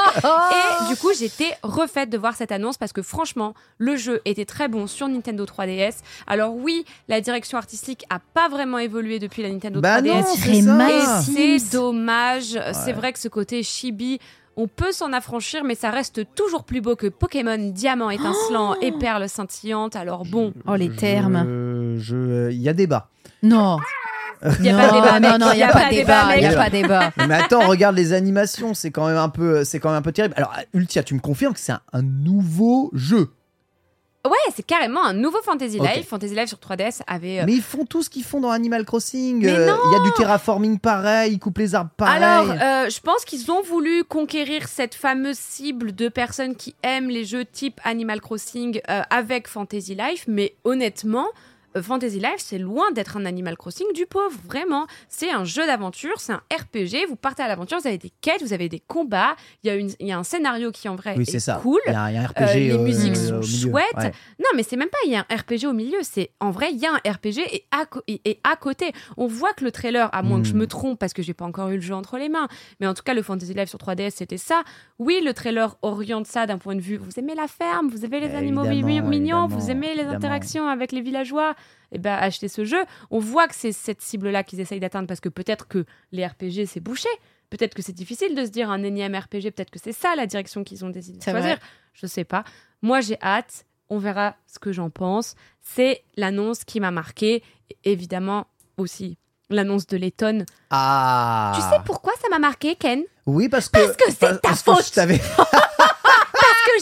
Et 0.53 0.89
du 0.89 0.97
coup, 1.01 1.11
j'étais 1.17 1.57
refaite 1.63 2.11
de 2.11 2.19
voir 2.19 2.35
cette 2.35 2.51
annonce 2.51 2.77
parce 2.77 2.93
que 2.93 3.03
franchement, 3.03 3.55
le 3.79 3.97
jeu 3.97 4.21
était 4.25 4.45
très 4.45 4.67
bon 4.67 4.89
sur 4.89 5.07
Nintendo 5.09 5.45
3DS. 5.45 5.99
Alors 6.27 6.55
oui, 6.57 6.85
la 7.07 7.21
direction 7.21 7.57
artistique 7.57 8.05
a 8.11 8.19
pas 8.19 8.49
vraiment 8.49 8.79
évolué 8.79 9.21
depuis 9.21 9.43
la 9.43 9.49
Nintendo 9.49 9.81
Bah 9.81 10.01
3DS. 10.03 10.07
non, 10.09 10.25
c'est 10.35 10.55
c'est 10.55 10.63
ça. 10.63 10.91
Et 10.91 11.01
c'est 11.23 11.59
Sims. 11.61 11.71
dommage. 11.73 12.59
C'est 12.85 12.93
vrai 12.93 13.13
que 13.13 13.21
ce 13.21 13.29
côté 13.29 13.63
chibi, 13.63 14.19
on 14.57 14.67
peut 14.69 14.93
s'en 14.93 15.13
affranchir, 15.13 15.65
mais 15.65 15.75
ça 15.75 15.91
reste 15.91 16.23
toujours 16.35 16.65
plus 16.65 16.81
beau 16.81 16.97
que 16.97 17.07
Pokémon 17.07 17.57
Diamant 17.59 18.11
étincelant 18.11 18.75
et 18.83 18.93
Perle 18.93 19.29
scintillante. 19.29 19.97
Alors 19.97 20.25
bon, 20.25 20.53
Oh, 20.67 20.75
les 20.75 20.91
termes. 20.91 21.97
Je- 21.99 22.51
Il 22.51 22.61
y 22.61 22.69
a 22.69 22.73
débat. 22.73 23.09
Non. 23.43 23.79
Y 24.63 24.71
a 24.71 24.73
non, 24.73 24.79
pas 24.79 25.21
débat, 25.21 25.39
non, 25.39 25.53
il 25.53 25.57
n'y 25.57 25.63
a, 25.63 25.69
pas 25.71 25.85
de 25.85 25.91
débat. 25.91 26.35
Il 26.37 26.41
n'y 26.41 26.47
a 26.47 26.55
pas 26.55 26.67
de 26.71 26.73
débat. 26.73 27.13
Mais 27.29 27.35
attends, 27.35 27.61
regarde 27.69 27.95
les 27.95 28.15
animations, 28.15 28.73
c'est 28.73 28.91
quand 28.91 29.07
même 29.07 29.19
un 29.19 29.29
peu, 29.29 29.65
c'est 29.65 29.81
quand 29.81 29.91
même 29.91 29.99
un 29.99 30.03
peu 30.03 30.13
terrible. 30.13 30.33
Alors, 30.39 30.55
Ultia, 30.73 31.03
tu 31.03 31.13
me 31.15 31.21
confirmes 31.21 31.53
que 31.53 31.61
c'est 31.61 31.73
un, 31.73 31.83
un 31.93 32.01
nouveau 32.01 32.91
jeu. 32.95 33.29
Ouais, 34.27 34.53
c'est 34.55 34.65
carrément 34.65 35.05
un 35.05 35.13
nouveau 35.13 35.41
Fantasy. 35.43 35.79
Life. 35.79 36.09
Fantasy 36.09 36.35
Life 36.35 36.49
sur 36.49 36.59
3DS 36.59 37.01
avait. 37.07 37.41
euh, 37.41 37.45
Mais 37.47 37.55
ils 37.55 37.63
font 37.63 37.85
tout 37.85 38.03
ce 38.03 38.11
qu'ils 38.11 38.25
font 38.25 38.41
dans 38.41 38.51
Animal 38.51 38.85
Crossing. 38.85 39.45
Euh, 39.47 39.73
Il 39.87 39.93
y 39.93 40.01
a 40.01 40.05
du 40.05 40.13
terraforming 40.17 40.79
pareil, 40.79 41.33
ils 41.35 41.39
coupent 41.39 41.59
les 41.59 41.75
arbres 41.75 41.91
pareil. 41.97 42.23
Alors, 42.23 42.51
euh, 42.51 42.89
je 42.91 43.01
pense 43.01 43.25
qu'ils 43.25 43.51
ont 43.51 43.63
voulu 43.63 44.05
conquérir 44.05 44.69
cette 44.69 44.95
fameuse 44.95 45.39
cible 45.39 45.95
de 45.95 46.09
personnes 46.09 46.55
qui 46.57 46.75
aiment 46.83 47.09
les 47.11 47.25
jeux 47.25 47.45
type 47.45 47.81
Animal 47.85 48.21
Crossing 48.21 48.81
avec 48.87 49.49
Fantasy 49.49 49.95
Life, 49.95 50.25
mais 50.29 50.55
honnêtement, 50.65 51.27
Fantasy 51.81 52.19
Life, 52.19 52.39
c'est 52.39 52.59
loin 52.59 52.91
d'être 52.93 53.17
un 53.17 53.25
Animal 53.25 53.57
Crossing 53.57 53.87
du 53.95 54.07
pauvre, 54.07 54.37
vraiment. 54.47 54.87
C'est 55.09 55.31
un 55.31 55.45
jeu 55.45 55.67
d'aventure, 55.67 56.19
c'est 56.21 56.33
un 56.33 56.43
RPG, 56.53 57.07
vous 57.09 57.17
partez 57.17 57.43
à 57.43 57.49
l'aventure, 57.49 57.79
vous 57.81 57.87
avez 57.87 57.99
des 57.99 58.11
quêtes, 58.21 58.43
vous 58.43 58.53
avez 58.53 58.69
des 58.69 58.81
combats, 58.81 59.37
il 59.63 59.69
y, 59.69 59.71
a 59.71 59.77
une- 59.77 59.91
il 60.01 60.07
y 60.09 60.13
a 60.13 60.19
un 60.19 60.25
scénario 60.25 60.73
qui 60.73 60.89
en 60.89 60.97
vrai 60.97 61.15
oui, 61.17 61.25
est, 61.29 61.39
ça. 61.39 61.61
cool. 61.63 61.81
Il 61.87 61.93
y, 61.93 61.97
a 61.97 62.11
il 62.11 62.15
y 62.15 62.19
a 62.19 62.23
un 62.23 62.27
RPG. 62.27 62.43
Euh, 62.43 62.55
les 62.55 62.73
euh, 62.73 62.79
musiques 62.79 63.17
euh, 63.17 63.41
sont 63.43 63.69
chouettes. 63.71 63.85
Ouais. 63.97 64.13
Non, 64.41 64.49
mais 64.57 64.63
c'est 64.63 64.77
même 64.77 64.89
pas, 64.89 64.99
il 65.07 65.13
y 65.13 65.17
a 65.17 65.21
un 65.29 65.37
RPG 65.37 65.67
au 65.69 65.73
milieu, 65.73 65.99
c'est 66.03 66.31
en 66.41 66.51
vrai, 66.51 66.71
il 66.73 66.79
y 66.79 66.87
a 66.87 66.93
un 66.93 67.11
RPG 67.13 67.39
et 67.53 67.65
à, 67.71 67.87
co- 67.87 68.03
et- 68.09 68.21
et 68.25 68.41
à 68.43 68.57
côté. 68.57 68.93
On 69.17 69.27
voit 69.27 69.53
que 69.53 69.65
le 69.65 69.71
trailer, 69.71 70.09
à 70.13 70.23
moins 70.23 70.41
que 70.43 70.49
je 70.49 70.55
Hmm. 70.55 70.59
me 70.59 70.67
trompe 70.67 70.99
parce 70.99 71.13
que 71.13 71.23
j'ai 71.23 71.35
pas 71.35 71.45
encore 71.45 71.69
eu 71.69 71.77
le 71.77 71.81
jeu 71.83 71.95
entre 71.95 72.19
les 72.19 72.29
mains, 72.29 72.49
mais 72.81 72.87
en 72.87 72.95
tout 72.95 73.03
cas, 73.05 73.15
le 73.15 73.23
Fantasy 73.23 73.55
Life 73.55 73.69
sur 73.69 73.79
3DS, 73.79 74.11
c'était 74.17 74.39
ça. 74.39 74.65
Oui, 74.99 75.21
le 75.25 75.33
trailer 75.35 75.77
oriente 75.83 76.27
ça 76.27 76.47
d'un 76.47 76.59
point 76.59 76.75
de 76.75 76.81
vue, 76.81 76.97
vous 76.97 77.11
aimez 77.19 77.35
la 77.35 77.47
ferme, 77.47 77.89
vous 77.89 78.05
aimez 78.05 78.21
les 78.21 78.31
Eh, 78.33 78.37
animaux 78.37 78.63
mignons, 78.65 78.89
évidemment, 78.89 79.47
vous 79.47 79.71
aimez 79.71 79.95
les 79.95 80.05
interactions 80.05 80.69
avec 80.69 80.93
les 80.93 81.01
villageois, 81.01 81.55
et 81.93 81.99
ben 81.99 82.15
achetez 82.15 82.49
ce 82.49 82.65
jeu. 82.65 82.85
On 83.11 83.19
voit 83.19 83.49
que 83.49 83.55
c'est 83.55 83.73
cette 83.73 84.01
cible-là 84.01 84.45
qu'ils 84.45 84.61
essayent 84.61 84.81
d'atteindre 84.81 85.07
parce 85.07 85.21
que 85.21 85.29
peut-être 85.29 85.69
que 85.69 85.85
les 86.13 86.27
RPG, 86.27 86.67
c'est 86.67 86.81
bouché. 86.81 87.09
Peut-être 87.51 87.75
que 87.75 87.83
c'est 87.83 87.93
difficile 87.93 88.35
de 88.35 88.45
se 88.45 88.51
dire 88.51 88.71
un 88.71 88.83
énième 88.83 89.15
RPG, 89.17 89.51
peut-être 89.51 89.71
que 89.71 89.81
c'est 89.83 89.93
ça 89.93 90.15
la 90.17 90.27
direction 90.27 90.63
qu'ils 90.63 90.85
ont 90.85 90.91
décidé 90.91 91.19
de 91.19 91.23
choisir. 91.23 91.41
vrai. 91.41 91.59
Je 91.95 92.07
sais 92.07 92.25
pas. 92.25 92.45
Moi, 92.83 93.01
j'ai 93.01 93.19
hâte. 93.23 93.65
On 93.89 93.99
verra 93.99 94.37
ce 94.47 94.61
que 94.61 94.71
j'en 94.71 94.89
pense. 94.89 95.35
C'est 95.61 96.05
l'annonce 96.17 96.63
qui 96.65 96.79
m'a 96.79 96.93
marqué. 96.93 97.43
Évidemment, 97.83 98.47
aussi 98.77 99.19
l'annonce 99.51 99.87
de 99.89 99.97
Letton. 99.97 100.45
Ah. 100.71 101.53
Tu 101.57 101.61
sais 101.63 101.83
pourquoi 101.85 102.13
ça 102.23 102.29
m'a 102.31 102.39
marqué, 102.39 102.77
Ken? 102.77 103.03
Oui, 103.27 103.49
parce 103.49 103.69
que. 103.69 103.81
Parce 103.85 103.97
que 103.97 104.05
c'est 104.11 104.19
ta 104.19 104.39
parce 104.39 104.63
que 104.63 104.73
faute. 104.73 104.85
je 104.95 105.19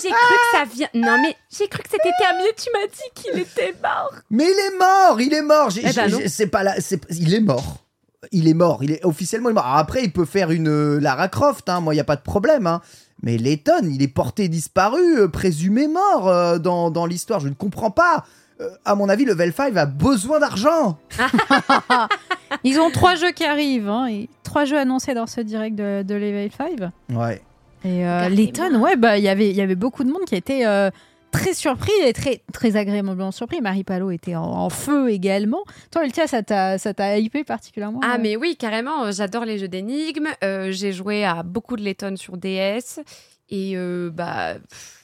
j'ai 0.08 0.14
cru 0.14 0.36
que 0.52 0.58
ça 0.58 0.64
vient. 0.74 0.88
Non, 0.94 1.18
mais 1.22 1.36
j'ai 1.56 1.68
cru 1.68 1.82
que 1.82 1.88
c'était 1.90 2.10
terminé. 2.18 2.48
Tu 2.56 2.68
m'as 2.72 2.86
dit 2.86 3.10
qu'il 3.14 3.38
était 3.40 3.74
mort. 3.82 4.12
Mais 4.30 4.44
il 4.44 4.58
est 4.74 4.78
mort, 4.78 5.20
il 5.20 5.34
est 5.34 5.42
mort. 5.42 5.70
J'ai- 5.70 5.80
Eh 5.82 5.92
ben 5.92 5.92
j'ai- 5.92 6.08
non. 6.12 6.18
j'ai- 6.18 6.28
c'est 6.28 6.46
pas 6.46 6.62
là, 6.62 6.74
c'est- 6.80 7.00
il 7.10 7.34
est 7.34 7.40
mort. 7.40 7.78
Il 8.32 8.48
est 8.48 8.54
mort, 8.54 8.82
il 8.82 8.90
est 8.90 9.04
officiellement 9.04 9.48
il 9.48 9.52
est 9.52 9.54
mort. 9.54 9.66
Alors 9.66 9.78
après, 9.78 10.02
il 10.02 10.12
peut 10.12 10.24
faire 10.24 10.50
une 10.50 10.68
euh, 10.68 10.98
Lara 11.00 11.28
Croft, 11.28 11.68
hein, 11.68 11.80
moi, 11.80 11.94
il 11.94 11.98
y 11.98 12.00
a 12.00 12.04
pas 12.04 12.16
de 12.16 12.22
problème. 12.22 12.66
Hein. 12.66 12.80
Mais 13.22 13.36
Layton, 13.38 13.82
il 13.84 14.02
est 14.02 14.08
porté 14.08 14.48
disparu, 14.48 15.20
euh, 15.20 15.28
présumé 15.28 15.86
mort 15.88 16.28
euh, 16.28 16.58
dans, 16.58 16.90
dans 16.90 17.06
l'histoire. 17.06 17.38
Je 17.40 17.48
ne 17.48 17.54
comprends 17.54 17.90
pas. 17.92 18.24
Euh, 18.60 18.68
à 18.84 18.96
mon 18.96 19.08
avis, 19.08 19.24
Level 19.24 19.52
5 19.52 19.76
a 19.76 19.86
besoin 19.86 20.40
d'argent. 20.40 20.98
Ils 22.64 22.80
ont 22.80 22.90
trois 22.90 23.14
jeux 23.14 23.30
qui 23.30 23.44
arrivent. 23.44 23.88
hein, 23.88 24.06
et 24.08 24.28
trois 24.42 24.64
jeux 24.64 24.78
annoncés 24.78 25.14
dans 25.14 25.26
ce 25.26 25.40
direct 25.40 25.76
de, 25.76 26.02
de 26.02 26.14
Level 26.14 26.50
5. 26.56 26.90
Ouais. 27.16 27.40
Et 27.84 28.06
euh. 28.06 28.28
Letton, 28.28 28.76
ouais, 28.80 28.96
bah, 28.96 29.18
il 29.18 29.24
y 29.24 29.28
avait- 29.28 29.50
il 29.50 29.56
y 29.56 29.60
avait 29.60 29.74
beaucoup 29.76 30.04
de 30.04 30.10
monde 30.10 30.24
qui 30.26 30.34
était 30.34 30.66
euh, 30.66 30.90
très 31.30 31.54
surpris 31.54 31.92
et 32.04 32.12
très, 32.12 32.42
très 32.52 32.76
agréablement 32.76 33.30
surpris. 33.30 33.60
Marie 33.60 33.84
Palot 33.84 34.10
était 34.10 34.34
en, 34.34 34.42
en 34.44 34.70
feu 34.70 35.10
également. 35.10 35.62
Toi, 35.90 36.04
Ultia, 36.04 36.26
ça 36.26 36.42
t'a 36.42 36.78
ça 36.78 36.94
t'a 36.94 37.18
hypé 37.18 37.44
particulièrement 37.44 38.00
Ah, 38.02 38.14
euh 38.16 38.18
mais 38.20 38.36
oui, 38.36 38.56
carrément. 38.56 39.04
euh, 39.04 39.12
J'adore 39.12 39.44
les 39.44 39.58
jeux 39.58 39.68
d'énigmes. 39.68 40.28
J'ai 40.42 40.92
joué 40.92 41.24
à 41.24 41.42
beaucoup 41.42 41.76
de 41.76 41.82
Letton 41.82 42.16
sur 42.16 42.36
DS. 42.36 43.00
Et 43.50 43.76
bah. 44.12 44.54
pff, 44.68 44.97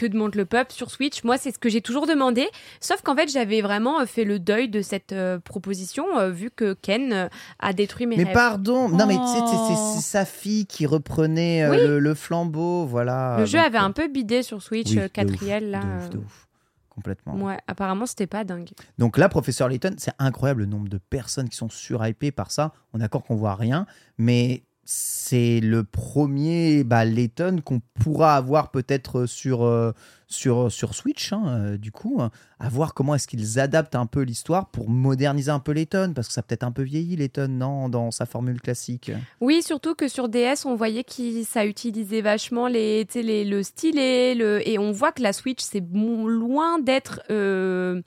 Que 0.00 0.06
demande 0.06 0.34
le 0.34 0.46
peuple 0.46 0.72
sur 0.72 0.90
Switch 0.90 1.24
Moi, 1.24 1.36
c'est 1.36 1.50
ce 1.52 1.58
que 1.58 1.68
j'ai 1.68 1.82
toujours 1.82 2.06
demandé. 2.06 2.48
Sauf 2.80 3.02
qu'en 3.02 3.14
fait, 3.14 3.28
j'avais 3.30 3.60
vraiment 3.60 4.00
euh, 4.00 4.06
fait 4.06 4.24
le 4.24 4.38
deuil 4.38 4.70
de 4.70 4.80
cette 4.80 5.12
euh, 5.12 5.38
proposition, 5.38 6.06
euh, 6.18 6.30
vu 6.30 6.50
que 6.50 6.72
Ken 6.72 7.12
euh, 7.12 7.28
a 7.58 7.74
détruit 7.74 8.06
mes 8.06 8.16
Mais 8.16 8.24
rêves. 8.24 8.32
pardon, 8.32 8.88
non 8.88 9.04
mais 9.06 9.16
tu 9.18 9.26
sais, 9.26 9.40
c'est- 9.46 9.56
c'est 9.56 9.74
Oh. 9.76 9.92
c'est 9.96 10.00
sa 10.00 10.24
fille 10.24 10.64
qui 10.64 10.86
reprenait 10.86 11.64
euh, 11.64 11.70
Oui. 11.72 11.76
le, 11.76 11.98
le 11.98 12.14
flambeau, 12.14 12.86
voilà. 12.86 13.36
Le 13.40 13.44
jeu 13.44 13.58
Donc, 13.58 13.66
avait 13.66 13.76
un 13.76 13.90
peu 13.90 14.08
bidé 14.08 14.42
sur 14.42 14.62
Switch, 14.62 14.92
oui, 14.92 15.00
euh, 15.00 15.60
là. 15.60 15.80
de 15.80 15.86
ouf, 15.98 16.08
de 16.10 16.16
ouf. 16.18 16.46
Complètement. 16.88 17.34
Ouais, 17.34 17.58
apparemment, 17.66 18.06
c'était 18.06 18.26
pas 18.26 18.42
dingue. 18.44 18.70
Donc 18.96 19.18
là, 19.18 19.28
professeur 19.28 19.68
Layton, 19.68 19.94
c'est 19.98 20.12
incroyable 20.18 20.60
le 20.62 20.66
nombre 20.66 20.88
de 20.88 20.96
personnes 20.98 21.50
qui 21.50 21.56
sont 21.56 21.68
surhypées 21.68 22.32
par 22.32 22.50
ça. 22.50 22.72
On 22.94 22.98
est 22.98 23.02
d'accord 23.02 23.22
qu'on 23.22 23.36
voit 23.36 23.54
rien, 23.54 23.84
mais 24.16 24.62
c'est 24.92 25.60
le 25.60 25.84
premier 25.84 26.82
bah, 26.82 27.04
Layton 27.04 27.60
qu'on 27.64 27.80
pourra 28.02 28.34
avoir 28.34 28.72
peut-être 28.72 29.24
sur, 29.26 29.62
euh, 29.62 29.92
sur, 30.26 30.72
sur 30.72 30.96
Switch, 30.96 31.32
hein, 31.32 31.44
euh, 31.46 31.76
du 31.76 31.92
coup, 31.92 32.16
hein, 32.20 32.32
à 32.58 32.68
voir 32.68 32.92
comment 32.92 33.14
est-ce 33.14 33.28
qu'ils 33.28 33.60
adaptent 33.60 33.94
un 33.94 34.06
peu 34.06 34.22
l'histoire 34.22 34.68
pour 34.70 34.90
moderniser 34.90 35.52
un 35.52 35.60
peu 35.60 35.70
Layton, 35.70 36.10
parce 36.12 36.26
que 36.26 36.34
ça 36.34 36.42
peut-être 36.42 36.64
un 36.64 36.72
peu 36.72 36.82
vieilli 36.82 37.14
Layton, 37.14 37.46
non, 37.46 37.88
dans 37.88 38.10
sa 38.10 38.26
formule 38.26 38.60
classique. 38.60 39.12
Oui, 39.40 39.62
surtout 39.62 39.94
que 39.94 40.08
sur 40.08 40.28
DS, 40.28 40.64
on 40.66 40.74
voyait 40.74 41.04
que 41.04 41.44
ça 41.44 41.64
utilisait 41.66 42.20
vachement 42.22 42.66
les, 42.66 43.06
les- 43.14 43.44
le 43.44 43.62
stylet, 43.62 44.34
le, 44.34 44.68
et 44.68 44.76
on 44.80 44.90
voit 44.90 45.12
que 45.12 45.22
la 45.22 45.32
Switch, 45.32 45.62
c'est 45.62 45.84
loin 45.92 46.80
d'être. 46.80 47.20
Euh, 47.30 48.02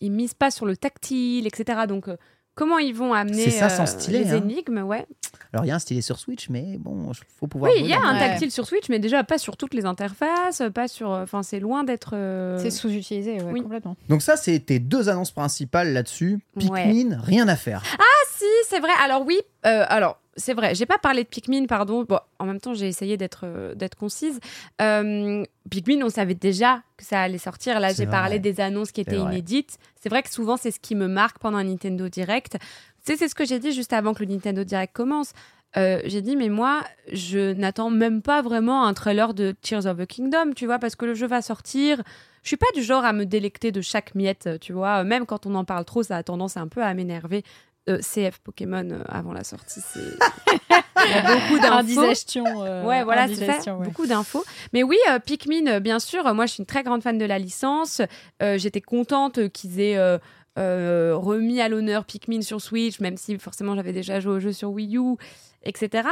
ils 0.00 0.12
misent 0.12 0.34
pas 0.34 0.52
sur 0.52 0.64
le 0.64 0.76
tactile, 0.76 1.48
etc. 1.48 1.80
Donc, 1.88 2.06
euh, 2.06 2.16
comment 2.60 2.78
ils 2.78 2.94
vont 2.94 3.14
amener 3.14 3.44
C'est 3.44 3.50
ça, 3.50 3.68
sans 3.70 3.84
euh, 3.84 3.86
stylet, 3.86 4.18
les 4.24 4.30
hein. 4.32 4.36
énigmes 4.36 4.82
Ouais. 4.82 5.06
Alors 5.52 5.64
il 5.64 5.68
y 5.68 5.70
a 5.72 5.74
un 5.74 5.78
stylet 5.80 6.02
sur 6.02 6.18
Switch, 6.18 6.48
mais 6.50 6.76
bon, 6.78 7.10
il 7.10 7.18
faut 7.38 7.46
pouvoir. 7.48 7.72
Oui, 7.72 7.80
il 7.80 7.86
y 7.88 7.92
a 7.94 8.00
un 8.00 8.12
Ouais. 8.12 8.18
tactile 8.20 8.50
sur 8.52 8.66
Switch, 8.66 8.88
mais 8.88 8.98
déjà 9.00 9.24
pas 9.24 9.38
sur 9.38 9.56
toutes 9.56 9.74
les 9.74 9.84
interfaces, 9.86 10.62
pas 10.74 10.86
sur. 10.86 11.08
Enfin, 11.10 11.42
c'est 11.42 11.58
loin 11.58 11.82
d'être. 11.82 12.10
euh, 12.14 12.58
C'est 12.62 12.70
sous-utilisé, 12.70 13.40
ouais, 13.40 13.50
Oui. 13.52 13.62
complètement. 13.62 13.96
Donc 14.08 14.22
ça, 14.22 14.36
c'était 14.36 14.78
deux 14.78 15.08
annonces 15.08 15.32
principales 15.32 15.92
là-dessus. 15.92 16.38
Ouais. 16.56 16.84
Pikmin, 16.92 17.18
rien 17.20 17.48
à 17.48 17.56
faire. 17.56 17.82
Si, 18.36 18.44
c'est 18.68 18.78
vrai. 18.80 18.92
Alors 19.02 19.24
oui, 19.26 19.38
euh, 19.66 19.84
alors 19.88 20.19
c'est 20.40 20.54
vrai, 20.54 20.74
j'ai 20.74 20.86
pas 20.86 20.98
parlé 20.98 21.22
de 21.22 21.28
Pikmin, 21.28 21.66
pardon. 21.66 22.04
Bon, 22.04 22.18
en 22.38 22.46
même 22.46 22.60
temps, 22.60 22.74
j'ai 22.74 22.88
essayé 22.88 23.16
d'être 23.16 23.42
euh, 23.44 23.74
d'être 23.74 23.94
concise. 23.94 24.40
Euh, 24.80 25.44
Pikmin, 25.70 26.02
on 26.02 26.08
savait 26.08 26.34
déjà 26.34 26.82
que 26.96 27.04
ça 27.04 27.20
allait 27.20 27.38
sortir. 27.38 27.78
Là, 27.78 27.92
j'ai 27.92 28.06
parlé 28.06 28.38
des 28.38 28.60
annonces 28.60 28.90
qui 28.92 29.00
étaient 29.00 29.18
inédites. 29.18 29.78
C'est 30.00 30.08
vrai 30.08 30.22
que 30.22 30.30
souvent, 30.30 30.56
c'est 30.56 30.70
ce 30.70 30.80
qui 30.80 30.94
me 30.94 31.06
marque 31.06 31.38
pendant 31.38 31.58
un 31.58 31.64
Nintendo 31.64 32.08
Direct. 32.08 32.58
Tu 33.04 33.12
sais, 33.12 33.16
c'est 33.16 33.28
ce 33.28 33.34
que 33.34 33.44
j'ai 33.44 33.58
dit 33.58 33.72
juste 33.72 33.92
avant 33.92 34.14
que 34.14 34.24
le 34.24 34.30
Nintendo 34.30 34.64
Direct 34.64 34.94
commence. 34.94 35.32
Euh, 35.76 36.00
j'ai 36.04 36.20
dit, 36.20 36.36
mais 36.36 36.48
moi, 36.48 36.82
je 37.12 37.52
n'attends 37.52 37.90
même 37.90 38.22
pas 38.22 38.42
vraiment 38.42 38.84
un 38.84 38.94
trailer 38.94 39.34
de 39.34 39.54
Tears 39.62 39.86
of 39.86 39.98
the 39.98 40.06
Kingdom, 40.06 40.52
tu 40.56 40.66
vois, 40.66 40.78
parce 40.78 40.96
que 40.96 41.04
le 41.04 41.14
jeu 41.14 41.26
va 41.26 41.42
sortir. 41.42 42.02
Je 42.42 42.48
suis 42.48 42.56
pas 42.56 42.66
du 42.74 42.82
genre 42.82 43.04
à 43.04 43.12
me 43.12 43.24
délecter 43.24 43.70
de 43.70 43.80
chaque 43.80 44.14
miette, 44.14 44.48
tu 44.60 44.72
vois. 44.72 45.04
Même 45.04 45.26
quand 45.26 45.46
on 45.46 45.54
en 45.54 45.64
parle 45.64 45.84
trop, 45.84 46.02
ça 46.02 46.16
a 46.16 46.22
tendance 46.22 46.56
un 46.56 46.68
peu 46.68 46.82
à 46.82 46.92
m'énerver. 46.94 47.44
Euh, 47.88 47.98
CF 47.98 48.38
Pokémon 48.40 48.88
euh, 48.90 49.02
avant 49.08 49.32
la 49.32 49.42
sortie, 49.42 49.80
c'est. 49.80 50.00
Il 51.02 51.10
y 51.10 51.14
a 51.14 51.22
beaucoup 51.34 51.58
d'infos. 51.58 52.00
Euh, 52.62 52.84
Ouais, 52.84 53.04
voilà, 53.04 53.26
c'est 53.26 53.46
ça. 53.62 53.74
ouais. 53.74 53.86
Beaucoup 53.86 54.06
d'infos. 54.06 54.44
Mais 54.72 54.82
oui, 54.82 54.98
euh, 55.10 55.18
Pikmin, 55.18 55.66
euh, 55.66 55.80
bien 55.80 55.98
sûr, 55.98 56.22
moi 56.34 56.44
je 56.46 56.52
suis 56.52 56.60
une 56.60 56.66
très 56.66 56.82
grande 56.82 57.02
fan 57.02 57.16
de 57.16 57.24
la 57.24 57.38
licence. 57.38 58.02
Euh, 58.42 58.58
J'étais 58.58 58.82
contente 58.82 59.48
qu'ils 59.48 59.80
aient 59.80 59.96
euh, 59.96 60.18
euh, 60.58 61.14
remis 61.16 61.60
à 61.60 61.68
l'honneur 61.70 62.04
Pikmin 62.04 62.42
sur 62.42 62.60
Switch, 62.60 63.00
même 63.00 63.16
si 63.16 63.38
forcément 63.38 63.74
j'avais 63.74 63.94
déjà 63.94 64.20
joué 64.20 64.34
au 64.34 64.40
jeu 64.40 64.52
sur 64.52 64.70
Wii 64.72 64.98
U, 64.98 65.16
etc. 65.62 66.08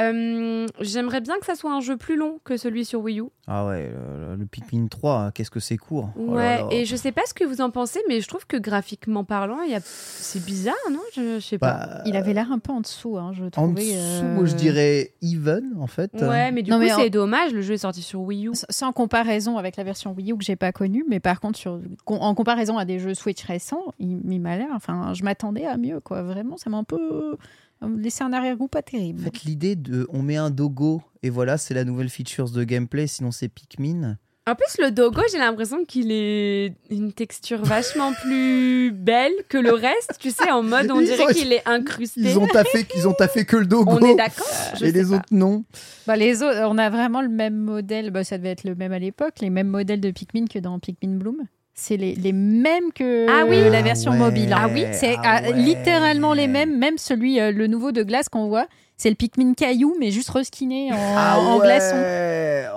Euh, 0.00 0.66
J'aimerais 0.80 1.20
bien 1.20 1.38
que 1.38 1.46
ça 1.46 1.54
soit 1.54 1.72
un 1.72 1.80
jeu 1.80 1.96
plus 1.96 2.16
long 2.16 2.38
que 2.44 2.56
celui 2.56 2.84
sur 2.84 3.00
Wii 3.00 3.20
U. 3.20 3.24
Ah 3.48 3.66
ouais, 3.66 3.90
le, 3.90 4.36
le 4.36 4.46
Pikmin 4.46 4.86
3, 4.86 5.14
hein, 5.18 5.30
qu'est-ce 5.32 5.50
que 5.50 5.58
c'est 5.60 5.76
court. 5.76 6.10
Oh 6.16 6.26
là 6.28 6.32
Ouais, 6.34 6.58
là. 6.58 6.68
et 6.70 6.84
je 6.84 6.94
sais 6.96 7.10
pas 7.12 7.22
ce 7.26 7.34
que 7.34 7.44
vous 7.44 7.60
en 7.60 7.70
pensez, 7.70 8.00
mais 8.08 8.20
je 8.20 8.28
trouve 8.28 8.46
que 8.46 8.56
graphiquement 8.56 9.24
parlant, 9.24 9.60
il 9.62 9.72
y 9.72 9.74
a... 9.74 9.80
c'est 9.82 10.44
bizarre, 10.44 10.74
non? 10.90 11.00
Je, 11.14 11.40
je 11.40 11.44
sais 11.44 11.58
pas. 11.58 11.72
Bah, 11.74 12.02
Il 12.06 12.16
avait 12.16 12.32
l'air 12.34 12.52
un 12.52 12.58
peu 12.60 12.72
en 12.72 12.80
dessous, 12.80 13.18
hein, 13.18 13.32
je 13.34 13.44
en 13.44 13.50
trouvais. 13.50 13.82
dessous, 13.82 13.94
euh, 13.96 14.46
je 14.46 14.54
dirais 14.54 15.12
even 15.22 15.74
en 15.80 15.88
fait. 15.88 16.12
Ouais, 16.20 16.52
mais 16.52 16.62
du 16.62 16.70
Non, 16.70 16.78
coup, 16.78 16.86
en- 16.88 16.96
c'est 16.96 17.10
dommage, 17.10 17.52
le 17.52 17.62
jeu 17.62 17.74
est 17.74 17.78
sorti 17.78 18.02
sur 18.02 18.20
Wii 18.20 18.46
U. 18.48 18.52
Sans 18.70 18.92
comparaison 18.92 19.58
avec 19.58 19.76
la 19.76 19.82
version 19.84 20.12
Wii 20.12 20.32
U 20.32 20.36
que 20.38 20.44
j'ai 20.44 20.56
pas 20.56 20.70
connue, 20.72 21.04
mais 21.08 21.18
par 21.20 21.40
contre, 21.40 21.58
sur, 21.58 21.80
en 22.06 22.34
comparaison 22.34 22.78
à 22.78 22.84
des 22.84 22.98
jeux 23.00 23.14
Switch 23.14 23.42
récents, 23.44 23.92
il, 23.98 24.20
il 24.30 24.40
m'a 24.40 24.56
l'air. 24.56 24.68
Enfin, 24.74 25.12
je 25.14 25.24
m'attendais 25.24 25.66
à 25.66 25.76
mieux, 25.76 25.98
quoi. 26.00 26.22
Vraiment, 26.22 26.56
ça 26.56 26.70
m'a 26.70 26.76
un 26.78 26.84
peu 26.84 27.36
euh, 27.82 27.88
laissé 27.98 28.22
un 28.24 28.32
arrière-goût 28.32 28.68
pas 28.68 28.80
En 28.80 28.82
terrible. 28.82 29.22
fait, 29.22 29.42
l'idée 29.44 29.76
de 29.76 30.06
on 30.10 30.22
met 30.22 30.36
un 30.36 30.50
dogo 30.50 31.02
et 31.22 31.30
voilà, 31.30 31.58
c'est 31.58 31.74
la 31.74 31.84
nouvelle 31.84 32.08
features 32.08 32.50
de 32.50 32.64
gameplay, 32.64 33.06
sinon 33.06 33.30
c'est 33.30 33.48
Pikmin. 33.48 34.16
En 34.44 34.56
plus, 34.56 34.82
le 34.84 34.90
dogo, 34.90 35.20
j'ai 35.30 35.38
l'impression 35.38 35.84
qu'il 35.84 36.10
est 36.10 36.74
une 36.90 37.12
texture 37.12 37.62
vachement 37.62 38.12
plus 38.22 38.90
belle 38.90 39.30
que 39.48 39.56
le 39.56 39.72
reste. 39.72 40.16
Tu 40.18 40.32
sais, 40.32 40.50
en 40.50 40.64
mode, 40.64 40.90
on 40.90 40.98
Ils 40.98 41.06
dirait 41.06 41.26
ont- 41.26 41.32
qu'il 41.32 41.52
est 41.52 41.62
incrusté. 41.64 42.22
Ils 42.22 42.36
ont 42.40 42.48
taffé, 42.48 42.84
ils 42.96 43.06
ont 43.06 43.12
taffé 43.12 43.44
que 43.44 43.56
le 43.56 43.66
dogo. 43.66 43.92
On 43.92 44.04
est 44.04 44.16
d'accord 44.16 44.44
Je 44.80 44.84
Et 44.86 44.90
les 44.90 45.02
pas. 45.04 45.10
autres 45.10 45.28
non. 45.30 45.64
Bah, 46.08 46.16
les 46.16 46.42
autres, 46.42 46.58
on 46.68 46.76
a 46.76 46.90
vraiment 46.90 47.22
le 47.22 47.28
même 47.28 47.56
modèle. 47.56 48.10
Bah, 48.10 48.24
ça 48.24 48.36
devait 48.36 48.50
être 48.50 48.64
le 48.64 48.74
même 48.74 48.90
à 48.90 48.98
l'époque, 48.98 49.34
les 49.40 49.48
mêmes 49.50 49.68
modèles 49.68 50.00
de 50.00 50.10
Pikmin 50.10 50.46
que 50.46 50.58
dans 50.58 50.76
Pikmin 50.80 51.18
Bloom. 51.18 51.36
C'est 51.74 51.96
les, 51.96 52.14
les 52.14 52.32
mêmes 52.32 52.92
que 52.94 53.26
Ah 53.30 53.44
oui. 53.48 53.56
la 53.70 53.82
version 53.82 54.12
ouais. 54.12 54.18
mobile. 54.18 54.52
hein. 54.52 54.58
Ah 54.64 54.68
oui 54.72 54.84
C'est 54.92 55.16
Ah 55.24 55.40
ah, 55.44 55.50
ouais. 55.50 55.52
littéralement 55.54 56.34
les 56.34 56.46
mêmes. 56.46 56.76
Même 56.78 56.98
celui, 56.98 57.40
euh, 57.40 57.50
le 57.50 57.66
nouveau 57.66 57.92
de 57.92 58.02
glace 58.02 58.28
qu'on 58.28 58.46
voit, 58.48 58.66
c'est 58.98 59.08
le 59.08 59.16
Pikmin 59.16 59.54
caillou, 59.54 59.96
mais 59.98 60.10
juste 60.10 60.28
reskiné 60.30 60.92
en, 60.92 60.96
Ah 61.16 61.38
en 61.40 61.58
ouais. 61.58 61.66
glaçon. 61.66 61.96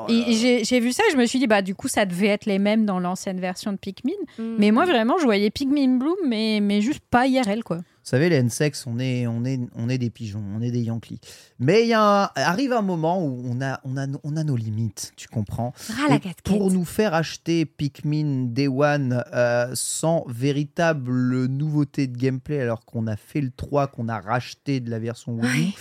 Oh 0.08 0.12
Et 0.12 0.34
j'ai 0.34 0.64
j'ai 0.64 0.80
vu 0.80 0.92
ça, 0.94 1.04
je 1.12 1.18
me 1.18 1.26
suis 1.26 1.40
dit, 1.40 1.48
bah 1.48 1.62
du 1.62 1.76
coup, 1.76 1.88
ça 1.88 2.06
devait 2.06 2.28
être 2.28 2.46
les 2.46 2.58
mêmes 2.60 2.86
dans 2.86 3.00
l'ancienne 3.00 3.40
version 3.40 3.72
de 3.72 3.78
Pikmin. 3.78 4.14
Mm. 4.40 4.56
Mais 4.60 4.72
moi, 4.72 4.86
vraiment, 4.86 5.18
je 5.18 5.26
voyais 5.26 5.50
Pikmin 5.50 5.98
Bloom, 5.98 6.16
mais, 6.26 6.60
mais 6.62 6.82
juste 6.82 7.02
pas 7.12 7.28
IRL, 7.28 7.64
quoi. 7.64 7.80
Vous 8.06 8.12
savez, 8.12 8.30
les 8.30 8.36
N-Sex, 8.36 8.86
on 8.86 9.00
est, 9.00 9.26
on, 9.26 9.46
est, 9.46 9.60
on 9.74 9.90
est 9.90 9.98
des 9.98 10.12
pigeons, 10.12 10.44
on 10.56 10.62
est 10.62 10.70
des 10.70 10.84
Yankees. 10.84 11.20
Mais 11.58 11.88
il 11.88 11.94
arrive 11.94 12.72
un 12.72 12.84
moment 12.84 13.26
où 13.26 13.42
on 13.44 13.60
a, 13.62 13.82
on, 13.84 13.98
a, 13.98 14.06
on 14.24 14.38
a 14.38 14.44
nos 14.44 14.56
limites, 14.56 15.12
tu 15.16 15.28
comprends 15.28 15.74
la. 16.08 16.20
Pour 16.44 16.70
nous 16.70 16.86
faire 16.86 17.16
acheter 17.16 17.66
Pikmin 17.66 18.44
Day 18.54 18.68
One 18.68 19.24
euh, 19.34 19.72
sans 19.74 20.24
véritable 20.28 21.48
nouveauté 21.48 22.06
de 22.06 22.16
gameplay, 22.16 22.62
alors 22.62 22.86
qu'on 22.86 23.08
a 23.08 23.16
fait 23.16 23.42
le 23.42 23.50
3, 23.50 23.88
qu'on 23.88 24.08
a 24.08 24.20
racheté 24.20 24.80
de 24.80 24.92
la 24.92 25.00
version 25.00 25.40
Wii 25.40 25.70
U, 25.70 25.74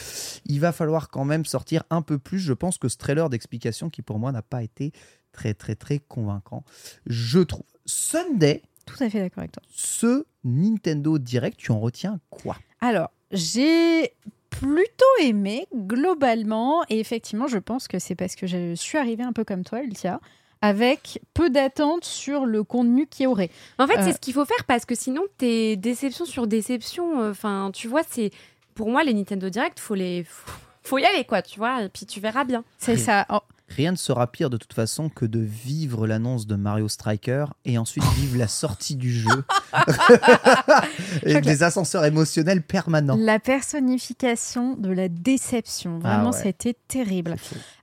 il 0.46 0.60
va 0.60 0.72
falloir 0.72 1.10
quand 1.10 1.26
même 1.26 1.44
sortir 1.44 1.82
un 1.90 2.00
peu 2.00 2.18
plus. 2.18 2.38
Je 2.38 2.54
pense 2.54 2.78
que 2.78 2.88
ce 2.88 2.96
trailer 2.96 3.28
d'explication, 3.28 3.90
qui 3.90 4.00
pour 4.00 4.18
moi 4.18 4.32
n'a 4.32 4.40
pas 4.40 4.62
été 4.62 4.92
très, 5.32 5.52
très, 5.52 5.74
très 5.74 5.98
convaincant, 5.98 6.64
je 7.04 7.40
trouve. 7.40 7.66
Sunday, 7.84 8.62
Tout 8.86 9.02
à 9.02 9.08
fait 9.10 9.18
d'accord 9.20 9.38
avec 9.40 9.52
toi. 9.52 9.62
ce 9.70 10.24
Nintendo 10.44 11.18
Direct, 11.18 11.56
tu 11.58 11.72
en 11.72 11.80
retiens 11.80 12.18
quoi? 12.30 12.56
Alors, 12.80 13.10
j'ai 13.30 14.12
plutôt 14.50 15.04
aimé 15.22 15.66
globalement, 15.74 16.84
et 16.88 17.00
effectivement, 17.00 17.46
je 17.46 17.58
pense 17.58 17.88
que 17.88 17.98
c'est 17.98 18.14
parce 18.14 18.34
que 18.36 18.46
je 18.46 18.74
suis 18.74 18.98
arrivée 18.98 19.24
un 19.24 19.32
peu 19.32 19.44
comme 19.44 19.64
toi, 19.64 19.82
Ultia, 19.82 20.20
avec 20.60 21.20
peu 21.34 21.50
d'attentes 21.50 22.04
sur 22.04 22.46
le 22.46 22.62
contenu 22.62 23.06
qu'il 23.06 23.24
y 23.24 23.26
aurait. 23.26 23.50
En 23.78 23.86
fait, 23.86 23.98
Euh. 23.98 24.02
c'est 24.04 24.12
ce 24.12 24.20
qu'il 24.20 24.32
faut 24.34 24.44
faire 24.44 24.64
parce 24.66 24.84
que 24.84 24.94
sinon, 24.94 25.22
t'es 25.38 25.76
déception 25.76 26.24
sur 26.24 26.46
déception. 26.46 27.20
euh, 27.20 27.30
Enfin, 27.32 27.70
tu 27.74 27.88
vois, 27.88 28.02
c'est 28.08 28.30
pour 28.74 28.90
moi 28.90 29.02
les 29.04 29.12
Nintendo 29.14 29.48
Direct, 29.50 29.78
faut 29.80 29.94
les, 29.94 30.24
faut, 30.24 30.50
faut 30.82 30.98
y 30.98 31.04
aller 31.04 31.24
quoi, 31.24 31.42
tu 31.42 31.58
vois, 31.58 31.82
et 31.82 31.88
puis 31.88 32.06
tu 32.06 32.20
verras 32.20 32.44
bien. 32.44 32.64
C'est 32.78 32.94
Oui. 32.94 32.98
ça. 33.00 33.26
Oh, 33.30 33.40
Rien 33.76 33.92
ne 33.92 33.96
sera 33.96 34.26
pire 34.30 34.50
de 34.50 34.56
toute 34.56 34.72
façon 34.72 35.08
que 35.08 35.24
de 35.26 35.40
vivre 35.40 36.06
l'annonce 36.06 36.46
de 36.46 36.54
Mario 36.54 36.88
Striker 36.88 37.46
et 37.64 37.76
ensuite 37.78 38.04
vivre 38.16 38.38
la 38.38 38.48
sortie 38.48 38.94
du 38.96 39.12
jeu. 39.12 39.44
et 41.24 41.40
des 41.40 41.62
ascenseurs 41.62 42.04
émotionnels 42.04 42.62
permanents. 42.62 43.16
la 43.18 43.38
personnification 43.38 44.76
de 44.76 44.90
la 44.90 45.08
déception. 45.08 45.98
Vraiment, 45.98 46.30
Ah 46.32 46.36
ouais. 46.36 46.42
c'était 46.42 46.76
terrible. 46.88 47.36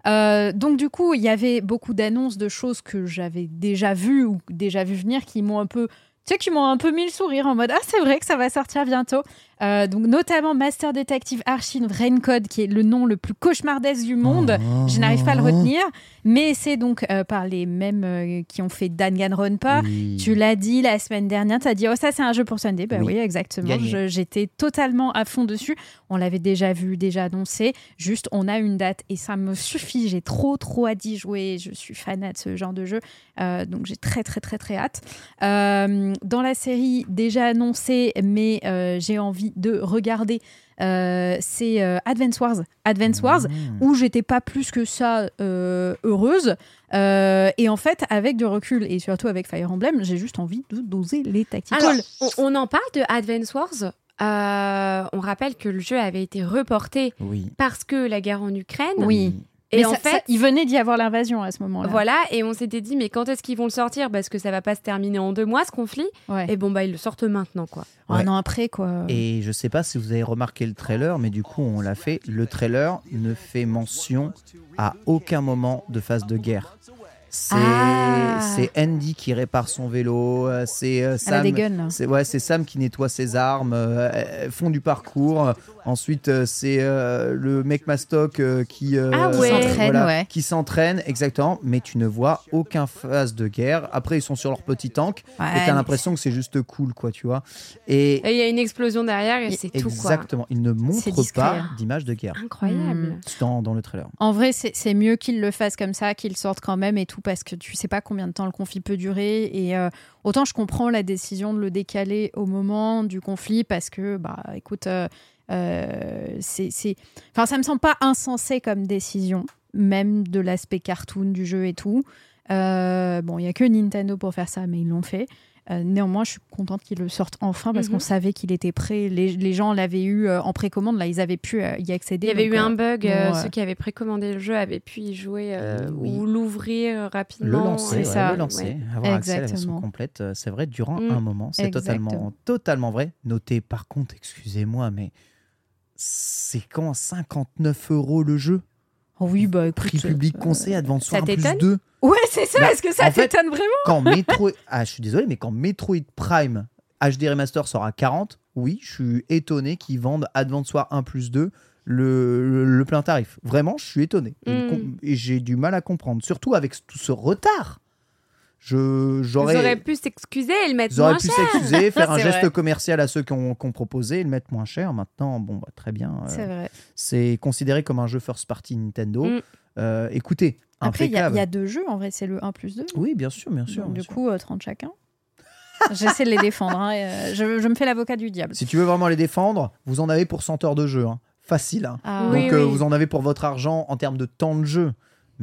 Euh, 0.08 0.52
donc 0.52 0.78
du 0.78 0.90
coup, 0.90 1.14
il 1.14 1.22
y 1.22 1.30
avait 1.30 1.62
beaucoup 1.62 1.94
d'annonces 1.94 2.38
de 2.38 2.50
choses 2.50 2.82
que 2.82 3.06
j'avais 3.06 3.48
déjà 3.48 3.94
vues 3.94 4.26
ou 4.26 4.40
déjà 4.50 4.84
vu 4.84 4.96
venir 4.96 5.26
qui 5.26 5.42
m'ont 5.42 5.60
un 5.60 5.68
peu 5.68 5.88
tu 6.28 6.34
sais, 6.36 6.38
qui 6.38 6.52
m'ont 6.52 6.66
un 6.66 6.78
peu 6.78 6.92
mis 6.92 7.06
le 7.06 7.12
sourire 7.12 7.48
en 7.48 7.56
mode 7.56 7.72
Ah, 7.74 7.80
c'est 7.82 8.00
vrai 8.00 8.20
que 8.20 8.26
ça 8.28 8.38
va 8.38 8.50
sortir 8.52 8.86
bientôt. 8.86 9.24
Euh, 9.62 9.88
donc, 9.88 10.08
notamment 10.08 10.54
Master 10.56 10.94
Detective 10.94 11.42
Archive 11.46 11.86
Raincode, 11.92 12.48
qui 12.48 12.64
est 12.64 12.68
le 12.68 12.84
nom 12.84 13.06
le 13.06 13.18
plus 13.18 13.34
cauchemardesque 13.34 14.06
du 14.06 14.16
monde. 14.16 14.58
Je 14.88 15.00
n'arrive 15.00 15.24
pas 15.24 15.32
à 15.32 15.36
le 15.36 15.42
retenir, 15.42 15.82
mais 16.24 16.54
c'est 16.54 16.78
donc 16.78 17.06
euh, 17.12 17.24
par 17.24 17.46
les 17.48 17.66
mêmes 17.66 18.04
euh, 18.04 18.42
qui 18.48 18.62
ont 18.62 18.70
fait 18.70 18.90
Danganronpa. 18.90 19.82
Oui. 19.84 20.18
Tu 20.18 20.34
l'as 20.36 20.56
dit 20.56 20.82
la 20.82 20.98
semaine 21.00 21.28
dernière, 21.28 21.60
tu 21.60 21.68
as 21.68 21.76
dit, 21.76 21.88
oh 21.88 21.96
ça 21.96 22.12
c'est 22.12 22.24
un 22.24 22.34
jeu 22.34 22.44
pour 22.44 22.60
Sunday. 22.60 22.88
Bah 22.88 22.98
oui, 23.00 23.14
Oui. 23.14 23.18
exactement. 23.18 23.78
J'étais 24.08 24.48
totalement 24.48 25.12
à 25.12 25.26
fond 25.26 25.46
dessus. 25.46 25.76
On 26.10 26.18
l'avait 26.18 26.40
déjà 26.40 26.74
vu, 26.74 26.98
déjà 26.98 27.26
annoncé. 27.26 27.74
Juste, 27.98 28.28
on 28.32 28.48
a 28.48 28.58
une 28.58 28.78
date 28.78 29.02
et 29.10 29.16
ça 29.16 29.38
me 29.38 29.54
suffit. 29.54 30.10
J'ai 30.10 30.22
trop, 30.22 30.58
trop 30.58 30.88
hâte 30.88 30.98
d'y 31.00 31.18
jouer. 31.18 31.58
Je 31.60 31.72
suis 31.74 31.94
fanat 31.94 32.34
de 32.34 32.38
ce 32.38 32.56
genre 32.56 32.74
de 32.74 32.86
jeu. 32.86 33.00
Donc 33.38 33.86
j'ai 33.86 33.96
très, 33.96 34.24
très, 34.24 34.40
très, 34.40 34.58
très 34.58 34.76
hâte. 34.76 35.02
Dans 35.42 36.42
la 36.42 36.54
série 36.54 37.06
déjà 37.08 37.46
annoncée, 37.46 38.12
mais 38.24 38.60
j'ai 39.00 39.20
envie 39.20 39.51
de 39.56 39.80
regarder, 39.80 40.40
euh, 40.82 41.38
c'est 41.42 41.82
euh, 41.82 41.98
Advance 42.06 42.40
Wars. 42.40 42.58
Advance 42.86 43.22
Wars, 43.22 43.42
Mmh. 43.42 43.78
où 43.84 43.94
j'étais 43.96 44.22
pas 44.24 44.42
plus 44.42 44.72
que 44.72 44.86
ça 44.86 45.28
euh, 45.40 45.96
heureuse. 46.04 46.56
Euh, 46.94 47.50
et 47.58 47.70
en 47.70 47.78
fait, 47.78 48.04
avec 48.10 48.38
du 48.38 48.46
recul 48.46 48.84
et 48.84 49.00
surtout 49.00 49.28
avec 49.28 49.48
Fire 49.48 49.72
Emblem, 49.72 50.04
j'ai 50.04 50.18
juste 50.18 50.40
envie 50.40 50.64
de 50.72 50.80
doser 50.82 51.24
les 51.24 51.46
tacticals. 51.46 51.84
Alors, 51.84 51.96
on, 52.22 52.30
on 52.38 52.56
en 52.56 52.68
parle 52.68 52.84
de 52.94 53.02
Advance 53.10 53.54
Wars. 53.54 53.94
Euh, 54.22 55.04
on 55.14 55.20
rappelle 55.20 55.56
que 55.56 55.68
le 55.70 55.80
jeu 55.80 56.00
avait 56.00 56.22
été 56.22 56.44
reporté 56.44 57.14
Oui. 57.20 57.50
parce 57.58 57.84
que 57.84 58.08
la 58.08 58.22
guerre 58.22 58.44
en 58.44 58.54
Ukraine. 58.54 58.88
Oui. 58.98 59.34
Et 59.74 59.78
Mais 59.78 59.86
en 59.86 59.92
ça- 59.92 59.98
fait, 59.98 60.12
ça- 60.12 60.22
il 60.28 60.38
venait 60.38 60.66
d'y 60.66 60.76
avoir 60.78 60.98
l'invasion 60.98 61.42
à 61.44 61.52
ce 61.52 61.64
moment-là. 61.64 61.88
voilà, 61.90 62.18
et 62.30 62.44
on 62.44 62.54
s'était 62.54 62.82
dit, 62.82 62.98
mais 62.98 63.08
quand 63.10 63.30
est-ce 63.30 63.42
qu'ils 63.42 63.58
vont 63.58 63.64
le 63.64 63.70
sortir? 63.70 64.12
Parce 64.12 64.28
que 64.28 64.38
ça 64.38 64.52
va 64.52 64.62
pas 64.62 64.76
se 64.76 64.82
terminer 64.82 65.18
en 65.20 65.32
deux 65.32 65.46
mois 65.46 65.64
ce 65.64 65.72
conflit. 65.72 66.08
Ouais. 66.28 66.46
Et 66.52 66.58
bon, 66.58 66.72
bah, 66.72 66.84
ils 66.84 66.92
le 66.92 66.98
sortent 66.98 67.24
maintenant, 67.24 67.68
quoi. 67.68 67.86
Un 68.10 68.28
an 68.28 68.36
après, 68.36 68.68
quoi. 68.68 69.06
Et 69.08 69.42
je 69.42 69.52
sais 69.54 69.70
pas 69.70 69.84
si 69.84 69.98
vous 69.98 70.12
avez 70.12 70.24
remarqué 70.24 70.66
le 70.66 70.74
trailer, 70.74 71.18
mais 71.20 71.30
du 71.30 71.44
coup, 71.44 71.62
on 71.62 71.80
l'a 71.80 71.96
fait. 71.96 72.20
Le 72.28 72.46
trailer 72.46 73.00
ne 73.14 73.34
fait 73.34 73.64
mention 73.66 74.34
à 74.78 74.96
aucun 75.06 75.40
moment 75.40 75.86
de 75.88 76.02
phase 76.02 76.26
de 76.26 76.36
guerre. 76.36 76.78
C'est 77.34 77.56
Ah. 77.58 78.40
c'est 78.56 78.72
Andy 78.78 79.16
qui 79.16 79.34
répare 79.34 79.70
son 79.70 79.88
vélo, 79.88 80.48
euh, 80.50 80.66
c'est 80.68 81.02
euh, 81.02 81.08
Elle 81.12 81.14
a 81.14 81.18
Sam. 81.18 81.44
des 81.44 81.52
guns. 81.54 81.70
là. 81.70 81.84
C'est 81.90 82.06
ouais, 82.06 82.26
c'est 82.26 82.40
Sam 82.40 82.66
qui 82.66 82.78
nettoie 82.78 83.08
ses 83.08 83.38
armes, 83.38 83.72
euh, 83.74 84.10
elles 84.14 84.52
font 84.52 84.70
du 84.70 84.82
parcours. 84.82 85.54
Ensuite, 85.86 86.46
c'est 86.46 86.78
euh, 86.82 87.34
le 87.34 87.64
mec 87.64 87.88
mastoc 87.88 88.40
euh, 88.40 88.64
qui 88.66 88.98
euh, 88.98 89.10
Ah 89.14 89.30
ouais. 89.30 89.50
S'entraîne, 89.50 89.92
voilà, 89.92 90.06
ouais. 90.06 90.26
qui 90.30 90.42
s'entraîne 90.44 91.02
exactement. 91.08 91.60
Mais 91.64 91.80
tu 91.80 91.98
ne 91.98 92.06
vois 92.06 92.44
aucun 92.52 92.86
phase 92.86 93.34
de 93.34 93.48
guerre. 93.48 93.90
Après, 93.92 94.18
ils 94.18 94.22
sont 94.22 94.36
sur 94.36 94.50
leur 94.52 94.62
petit 94.62 94.92
tank 94.92 95.24
Ouais, 95.40 95.46
et 95.56 95.66
t'as 95.66 95.74
l'impression 95.74 96.14
que 96.14 96.20
c'est 96.20 96.32
juste 96.32 96.62
cool, 96.62 96.94
quoi, 96.94 97.12
tu 97.12 97.26
vois. 97.26 97.42
Et 97.88 98.22
il 98.30 98.38
y 98.38 98.42
a 98.42 98.48
une 98.48 98.60
explosion 98.60 99.04
derrière 99.04 99.42
et 99.42 99.56
c'est 99.56 99.70
tout, 99.70 99.84
quoi. 99.90 99.92
exactement, 99.92 100.46
ils 100.50 100.62
ne 100.62 100.72
montrent 100.72 101.34
pas 101.34 101.56
hein. 101.60 101.70
d'image 101.78 102.06
de 102.06 102.14
guerre 102.14 102.34
Incroyable. 102.44 103.00
Mm. 103.14 103.20
dans, 103.40 103.62
dans 103.62 103.74
le 103.74 103.82
trailer. 103.82 104.08
En 104.20 104.34
vrai, 104.34 104.52
c'est 104.52 104.72
c'est 104.76 104.94
mieux 104.94 105.16
qu'ils 105.16 105.42
le 105.42 105.50
fassent 105.52 105.76
comme 105.78 105.94
ça, 105.94 106.14
qu'ils 106.14 106.38
sortent 106.38 106.60
quand 106.62 106.78
même 106.78 106.98
et 106.98 107.06
tout. 107.06 107.21
Parce 107.22 107.44
que 107.44 107.56
tu 107.56 107.76
sais 107.76 107.88
pas 107.88 108.02
combien 108.02 108.28
de 108.28 108.34
temps 108.34 108.46
le 108.46 108.52
conflit 108.52 108.82
peut 108.82 108.98
durer. 108.98 109.46
Et 109.46 109.78
euh, 109.78 109.90
autant 110.24 110.46
je 110.46 110.54
comprends 110.54 110.90
la 110.90 111.04
décision 111.04 111.54
de 111.54 111.60
le 111.60 111.72
décaler 111.72 112.32
au 112.36 112.46
moment 112.46 113.04
du 113.04 113.22
conflit 113.22 113.64
parce 113.64 113.90
que, 113.90 114.18
bah, 114.18 114.44
écoute, 114.56 114.88
euh, 114.88 115.08
euh, 115.52 116.38
c'est- 116.40 116.96
enfin, 117.36 117.46
ça 117.46 117.58
me 117.58 117.64
semble 117.64 117.80
pas 117.80 117.98
insensé 118.02 118.62
comme 118.62 118.88
décision, 118.88 119.46
même 119.74 120.28
de 120.28 120.40
l'aspect 120.40 120.80
cartoon 120.80 121.26
du 121.32 121.46
jeu 121.46 121.68
et 121.68 121.74
tout. 121.74 122.04
Euh, 122.50 123.22
bon, 123.22 123.40
il 123.40 123.46
y 123.46 123.48
a 123.48 123.54
que 123.54 123.64
Nintendo 123.64 124.18
pour 124.18 124.34
faire 124.34 124.50
ça, 124.50 124.68
mais 124.68 124.82
ils 124.82 124.88
l'ont 124.88 125.02
fait. 125.04 125.28
Euh, 125.70 125.84
néanmoins, 125.84 126.24
je 126.24 126.32
suis 126.32 126.40
contente 126.50 126.82
qu'ils 126.82 126.98
le 126.98 127.08
sortent 127.08 127.38
enfin 127.40 127.72
parce 127.72 127.86
Mhm. 127.88 127.94
qu'on 127.94 128.00
savait 128.00 128.34
qu'il 128.34 128.52
était 128.52 128.72
prêt. 128.72 129.10
Les, 129.10 129.32
les 129.38 129.54
gens 129.54 129.74
l'avaient 129.74 130.04
eu 130.04 130.28
euh, 130.28 130.42
en 130.42 130.54
précommande, 130.54 130.98
là, 130.98 131.06
ils 131.06 131.20
avaient 131.22 131.38
pu 131.38 131.62
euh, 131.64 131.78
y 131.78 131.92
accéder. 131.92 132.28
Il 132.28 132.30
y 132.30 132.34
avait 132.34 132.46
donc, 132.46 132.54
eu 132.54 132.58
euh, 132.58 132.64
un 132.66 132.70
bug, 132.72 133.08
euh, 133.08 133.34
ceux 133.44 133.50
qui 133.50 133.62
avaient 133.62 133.76
précommandé 133.76 134.34
le 134.34 134.40
jeu 134.40 134.58
avaient 134.58 134.80
pu 134.80 135.02
y 135.02 135.14
jouer 135.14 135.52
euh, 135.56 135.92
Oui. 135.94 136.10
ou 136.10 136.26
l'ouvrir 136.26 136.96
Le 137.04 137.08
rapidement. 137.10 137.64
lancer, 137.64 137.90
c'est 137.90 137.98
ouais, 138.00 138.04
ça, 138.06 138.32
le 138.32 138.38
lancer, 138.40 138.64
ouais. 138.64 138.80
avoir 138.96 139.14
accès 139.14 139.32
à 139.32 139.36
la 139.36 139.40
version 139.42 139.56
Exactement. 139.58 139.82
complète, 139.82 140.24
c'est 140.34 140.50
vrai, 140.50 140.66
durant 140.66 141.00
Mm. 141.00 141.12
un 141.12 141.20
moment. 141.22 141.52
C'est 141.54 141.70
totalement, 141.70 142.10
Exactement. 142.10 142.34
totalement 142.44 142.92
vrai. 142.92 143.14
Notez 143.24 143.62
par 143.62 143.88
contre, 143.88 144.16
excusez-moi, 144.16 144.90
mais 144.90 145.12
c'est 145.96 146.68
quand 146.68 146.94
59 146.96 147.92
euros 147.92 148.24
le 148.24 148.38
jeu? 148.38 148.62
Oh 149.20 149.28
oui, 149.30 149.46
bah 149.46 149.68
écoute, 149.68 149.76
Prix 149.76 150.00
public 150.00 150.36
euh, 150.36 150.40
conseil, 150.40 150.74
Advance 150.74 151.06
ça 151.10 151.18
Wars 151.18 151.26
plus 151.26 151.36
t'étonne? 151.36 151.58
2. 151.60 151.78
Ouais, 152.02 152.18
c'est 152.32 152.46
ça. 152.46 152.60
Bah, 152.60 152.72
Est-ce 152.72 152.82
que 152.82 152.94
ça 152.94 153.12
t'étonne 153.12 153.48
vraiment 153.50 153.62
Quand 153.86 154.02
Metroid. 154.16 154.52
Ah, 154.68 154.84
je 154.86 154.92
suis 154.92 155.02
désolé, 155.04 155.26
mais 155.28 155.38
quand 155.38 155.52
Metroid 155.52 155.98
Prime 156.16 156.68
HD 157.02 157.24
Remaster 157.30 157.68
sort 157.68 157.84
à 157.84 157.92
40, 157.92 158.40
oui, 158.56 158.80
je 158.84 158.92
suis 158.92 159.26
étonné 159.30 159.78
qu'ils 159.78 160.00
vendent 160.00 160.28
Advance 160.34 160.74
Wars 160.74 160.88
1 160.92 161.04
plus 161.04 161.32
2 161.32 161.52
le, 161.84 162.48
le- 162.50 162.66
le 162.66 162.86
plein 162.86 163.02
tarif. 163.02 163.40
Vraiment, 163.44 163.76
je 163.78 163.86
suis 163.86 164.04
étonné. 164.04 164.36
Et 164.46 164.52
Mm. 164.72 164.98
Et 165.02 165.16
j'ai 165.16 165.40
du 165.40 165.56
mal 165.58 165.74
à 165.74 165.82
comprendre. 165.82 166.24
Surtout 166.24 166.54
avec 166.56 166.74
tout 166.88 166.98
ce 166.98 167.12
retard. 167.12 167.80
Je, 168.60 169.18
Ils 169.20 169.24
j'aurais. 169.24 169.56
auraient 169.58 169.76
pu 169.76 169.96
s'excuser 169.96 170.54
et 170.66 170.70
le 170.70 170.76
mettre 170.76 170.94
Ils 170.96 171.02
auraient 171.02 171.12
moins 171.14 171.20
pu 171.20 171.28
cher. 171.28 171.36
s'excuser, 171.52 171.90
faire 171.92 172.12
un 172.12 172.20
geste 172.20 172.50
commercial 172.50 173.00
à 173.00 173.08
ceux 173.08 173.24
qui 173.24 173.34
ont, 173.34 173.56
qui 173.56 173.66
ont 173.66 173.72
proposé 173.72 174.20
et 174.20 174.24
le 174.24 174.30
mettre 174.30 174.54
moins 174.54 174.66
cher. 174.66 174.94
Maintenant, 174.94 175.40
bon, 175.40 175.56
bah, 175.56 175.70
très 175.76 175.92
bien. 175.92 176.12
euh, 176.24 176.28
C'est 176.30 176.46
vrai. 176.46 176.70
c'est 176.96 177.38
considéré 177.42 177.82
comme 177.84 177.98
un 178.00 178.06
jeu 178.08 178.20
first 178.20 178.46
party 178.48 178.78
Nintendo. 178.78 179.26
Mm. 179.26 179.42
Euh, 179.80 180.10
écoutez, 180.12 180.60
Après, 180.82 181.06
il 181.06 181.12
y, 181.12 181.18
a- 181.18 181.30
y 181.30 181.48
deux 181.48 181.66
jeux 181.66 181.84
en 181.88 181.98
vrai, 181.98 182.12
c'est 182.12 182.28
le 182.28 182.44
1 182.44 182.52
plus 182.52 182.76
2. 182.76 182.86
Oui, 182.96 183.16
bien 183.16 183.30
sûr, 183.30 183.52
bien 183.52 183.66
sûr. 183.66 183.84
Donc, 183.84 183.94
bien 183.94 184.02
du 184.02 184.06
sûr. 184.06 184.14
coup, 184.14 184.30
euh, 184.30 184.38
30 184.38 184.62
chacun. 184.62 184.92
J'essaie 185.92 186.26
de 186.26 186.30
les 186.30 186.38
défendre. 186.38 186.78
hein, 186.80 186.94
euh, 186.94 187.32
je, 187.34 187.60
je 187.60 187.68
me 187.68 187.76
fais 187.76 187.86
l'avocat 187.86 188.16
du 188.16 188.30
diable. 188.32 188.54
Si 188.56 188.66
tu 188.66 188.78
veux 188.78 188.84
vraiment 188.84 189.08
les 189.08 189.16
défendre, 189.16 189.72
vous 189.86 190.00
en 190.00 190.10
avez 190.10 190.26
pour 190.26 190.44
100 190.44 190.64
heures 190.64 190.76
de 190.76 190.86
jeu. 190.88 191.06
hein. 191.08 191.20
Facile. 191.42 191.86
hein. 191.88 191.98
Ah, 192.04 192.28
Oui, 192.32 192.44
Donc, 192.44 192.54
euh, 192.54 192.64
oui. 192.66 192.72
vous 192.72 192.84
en 192.84 192.92
avez 192.92 193.08
pour 193.08 193.22
votre 193.22 193.46
argent 193.46 193.86
en 193.90 193.98
termes 193.98 194.18
de 194.18 194.26
temps 194.26 194.56
de 194.56 194.64
jeu. 194.66 194.94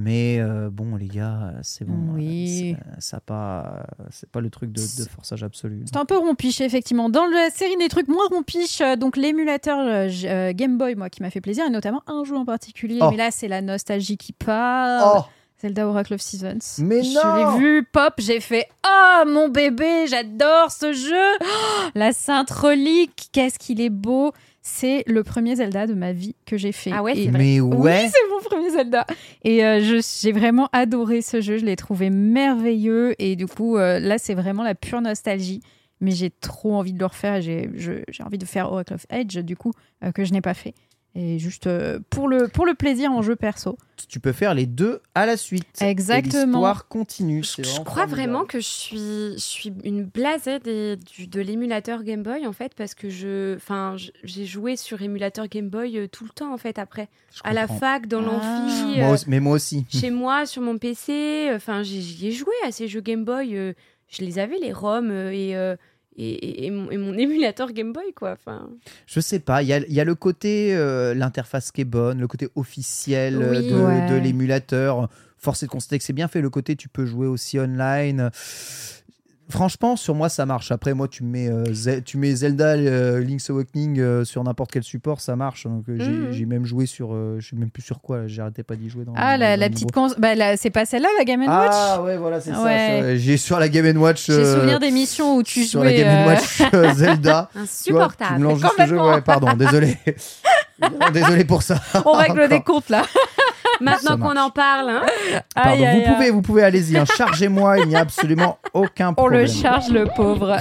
Mais 0.00 0.38
euh, 0.38 0.70
bon, 0.70 0.94
les 0.94 1.08
gars, 1.08 1.54
c'est 1.62 1.84
bon. 1.84 2.14
Oui. 2.14 2.76
euh, 2.78 2.82
c'est- 2.94 3.00
Ça 3.08 3.20
pas, 3.20 3.84
c'est 4.10 4.30
pas 4.30 4.40
le 4.40 4.48
truc 4.48 4.70
de, 4.70 4.80
de 4.80 5.08
forçage 5.08 5.42
absolu. 5.42 5.82
C'est 5.86 5.96
un 5.96 6.04
peu 6.04 6.16
rompiche, 6.16 6.60
effectivement. 6.60 7.08
Dans 7.10 7.26
la 7.26 7.50
série 7.50 7.76
des 7.78 7.88
trucs 7.88 8.06
moins 8.06 8.28
rompiches, 8.30 8.80
euh, 8.80 8.94
donc 8.94 9.16
l'émulateur 9.16 9.78
euh, 9.80 10.08
euh, 10.24 10.52
Game 10.54 10.78
Boy, 10.78 10.94
moi, 10.94 11.10
qui 11.10 11.20
m'a 11.20 11.30
fait 11.30 11.40
plaisir, 11.40 11.64
et 11.66 11.70
notamment 11.70 12.02
un 12.06 12.22
jeu 12.22 12.36
en 12.36 12.44
particulier. 12.44 13.00
Oh. 13.02 13.10
Mais 13.10 13.16
là, 13.16 13.30
c'est 13.32 13.48
la 13.48 13.60
nostalgie 13.60 14.16
qui 14.16 14.32
parle. 14.32 15.02
Oh, 15.18 15.24
Zelda 15.60 15.88
Oracle 15.88 16.14
of 16.14 16.20
Seasons. 16.20 16.58
Mais 16.78 17.02
Je 17.02 17.08
l'ai 17.54 17.58
vu 17.58 17.82
pop, 17.92 18.14
j'ai 18.18 18.38
fait 18.38 18.68
Oh 18.86 19.24
mon 19.26 19.48
bébé, 19.48 20.06
j'adore 20.06 20.70
ce 20.70 20.92
jeu 20.92 21.36
Oh, 21.42 21.88
La 21.96 22.12
Sainte 22.12 22.50
Relique, 22.52 23.30
qu'est-ce 23.32 23.58
qu'il 23.58 23.80
est 23.80 23.90
beau 23.90 24.32
C'est 24.70 25.02
le 25.06 25.22
premier 25.24 25.56
Zelda 25.56 25.86
de 25.86 25.94
ma 25.94 26.12
vie 26.12 26.36
que 26.44 26.56
j'ai 26.58 26.72
fait. 26.72 26.90
Ah 26.92 27.02
ouais, 27.02 27.16
Et- 27.18 27.24
c'est 27.24 27.30
vrai. 27.30 27.38
mais 27.38 27.60
Oui, 27.60 27.76
ouais. 27.76 28.08
c'est 28.12 28.30
mon 28.30 28.40
premier 28.42 28.70
Zelda. 28.70 29.06
Et 29.42 29.64
euh, 29.64 29.80
je- 29.80 30.06
j'ai 30.22 30.30
vraiment 30.32 30.68
adoré 30.72 31.22
ce 31.22 31.40
jeu, 31.40 31.56
je 31.56 31.64
l'ai 31.64 31.74
trouvé 31.74 32.10
merveilleux. 32.10 33.14
Et 33.18 33.34
du 33.34 33.46
coup, 33.46 33.76
euh, 33.76 33.98
là, 33.98 34.18
c'est 34.18 34.34
vraiment 34.34 34.62
la 34.62 34.74
pure 34.74 35.00
nostalgie. 35.00 35.60
Mais 36.00 36.12
j'ai 36.12 36.30
trop 36.30 36.74
envie 36.74 36.92
de 36.92 36.98
le 37.00 37.06
refaire. 37.06 37.40
J'ai 37.40 37.68
envie 38.24 38.38
de 38.38 38.44
faire 38.44 38.70
Oracle 38.70 38.94
of 38.94 39.04
Edge, 39.10 39.38
du 39.38 39.56
coup, 39.56 39.72
euh, 40.04 40.12
que 40.12 40.24
je 40.24 40.32
n'ai 40.32 40.40
pas 40.40 40.54
fait. 40.54 40.74
Et 41.14 41.38
juste 41.40 41.66
euh, 41.66 41.98
pour, 42.10 42.28
le, 42.28 42.46
pour 42.46 42.64
le 42.64 42.74
plaisir 42.74 43.10
en 43.10 43.22
jeu 43.22 43.34
perso. 43.34 43.76
tu 44.08 44.20
peux 44.20 44.30
faire 44.32 44.54
les 44.54 44.66
deux 44.66 45.00
à 45.16 45.26
la 45.26 45.36
suite. 45.36 45.66
Exactement. 45.80 46.44
L'histoire 46.44 46.86
continue. 46.86 47.42
Je, 47.42 47.62
crois 47.80 48.06
formidable. 48.06 48.10
vraiment 48.12 48.44
que 48.44 48.60
je 48.60 48.66
suis, 48.66 48.98
je 49.34 49.36
suis 49.38 49.72
une 49.82 50.04
blasée 50.04 50.60
des- 50.60 50.96
du- 50.96 51.26
de 51.26 51.40
l'émulateur 51.40 52.04
Game 52.04 52.22
Boy 52.22 52.46
en 52.46 52.52
fait 52.52 52.72
parce 52.76 52.94
que 52.94 53.08
je, 53.08 53.56
enfin, 53.56 53.96
j'ai 54.22 54.44
joué 54.46 54.76
sur 54.76 55.02
émulateur 55.02 55.48
Game 55.48 55.68
Boy 55.70 55.98
euh, 55.98 56.06
tout 56.06 56.22
le 56.24 56.30
temps 56.30 56.52
en 56.52 56.58
fait 56.58 56.78
après, 56.78 57.08
Je 57.34 57.40
à 57.42 57.52
la 57.52 57.66
fac, 57.66 58.06
dans 58.06 58.20
Ah. 58.20 58.22
l'amphi, 58.22 58.98
Moi 59.00 59.08
euh, 59.08 59.12
aussi- 59.14 59.24
mais 59.28 59.40
moi 59.40 59.54
aussi. 59.54 59.86
chez 59.88 60.10
moi 60.10 60.46
sur 60.46 60.62
mon 60.62 60.78
PC. 60.78 61.50
Enfin, 61.54 61.82
j'y- 61.82 62.28
ai 62.28 62.30
joué 62.32 62.52
à 62.64 62.70
ces 62.70 62.86
jeux 62.86 63.00
Game 63.00 63.24
Boy. 63.24 63.56
euh, 63.56 63.72
je 64.08 64.22
les 64.22 64.38
avais 64.38 64.58
les 64.58 64.72
ROM 64.72 65.10
et, 65.10 65.56
euh, 65.56 65.74
et, 66.18 66.70
mon, 66.70 66.90
et 66.90 66.96
mon 66.96 67.14
émulateur 67.18 67.72
Game 67.72 67.92
Boy 67.92 68.12
quoi. 68.14 68.32
Enfin, 68.32 68.68
Je 69.06 69.20
sais 69.20 69.38
pas, 69.38 69.62
il 69.62 69.68
y 69.68 69.72
a, 69.72 69.78
il 69.78 69.92
y 69.92 70.00
a 70.00 70.04
le 70.04 70.14
côté, 70.14 70.74
euh, 70.76 71.14
l'interface 71.14 71.70
qui 71.72 71.82
est 71.82 71.84
bonne, 71.84 72.18
le 72.20 72.26
côté 72.26 72.48
officiel 72.56 73.36
euh, 73.40 73.50
Oui. 73.60 73.68
de, 73.68 73.74
Ouais. 73.76 74.06
de 74.10 74.16
l'émulateur. 74.16 75.08
Force 75.40 75.62
est 75.62 75.66
de 75.66 75.70
constater 75.70 75.98
que 75.98 76.04
c'est 76.04 76.12
bien 76.12 76.26
fait. 76.26 76.40
Le 76.40 76.50
côté, 76.50 76.74
tu 76.74 76.88
peux 76.88 77.06
jouer 77.06 77.28
aussi 77.28 77.60
online. 77.60 78.30
Franchement, 79.50 79.96
sur 79.96 80.14
moi, 80.14 80.28
ça 80.28 80.44
marche. 80.44 80.70
Après, 80.72 80.92
moi, 80.92 81.08
tu 81.08 81.24
mets, 81.24 81.48
euh, 81.48 81.64
tu 82.04 82.18
mets 82.18 82.34
Zelda 82.34 82.74
euh, 82.74 83.20
Link's 83.20 83.48
Awakening 83.48 83.98
euh, 83.98 84.24
sur 84.24 84.44
n'importe 84.44 84.70
quel 84.72 84.82
support, 84.82 85.20
ça 85.22 85.36
marche. 85.36 85.64
Donc, 85.66 85.84
j'ai- 85.88 86.06
Mhm. 86.06 86.32
j'ai 86.32 86.44
même 86.44 86.64
joué 86.66 86.84
sur. 86.86 87.12
je 87.38 87.48
sais 87.48 87.56
même 87.56 87.70
plus 87.70 87.82
sur 87.82 88.00
quoi, 88.00 88.26
j'arrêtais 88.26 88.62
pas 88.62 88.76
d'y 88.76 88.88
jouer. 88.90 89.04
Dans, 89.04 89.14
Ah, 89.16 89.36
la, 89.38 89.56
la 89.56 89.68
petite 89.70 89.90
cons... 89.92 90.08
bah, 90.18 90.34
la- 90.34 90.56
c'est 90.56 90.70
pas 90.70 90.84
celle-là, 90.84 91.08
la 91.18 91.24
Game 91.24 91.40
Watch? 91.40 91.48
Ah, 91.72 92.02
ouais, 92.02 92.16
voilà, 92.18 92.40
c'est 92.40 92.52
ça. 92.52 92.62
Ouais. 92.62 92.98
ça. 93.02 93.16
J'ai 93.16 93.36
sur 93.38 93.58
la 93.58 93.68
Game 93.68 93.96
Watch. 93.96 94.26
J'ai 94.26 94.44
souvenir 94.44 94.78
d'émissions 94.80 95.36
où 95.36 95.42
tu 95.42 95.64
sur 95.64 95.82
la 95.82 95.90
jouais. 95.90 95.98
Game 96.04 96.28
euh, 96.28 96.34
Watch 96.34 96.60
euh, 96.74 96.92
Zelda. 96.94 97.48
Tu 97.52 97.58
vois, 97.92 98.08
tu 98.18 98.22
insupportable. 98.24 98.50
juste 98.60 98.78
le 98.78 98.86
jeu. 98.86 99.00
Ouais, 99.00 99.20
pardon, 99.22 99.54
désolé. 99.56 99.96
désolé 101.12 101.44
pour 101.44 101.62
ça. 101.62 101.80
On 102.04 102.12
règle 102.12 102.48
des 102.48 102.60
comptes 102.60 102.88
là. 102.90 103.02
Maintenant 103.80 104.18
qu'on 104.18 104.36
en 104.36 104.50
parle, 104.50 104.90
hein. 104.90 105.06
Pardon, 105.54 105.70
Aïe, 105.72 105.84
aïe, 105.86 105.98
vous 106.04 106.12
pouvez, 106.14 106.30
vous 106.30 106.42
pouvez, 106.42 106.62
allez-y, 106.64 106.96
hein, 106.96 107.04
chargez-moi, 107.16 107.78
il 107.78 107.88
n'y 107.88 107.96
a 107.96 108.00
absolument 108.00 108.58
aucun 108.74 109.10
On 109.10 109.14
problème. 109.14 109.42
le 109.42 109.46
charge 109.46 109.88
le 109.90 110.06
pauvre. 110.06 110.56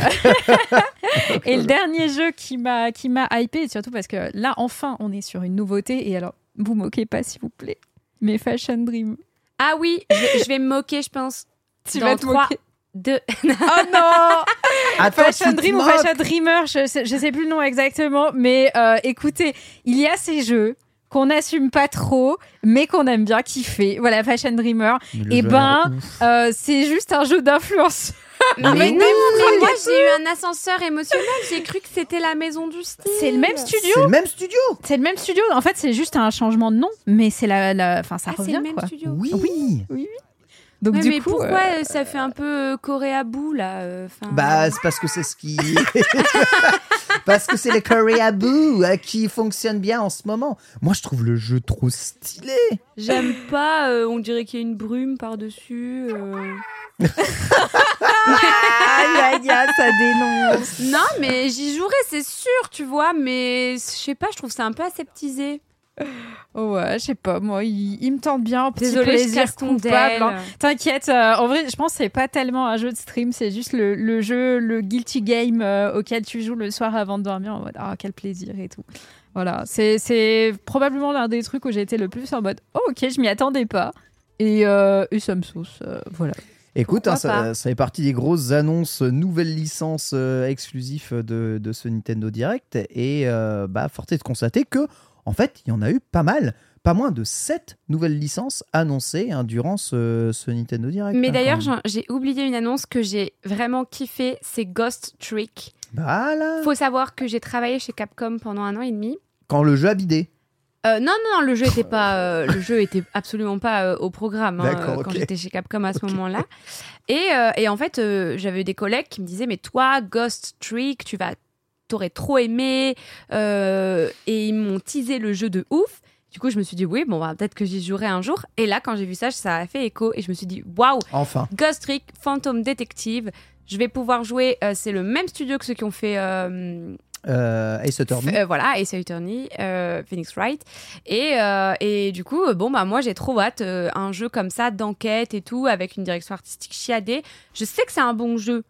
et 1.45 1.57
le 1.57 1.63
dernier 1.63 2.09
jeu 2.09 2.31
qui 2.31 2.57
m'a 2.57 2.91
qui 2.91 3.09
m'a 3.09 3.27
hypé, 3.33 3.67
surtout 3.67 3.91
parce 3.91 4.07
que 4.07 4.29
là 4.33 4.53
enfin 4.57 4.95
on 4.99 5.11
est 5.11 5.21
sur 5.21 5.43
une 5.43 5.55
nouveauté 5.55 6.09
et 6.09 6.17
alors 6.17 6.33
vous 6.57 6.73
moquez 6.75 7.05
pas 7.05 7.23
s'il 7.23 7.41
vous 7.41 7.49
plaît. 7.49 7.77
Mais 8.21 8.37
Fashion 8.37 8.77
Dream. 8.77 9.17
Ah 9.59 9.73
oui, 9.79 9.99
je, 10.11 10.39
je 10.43 10.47
vais 10.47 10.59
me 10.59 10.67
moquer, 10.67 11.01
je 11.01 11.09
pense. 11.09 11.45
Tu 11.89 11.99
Dans 11.99 12.07
vas 12.07 12.15
te 12.15 12.21
trois- 12.21 12.43
moquer. 12.43 12.59
De... 12.95 13.19
Oh 13.43 13.49
non 13.93 14.43
Attends, 14.97 15.23
Fashion 15.23 15.51
Dream 15.53 15.75
ou. 15.77 15.81
Fashion 15.81 16.13
Dreamer, 16.17 16.65
je 16.65 16.87
sais, 16.87 17.05
je 17.05 17.15
sais 17.15 17.31
plus 17.31 17.43
le 17.43 17.49
nom 17.51 17.61
exactement, 17.61 18.31
mais 18.33 18.71
euh, 18.75 18.97
écoutez, 19.03 19.53
il 19.85 19.99
y 19.99 20.07
a 20.07 20.17
ces 20.17 20.41
jeux 20.41 20.75
qu'on 21.09 21.27
n'assume 21.27 21.69
pas 21.71 21.87
trop, 21.87 22.37
mais 22.63 22.87
qu'on 22.87 23.07
aime 23.07 23.25
bien 23.25 23.41
kiffer. 23.41 23.97
Voilà, 23.99 24.23
Fashion 24.23 24.51
Dreamer. 24.51 24.97
Le 25.13 25.25
Eh 25.31 25.41
ben. 25.41 25.91
Euh, 26.21 26.51
c'est 26.55 26.85
juste 26.85 27.13
un 27.13 27.23
jeu 27.23 27.41
d'influence. 27.41 28.13
Non, 28.59 28.73
Mais 28.73 28.91
mais, 28.91 28.91
oui. 28.91 28.97
non, 28.97 29.47
mais 29.51 29.57
moi 29.59 29.69
j'ai 29.83 29.91
eu 29.99 30.21
un 30.21 30.31
ascenseur 30.31 30.79
émotionnel, 30.83 31.25
j'ai 31.49 31.63
cru 31.63 31.79
que 31.79 31.87
c'était 31.91 32.19
la 32.19 32.35
maison 32.35 32.67
du 32.67 32.83
style. 32.83 33.11
C'est 33.19 33.31
le 33.31 33.39
même 33.39 33.57
studio. 33.57 33.89
C'est 33.95 33.99
le 34.03 34.07
même 34.09 34.25
studio 34.27 34.57
C'est 34.83 34.97
le 34.97 35.03
même 35.03 35.17
studio. 35.17 35.43
En 35.53 35.61
fait, 35.61 35.71
c'est 35.75 35.91
juste 35.91 36.15
un 36.15 36.29
changement 36.29 36.71
de 36.71 36.77
nom, 36.77 36.89
mais 37.07 37.31
c'est 37.31 37.47
la, 37.47 37.73
la... 37.73 37.99
Enfin, 37.99 38.19
ça 38.19 38.29
Ah, 38.29 38.33
c'est 38.37 38.43
revient 38.43 38.53
le 38.57 38.61
même 38.61 38.73
quoi. 38.75 38.85
studio. 38.85 39.09
Oui, 39.17 39.31
Donc 40.81 40.95
Ouais, 40.95 41.01
du 41.01 41.09
mais 41.09 41.19
coup, 41.19 41.31
pourquoi 41.31 41.47
euh, 41.57 41.79
euh, 41.79 41.83
ça 41.83 42.05
fait 42.05 42.19
un 42.19 42.29
peu 42.29 42.73
euh, 42.73 42.77
Corée 42.77 43.23
bout 43.25 43.53
là 43.53 43.79
euh, 43.81 44.07
Bah, 44.31 44.69
c'est 44.69 44.81
parce 44.83 44.99
que 44.99 45.07
c'est 45.07 45.23
ce 45.23 45.35
qui. 45.35 45.57
parce 47.25 47.47
que 47.47 47.57
c'est 47.57 47.71
le 47.71 47.81
Korea 47.81 48.31
Boo 48.31 48.83
euh, 48.83 48.95
qui 48.97 49.27
fonctionne 49.27 49.79
bien 49.79 50.01
en 50.01 50.09
ce 50.09 50.23
moment. 50.25 50.57
Moi, 50.81 50.93
je 50.93 51.01
trouve 51.01 51.25
le 51.25 51.35
jeu 51.35 51.59
trop 51.59 51.89
stylé. 51.89 52.55
J'aime 52.95 53.33
pas, 53.49 53.89
euh, 53.89 54.05
on 54.07 54.19
dirait 54.19 54.45
qu'il 54.45 54.59
y 54.59 54.63
a 54.63 54.67
une 54.67 54.75
brume 54.75 55.17
par-dessus. 55.17 56.07
euh. 56.11 56.53
aïe 56.99 57.09
aïe 59.21 59.49
aïe, 59.49 59.69
ça 59.75 59.91
dénonce. 59.91 60.79
Non, 60.79 61.05
mais 61.19 61.49
j'y 61.49 61.75
jouerai, 61.75 61.95
c'est 62.09 62.25
sûr, 62.25 62.69
tu 62.71 62.83
vois, 62.83 63.13
mais 63.13 63.73
je 63.75 63.79
sais 63.79 64.15
pas, 64.15 64.27
je 64.31 64.37
trouve 64.37 64.51
ça 64.51 64.65
un 64.65 64.71
peu 64.73 64.83
aseptisé. 64.83 65.61
Oh 66.53 66.73
ouais, 66.73 66.93
je 66.93 67.05
sais 67.05 67.15
pas, 67.15 67.39
moi, 67.39 67.63
il, 67.63 68.01
il 68.01 68.13
me 68.13 68.19
tente 68.19 68.43
bien. 68.43 68.71
Petit 68.71 68.85
Désolée, 68.85 69.05
je 69.05 69.23
plaisir 69.23 69.55
coupable. 69.55 70.23
Hein. 70.23 70.35
T'inquiète, 70.57 71.07
euh, 71.09 71.35
en 71.35 71.47
vrai, 71.47 71.69
je 71.69 71.75
pense 71.75 71.91
que 71.91 71.97
c'est 71.97 72.09
pas 72.09 72.27
tellement 72.27 72.67
un 72.67 72.77
jeu 72.77 72.91
de 72.91 72.97
stream, 72.97 73.31
c'est 73.31 73.51
juste 73.51 73.73
le, 73.73 73.93
le 73.93 74.21
jeu, 74.21 74.57
le 74.57 74.81
guilty 74.81 75.21
game 75.21 75.61
euh, 75.61 75.99
auquel 75.99 76.25
tu 76.25 76.41
joues 76.41 76.55
le 76.55 76.71
soir 76.71 76.95
avant 76.95 77.19
de 77.19 77.23
dormir 77.23 77.53
en 77.53 77.59
mode 77.59 77.75
ah 77.75 77.95
quel 77.97 78.13
plaisir 78.13 78.57
et 78.59 78.69
tout. 78.69 78.83
Voilà, 79.35 79.63
c'est 79.65 79.99
c'est 79.99 80.55
probablement 80.65 81.11
l'un 81.11 81.27
des 81.27 81.43
trucs 81.43 81.63
où 81.65 81.71
j'ai 81.71 81.81
été 81.81 81.97
le 81.97 82.09
plus 82.09 82.33
en 82.33 82.41
mode 82.41 82.59
oh, 82.73 82.79
ok, 82.89 83.05
je 83.07 83.21
m'y 83.21 83.27
attendais 83.27 83.67
pas. 83.67 83.91
Et, 84.39 84.65
euh, 84.65 85.05
et 85.11 85.19
ça 85.19 85.35
me 85.35 85.43
sauce, 85.43 85.79
euh, 85.83 85.99
voilà. 86.11 86.33
Écoute, 86.79 87.07
hein, 87.07 87.15
ça, 87.15 87.55
fait 87.55 87.73
partie 87.73 88.03
des 88.03 88.13
grosses 88.13 88.51
annonces, 88.51 89.01
nouvelles 89.01 89.55
licences 89.55 90.11
euh, 90.13 90.47
exclusives 90.47 91.11
de, 91.11 91.57
de 91.59 91.73
ce 91.73 91.87
Nintendo 91.87 92.29
Direct. 92.29 92.75
Et 92.91 93.23
euh, 93.25 93.65
bah, 93.67 93.89
force 93.89 94.11
est 94.11 94.19
de 94.19 94.23
constater 94.23 94.63
que, 94.63 94.87
en 95.27 95.33
fait, 95.33 95.61
il 95.65 95.69
y 95.69 95.71
en 95.73 95.81
a 95.81 95.91
eu 95.91 95.99
pas 95.99 96.23
mal. 96.23 96.53
Pas 96.83 96.93
moins 96.93 97.11
de 97.11 97.25
7 97.25 97.77
nouvelles 97.89 98.17
licences 98.17 98.63
annoncées 98.71 99.29
hein, 99.31 99.43
durant 99.43 99.75
ce, 99.75 100.31
ce 100.33 100.51
Nintendo 100.51 100.89
Direct. 100.89 101.19
Mais 101.19 101.27
hein, 101.27 101.31
d'ailleurs, 101.31 101.59
j'ai 101.83 102.05
oublié 102.07 102.45
une 102.45 102.55
annonce 102.55 102.85
que 102.85 103.01
j'ai 103.01 103.33
vraiment 103.43 103.83
kiffé, 103.83 104.37
c'est 104.41 104.65
Ghost 104.65 105.15
Trick. 105.19 105.75
Voilà. 105.93 106.61
Faut 106.63 106.75
savoir 106.75 107.13
que 107.13 107.27
j'ai 107.27 107.41
travaillé 107.41 107.77
chez 107.77 107.91
Capcom 107.91 108.37
pendant 108.41 108.61
un 108.61 108.77
an 108.77 108.81
et 108.81 108.91
demi. 108.91 109.17
Quand 109.47 109.63
le 109.63 109.75
jeu 109.75 109.89
a 109.89 109.95
bidé. 109.95 110.29
Euh, 110.85 111.01
non, 111.01 111.11
non, 111.11 111.39
non, 111.39 111.45
le 111.45 111.55
jeu 111.55 111.65
était 111.65 111.83
pas, 111.83 112.19
euh, 112.19 112.45
le 112.45 112.61
jeu 112.61 112.81
était 112.81 113.03
absolument 113.13 113.59
pas 113.59 113.83
euh, 113.83 113.97
au 113.97 114.09
programme 114.09 114.61
hein, 114.61 114.75
quand 115.03 115.11
j'étais 115.11 115.35
chez 115.35 115.49
Capcom 115.49 115.83
à 115.83 115.91
ce 115.91 116.05
moment-là. 116.05 116.45
Et, 117.09 117.27
et 117.57 117.67
en 117.67 117.75
fait, 117.75 118.01
j'avais 118.37 118.63
des 118.63 118.73
collègues 118.73 119.07
qui 119.09 119.21
me 119.21 119.25
disaient, 119.25 119.47
mais 119.47 119.57
toi, 119.57 120.01
Ghost 120.01 120.55
Trick, 120.59 121.03
tu 121.03 121.17
vas, 121.17 121.33
t'aurais 121.87 122.09
trop 122.09 122.37
aimé. 122.37 122.95
euh, 123.33 124.09
et 124.27 124.47
ils 124.47 124.53
m'ont 124.53 124.79
teasé 124.79 125.19
le 125.19 125.33
jeu 125.33 125.49
de 125.49 125.65
ouf. 125.69 126.01
Du 126.31 126.39
coup, 126.39 126.49
je 126.49 126.57
me 126.57 126.63
suis 126.63 126.75
dit, 126.75 126.85
oui, 126.85 127.05
bon, 127.07 127.19
bah, 127.19 127.33
peut-être 127.37 127.55
que 127.55 127.65
j'y 127.65 127.81
jouerai 127.83 128.05
un 128.05 128.21
jour. 128.21 128.45
Et 128.57 128.65
là, 128.67 128.79
quand 128.81 128.95
j'ai 128.95 129.05
vu 129.05 129.15
ça, 129.15 129.31
ça 129.31 129.55
a 129.55 129.65
fait 129.67 129.85
écho. 129.85 130.11
Et 130.15 130.21
je 130.21 130.29
me 130.29 130.33
suis 130.35 130.45
dit, 130.45 130.63
waouh, 130.77 130.99
Enfin. 131.11 131.47
Ghost 131.55 131.81
Trick, 131.83 132.03
Phantom 132.19 132.61
Detective. 132.61 133.31
Je 133.65 133.77
vais 133.77 133.87
pouvoir 133.87 134.23
jouer. 134.23 134.57
euh, 134.63 134.73
c'est 134.75 134.91
le 134.91 135.03
même 135.03 135.27
studio 135.27 135.57
que 135.57 135.65
ceux 135.65 135.73
qui 135.73 135.83
ont 135.85 135.91
fait 135.91 136.17
euh, 136.17 136.95
Euh, 137.27 137.79
Ace 137.81 137.99
Attorney. 137.99 138.37
euh, 138.37 138.45
voilà, 138.45 138.77
Ace 138.77 138.93
Attorney, 138.93 139.49
Phoenix 140.07 140.33
Wright. 140.35 140.61
Et, 141.05 141.37
et 141.79 142.11
du 142.11 142.23
coup, 142.23 142.41
bon, 142.53 142.69
bah, 142.71 142.85
moi, 142.85 143.01
j'ai 143.01 143.13
trop 143.13 143.39
hâte. 143.39 143.61
un 143.61 144.11
jeu 144.11 144.29
comme 144.29 144.49
ça, 144.49 144.69
d'enquête 144.69 145.33
et 145.33 145.41
tout, 145.41 145.65
avec 145.65 145.95
une 145.97 146.03
direction 146.03 146.33
artistique 146.35 146.73
chiadée. 146.73 147.23
Je 147.53 147.65
sais 147.65 147.83
que 147.83 147.91
c'est 147.91 148.01
un 148.01 148.13
bon 148.13 148.37
jeu. 148.37 148.63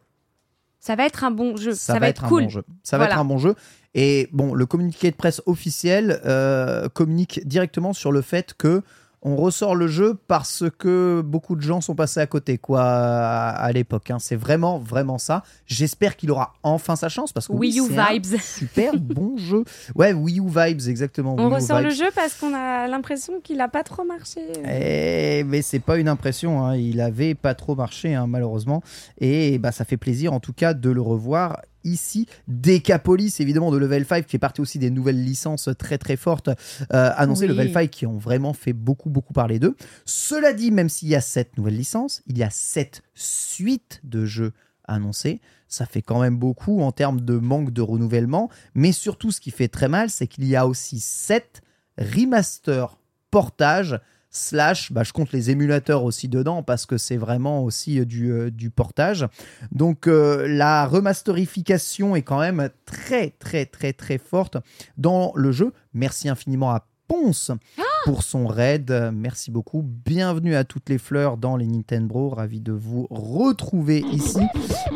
Ça 0.88 0.96
va 0.96 1.06
être 1.06 1.26
un 1.26 1.32
bon 1.32 1.58
jeu. 1.58 1.74
Ça, 1.74 2.00
va, 2.00 2.08
être, 2.08 2.24
un 2.24 2.30
cool. 2.30 2.44
bon 2.44 2.50
jeu. 2.50 2.64
Ça 2.82 2.98
va 2.98 3.08
être 3.08 3.18
un 3.18 3.26
bon 3.26 3.38
jeu. 3.38 3.56
Et 3.94 4.30
bon, 4.32 4.54
le 4.54 4.66
communiqué 4.66 5.12
de 5.12 5.18
presse 5.18 5.42
officiel 5.46 6.22
euh, 6.26 6.88
communique 6.88 7.46
directement 7.46 7.92
sur 7.92 8.14
le 8.14 8.22
fait 8.22 8.54
que 8.58 8.84
on 9.24 9.36
ressort 9.36 9.76
le 9.76 9.88
jeu 9.88 10.18
parce 10.28 10.64
que 10.78 11.22
beaucoup 11.26 11.56
de 11.56 11.62
gens 11.62 11.82
sont 11.82 11.96
passés 11.96 12.20
à 12.20 12.28
côté, 12.28 12.58
quoi, 12.58 12.84
à, 12.84 13.50
à 13.50 13.72
l'époque. 13.72 14.12
hein. 14.12 14.18
C'est 14.20 14.36
vraiment, 14.36 14.78
vraiment 14.80 15.18
ça. 15.18 15.44
J'espère 15.66 16.16
qu'il 16.16 16.30
aura 16.32 16.54
enfin 16.64 16.96
sa 16.96 17.10
chance 17.10 17.34
parce 17.34 17.48
que 17.48 17.54
Wii 17.54 17.80
U 17.80 17.84
un 17.98 18.14
vibes. 18.14 18.40
super 18.40 18.94
bon 19.00 19.36
jeu. 19.38 19.64
Ouais, 19.96 20.14
Wii 20.14 20.40
U 20.40 20.48
vibes, 20.48 20.88
exactement. 20.88 21.34
On 21.38 21.46
Wii 21.46 21.52
U 21.52 21.56
ressort 21.56 21.82
le 21.82 21.90
jeu 21.90 22.06
parce 22.16 22.36
qu'on 22.36 22.54
a 22.54 22.88
l'impression 22.88 23.42
qu'il 23.44 23.60
a 23.60 23.68
pas 23.68 23.84
trop 23.84 24.04
marché. 24.06 24.42
Eh, 24.66 25.44
mais 25.46 25.62
c'est 25.62 25.80
pas 25.80 25.98
une 25.98 26.08
impression, 26.10 26.64
hein. 26.64 26.76
il 26.78 27.02
avait 27.02 27.34
pas 27.36 27.56
trop 27.56 27.76
marché 27.76 28.14
hein, 28.14 28.28
malheureusement, 28.28 28.82
et 29.20 29.58
bah 29.58 29.72
ça 29.72 29.84
fait 29.86 29.98
plaisir 29.98 30.34
en 30.34 30.40
tout 30.40 30.54
cas 30.54 30.74
de 30.74 30.90
le 30.90 31.02
revoir 31.02 31.62
ici. 31.88 32.28
Decapolis 32.48 33.36
évidemment 33.40 33.72
de 33.72 33.78
Level 33.78 34.06
5 34.06 34.26
qui 34.26 34.36
est 34.36 34.40
parti 34.40 34.62
aussi 34.62 34.80
des 34.80 34.90
nouvelles 34.90 35.24
licences 35.24 35.70
très 35.78 35.98
très 35.98 36.18
fortes 36.18 36.50
euh, 36.50 37.12
annoncées 37.16 37.46
Oui. 37.46 37.50
Level 37.50 37.74
5 37.74 37.90
qui 37.90 38.06
ont 38.06 38.18
vraiment 38.18 38.54
fait 38.54 38.74
beaucoup 38.74 39.10
beaucoup 39.10 39.34
parler 39.34 39.60
d'eux. 39.60 39.76
Cela 40.06 40.54
dit, 40.54 40.72
même 40.72 40.90
s'il 40.90 41.10
y 41.10 41.16
a 41.16 41.22
sept 41.22 41.58
nouvelles 41.58 41.78
licences, 41.78 42.22
il 42.28 42.38
y 42.38 42.44
a 42.44 42.50
sept 42.50 43.04
suites 43.14 44.02
de 44.04 44.26
jeux 44.26 44.54
annoncés. 44.86 45.42
Ça 45.68 45.86
fait 45.86 46.02
quand 46.02 46.22
même 46.22 46.38
beaucoup 46.38 46.82
en 46.82 46.92
termes 46.92 47.22
de 47.22 47.38
manque 47.38 47.72
de 47.72 47.82
renouvellement, 47.82 48.50
mais 48.74 48.92
surtout 48.92 49.32
ce 49.32 49.42
qui 49.42 49.52
fait 49.52 49.68
très 49.68 49.90
mal, 49.90 50.10
c'est 50.10 50.28
qu'il 50.28 50.46
y 50.46 50.56
a 50.56 50.66
aussi 50.66 51.00
sept 51.00 51.62
remasters 51.98 52.98
portages 53.32 54.00
slash, 54.38 54.92
bah, 54.92 55.04
je 55.04 55.14
compte 55.14 55.32
les 55.32 55.50
émulateurs 55.50 56.04
aussi 56.04 56.28
dedans 56.28 56.64
parce 56.64 56.86
que 56.86 56.98
c'est 56.98 57.18
vraiment 57.18 57.64
aussi 57.64 58.00
euh, 58.00 58.06
du, 58.06 58.32
euh, 58.32 58.52
du 58.52 58.70
portage. 58.70 59.28
Donc 59.72 60.08
euh, 60.08 60.48
la 60.48 60.86
remasterification 60.86 62.16
est 62.16 62.22
quand 62.22 62.40
même 62.40 62.70
très 62.86 63.32
très 63.32 63.66
très 63.66 63.94
très 63.94 64.18
forte 64.18 64.58
dans 64.98 65.32
le 65.36 65.52
jeu. 65.52 65.74
Merci 65.94 66.30
infiniment 66.30 66.72
à 66.72 66.86
Ponce 67.08 67.52
pour 68.04 68.24
son 68.24 68.48
raid. 68.48 69.12
Merci 69.14 69.50
beaucoup. 69.50 69.82
Bienvenue 69.82 70.56
à 70.56 70.66
toutes 70.66 70.90
les 70.90 70.98
fleurs 70.98 71.38
dans 71.38 71.56
les 71.56 71.66
Nintendo. 71.66 72.30
Ravi 72.30 72.60
de 72.60 72.74
vous 72.74 73.08
retrouver 73.10 74.04
ici. 74.12 74.42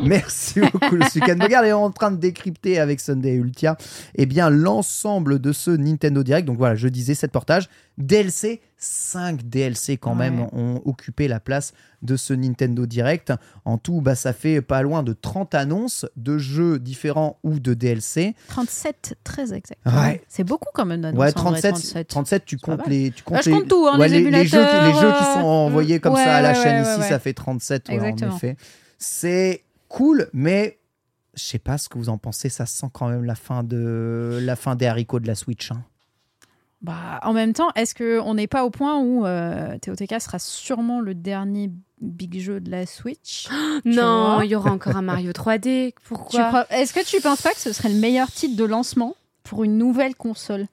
Merci 0.02 0.60
beaucoup. 0.60 0.96
Le 0.96 1.08
Sukan 1.08 1.36
Bogard 1.36 1.64
est 1.64 1.72
en 1.72 1.90
train 1.90 2.10
de 2.10 2.16
décrypter 2.16 2.78
avec 2.78 3.00
Sunday 3.00 3.34
Ultia 3.34 3.78
eh 4.14 4.26
bien 4.26 4.50
l'ensemble 4.50 5.38
de 5.38 5.52
ce 5.52 5.70
Nintendo 5.70 6.22
Direct. 6.22 6.46
Donc 6.46 6.58
voilà, 6.58 6.74
je 6.74 6.88
disais 6.88 7.14
7 7.14 7.32
portages. 7.32 7.68
DLC, 7.96 8.60
5 8.84 9.44
DLC 9.48 9.96
quand 9.96 10.12
Ouais. 10.16 10.30
même 10.30 10.46
ont 10.52 10.82
occupé 10.84 11.28
la 11.28 11.38
place 11.40 11.72
de 12.02 12.16
ce 12.16 12.32
Nintendo 12.34 12.84
Direct. 12.84 13.32
En 13.64 13.78
tout, 13.78 14.00
bah, 14.00 14.14
ça 14.16 14.32
fait 14.32 14.60
pas 14.60 14.82
loin 14.82 15.02
de 15.04 15.12
30 15.12 15.54
annonces 15.54 16.04
de 16.16 16.36
jeux 16.38 16.78
différents 16.80 17.38
ou 17.44 17.60
de 17.60 17.74
DLC. 17.74 18.34
37, 18.48 19.14
très 19.22 19.52
exact. 19.54 19.78
Ouais. 19.86 20.22
C'est 20.28 20.42
beaucoup 20.44 20.68
quand 20.74 20.84
même 20.84 21.00
d'annonces. 21.02 21.20
Ouais, 21.20 21.32
en 21.38 21.50
vrai, 21.50 21.60
37, 21.60 22.08
37, 22.08 22.44
tu 22.44 22.56
comptes 22.58 22.86
les, 22.88 23.12
tu 23.12 23.22
comptes 23.22 23.36
Bah, 23.36 23.40
je 23.44 23.50
les, 23.50 23.56
compte 23.56 23.68
tout, 23.68 23.86
hein, 23.88 23.98
ouais, 24.00 24.08
les 24.08 24.20
les, 24.24 24.30
les 24.30 24.46
jeux, 24.46 24.58
qui- 24.58 24.72
les 24.74 24.92
jeux 24.92 24.92
qui 24.92 24.96
émulateurs, 24.98 25.32
sont 25.34 25.40
envoyés 25.46 26.00
comme 26.00 26.16
ça 26.16 26.34
à 26.36 26.42
la 26.42 26.54
chaîne 26.54 26.82
ici, 26.84 27.08
ça 27.08 27.18
fait 27.20 27.34
37, 27.34 27.88
ouais, 27.88 27.94
en 27.94 28.02
Exactement. 28.04 28.36
effet. 28.36 28.56
C'est 28.98 29.62
cool, 29.88 30.28
mais 30.32 30.78
je 31.34 31.42
sais 31.44 31.58
pas 31.58 31.78
ce 31.78 31.88
que 31.88 31.98
vous 31.98 32.08
en 32.08 32.18
pensez, 32.18 32.48
ça 32.48 32.66
sent 32.66 32.86
quand 32.92 33.08
même 33.08 33.24
la 33.24 33.34
fin, 33.36 33.62
de, 33.62 34.38
la 34.42 34.56
fin 34.56 34.74
des 34.74 34.86
haricots 34.86 35.20
de 35.20 35.26
la 35.28 35.34
Switch. 35.34 35.70
hein. 35.70 35.84
Bah, 36.82 37.20
en 37.22 37.32
même 37.32 37.52
temps, 37.52 37.68
est-ce 37.76 37.94
qu'on 37.94 38.34
n'est 38.34 38.48
pas 38.48 38.64
au 38.64 38.70
point 38.70 38.98
où 38.98 39.24
euh, 39.24 39.78
TOTK 39.78 40.20
sera 40.20 40.38
sûrement 40.40 41.00
le 41.00 41.14
dernier 41.14 41.70
big 42.00 42.40
jeu 42.40 42.58
de 42.60 42.70
la 42.70 42.86
Switch? 42.86 43.48
Non, 43.84 44.40
il 44.42 44.50
y 44.50 44.56
aura 44.56 44.72
encore 44.72 44.96
un 44.96 45.02
Mario 45.02 45.30
3D. 45.32 45.92
Tu 45.92 45.94
Pourquoi? 46.08 46.44
Crois- 46.48 46.66
Est-ce 46.70 46.92
que 46.92 47.04
tu 47.04 47.20
penses 47.20 47.42
pas 47.42 47.52
que 47.52 47.60
ce 47.60 47.72
serait 47.72 47.88
le 47.88 48.00
meilleur 48.00 48.30
titre 48.32 48.56
de 48.56 48.64
lancement 48.64 49.14
pour 49.44 49.62
une 49.64 49.78
nouvelle 49.78 50.16
console? 50.16 50.66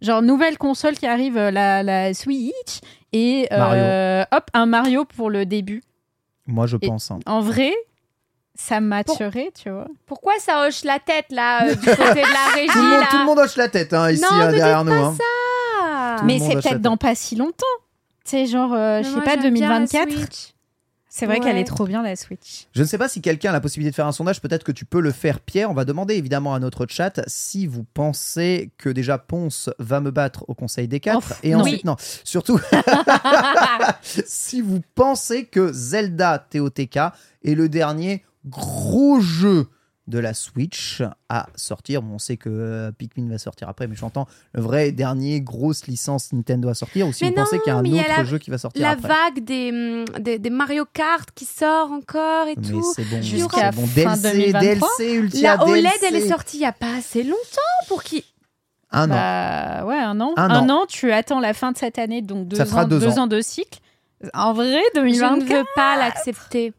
Genre, 0.00 0.22
nouvelle 0.22 0.56
console 0.58 0.94
qui 0.96 1.06
arrive, 1.06 1.36
euh, 1.36 1.50
la, 1.50 1.82
la 1.82 2.12
Switch, 2.14 2.80
et 3.12 3.46
euh, 3.52 4.24
hop, 4.32 4.44
un 4.54 4.66
Mario 4.66 5.04
pour 5.04 5.28
le 5.30 5.44
début. 5.46 5.82
Moi, 6.46 6.66
je 6.66 6.76
Et- 6.80 6.88
pense. 6.88 7.10
hein. 7.10 7.20
En 7.26 7.40
vrai, 7.40 7.72
ça 8.54 8.80
matcherait, 8.80 9.52
tu 9.54 9.70
vois. 9.70 9.86
Pourquoi 10.06 10.32
ça 10.40 10.66
hoche 10.66 10.82
la 10.84 10.98
tête 10.98 11.26
là 11.30 11.66
euh, 11.66 11.74
du 11.74 11.86
côté 11.86 12.20
de 12.22 12.32
la 12.32 12.54
régie 12.54 12.68
Tout 12.72 12.78
le, 12.78 12.84
monde, 12.84 13.00
là? 13.00 13.06
tout 13.10 13.18
le 13.18 13.24
monde 13.26 13.38
hoche 13.38 13.56
la 13.56 13.68
tête 13.68 13.92
hein, 13.92 14.10
ici 14.10 14.22
Non, 14.22 14.28
hein, 14.32 14.46
ne 14.50 14.56
derrière 14.56 14.84
dites 14.84 14.92
nous. 14.94 15.00
pas 15.00 15.06
hein. 15.08 15.16
Ah. 15.20 15.24
Mais 16.24 16.38
c'est 16.38 16.54
peut-être 16.54 16.80
dans 16.80 16.96
pas 16.96 17.14
si 17.14 17.36
longtemps. 17.36 17.66
C'est 18.24 18.46
genre, 18.46 18.72
euh, 18.72 19.02
je 19.02 19.08
sais 19.08 19.20
pas, 19.20 19.40
j'aime 19.40 19.54
bien 19.54 19.68
la 19.68 19.86
2024. 19.86 20.10
Switch. 20.12 20.54
C'est 21.14 21.26
vrai 21.26 21.40
qu'elle 21.40 21.58
est 21.58 21.64
trop 21.64 21.84
bien, 21.84 22.02
la 22.02 22.16
Switch. 22.16 22.68
Je 22.74 22.80
ne 22.80 22.86
sais 22.86 22.96
pas 22.96 23.06
si 23.06 23.20
quelqu'un 23.20 23.50
a 23.50 23.52
la 23.52 23.60
possibilité 23.60 23.90
de 23.90 23.94
faire 23.94 24.06
un 24.06 24.12
sondage, 24.12 24.40
peut-être 24.40 24.64
que 24.64 24.72
tu 24.72 24.86
peux 24.86 25.00
le 25.00 25.10
faire 25.10 25.40
Pierre. 25.40 25.70
On 25.70 25.74
va 25.74 25.84
demander 25.84 26.14
évidemment 26.14 26.54
à 26.54 26.58
notre 26.58 26.86
chat 26.88 27.20
si 27.26 27.66
vous 27.66 27.84
pensez 27.84 28.70
que 28.78 28.88
déjà 28.88 29.18
Ponce 29.18 29.68
va 29.78 30.00
me 30.00 30.10
battre 30.10 30.46
au 30.48 30.54
Conseil 30.54 30.88
des 30.88 31.00
quatre. 31.00 31.18
Ouf, 31.18 31.40
et 31.42 31.50
non. 31.50 31.60
ensuite, 31.60 31.84
non, 31.84 31.96
surtout 32.24 32.58
si 34.02 34.62
vous 34.62 34.80
pensez 34.94 35.44
que 35.44 35.70
Zelda 35.70 36.38
TOTK 36.38 36.96
est 37.44 37.54
le 37.54 37.68
dernier 37.68 38.24
gros 38.46 39.20
jeu 39.20 39.68
de 40.08 40.18
la 40.18 40.34
Switch 40.34 41.00
à 41.28 41.46
sortir. 41.54 42.02
Bon, 42.02 42.14
on 42.14 42.18
sait 42.18 42.36
que 42.36 42.48
euh, 42.50 42.90
Pikmin 42.90 43.28
va 43.30 43.38
sortir 43.38 43.68
après, 43.68 43.86
mais 43.86 43.94
j'entends 43.94 44.26
le 44.52 44.60
vrai 44.60 44.90
dernier 44.90 45.40
grosse 45.40 45.86
licence 45.86 46.32
Nintendo 46.32 46.68
à 46.68 46.74
sortir. 46.74 47.06
Ou 47.06 47.12
si 47.12 47.22
Mais 47.24 47.30
vous 47.30 47.36
pensez 47.36 47.58
qu'il 47.60 47.68
y 47.68 47.70
a 47.70 47.76
un 47.78 47.84
a 47.84 47.88
autre 47.88 48.18
la- 48.18 48.24
jeu 48.24 48.38
qui 48.38 48.50
va 48.50 48.58
sortir 48.58 48.82
La 48.82 48.90
après. 48.90 49.08
vague 49.08 49.44
des, 49.44 49.70
hum, 49.70 50.04
des, 50.22 50.38
des 50.40 50.50
Mario 50.50 50.84
Kart 50.92 51.30
qui 51.34 51.44
sort 51.44 51.92
encore 51.92 52.48
et 52.48 52.54
Mais 52.56 52.68
tout. 52.68 52.92
c'est 52.96 53.04
bon, 53.04 53.22
Jusqu'à 53.22 53.70
c'est 53.70 53.76
bon. 53.80 53.86
fin 53.86 54.16
DLC, 54.16 54.52
2023. 54.52 54.88
DLC, 54.98 55.14
Ultia, 55.14 55.56
La 55.56 55.64
OLED, 55.64 55.82
DLC. 55.84 56.06
elle 56.08 56.16
est 56.16 56.28
sortie 56.28 56.56
il 56.56 56.62
y 56.62 56.66
a 56.66 56.72
pas 56.72 56.96
assez 56.96 57.22
longtemps 57.22 57.86
pour 57.86 58.02
qui 58.02 58.24
Un 58.90 59.08
an. 59.08 59.14
Bah 59.14 59.84
ouais, 59.86 59.98
un 59.98 60.20
an. 60.20 60.32
Un 60.36 60.50
Un, 60.50 60.68
an. 60.68 60.82
an. 60.82 60.86
tu 60.88 61.12
attends 61.12 61.38
la 61.38 61.54
fin 61.54 61.70
de 61.70 61.78
cette 61.78 61.98
année, 62.00 62.22
donc 62.22 62.48
deux, 62.48 62.56
Ça 62.56 62.66
fera 62.66 62.84
ans, 62.84 62.88
deux 62.88 63.06
ans. 63.06 63.22
ans 63.22 63.26
de 63.28 63.40
cycle. 63.40 63.78
En 64.34 64.52
vrai, 64.52 64.80
Je 64.94 65.00
ne 65.00 65.04
2024. 65.06 65.48
veux 65.58 65.64
pas 65.76 65.96
l'accepter. 65.96 66.72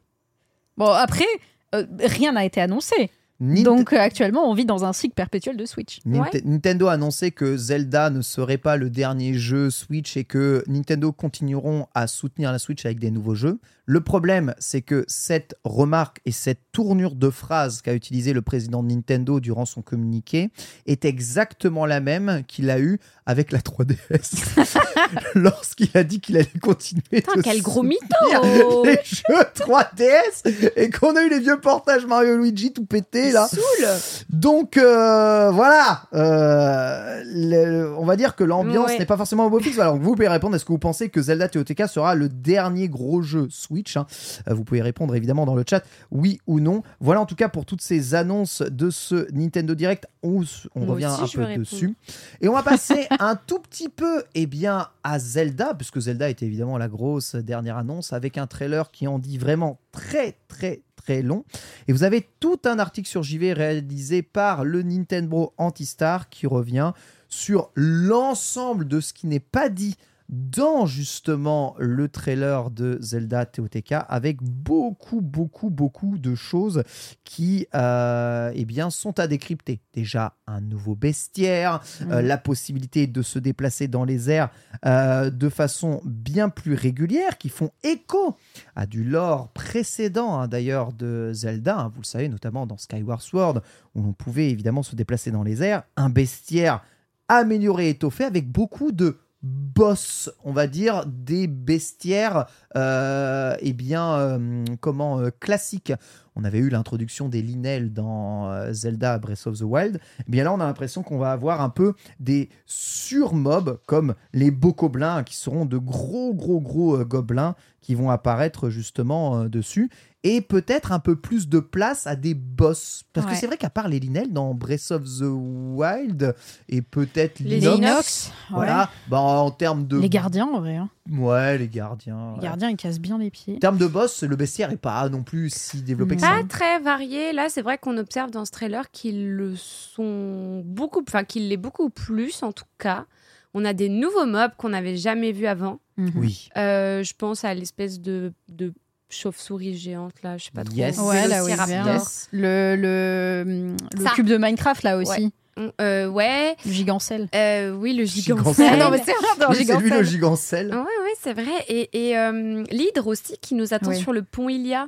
Bon, 0.78 0.88
après, 0.88 1.26
euh, 1.74 1.86
rien 2.00 2.32
n'a 2.34 2.46
été 2.46 2.62
annoncé. 2.62 3.10
Nint- 3.42 3.64
Donc 3.64 3.92
euh, 3.94 3.98
actuellement, 4.00 4.50
on 4.50 4.54
vit 4.54 4.64
dans 4.66 4.86
un 4.86 4.94
cycle 4.94 5.16
perpétuel 5.16 5.58
de 5.58 5.66
Switch. 5.66 6.00
Ninte- 6.06 6.46
Nintendo 6.46 6.88
a 6.88 6.94
annoncé 6.94 7.32
que 7.32 7.58
Zelda 7.58 8.10
ne 8.10 8.22
serait 8.22 8.58
pas 8.60 8.78
le 8.78 8.90
dernier 8.90 9.34
jeu 9.34 9.70
Switch 9.70 10.16
et 10.16 10.24
que 10.24 10.64
Nintendo 10.68 11.12
continueront 11.12 11.88
à 11.94 12.08
soutenir 12.08 12.52
la 12.52 12.60
Switch 12.60 12.86
avec 12.86 13.00
des 13.00 13.12
nouveaux 13.12 13.36
jeux. 13.36 13.60
Le 13.86 14.00
problème, 14.00 14.54
c'est 14.60 14.82
que 14.82 15.04
cette 15.08 15.56
remarque 15.66 16.22
et 16.26 16.32
cette 16.32 16.62
tournure 16.72 17.16
de 17.16 17.30
phrase 17.30 17.82
qu'a 17.82 17.94
utilisé 17.94 18.32
le 18.32 18.42
président 18.42 18.82
de 18.82 18.88
Nintendo 18.94 19.42
durant 19.42 19.66
son 19.66 19.82
communiqué 19.82 20.52
est 20.86 21.04
exactement 21.04 21.86
la 21.86 22.00
même 22.00 22.44
qu'il 22.48 22.70
a 22.70 22.80
eu 22.80 23.00
avec 23.26 23.52
la 23.52 23.60
3DS 23.60 24.56
lorsqu'il 25.36 25.90
a 25.96 26.04
dit 26.04 26.20
qu'il 26.22 26.38
allait 26.38 26.48
continuer 26.62 27.02
Putain, 27.12 27.42
quel 27.44 27.62
gros 27.62 27.84
mytho 27.84 28.84
les 28.86 29.00
jeux 29.04 29.44
3DS 29.56 30.72
et 30.76 30.90
qu'on 30.90 31.16
a 31.16 31.22
eu 31.24 31.30
les 31.30 31.40
vieux 31.40 31.60
portages 31.60 32.06
Mario 32.06 32.38
Luigi 32.38 32.74
tout 32.74 32.86
pété 32.86 33.32
là. 33.32 33.48
Saoul 33.48 33.90
Donc 34.30 34.78
euh, 34.78 35.52
voilà, 35.52 36.04
euh, 36.14 37.22
le- 37.26 37.94
on 37.98 38.06
va 38.06 38.16
dire 38.16 38.36
que 38.36 38.44
l'ambiance 38.44 38.88
Ouais. 38.88 39.00
n'est 39.00 39.06
pas 39.06 39.18
forcément 39.18 39.46
au 39.46 39.50
beau 39.50 39.60
fixe. 39.60 39.80
Alors, 39.80 39.98
vous 39.98 40.14
pouvez 40.14 40.28
répondre 40.28 40.56
est-ce 40.56 40.66
que 40.66 40.72
vous 40.74 40.78
pensez 40.80 41.10
que 41.10 41.22
Zelda 41.22 41.48
TOTK 41.48 41.88
sera 41.88 42.16
le 42.16 42.28
dernier 42.30 42.90
gros 42.90 43.22
jeu 43.22 43.48
Switch 43.74 43.98
hein 43.98 44.06
Euh, 44.48 44.54
Vous 44.54 44.64
pouvez 44.64 44.82
répondre 44.82 45.16
évidemment 45.16 45.46
dans 45.46 45.56
le 45.56 45.64
chat, 45.68 45.84
oui 46.12 46.40
ou 46.46 46.60
non. 46.60 46.84
Voilà 47.00 47.22
en 47.22 47.26
tout 47.26 47.36
cas 47.36 47.50
pour 47.50 47.66
toutes 47.66 47.82
ces 47.82 48.14
annonces 48.14 48.62
de 48.62 48.90
ce 48.90 49.32
Nintendo 49.34 49.74
Direct. 49.74 50.08
On, 50.22 50.44
on 50.76 50.86
Moi 50.86 50.94
revient 50.94 51.12
aussi, 51.22 51.40
un 51.40 51.46
peu 51.46 51.58
dessus. 51.58 51.96
Et 52.42 52.48
on 52.48 52.54
va 52.54 52.64
passer 52.64 53.08
un 53.20 53.36
tout 53.36 53.60
petit 53.60 53.90
peu 53.90 54.24
eh 54.36 54.46
bien, 54.46 54.88
à 55.04 55.20
Zelda, 55.20 55.74
puisque 55.74 56.00
Zelda 56.00 56.30
était 56.30 56.46
évidemment 56.46 56.78
la 56.78 56.88
grosse 56.88 57.36
dernière 57.36 57.78
annonce, 57.78 58.14
avec 58.14 58.38
un 58.38 58.48
trailer 58.48 58.92
qui 58.92 59.08
en 59.08 59.20
dit 59.20 59.38
vraiment 59.38 59.80
très 59.92 60.38
très 60.48 60.82
très 60.96 61.22
long. 61.22 61.44
Et 61.88 61.94
vous 61.94 62.04
avez 62.04 62.28
tout 62.40 62.60
un 62.66 62.80
article 62.80 63.10
sur 63.10 63.24
JV 63.24 63.54
réalisé 63.54 64.22
par 64.22 64.64
le 64.64 64.84
Nintendo 64.84 65.54
Antistar 65.58 66.30
qui 66.30 66.48
revient 66.48 66.94
sur 67.28 67.72
l'ensemble 67.76 68.88
de 68.88 69.00
ce 69.02 69.12
qui 69.12 69.28
n'est 69.28 69.40
pas 69.40 69.68
dit 69.68 69.96
dans 70.34 70.88
justement 70.88 71.76
le 71.78 72.10
trailer 72.10 72.72
de 72.72 72.98
Zelda 73.02 73.46
TOTK 73.46 73.94
avec 74.08 74.42
beaucoup 74.42 75.22
beaucoup 75.22 75.70
beaucoup 75.70 76.18
de 76.18 76.34
choses 76.34 76.84
qui 77.24 77.68
euh, 77.76 78.52
eh 78.56 78.66
bien 78.66 78.90
sont 78.90 79.20
à 79.20 79.28
décrypter. 79.28 79.80
Déjà 79.94 80.36
un 80.48 80.60
nouveau 80.60 80.96
bestiaire, 80.96 81.82
euh, 82.10 82.22
la 82.22 82.38
possibilité 82.38 83.06
de 83.06 83.22
se 83.22 83.38
déplacer 83.38 83.88
dans 83.88 84.06
les 84.06 84.32
airs 84.32 84.50
euh, 84.86 85.30
de 85.30 85.50
façon 85.50 86.02
bien 86.04 86.50
plus 86.50 86.74
régulière, 86.74 87.38
qui 87.38 87.50
font 87.50 87.72
écho 87.84 88.36
à 88.76 88.88
du 88.88 89.04
lore 89.04 89.50
précédent 89.50 90.40
hein, 90.40 90.48
d'ailleurs 90.48 90.94
de 90.94 91.32
Zelda. 91.34 91.78
hein, 91.78 91.92
vous 91.94 92.02
le 92.02 92.08
savez 92.08 92.28
notamment 92.28 92.66
dans 92.66 92.78
Skyward 92.78 93.22
Sword 93.22 93.62
où 93.94 94.02
l'on 94.02 94.14
pouvait 94.14 94.50
évidemment 94.50 94.84
se 94.84 94.96
déplacer 94.96 95.30
dans 95.30 95.44
les 95.44 95.62
airs, 95.62 95.84
un 95.96 96.10
bestiaire 96.10 96.84
amélioré 97.28 97.88
et 97.88 97.90
étoffé 97.92 98.24
avec 98.24 98.52
beaucoup 98.52 98.92
de 98.92 99.18
boss, 99.44 100.32
on 100.44 100.54
va 100.54 100.68
dire, 100.68 101.06
des 101.06 101.48
bestiaires, 101.48 102.46
euh, 102.78 103.56
eh 103.60 103.74
bien, 103.74 104.14
euh, 104.16 104.66
comment, 104.80 105.20
euh, 105.20 105.30
classiques. 105.38 105.94
On 106.36 106.44
avait 106.44 106.60
eu 106.60 106.70
l'introduction 106.70 107.30
des 107.30 107.42
Linel 107.42 107.94
dans 107.94 108.50
euh, 108.52 108.74
Zelda 108.74 109.18
Breath 109.20 109.46
of 109.48 109.60
the 109.60 109.64
Wild. 109.64 110.00
Eh 110.28 110.32
bien 110.32 110.44
là, 110.44 110.54
on 110.54 110.60
a 110.60 110.66
l'impression 110.66 111.04
qu'on 111.04 111.18
va 111.20 111.32
avoir 111.32 111.62
un 111.62 111.70
peu 111.70 111.94
des 112.20 112.50
surmobs 112.66 113.80
comme 113.88 114.16
les 114.34 114.52
bokoblins, 114.52 115.24
qui 115.24 115.36
seront 115.36 115.66
de 115.66 115.78
gros, 115.78 116.34
gros, 116.34 116.60
gros 116.62 116.98
euh, 116.98 117.06
gobelins 117.06 117.56
qui 117.82 117.96
vont 117.96 118.10
apparaître 118.10 118.70
justement 118.70 119.42
euh, 119.42 119.50
dessus. 119.50 119.90
Et 120.26 120.40
peut-être 120.40 120.94
un 120.94 121.00
peu 121.00 121.18
plus 121.18 121.50
de 121.50 121.60
place 121.60 122.08
à 122.08 122.16
des 122.16 122.34
boss. 122.34 123.04
Parce 123.12 123.26
que 123.26 123.32
Ouais. 123.34 123.38
c'est 123.38 123.46
vrai 123.48 123.58
qu'à 123.58 123.70
part 123.70 123.90
les 123.90 124.00
Linel 124.00 124.32
dans 124.32 124.54
Breath 124.54 124.92
of 124.92 125.04
the 125.04 125.24
Wild 125.28 126.34
et 126.70 126.82
peut-être 126.82 127.40
Les 127.42 127.60
Linox, 127.60 127.78
Inox, 127.78 128.32
voilà, 128.50 128.90
bah, 129.10 129.20
en 129.20 129.52
termes 129.52 129.86
de. 129.86 130.00
Les 130.00 130.08
gardiens, 130.10 130.46
en 130.46 130.62
vrai. 130.62 130.78
hein. 130.78 130.90
Ouais, 131.12 131.58
les 131.58 131.68
gardiens. 131.68 132.30
Les 132.36 132.38
ouais. 132.38 132.44
gardiens, 132.44 132.70
ils 132.70 132.78
cassent 132.78 133.02
bien 133.02 133.18
les 133.18 133.30
pieds. 133.30 133.56
En 133.58 133.60
termes 133.60 133.78
de 133.78 133.88
boss, 133.88 134.24
le 134.24 134.38
bestiaire 134.38 134.72
est 134.72 134.78
pas 134.78 135.10
non 135.10 135.24
plus 135.24 135.54
si 135.54 135.82
développé 135.82 136.16
Non. 136.16 136.22
Pas 136.28 136.44
très 136.48 136.80
varié. 136.80 137.34
Là, 137.34 137.50
c'est 137.50 137.62
vrai 137.62 137.78
qu'on 137.78 137.98
observe 137.98 138.32
dans 138.32 138.46
ce 138.46 138.52
trailer 138.52 138.90
qu'ils 138.92 139.30
le 139.32 139.56
sont 139.56 140.62
beaucoup, 140.66 141.02
enfin 141.08 141.24
qu'ils 141.24 141.50
l'est 141.50 141.58
beaucoup 141.58 141.90
plus 141.90 142.44
en 142.44 142.52
tout 142.52 142.66
cas. 142.80 143.06
On 143.54 143.66
a 143.66 143.74
des 143.74 143.90
nouveaux 143.90 144.26
mobs 144.26 144.52
qu'on 144.58 144.70
n'avait 144.70 144.96
jamais 144.98 145.32
vus 145.32 145.48
avant. 145.48 145.80
Mhm. 145.98 146.12
Oui. 146.16 146.50
Euh, 146.58 147.04
je 147.04 147.14
pense 147.18 147.44
à 147.46 147.54
l'espèce 147.54 148.00
de, 148.00 148.34
de 148.50 148.74
chauve-souris 149.10 149.78
géante 149.78 150.14
là, 150.24 150.38
je 150.38 150.46
sais 150.46 150.52
pas 150.52 150.64
trop. 150.64 150.76
Yes. 150.76 150.98
Ouais, 150.98 151.28
là, 151.28 151.44
oui, 151.44 151.52
vert. 151.68 152.02
Le, 152.32 152.76
le, 152.76 153.76
le 153.96 154.04
Ça. 154.04 154.12
cube 154.16 154.26
de 154.26 154.38
Minecraft, 154.38 154.82
là 154.84 154.98
aussi. 154.98 155.32
Euh, 155.80 156.08
ouais. 156.08 156.56
Le 156.66 156.72
gigancelle. 156.72 157.28
Euh, 157.36 157.76
oui, 157.76 157.94
le 157.94 158.06
Gigancelle. 158.06 158.70
Ah 158.74 158.78
non, 158.78 158.90
mais 158.90 158.98
c'est 159.06 159.12
lui 159.12 159.20
le 159.50 159.54
gigancelle. 159.56 160.06
gigancelle. 160.06 160.68
Ouais, 160.72 160.78
ouais, 160.80 161.14
c'est 161.22 161.34
vrai. 161.34 161.52
Et, 161.68 162.10
et 162.10 162.18
euh, 162.18 162.64
l'hydre 162.72 163.06
aussi 163.06 163.38
qui 163.40 163.54
nous 163.54 163.72
attend 163.72 163.92
Oui. 163.92 164.00
sur 164.00 164.14
le 164.14 164.24
pont 164.24 164.50
Ilia. 164.50 164.88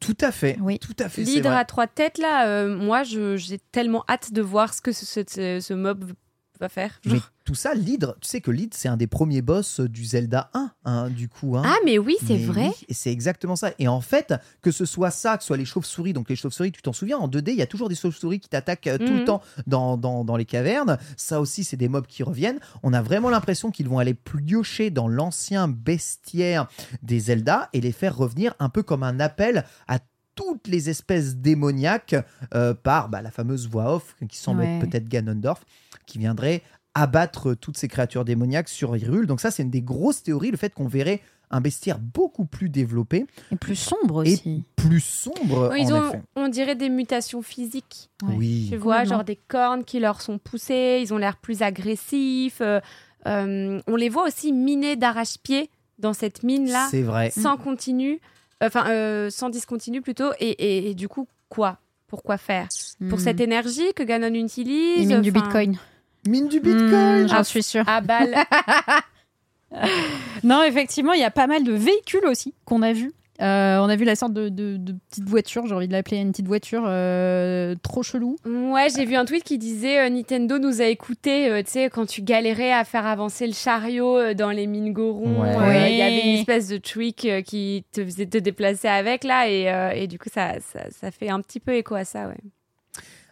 Tout 0.00 0.16
à 0.20 0.30
fait. 0.32 0.58
Oui. 0.60 0.78
Tout 0.78 0.94
à 0.98 1.08
fait. 1.08 1.22
L'hydre 1.22 1.50
à 1.52 1.64
trois 1.64 1.86
têtes 1.86 2.18
là, 2.18 2.46
euh, 2.46 2.76
moi 2.76 3.02
je- 3.02 3.36
j'ai 3.36 3.58
tellement 3.58 4.04
hâte 4.08 4.32
de 4.32 4.42
voir 4.42 4.74
ce 4.74 4.80
que 4.82 4.92
ce, 4.92 5.04
ce- 5.06 5.60
ce 5.60 5.74
mob 5.74 6.12
va 6.60 6.68
faire. 6.68 7.00
Mais 7.06 7.18
tout 7.44 7.54
ça, 7.54 7.74
l'hydre, 7.74 8.16
tu 8.20 8.28
sais 8.28 8.40
que 8.40 8.50
l'hydre, 8.50 8.74
c'est 8.76 8.88
un 8.88 8.96
des 8.96 9.06
premiers 9.06 9.40
boss 9.42 9.80
du 9.80 10.04
Zelda 10.04 10.50
1, 10.54 10.70
hein, 10.84 11.08
du 11.10 11.28
coup. 11.28 11.56
hein. 11.56 11.62
Ah 11.64 11.76
mais 11.84 11.98
oui, 11.98 12.16
c'est 12.20 12.34
Mais 12.36 12.44
vrai. 12.44 12.68
oui, 12.68 12.86
et 12.88 12.94
c'est 12.94 13.10
exactement 13.10 13.56
ça. 13.56 13.70
Et 13.78 13.88
en 13.88 14.00
fait, 14.00 14.34
que 14.60 14.70
ce 14.70 14.84
soit 14.84 15.10
ça, 15.10 15.36
que 15.36 15.42
ce 15.42 15.48
soit 15.48 15.56
les 15.56 15.64
chauves-souris, 15.64 16.12
donc 16.12 16.28
les 16.28 16.36
chauves-souris, 16.36 16.72
tu 16.72 16.82
t'en 16.82 16.92
souviens, 16.92 17.18
en 17.18 17.28
2D, 17.28 17.50
il 17.52 17.56
y 17.56 17.62
a 17.62 17.66
toujours 17.66 17.88
des 17.88 17.94
chauves-souris 17.94 18.40
qui 18.40 18.48
t'attaquent 18.48 18.86
euh, 18.88 18.98
tout 18.98 19.04
Mhm. 19.04 19.18
le 19.18 19.24
temps 19.24 19.40
dans, 19.66 19.96
dans, 19.96 20.24
dans 20.24 20.36
les 20.36 20.44
cavernes. 20.44 20.98
Ça 21.16 21.40
aussi, 21.40 21.64
c'est 21.64 21.76
des 21.78 21.88
mobs 21.88 22.06
qui 22.06 22.22
reviennent. 22.22 22.58
On 22.82 22.92
a 22.92 23.00
vraiment 23.02 23.30
l'impression 23.30 23.70
qu'ils 23.70 23.88
vont 23.88 23.98
aller 23.98 24.14
piocher 24.14 24.90
dans 24.90 25.08
l'ancien 25.08 25.68
bestiaire 25.68 26.68
des 27.02 27.18
Zelda 27.20 27.68
et 27.72 27.80
les 27.80 27.92
faire 27.92 28.16
revenir 28.16 28.54
un 28.58 28.68
peu 28.68 28.82
comme 28.82 29.02
un 29.02 29.20
appel 29.20 29.64
à 29.86 29.98
toutes 30.38 30.68
les 30.68 30.88
espèces 30.88 31.36
démoniaques 31.36 32.14
euh, 32.54 32.72
par 32.74 33.08
bah, 33.08 33.22
la 33.22 33.32
fameuse 33.32 33.68
voix 33.68 33.92
off 33.96 34.14
qui 34.28 34.38
semble 34.38 34.60
Ouais. 34.60 34.76
être 34.78 34.88
peut-être 34.88 35.08
Ganondorf, 35.08 35.64
qui 36.06 36.18
viendrait 36.18 36.62
abattre 36.94 37.54
toutes 37.54 37.76
ces 37.76 37.88
créatures 37.88 38.24
démoniaques 38.24 38.68
sur 38.68 38.96
Hyrule. 38.96 39.26
Donc 39.26 39.40
ça, 39.40 39.50
c'est 39.50 39.62
une 39.64 39.70
des 39.70 39.82
grosses 39.82 40.22
théories, 40.22 40.50
le 40.52 40.56
fait 40.56 40.72
qu'on 40.72 40.86
verrait 40.86 41.20
un 41.50 41.60
bestiaire 41.60 41.98
beaucoup 41.98 42.44
plus 42.44 42.68
développé, 42.68 43.26
Et 43.50 43.56
plus 43.56 43.74
sombre 43.76 44.24
Et- 44.26 44.34
aussi. 44.34 44.64
plus 44.76 45.00
sombre 45.02 45.74
ils 45.76 45.92
en 45.92 46.02
ont, 46.04 46.08
effet. 46.10 46.22
on 46.36 46.48
dirait 46.48 46.74
des 46.76 46.88
mutations 46.90 47.42
physiques. 47.42 48.10
Ouais. 48.22 48.34
Oui. 48.36 48.66
Tu 48.70 48.76
vois, 48.76 49.04
genre 49.04 49.24
des 49.24 49.36
cornes 49.48 49.82
qui 49.84 49.98
leur 49.98 50.20
sont 50.20 50.38
poussées, 50.38 51.00
ils 51.02 51.12
ont 51.14 51.18
l'air 51.18 51.36
plus 51.38 51.62
agressifs. 51.62 52.60
euh, 52.60 52.80
euh, 53.26 53.80
on 53.88 53.96
les 53.96 54.08
voit 54.08 54.26
aussi 54.26 54.52
minés 54.52 54.94
d'arrache-pied 54.96 55.70
dans 55.98 56.12
cette 56.12 56.42
mine-là, 56.44 56.86
C'est 56.90 57.02
vrai. 57.02 57.30
sans 57.30 57.56
continu, 57.56 58.20
enfin 58.62 58.88
euh, 58.88 59.30
sans 59.30 59.48
discontinu 59.48 60.00
plutôt. 60.02 60.30
Et, 60.40 60.48
et- 60.50 60.90
et 60.90 60.94
du 60.94 61.08
coup, 61.08 61.26
quoi? 61.48 61.78
Pourquoi 62.08 62.38
faire? 62.38 62.68
Pour 63.10 63.20
cette 63.20 63.40
énergie 63.40 63.92
que 63.94 64.02
Ganon 64.02 64.32
utilise 64.34 65.06
minent 65.08 65.20
du 65.20 65.30
bitcoin. 65.30 65.76
Mine 66.26 66.48
du 66.48 66.58
bitcoin. 66.60 67.24
Mmh, 67.24 67.28
J'en 67.28 67.44
suis 67.44 67.62
sûre. 67.62 67.84
À 67.86 68.00
balle. 68.00 68.34
Non, 70.42 70.62
effectivement, 70.62 71.12
il 71.12 71.20
y 71.20 71.24
a 71.24 71.30
pas 71.30 71.46
mal 71.46 71.62
de 71.64 71.72
véhicules 71.72 72.24
aussi 72.26 72.54
qu'on 72.64 72.80
a 72.82 72.92
vus. 72.92 73.12
Euh, 73.40 73.78
on 73.78 73.88
a 73.88 73.94
vu 73.94 74.04
la 74.04 74.16
sorte 74.16 74.32
de, 74.32 74.48
de- 74.48 74.76
de 74.76 74.96
petite 75.08 75.28
voiture, 75.28 75.64
j'ai 75.66 75.74
envie 75.74 75.86
de 75.86 75.92
l'appeler 75.92 76.16
une 76.16 76.32
petite 76.32 76.48
voiture 76.48 76.82
euh, 76.86 77.76
trop 77.82 78.02
chelou. 78.02 78.36
Ouais, 78.44 78.88
j'ai 78.94 79.04
vu 79.04 79.14
un 79.14 79.24
tweet 79.24 79.44
qui 79.44 79.58
disait 79.58 80.00
euh, 80.00 80.10
Nintendo 80.10 80.58
nous 80.58 80.80
a 80.80 80.86
écouté, 80.86 81.48
tu 81.64 81.70
sais, 81.70 81.88
quand 81.88 82.04
tu 82.06 82.22
galérais 82.22 82.72
à 82.72 82.82
faire 82.84 83.06
avancer 83.06 83.46
le 83.46 83.52
chariot 83.52 84.16
euh, 84.18 84.34
dans 84.34 84.50
les 84.50 84.66
mines 84.66 84.92
Goron, 84.92 85.42
Ouais. 85.42 85.56
euh, 85.56 85.88
il 85.88 85.96
y 85.96 86.02
avait 86.02 86.22
une 86.22 86.38
espèce 86.40 86.66
de 86.66 86.78
trick 86.78 87.24
euh, 87.26 87.40
qui 87.42 87.84
te 87.92 88.04
faisait 88.04 88.26
te 88.26 88.38
déplacer 88.38 88.88
avec 88.88 89.22
là, 89.22 89.48
et, 89.48 89.70
euh, 89.72 89.90
et 89.90 90.08
du 90.08 90.18
coup, 90.18 90.28
ça, 90.34 90.54
ça, 90.60 90.80
ça 90.90 91.10
fait 91.12 91.28
un 91.28 91.40
petit 91.40 91.60
peu 91.60 91.74
écho 91.74 91.94
à 91.94 92.04
ça, 92.04 92.26
ouais. 92.26 92.38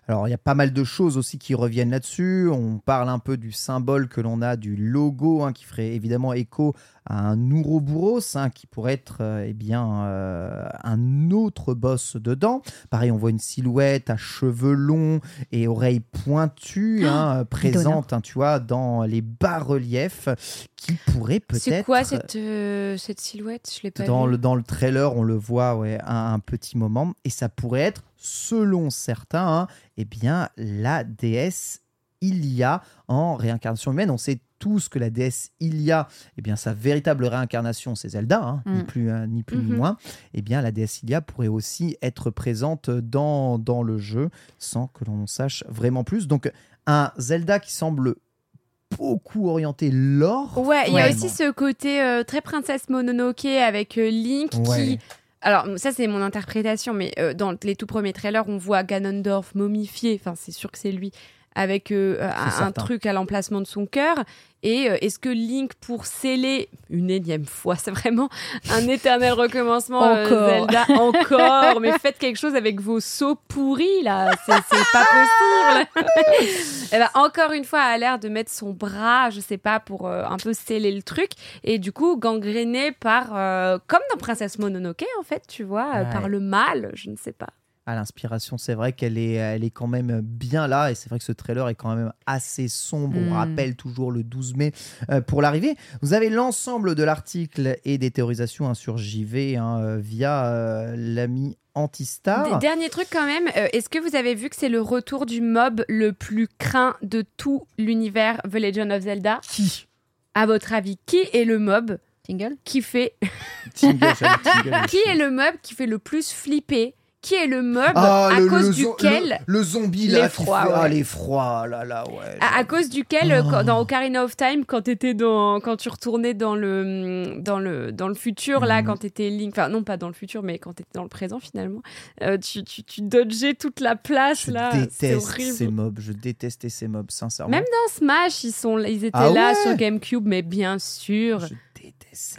Alors, 0.08 0.28
il 0.28 0.30
y 0.30 0.34
a 0.34 0.38
pas 0.38 0.54
mal 0.54 0.72
de 0.72 0.84
choses 0.84 1.18
aussi 1.18 1.36
qui 1.36 1.56
reviennent 1.56 1.90
là-dessus. 1.90 2.48
On 2.48 2.78
parle 2.78 3.08
un 3.08 3.18
peu 3.18 3.36
du 3.36 3.50
symbole 3.50 4.06
que 4.08 4.20
l'on 4.20 4.40
a 4.40 4.54
du 4.54 4.76
logo, 4.76 5.42
hein, 5.42 5.52
qui 5.52 5.64
ferait 5.64 5.88
évidemment 5.96 6.32
écho 6.32 6.74
à 7.06 7.28
un 7.28 7.50
Ouroboros, 7.50 8.36
hein, 8.36 8.50
qui 8.50 8.66
pourrait 8.66 8.94
être 8.94 9.18
euh, 9.20 9.46
eh 9.46 9.52
bien, 9.52 10.04
euh, 10.04 10.68
un 10.84 11.30
autre 11.30 11.74
boss 11.74 12.16
dedans. 12.16 12.62
Pareil, 12.90 13.10
on 13.10 13.16
voit 13.16 13.30
une 13.30 13.38
silhouette 13.38 14.10
à 14.10 14.16
cheveux 14.16 14.74
longs 14.74 15.20
et 15.52 15.68
oreilles 15.68 16.00
pointues, 16.00 17.06
hein, 17.06 17.44
présente, 17.44 18.12
hein, 18.12 18.20
tu 18.20 18.34
vois, 18.34 18.58
dans 18.58 19.04
les 19.04 19.22
bas-reliefs, 19.22 20.28
qui 20.76 20.94
pourrait 21.12 21.40
peut-être... 21.40 21.62
C'est 21.62 21.84
quoi 21.84 22.04
cette, 22.04 22.36
euh, 22.36 22.96
cette 22.96 23.20
silhouette? 23.20 23.72
Je 23.74 23.82
l'ai 23.84 23.90
pas 23.90 24.04
Dans 24.04 24.26
le, 24.26 24.36
dans 24.36 24.54
le 24.54 24.62
trailer, 24.62 25.16
on 25.16 25.22
le 25.22 25.36
voit 25.36 25.76
ouais, 25.76 25.98
un, 26.04 26.34
un 26.34 26.38
petit 26.40 26.76
moment. 26.76 27.14
Et 27.24 27.30
ça 27.30 27.48
pourrait 27.48 27.80
être, 27.80 28.02
selon 28.16 28.90
certains, 28.90 29.68
eh 29.96 30.04
bien, 30.04 30.48
la 30.56 31.04
déesse 31.04 31.82
Ilia 32.22 32.82
en 33.08 33.36
réincarnation 33.36 33.92
humaine. 33.92 34.10
On 34.10 34.18
sait 34.18 34.40
tous 34.58 34.88
que 34.88 34.98
la 34.98 35.10
déesse 35.10 35.50
Ilia, 35.60 36.08
eh 36.38 36.42
bien, 36.42 36.56
sa 36.56 36.72
véritable 36.72 37.26
réincarnation, 37.26 37.94
c'est 37.94 38.10
Zelda, 38.10 38.40
hein, 38.42 38.62
ni 38.66 38.80
Mm. 38.80 38.86
plus, 38.86 39.10
euh, 39.10 39.26
ni, 39.26 39.42
plus 39.42 39.58
ni 39.58 39.70
Mhm. 39.70 39.76
moins. 39.76 39.96
Eh 40.34 40.42
bien, 40.42 40.62
la 40.62 40.72
déesse 40.72 41.02
Ilia 41.02 41.20
pourrait 41.20 41.48
aussi 41.48 41.96
être 42.02 42.30
présente 42.30 42.90
dans, 42.90 43.58
dans 43.58 43.82
le 43.82 43.98
jeu 43.98 44.30
sans 44.58 44.86
que 44.88 45.04
l'on 45.04 45.26
sache 45.26 45.64
vraiment 45.68 46.04
plus. 46.04 46.26
Donc, 46.26 46.50
un 46.86 47.12
Zelda 47.18 47.58
qui 47.58 47.72
semble 47.72 48.14
beaucoup 48.96 49.48
orienté 49.48 49.90
lore. 49.90 50.56
Ouais, 50.58 50.84
il 50.88 50.94
y 50.94 51.00
a 51.00 51.08
aussi 51.10 51.28
ce 51.28 51.50
côté 51.50 52.00
euh, 52.00 52.22
très 52.22 52.40
princesse 52.40 52.88
Mononoke 52.88 53.44
avec 53.44 53.98
euh, 53.98 54.08
Link 54.08 54.52
Ouais. 54.68 54.76
qui. 54.84 54.98
Alors, 55.42 55.66
ça, 55.76 55.92
c'est 55.92 56.06
mon 56.06 56.22
interprétation, 56.22 56.94
mais 56.94 57.12
euh, 57.18 57.34
dans 57.34 57.54
les 57.62 57.76
tout 57.76 57.86
premiers 57.86 58.12
trailers, 58.12 58.48
on 58.48 58.56
voit 58.56 58.82
Ganondorf 58.82 59.54
momifié, 59.54 60.18
enfin, 60.20 60.34
c'est 60.36 60.50
sûr 60.52 60.70
que 60.72 60.78
c'est 60.78 60.90
lui, 60.92 61.12
avec 61.56 61.90
euh, 61.90 62.22
un, 62.22 62.50
certain. 62.50 62.70
truc 62.70 63.06
à 63.06 63.12
l'emplacement 63.12 63.60
de 63.60 63.66
son 63.66 63.86
cœur. 63.86 64.18
Et 64.62 64.90
euh, 64.90 64.96
est-ce 65.00 65.18
que 65.18 65.28
Link, 65.28 65.74
pour 65.74 66.06
sceller 66.06 66.68
une 66.90 67.10
énième 67.10 67.46
fois, 67.46 67.76
c'est 67.82 67.90
vraiment 67.90 68.28
un 68.70 68.86
éternel 68.88 69.32
recommencement, 69.32 70.02
euh, 70.04 70.26
Encore. 70.26 70.48
Zelda, 70.50 70.84
encore, 71.00 71.80
mais 71.80 71.98
faites 71.98 72.18
quelque 72.18 72.36
chose 72.36 72.54
avec 72.54 72.80
vos 72.80 73.00
seaux 73.00 73.36
pourris 73.48 74.02
là, 74.02 74.30
c'est 74.44 74.54
pas 74.92 75.04
possible. 75.04 76.06
Elle 76.92 77.00
va 77.00 77.10
encore 77.14 77.52
une 77.52 77.64
fois 77.64 77.80
a 77.80 77.96
l'air 77.96 78.18
de 78.18 78.28
mettre 78.28 78.50
son 78.50 78.72
bras, 78.72 79.30
je 79.30 79.40
sais 79.40 79.58
pas, 79.58 79.80
pour 79.80 80.08
euh, 80.08 80.24
un 80.24 80.36
peu 80.36 80.52
sceller 80.52 80.92
le 80.92 81.02
truc, 81.02 81.30
et 81.64 81.78
du 81.78 81.92
coup 81.92 82.16
gangréné 82.16 82.92
par, 82.92 83.28
comme 83.86 84.00
dans 84.10 84.18
Princesse 84.18 84.58
Mononoke 84.58 85.04
en 85.18 85.22
fait, 85.22 85.44
tu 85.48 85.62
vois, 85.64 85.86
Ouais. 85.86 86.10
par 86.12 86.28
le 86.28 86.40
mal, 86.40 86.90
je 86.94 87.10
ne 87.10 87.16
sais 87.16 87.32
pas. 87.32 87.48
À 87.86 87.94
l'inspiration, 87.94 88.58
c'est 88.58 88.74
vrai 88.74 88.92
qu'elle 88.92 89.16
est, 89.16 89.34
elle 89.34 89.62
est 89.64 89.70
quand 89.70 89.86
même 89.86 90.20
bien 90.20 90.66
là, 90.66 90.90
et 90.90 90.94
c'est 90.96 91.08
vrai 91.08 91.18
que 91.20 91.24
ce 91.24 91.30
trailer 91.32 91.68
est 91.68 91.74
quand 91.76 91.94
même 91.94 92.12
assez 92.26 92.66
sombre. 92.68 93.16
On 93.16 93.30
Mm. 93.30 93.32
rappelle 93.32 93.76
toujours 93.76 94.10
le 94.10 94.24
12 94.24 94.56
mai 94.56 94.72
euh, 95.10 95.20
pour 95.20 95.40
l'arrivée. 95.40 95.76
Vous 96.02 96.12
avez 96.12 96.28
l'ensemble 96.28 96.94
de 96.96 97.02
l'article 97.04 97.78
et 97.84 97.96
des 97.98 98.10
théorisations 98.10 98.68
hein, 98.68 98.74
sur 98.74 98.98
JV 98.98 99.56
hein, 99.56 99.78
euh, 99.80 99.96
via 99.98 100.46
euh, 100.46 100.94
l'ami 100.96 101.56
Antistar. 101.74 102.54
Des 102.54 102.58
derniers 102.66 102.88
trucs 102.88 103.10
quand 103.10 103.26
même, 103.26 103.48
euh, 103.56 103.68
est-ce 103.72 103.88
que 103.90 103.98
vous 103.98 104.16
avez 104.16 104.34
vu 104.34 104.48
que 104.48 104.56
c'est 104.56 104.70
le 104.70 104.80
retour 104.80 105.26
du 105.26 105.40
mob 105.42 105.84
le 105.88 106.12
plus 106.12 106.48
craint 106.58 106.96
de 107.02 107.22
tout 107.36 107.66
l'univers 107.78 108.40
The 108.50 108.54
Legend 108.54 108.90
of 108.92 109.02
Zelda? 109.02 109.40
Qui? 109.42 109.86
À 110.34 110.46
votre 110.46 110.72
avis, 110.72 110.96
qui 111.06 111.18
est 111.34 111.44
le 111.44 111.58
mob 111.58 111.98
Tingle? 112.26 112.56
qui 112.64 112.80
fait 112.82 113.14
Tingle. 113.74 114.06
qui 114.88 114.96
est 115.06 115.14
le 115.16 115.30
mob 115.30 115.54
qui 115.62 115.74
fait 115.74 115.86
le 115.86 115.98
plus 115.98 116.32
flipper? 116.32 116.94
Qui 117.26 117.34
est 117.34 117.48
le 117.48 117.60
mob 117.60 117.82
Ah, 117.96 118.28
à 118.36 118.38
le, 118.40 118.46
cause 118.46 118.68
le 118.68 118.74
duquel 118.74 119.40
le, 119.48 119.58
le 119.58 119.62
zombie 119.64 120.06
là 120.06 120.28
qui 120.28 120.38
L'effroi, 120.38 120.62
fait- 120.62 120.68
ah 120.72 120.82
ouais. 120.82 120.88
l'effroi 120.90 121.66
là 121.66 121.84
là 121.84 122.04
ouais. 122.08 122.38
à, 122.40 122.58
à 122.58 122.62
cause 122.64 122.88
duquel 122.88 123.32
euh, 123.32 123.42
Oh. 123.44 123.48
quand- 123.50 123.64
dans 123.64 123.80
Ocarina 123.80 124.22
of 124.22 124.36
Time 124.36 124.64
quand 124.64 124.82
t'étais 124.82 125.12
dans 125.14 125.58
quand 125.58 125.76
tu 125.76 125.88
retournais 125.88 126.34
dans 126.34 126.54
le 126.54 127.34
dans 127.40 127.58
le 127.58 127.90
dans 127.90 128.06
le 128.06 128.14
futur 128.14 128.64
là 128.64 128.80
Mhm. 128.80 128.86
quand 128.86 128.96
t'étais 128.98 129.28
Link 129.30 129.54
enfin 129.58 129.68
non 129.68 129.82
pas 129.82 129.96
dans 129.96 130.06
le 130.06 130.14
futur 130.14 130.44
mais 130.44 130.58
quand 130.60 130.72
t'étais 130.74 130.90
dans 130.94 131.02
le 131.02 131.08
présent 131.08 131.40
finalement 131.40 131.82
euh, 132.22 132.38
tu, 132.38 132.62
tu 132.62 132.84
tu 132.84 133.00
dodgeais 133.02 133.54
toute 133.54 133.80
la 133.80 133.96
place 133.96 134.44
je 134.46 134.52
là 134.52 134.70
déteste 134.72 135.40
ces 135.52 135.66
mobs, 135.68 135.98
je 135.98 136.12
détestais 136.12 136.68
ces 136.68 136.86
mobs 136.86 137.10
sincèrement. 137.10 137.50
Même 137.50 137.64
dans 137.64 137.92
Smash, 137.92 138.44
ils, 138.44 138.52
sont, 138.52 138.78
ils 138.78 139.04
étaient 139.04 139.10
Ah 139.14 139.30
là 139.30 139.48
ouais 139.48 139.54
sur 139.62 139.74
GameCube, 139.74 140.24
mais 140.26 140.42
bien 140.42 140.78
sûr. 140.78 141.40
je. 141.40 141.54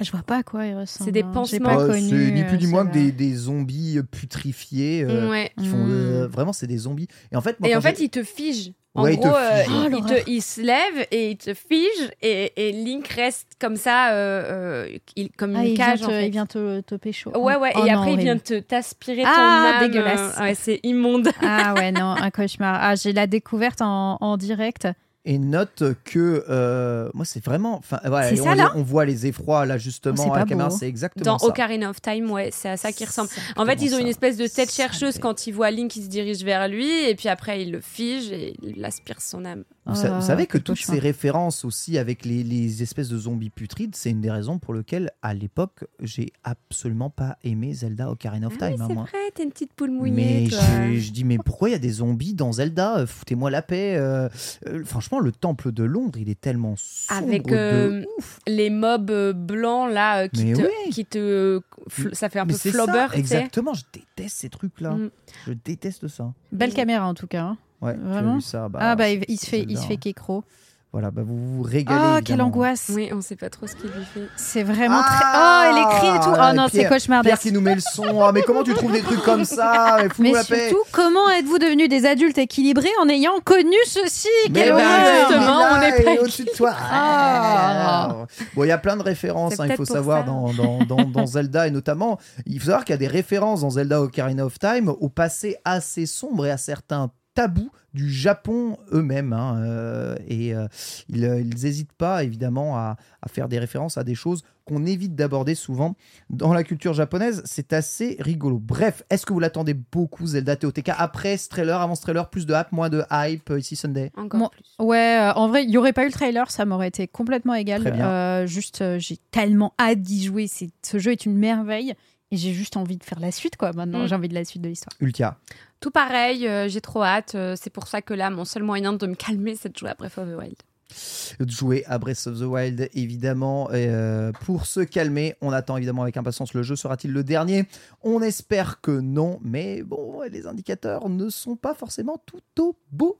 Je 0.02 0.12
vois 0.12 0.24
pas 0.24 0.38
à 0.38 0.44
quoi 0.44 0.66
il 0.66 0.76
ressemble. 0.76 1.06
C'est 1.06 1.12
des 1.12 1.22
hein. 1.22 1.32
pansements. 1.34 1.46
J'ai 1.46 1.60
pas 1.78 1.84
Oh, 1.84 1.88
connu. 1.88 2.10
c'est 2.10 2.32
ni 2.32 2.44
plus 2.44 2.56
euh, 2.56 2.60
ni 2.60 2.68
moins 2.68 2.86
que 2.88 2.94
des, 2.94 3.12
des 3.12 3.34
zombies 3.36 4.00
putrifiés 4.12 5.04
euh, 5.08 5.30
ouais. 5.30 5.52
qui 5.58 5.68
font 5.68 5.78
Mm. 5.78 5.92
euh, 5.92 6.28
vraiment 6.28 6.54
c'est 6.54 6.68
des 6.68 6.78
zombies. 6.78 7.08
Et 7.32 7.36
en 7.36 7.42
fait, 7.42 7.60
moi, 7.60 7.70
Et 7.70 7.76
en 7.76 7.82
fait, 7.82 8.00
ils 8.00 8.10
te 8.10 8.24
figent. 8.24 8.74
En 8.96 9.04
Ouais, 9.04 9.14
ils 9.14 9.20
te 9.20 9.28
gros, 9.28 9.36
euh. 9.36 9.64
Oh, 9.70 9.90
il, 10.26 10.26
te- 10.40 10.42
se 10.42 10.60
lève 10.62 11.06
et 11.12 11.30
il 11.32 11.38
te 11.38 11.54
fige 11.54 12.10
et, 12.24 12.52
et 12.56 12.72
Link 12.72 13.08
reste 13.10 13.46
comme 13.62 13.76
ça, 13.76 14.10
euh, 14.14 14.86
euh, 14.88 14.98
il- 15.16 15.30
comme 15.32 15.56
Ah, 15.56 15.60
une 15.64 15.70
il 15.70 15.76
vient, 15.76 15.86
cage. 15.86 16.00
te, 16.00 16.06
en 16.06 16.10
fait. 16.10 16.26
il 16.26 16.32
vient 16.32 16.46
te, 16.48 16.80
te 16.82 16.96
pécho. 16.96 17.30
Ouais, 17.38 17.56
ouais, 17.58 17.74
Oh 17.76 17.86
et 17.86 17.92
non, 17.92 18.00
après, 18.00 18.14
il 18.14 18.20
vient 18.20 18.38
te 18.40 18.58
t'aspirer 18.60 19.22
ton 19.22 19.30
Ah, 19.32 19.78
âme. 19.82 19.88
dégueulasse. 19.88 20.38
euh, 20.40 20.42
ouais, 20.42 20.56
c'est 20.56 20.80
immonde. 20.82 21.30
Ah 21.44 21.76
ouais, 21.76 21.92
non, 21.92 22.16
un 22.20 22.32
cauchemar. 22.32 22.76
Ah, 22.82 22.96
j'ai 22.96 23.14
la 23.14 23.28
découverte 23.28 23.84
en, 23.84 24.18
en 24.20 24.36
direct. 24.36 24.88
Et 25.30 25.38
note 25.40 25.84
que 26.06 26.46
euh, 26.50 27.10
moi 27.14 27.26
c'est 27.26 27.44
vraiment 27.44 27.76
enfin 27.78 28.00
on, 28.04 28.10
ça, 28.12 28.32
les- 28.32 28.56
là 28.56 28.72
on 28.76 28.82
voit 28.82 29.06
les 29.06 29.28
effrois 29.28 29.66
là 29.66 29.76
Oh, 29.76 29.80
justement 29.80 30.16
c'est 30.24 30.32
à 30.32 30.40
la 30.40 30.46
caméra, 30.46 30.70
c'est 30.70 30.88
exactement 30.88 31.24
Dans 31.26 31.38
ça. 31.38 31.46
Ocarina 31.48 31.90
of 31.90 32.02
Time, 32.02 32.32
ouais, 32.32 32.50
c'est 32.52 32.70
à 32.70 32.78
ça 32.78 32.92
qui 32.92 33.06
ressemble. 33.06 33.30
En 33.58 33.66
fait, 33.66 33.82
ils 33.82 33.94
ont 33.94 34.00
une 34.00 34.08
espèce 34.08 34.38
de 34.38 34.48
tête 34.48 34.72
chercheuse 34.72 35.20
quand 35.20 35.46
ils 35.46 35.52
voient 35.52 35.70
Link 35.70 35.92
qui 35.92 36.02
se 36.04 36.08
dirige 36.08 36.44
vers 36.44 36.68
lui, 36.68 37.08
et 37.10 37.14
puis 37.16 37.30
après, 37.30 37.62
il 37.62 37.72
le 37.72 37.82
fige 37.82 38.32
et 38.32 38.56
il 38.64 38.84
aspire 38.86 39.22
son 39.22 39.44
âme. 39.46 39.64
Vous, 39.88 39.96
sa- 39.96 40.20
vous 40.20 40.26
savez 40.26 40.48
que 40.48 40.58
toutes 40.58 40.78
ces 40.80 41.00
références 41.00 41.64
aussi 41.66 41.98
avec 41.98 42.26
les, 42.26 42.44
les 42.44 42.84
espèces 42.84 43.10
de 43.10 43.18
zombies 43.18 43.50
putrides, 43.50 43.96
c'est 43.96 44.10
une 44.12 44.22
des 44.22 44.30
raisons 44.32 44.60
pour 44.60 44.74
lesquelles 44.74 45.12
à 45.22 45.34
l'époque 45.34 45.86
j'ai 46.02 46.32
absolument 46.44 47.10
pas 47.10 47.38
aimé 47.44 47.74
Zelda 47.74 48.12
Ocarina 48.12 48.48
of 48.48 48.54
Ah 48.60 48.66
oui, 48.68 48.72
Time. 48.74 48.82
hein, 48.82 48.86
c'est 48.90 48.94
moi. 48.94 49.04
vrai, 49.04 49.20
t'es 49.34 49.44
une 49.44 49.52
petite 49.52 49.74
poule 49.74 49.92
Mais 49.92 49.98
mouillée, 50.12 50.50
toi. 50.50 50.60
j'ai- 50.60 51.00
je 51.00 51.12
dis 51.12 51.24
mais 51.24 51.38
pourquoi 51.38 51.70
il 51.70 51.72
y 51.72 51.76
a 51.76 51.80
des 51.80 51.90
zombies 51.90 52.34
dans 52.34 52.52
Zelda? 52.52 52.98
Euh, 53.00 53.08
Foutez-moi 53.08 53.50
la 53.50 53.62
paix. 53.62 53.96
euh, 53.98 54.28
euh, 54.68 54.84
franchement, 54.84 55.20
le 55.20 55.32
temple 55.32 55.72
de 55.72 55.84
Londres, 55.84 56.20
il 56.20 56.30
est 56.30 56.40
tellement 56.40 56.76
sombre 56.78 57.24
Avec 57.28 57.48
de 57.48 58.06
ouf. 58.18 58.40
les 58.48 58.70
mobs 58.70 59.32
blancs 59.34 59.92
là 59.92 60.24
euh, 60.24 60.28
qui 60.28 60.46
Mais 60.46 60.54
te, 60.54 60.62
oui. 60.62 60.92
qui 60.92 61.06
te 61.06 61.62
fl- 61.90 62.14
ça 62.14 62.30
fait 62.30 62.40
un 62.40 62.46
Mais 62.46 62.54
peu 62.54 62.60
flobber, 62.72 63.08
ça, 63.12 63.16
exactement. 63.18 63.74
Je 63.74 63.84
déteste 63.94 64.38
ces 64.38 64.50
trucs-là. 64.50 64.92
Mm. 64.92 65.10
Je 65.48 65.54
déteste 65.54 66.08
ça. 66.08 66.34
Belle 66.52 66.74
caméra 66.74 67.08
en 67.08 67.14
tout 67.14 67.28
cas. 67.28 67.44
hein. 67.44 67.58
Ouais, 67.82 67.96
Vraiment 67.96 68.36
vu 68.36 68.42
ça 68.42 68.68
bah, 68.70 68.80
ah 68.82 68.96
bah 68.96 69.10
il, 69.10 69.24
il 69.28 69.38
se 69.40 69.46
fait, 69.46 69.66
il 69.68 69.78
se 69.78 69.86
fait 69.86 69.94
hein. 69.94 69.98
kékro. 70.02 70.44
Voilà, 70.94 71.12
bah, 71.12 71.22
vous 71.24 71.58
vous 71.58 71.64
régalez. 71.64 72.00
Ah 72.02 72.14
quelle 72.24 72.36
évidemment. 72.36 72.46
angoisse. 72.46 72.90
Oui, 72.96 73.10
on 73.14 73.20
sait 73.22 73.36
pas 73.36 73.50
trop 73.50 73.68
ce 73.68 73.76
qu'il 73.76 73.90
lui 73.92 74.06
fait. 74.06 74.22
C'est 74.38 74.64
vraiment 74.64 75.02
Ah, 75.04 75.68
très. 75.70 75.76
Oh 75.76 75.78
elle 75.78 75.84
écrit 75.96 76.18
et 76.18 76.20
tout. 76.24 76.40
Oh 76.42 76.56
non 76.56 76.68
c'est 76.72 76.88
cauchemardesque. 76.88 77.26
Pierre 77.36 77.40
qui 77.40 77.52
nous 77.52 77.60
met 77.62 77.76
le 77.76 77.82
son. 77.82 78.22
Ah, 78.22 78.32
mais 78.32 78.42
comment 78.42 78.64
tu 78.64 78.74
trouves 78.74 78.94
des 78.94 79.02
trucs 79.02 79.22
comme 79.22 79.44
ça? 79.44 79.98
Mais 80.02 80.10
fous-nous 80.10 80.30
Mais 80.30 80.32
la 80.36 80.44
paix. 80.46 80.70
surtout, 80.70 80.84
comment 80.94 81.30
êtes-vous 81.30 81.60
devenus 81.60 81.90
des 81.90 82.06
adultes 82.06 82.38
équilibrés 82.38 82.90
en 83.02 83.10
ayant 83.10 83.38
connu 83.44 83.76
ceci? 83.86 84.30
Mais 84.50 84.72
ouais, 84.72 84.82
horreur 84.82 85.28
justement, 85.30 85.60
on 85.74 85.82
est 85.82 86.04
pas 86.04 86.22
au-dessus 86.22 86.46
de 86.46 86.52
toi. 86.52 86.74
Ah. 86.80 88.26
Bon, 88.56 88.64
il 88.64 88.68
y 88.68 88.72
a 88.72 88.78
plein 88.78 88.96
de 88.98 89.04
références, 89.04 89.60
hein, 89.60 89.68
il 89.70 89.76
faut 89.76 89.86
savoir, 89.86 90.24
dans, 90.26 90.54
dans, 90.54 90.84
dans, 90.86 91.04
dans 91.04 91.26
Zelda, 91.26 91.68
et 91.68 91.72
notamment, 91.72 92.18
il 92.46 92.60
faut 92.60 92.68
savoir 92.68 92.86
qu'il 92.86 92.94
y 92.94 92.96
a 92.96 93.00
des 93.00 93.08
références 93.08 93.62
dans 93.62 93.72
Zelda 93.72 94.02
Ocarina 94.02 94.46
of 94.46 94.58
Time 94.58 94.90
au 94.90 95.10
passé 95.10 95.58
assez 95.66 96.06
sombre 96.06 96.46
et 96.46 96.52
à 96.52 96.58
certains 96.58 97.12
tabous 97.38 97.70
du 97.94 98.12
Japon 98.12 98.78
eux-mêmes. 98.92 99.32
hein, 99.34 99.58
euh, 99.62 100.16
et 100.28 100.54
euh, 100.56 100.68
ils 101.10 101.22
n'hésitent 101.62 101.94
pas, 101.94 102.24
évidemment, 102.24 102.76
à, 102.78 102.96
à 103.22 103.28
faire 103.30 103.48
des 103.48 103.60
références 103.60 103.98
à 103.98 104.04
des 104.04 104.16
choses 104.16 104.42
qu'on 104.66 104.86
évite 104.86 105.16
d'aborder 105.16 105.56
souvent 105.56 105.96
dans 106.30 106.52
la 106.54 106.64
culture 106.64 106.94
japonaise. 106.94 107.42
C'est 107.46 107.74
assez 107.74 108.18
rigolo. 108.20 108.60
Bref, 108.60 109.04
est-ce 109.10 109.26
que 109.26 109.32
vous 109.34 109.40
l'attendez 109.40 109.74
beaucoup, 109.74 110.26
Zelda 110.28 110.56
TOTK, 110.58 110.90
après 110.98 111.38
ce 111.38 111.48
trailer, 111.48 111.80
avant 111.80 111.96
ce 111.96 112.02
trailer, 112.02 112.30
plus 112.30 112.46
de 112.46 112.54
hype, 112.54 112.72
moins 112.72 112.90
de 112.90 113.04
hype, 113.12 113.50
euh, 113.52 113.60
ici 113.60 113.76
Sunday? 113.76 114.12
Encore 114.18 114.40
Moi- 114.40 114.50
plus. 114.50 114.66
Ouais, 114.86 115.20
euh, 115.22 115.34
en 115.34 115.48
vrai, 115.48 115.64
il 115.64 115.70
n'y 115.70 115.78
aurait 115.78 115.94
pas 115.94 116.04
eu 116.04 116.08
le 116.08 116.12
trailer, 116.12 116.52
ça 116.52 116.66
m'aurait 116.66 116.90
été 116.90 117.08
complètement 117.08 117.54
égal. 117.54 117.82
Très 117.82 117.92
bien. 117.92 118.08
Euh, 118.10 118.46
juste, 118.48 118.82
euh, 118.82 119.00
j'ai 119.00 119.18
tellement 119.32 119.74
hâte 119.80 120.02
d'y 120.02 120.26
jouer. 120.26 120.48
C'est, 120.48 120.70
ce 120.84 120.98
jeu 121.00 121.12
est 121.12 121.26
une 121.26 121.38
merveille. 121.38 121.94
Et 122.32 122.38
j'ai 122.38 122.52
juste 122.54 122.76
envie 122.78 122.98
de 122.98 123.04
faire 123.04 123.20
la 123.20 123.32
suite, 123.32 123.56
quoi. 123.56 123.72
Maintenant, 123.74 124.04
Mm. 124.04 124.08
j'ai 124.08 124.16
envie 124.16 124.28
de 124.28 124.34
la 124.34 124.44
suite 124.46 124.62
de 124.62 124.68
l'histoire. 124.70 124.94
Ultia. 125.00 125.38
Tout 125.80 125.92
pareil, 125.92 126.48
euh, 126.48 126.68
j'ai 126.68 126.82
trop 126.82 127.04
hâte. 127.04 127.36
euh, 127.36 127.56
c'est 127.62 127.70
pour 127.70 127.88
ça 127.88 128.02
que 128.02 128.14
là, 128.14 128.30
mon 128.30 128.44
seul 128.46 128.64
moyen 128.64 128.94
de 128.94 129.08
me 129.08 129.16
calmer, 129.16 129.56
c'est 129.56 129.70
de 129.72 129.78
jouer 129.78 129.90
à 129.90 129.94
Breath 129.94 130.18
of 130.18 130.28
the 130.30 130.38
Wild. 130.38 130.56
de 131.40 131.50
jouer 131.52 131.84
à 131.86 131.98
Breath 132.00 132.28
of 132.28 132.40
the 132.40 132.44
Wild, 132.44 132.90
évidemment. 132.94 133.70
Et, 133.72 133.88
euh, 133.90 134.32
pour 134.46 134.66
se 134.66 134.80
calmer, 134.80 135.36
on 135.42 135.52
attend 135.52 135.76
évidemment 135.78 136.02
avec 136.04 136.16
impatience 136.18 136.54
le 136.54 136.64
jeu. 136.64 136.76
Sera-t-il 136.78 137.14
le 137.14 137.24
dernier? 137.26 137.66
On 138.04 138.22
espère 138.22 138.80
que 138.82 138.92
non, 138.92 139.40
mais 139.44 139.84
bon, 139.84 140.22
les 140.32 140.48
indicateurs 140.48 141.10
ne 141.10 141.30
sont 141.30 141.56
pas 141.58 141.74
forcément 141.76 142.22
tout 142.26 142.42
au 142.60 142.78
beau 142.92 143.20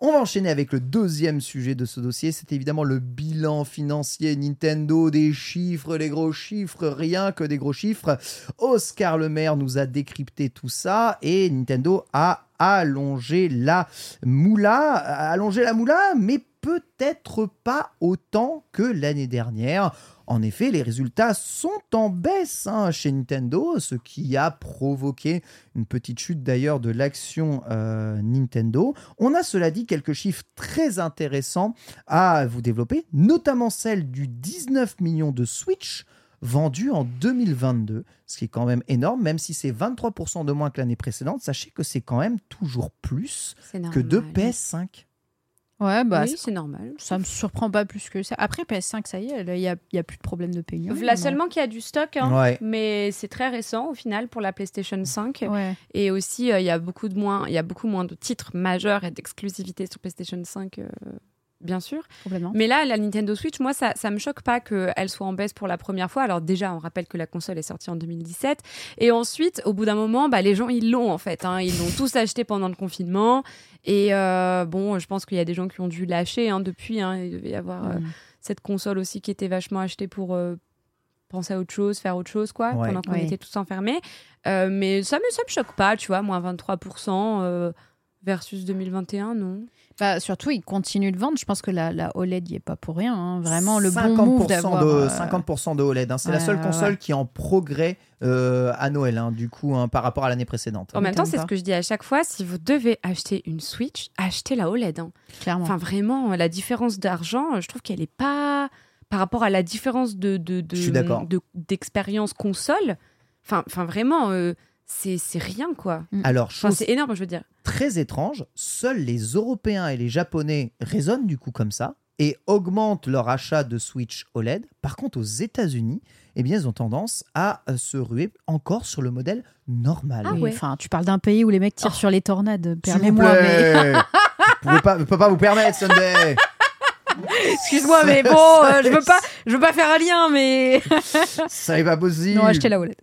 On 0.00 0.12
va 0.12 0.20
enchaîner 0.20 0.50
avec 0.50 0.72
le 0.72 0.80
deuxième 0.80 1.40
sujet 1.40 1.74
de 1.74 1.84
ce 1.84 2.00
dossier, 2.00 2.32
c'est 2.32 2.52
évidemment 2.52 2.84
le 2.84 2.98
bilan 2.98 3.64
financier 3.64 4.34
Nintendo, 4.36 5.10
des 5.10 5.32
chiffres, 5.32 5.96
les 5.96 6.08
gros 6.08 6.32
chiffres, 6.32 6.88
rien 6.88 7.32
que 7.32 7.44
des 7.44 7.58
gros 7.58 7.72
chiffres. 7.72 8.18
Oscar 8.58 9.18
Le 9.18 9.28
Maire 9.28 9.56
nous 9.56 9.78
a 9.78 9.86
décrypté 9.86 10.50
tout 10.50 10.68
ça 10.68 11.18
et 11.22 11.48
Nintendo 11.50 12.04
a 12.12 12.46
allongé 12.58 13.48
la 13.48 13.88
moula, 14.24 14.94
allongé 14.94 15.62
la 15.62 15.74
moula, 15.74 16.14
mais 16.18 16.40
peut-être 16.60 17.48
pas 17.62 17.92
autant 18.00 18.64
que 18.72 18.82
l'année 18.82 19.28
dernière. 19.28 19.92
En 20.28 20.42
effet, 20.42 20.70
les 20.70 20.82
résultats 20.82 21.32
sont 21.32 21.80
en 21.94 22.10
baisse 22.10 22.66
hein, 22.66 22.90
chez 22.90 23.10
Nintendo, 23.10 23.78
ce 23.78 23.94
qui 23.94 24.36
a 24.36 24.50
provoqué 24.50 25.42
une 25.74 25.86
petite 25.86 26.18
chute 26.18 26.42
d'ailleurs 26.42 26.80
de 26.80 26.90
l'action 26.90 27.62
euh, 27.70 28.20
Nintendo. 28.20 28.94
On 29.16 29.32
a 29.32 29.42
cela 29.42 29.70
dit 29.70 29.86
quelques 29.86 30.12
chiffres 30.12 30.42
très 30.54 30.98
intéressants 30.98 31.74
à 32.06 32.46
vous 32.46 32.60
développer, 32.60 33.06
notamment 33.14 33.70
celle 33.70 34.10
du 34.10 34.28
19 34.28 35.00
millions 35.00 35.32
de 35.32 35.46
Switch 35.46 36.04
vendus 36.42 36.90
en 36.90 37.04
2022, 37.04 38.04
ce 38.26 38.36
qui 38.36 38.44
est 38.44 38.48
quand 38.48 38.66
même 38.66 38.82
énorme, 38.86 39.22
même 39.22 39.38
si 39.38 39.54
c'est 39.54 39.72
23% 39.72 40.44
de 40.44 40.52
moins 40.52 40.68
que 40.68 40.78
l'année 40.78 40.94
précédente. 40.94 41.40
Sachez 41.40 41.70
que 41.70 41.82
c'est 41.82 42.02
quand 42.02 42.18
même 42.18 42.38
toujours 42.50 42.90
plus 42.90 43.56
que 43.92 44.00
de 44.00 44.20
PS5. 44.20 45.06
Ouais, 45.80 46.02
bah, 46.04 46.22
oui, 46.24 46.30
ça- 46.30 46.36
c'est 46.38 46.50
normal. 46.50 46.92
ça 46.98 47.18
me 47.18 47.24
surprend 47.24 47.70
pas 47.70 47.84
plus 47.84 48.10
que 48.10 48.22
ça. 48.24 48.34
Après, 48.38 48.64
PS5, 48.64 49.06
ça 49.06 49.20
y 49.20 49.30
est, 49.30 49.40
il 49.42 49.60
n'y 49.60 49.68
a, 49.68 49.76
y 49.92 49.98
a 49.98 50.02
plus 50.02 50.16
de 50.16 50.22
problème 50.22 50.52
de 50.52 50.60
paiement. 50.60 50.92
Là 51.00 51.16
seulement 51.16 51.46
qu'il 51.46 51.60
y 51.60 51.64
a 51.64 51.68
du 51.68 51.80
stock, 51.80 52.16
hein, 52.16 52.36
Ouais. 52.36 52.58
mais 52.60 53.10
c'est 53.12 53.28
très 53.28 53.48
récent 53.48 53.88
au 53.90 53.94
final 53.94 54.26
pour 54.28 54.40
la 54.40 54.52
PlayStation 54.52 55.04
5. 55.04 55.44
Ouais. 55.48 55.76
Et 55.94 56.10
aussi, 56.10 56.50
euh, 56.52 56.58
il 56.58 56.64
y 56.66 56.70
a 56.70 56.78
beaucoup 56.80 57.08
de 57.08 57.16
moins, 57.18 57.44
il 57.46 57.52
y 57.52 57.58
a 57.58 57.62
beaucoup 57.62 57.86
moins 57.86 58.04
de 58.04 58.14
titres 58.16 58.50
majeurs 58.54 59.04
et 59.04 59.10
d'exclusivité 59.12 59.86
sur 59.86 60.00
PlayStation 60.00 60.40
5. 60.44 60.78
euh, 60.80 60.88
bien 61.60 61.80
sûr. 61.80 62.02
Complètement. 62.24 62.52
Mais 62.54 62.66
là, 62.66 62.84
la 62.84 62.96
Nintendo 62.96 63.34
Switch, 63.34 63.58
moi, 63.60 63.72
ça, 63.72 63.92
ça 63.96 64.10
me 64.10 64.18
choque 64.18 64.42
pas 64.42 64.60
qu'elle 64.60 65.08
soit 65.08 65.26
en 65.26 65.32
baisse 65.32 65.52
pour 65.52 65.66
la 65.68 65.76
première 65.78 66.10
fois. 66.10 66.22
Alors 66.22 66.40
déjà, 66.40 66.72
on 66.72 66.78
rappelle 66.78 67.06
que 67.06 67.16
la 67.16 67.26
console 67.26 67.58
est 67.58 67.62
sortie 67.62 67.90
en 67.90 67.96
2017. 67.96 68.60
Et 68.98 69.10
ensuite, 69.10 69.60
au 69.64 69.72
bout 69.72 69.84
d'un 69.84 69.94
moment, 69.94 70.28
bah, 70.28 70.40
les 70.42 70.54
gens, 70.54 70.68
ils 70.68 70.90
l'ont 70.90 71.10
en 71.10 71.18
fait. 71.18 71.44
hein. 71.44 71.60
Ils 71.60 71.76
l'ont 71.78 71.90
tous 71.96 72.14
acheté 72.16 72.44
pendant 72.44 72.68
le 72.68 72.74
confinement. 72.76 73.42
Et 73.84 74.14
euh, 74.14 74.64
bon, 74.66 74.98
je 74.98 75.06
pense 75.06 75.24
qu'il 75.26 75.36
y 75.36 75.40
a 75.40 75.44
des 75.44 75.54
gens 75.54 75.68
qui 75.68 75.80
ont 75.80 75.88
dû 75.88 76.06
lâcher 76.06 76.48
hein, 76.50 76.60
depuis. 76.60 77.00
hein. 77.00 77.16
Il 77.16 77.32
devait 77.32 77.50
y 77.50 77.54
avoir 77.54 77.84
euh, 77.86 77.94
Mm. 77.98 78.06
cette 78.40 78.60
console 78.60 78.98
aussi 78.98 79.20
qui 79.20 79.30
était 79.30 79.48
vachement 79.48 79.80
achetée 79.80 80.06
pour 80.08 80.34
euh, 80.34 80.54
penser 81.28 81.52
à 81.54 81.58
autre 81.58 81.74
chose, 81.74 81.98
faire 81.98 82.16
autre 82.16 82.30
chose, 82.30 82.52
quoi, 82.52 82.72
Ouais. 82.72 82.88
pendant 82.88 83.02
qu'on 83.02 83.12
Ouais. 83.12 83.24
était 83.24 83.36
tous 83.36 83.54
enfermés. 83.56 84.00
Euh, 84.46 84.68
mais 84.70 85.02
ça 85.02 85.16
me, 85.18 85.22
ça 85.30 85.42
me 85.46 85.50
choque 85.50 85.74
pas, 85.76 85.96
tu 85.96 86.06
vois, 86.06 86.22
moins 86.22 86.40
23% 86.40 87.40
euh, 87.42 87.72
versus 88.28 88.64
2021, 88.66 89.34
non? 89.34 89.64
Bah, 89.98 90.20
surtout, 90.20 90.50
ils 90.50 90.60
continuent 90.62 91.10
de 91.10 91.18
vendre. 91.18 91.38
Je 91.38 91.44
pense 91.46 91.60
que 91.62 91.70
la, 91.72 91.92
la 91.92 92.14
OLED 92.16 92.48
n'y 92.50 92.56
est 92.56 92.60
pas 92.60 92.76
pour 92.76 92.96
rien. 92.96 93.14
hein. 93.16 93.40
Vraiment, 93.40 93.80
le 93.80 93.88
50% 93.90 94.14
bon 94.16 94.26
move 94.26 94.46
d'avoir... 94.46 94.84
de, 94.84 94.90
euh, 94.90 95.08
50% 95.08 95.74
de 95.76 95.82
OLED. 95.82 96.12
hein. 96.12 96.18
C'est 96.18 96.30
la 96.30 96.38
seule 96.38 96.60
console 96.60 96.90
ouais. 96.92 96.96
qui 96.98 97.10
est 97.10 97.14
en 97.14 97.24
progrès 97.24 97.96
euh, 98.22 98.72
à 98.78 98.90
Noël, 98.90 99.16
hein, 99.18 99.32
du 99.32 99.48
coup, 99.48 99.74
hein, 99.74 99.88
par 99.88 100.02
rapport 100.02 100.24
à 100.24 100.28
l'année 100.28 100.44
précédente. 100.44 100.90
En 100.94 101.00
même 101.00 101.14
temps, 101.14 101.24
c'est 101.24 101.38
ce 101.38 101.46
que 101.46 101.56
je 101.56 101.62
dis 101.62 101.72
à 101.72 101.82
chaque 101.82 102.02
fois. 102.04 102.22
Si 102.22 102.44
vous 102.44 102.58
devez 102.58 102.98
acheter 103.02 103.42
une 103.46 103.60
Switch, 103.60 104.08
achetez 104.18 104.54
la 104.54 104.70
OLED. 104.70 105.00
hein. 105.00 105.10
Clairement. 105.40 105.64
Enfin, 105.64 105.78
vraiment, 105.78 106.28
la 106.36 106.48
différence 106.48 106.98
d'argent, 107.00 107.54
euh, 107.56 107.60
je 107.60 107.66
trouve 107.68 107.82
qu'elle 107.82 108.00
est 108.02 108.06
pas 108.14 108.68
par 109.08 109.18
rapport 109.20 109.42
à 109.42 109.48
la 109.50 109.62
différence 109.62 110.16
de 110.16 110.36
de 110.36 110.60
de- 110.60 110.76
Je 110.76 110.82
suis 110.82 110.92
d'accord. 110.92 111.26
de- 111.26 111.40
d'expérience 111.54 112.34
console. 112.34 112.98
Enfin, 113.44 113.64
enfin 113.66 113.84
vraiment, 113.86 114.30
euh, 114.30 114.52
c'est 114.90 115.18
c'est 115.18 115.38
rien 115.38 115.68
quoi. 115.76 116.04
Alors, 116.24 116.46
Enfin, 116.46 116.68
chose 116.68 116.78
c'est 116.78 116.88
énorme, 116.90 117.14
je 117.14 117.20
veux 117.20 117.26
dire. 117.26 117.42
très 117.62 117.98
étrange, 117.98 118.44
seuls 118.54 118.98
les 118.98 119.18
Européens 119.34 119.88
et 119.88 119.96
les 119.96 120.08
Japonais 120.08 120.72
raisonnent 120.80 121.26
du 121.26 121.38
coup 121.38 121.50
comme 121.52 121.70
ça 121.70 121.94
et 122.18 122.36
augmentent 122.48 123.06
leur 123.06 123.28
achat 123.28 123.62
de 123.62 123.78
Switch 123.78 124.24
OLED. 124.34 124.66
Par 124.82 124.96
contre, 124.96 125.18
aux 125.20 125.22
États-Unis, 125.22 126.02
eh 126.34 126.42
bien, 126.42 126.56
ils 126.56 126.66
ont 126.66 126.72
tendance 126.72 127.22
à 127.34 127.62
euh, 127.70 127.76
se 127.76 127.96
ruer 127.96 128.32
encore 128.48 128.86
sur 128.86 129.02
le 129.02 129.12
modèle 129.12 129.44
normal. 129.68 130.26
Ah 130.28 130.34
ouais. 130.34 130.50
Enfin, 130.52 130.74
tu 130.78 130.88
parles 130.88 131.04
d'un 131.04 131.20
pays 131.20 131.44
où 131.44 131.50
les 131.50 131.60
mecs 131.60 131.76
tirent 131.76 131.92
Oh. 131.92 131.96
sur 131.96 132.10
les 132.10 132.20
tornades. 132.20 132.76
Permets-moi, 132.82 133.34
mais... 133.40 133.92
pas, 134.82 134.98
je 134.98 135.04
peux 135.04 135.16
pas 135.18 135.28
vous 135.28 135.36
permettre, 135.36 135.78
Sunday. 135.78 136.34
Excuse-moi, 137.52 138.04
mais 138.04 138.22
bon, 138.22 138.30
euh, 138.64 138.82
je 138.82 138.88
veux 138.88 139.00
pas, 139.04 139.18
je 139.46 139.52
veux 139.52 139.60
pas 139.60 139.72
faire 139.72 139.90
un 139.92 139.98
lien, 139.98 140.28
mais 140.30 140.82
Ça 141.48 141.76
n'est 141.76 141.84
pas 141.84 141.96
possible. 141.96 142.34
non, 142.40 142.46
achetez 142.46 142.68
la 142.68 142.80
OLED. 142.80 142.96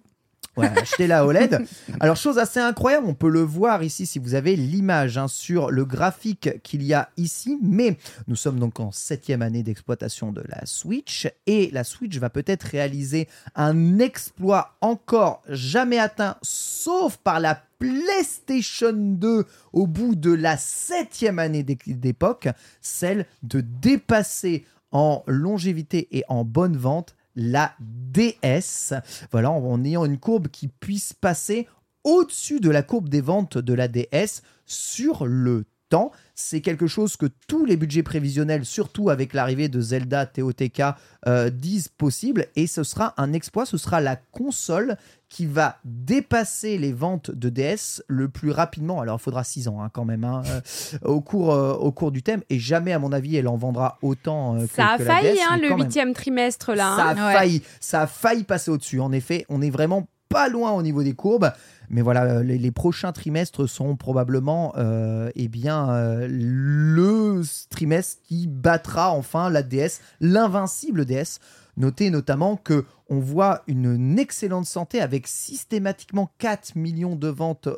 Ouais, 0.58 0.72
la 1.08 1.26
OLED. 1.26 1.66
Alors, 2.00 2.16
chose 2.16 2.38
assez 2.38 2.60
incroyable, 2.60 3.06
on 3.08 3.14
peut 3.14 3.30
le 3.30 3.42
voir 3.42 3.84
ici 3.84 4.06
si 4.06 4.20
vous 4.20 4.36
avez 4.36 4.56
l'image 4.56 5.18
hein, 5.18 5.28
sur 5.28 5.70
le 5.70 5.84
graphique 5.86 6.62
qu'il 6.64 6.82
y 6.84 6.94
a 6.94 7.10
ici. 7.18 7.60
Mais 7.62 7.98
nous 8.28 8.36
sommes 8.36 8.60
donc 8.60 8.80
en 8.80 8.92
septième 8.92 9.42
année 9.42 9.64
d'exploitation 9.64 10.32
de 10.32 10.42
la 10.48 10.66
Switch 10.66 11.28
et 11.46 11.70
la 11.72 11.84
Switch 11.84 12.18
va 12.18 12.30
peut-être 12.30 12.64
réaliser 12.64 13.28
un 13.56 14.00
exploit 14.00 14.76
encore 14.82 15.42
jamais 15.50 16.00
atteint, 16.00 16.38
sauf 16.42 17.18
par 17.18 17.40
la 17.40 17.62
PlayStation 17.80 18.94
2 18.94 19.46
au 19.74 19.88
bout 19.88 20.16
de 20.16 20.32
la 20.32 20.58
septième 20.58 21.40
année 21.40 21.64
d'é- 21.64 21.78
d'époque, 21.88 22.48
celle 22.82 23.26
de 23.44 23.62
dépasser 23.62 24.66
en 24.92 25.24
longévité 25.28 26.08
et 26.18 26.24
en 26.30 26.46
bonne 26.46 26.78
vente 26.78 27.16
la 27.36 27.74
DS. 27.80 28.94
Voilà, 29.32 29.52
en, 29.52 29.84
ayant 29.84 30.06
une 30.06 30.20
courbe 30.20 30.48
qui 30.48 30.68
puisse 30.68 31.14
passer 31.14 31.68
au-dessus 32.04 32.60
de 32.60 32.70
la 32.70 32.84
courbe 32.84 33.10
des 33.10 33.22
ventes 33.22 33.58
de 33.58 33.74
la 33.74 33.88
DS 33.88 34.42
sur 34.66 35.26
le 35.26 35.66
temps. 35.90 36.12
C'est 36.36 36.62
quelque 36.62 36.88
chose 36.88 37.16
que 37.18 37.28
tous 37.48 37.66
les 37.66 37.78
budgets 37.78 38.04
prévisionnels, 38.04 38.66
surtout 38.66 39.10
avec 39.10 39.34
l'arrivée 39.34 39.70
de 39.70 39.80
Zelda 39.82 40.26
TOTK, 40.26 40.82
euh, 41.28 41.50
disent 41.50 41.88
possible. 41.88 42.48
Et 42.56 42.68
ce 42.68 42.84
sera 42.84 43.14
un 43.18 43.34
exploit, 43.34 43.66
ce 43.66 43.78
sera 43.78 44.02
la 44.02 44.16
console 44.16 44.98
qui 45.30 45.46
va 45.46 45.78
dépasser 45.84 46.78
les 46.78 46.94
ventes 46.94 47.32
de 47.32 47.50
DS 47.50 48.02
le 48.08 48.30
plus 48.30 48.52
rapidement. 48.52 49.02
Alors, 49.02 49.18
il 49.20 49.24
faudra 49.24 49.44
6 49.44 49.68
ans 49.68 49.82
hein, 49.82 49.90
quand 49.92 50.06
même 50.06 50.24
hein, 50.24 50.44
euh, 50.46 50.62
au, 51.04 51.20
cours, 51.22 51.54
euh, 51.54 51.74
au 51.74 51.92
cours 51.92 52.12
du 52.12 52.22
thème. 52.24 52.42
Et 52.50 52.60
jamais, 52.60 52.94
à 52.94 53.00
mon 53.00 53.12
avis, 53.12 53.36
elle 53.36 53.48
en 53.48 53.58
vendra 53.58 53.98
autant 54.02 54.56
euh, 54.56 54.66
que, 54.68 54.74
Ça 54.74 54.88
a 54.92 54.98
que 54.98 55.04
la 55.04 55.16
failli 55.16 55.34
DS, 55.36 55.42
hein, 55.50 55.58
le 55.58 55.72
huitième 55.76 56.14
trimestre 56.14 56.74
là. 56.74 56.96
Ça 56.96 57.06
a 57.10 57.14
Ouais. 57.16 57.34
failli, 57.34 57.62
ça 57.80 58.02
a 58.02 58.08
failli 58.08 58.44
passer 58.44 58.72
au-dessus. 58.72 59.00
En 59.00 59.12
effet, 59.12 59.46
on 59.50 59.62
est 59.62 59.70
vraiment 59.70 60.08
pas 60.30 60.48
loin 60.48 60.72
au 60.72 60.82
niveau 60.82 61.04
des 61.04 61.14
courbes. 61.14 61.52
Mais 61.90 62.02
voilà, 62.02 62.24
euh, 62.24 62.44
les, 62.44 62.72
prochains 62.72 63.12
trimestres 63.12 63.68
seront 63.68 63.96
probablement 63.96 64.74
euh, 64.78 65.30
eh 65.36 65.48
bien, 65.48 65.90
euh, 65.90 66.28
le 66.30 67.42
trimestre 67.70 68.22
qui 68.24 68.48
battra 68.48 69.12
enfin 69.12 69.50
la 69.50 69.64
DS, 69.64 70.02
l'invincible 70.20 71.06
DS. 71.06 71.40
Notez 71.78 72.10
notamment 72.10 72.56
que 72.56 72.86
on 73.10 73.20
voit 73.20 73.64
une 73.68 74.18
excellente 74.20 74.66
santé 74.66 75.00
avec 75.02 75.28
systématiquement 75.28 76.32
4 76.40 76.76
millions 76.76 77.16
de 77.16 77.28
ventes 77.28 77.70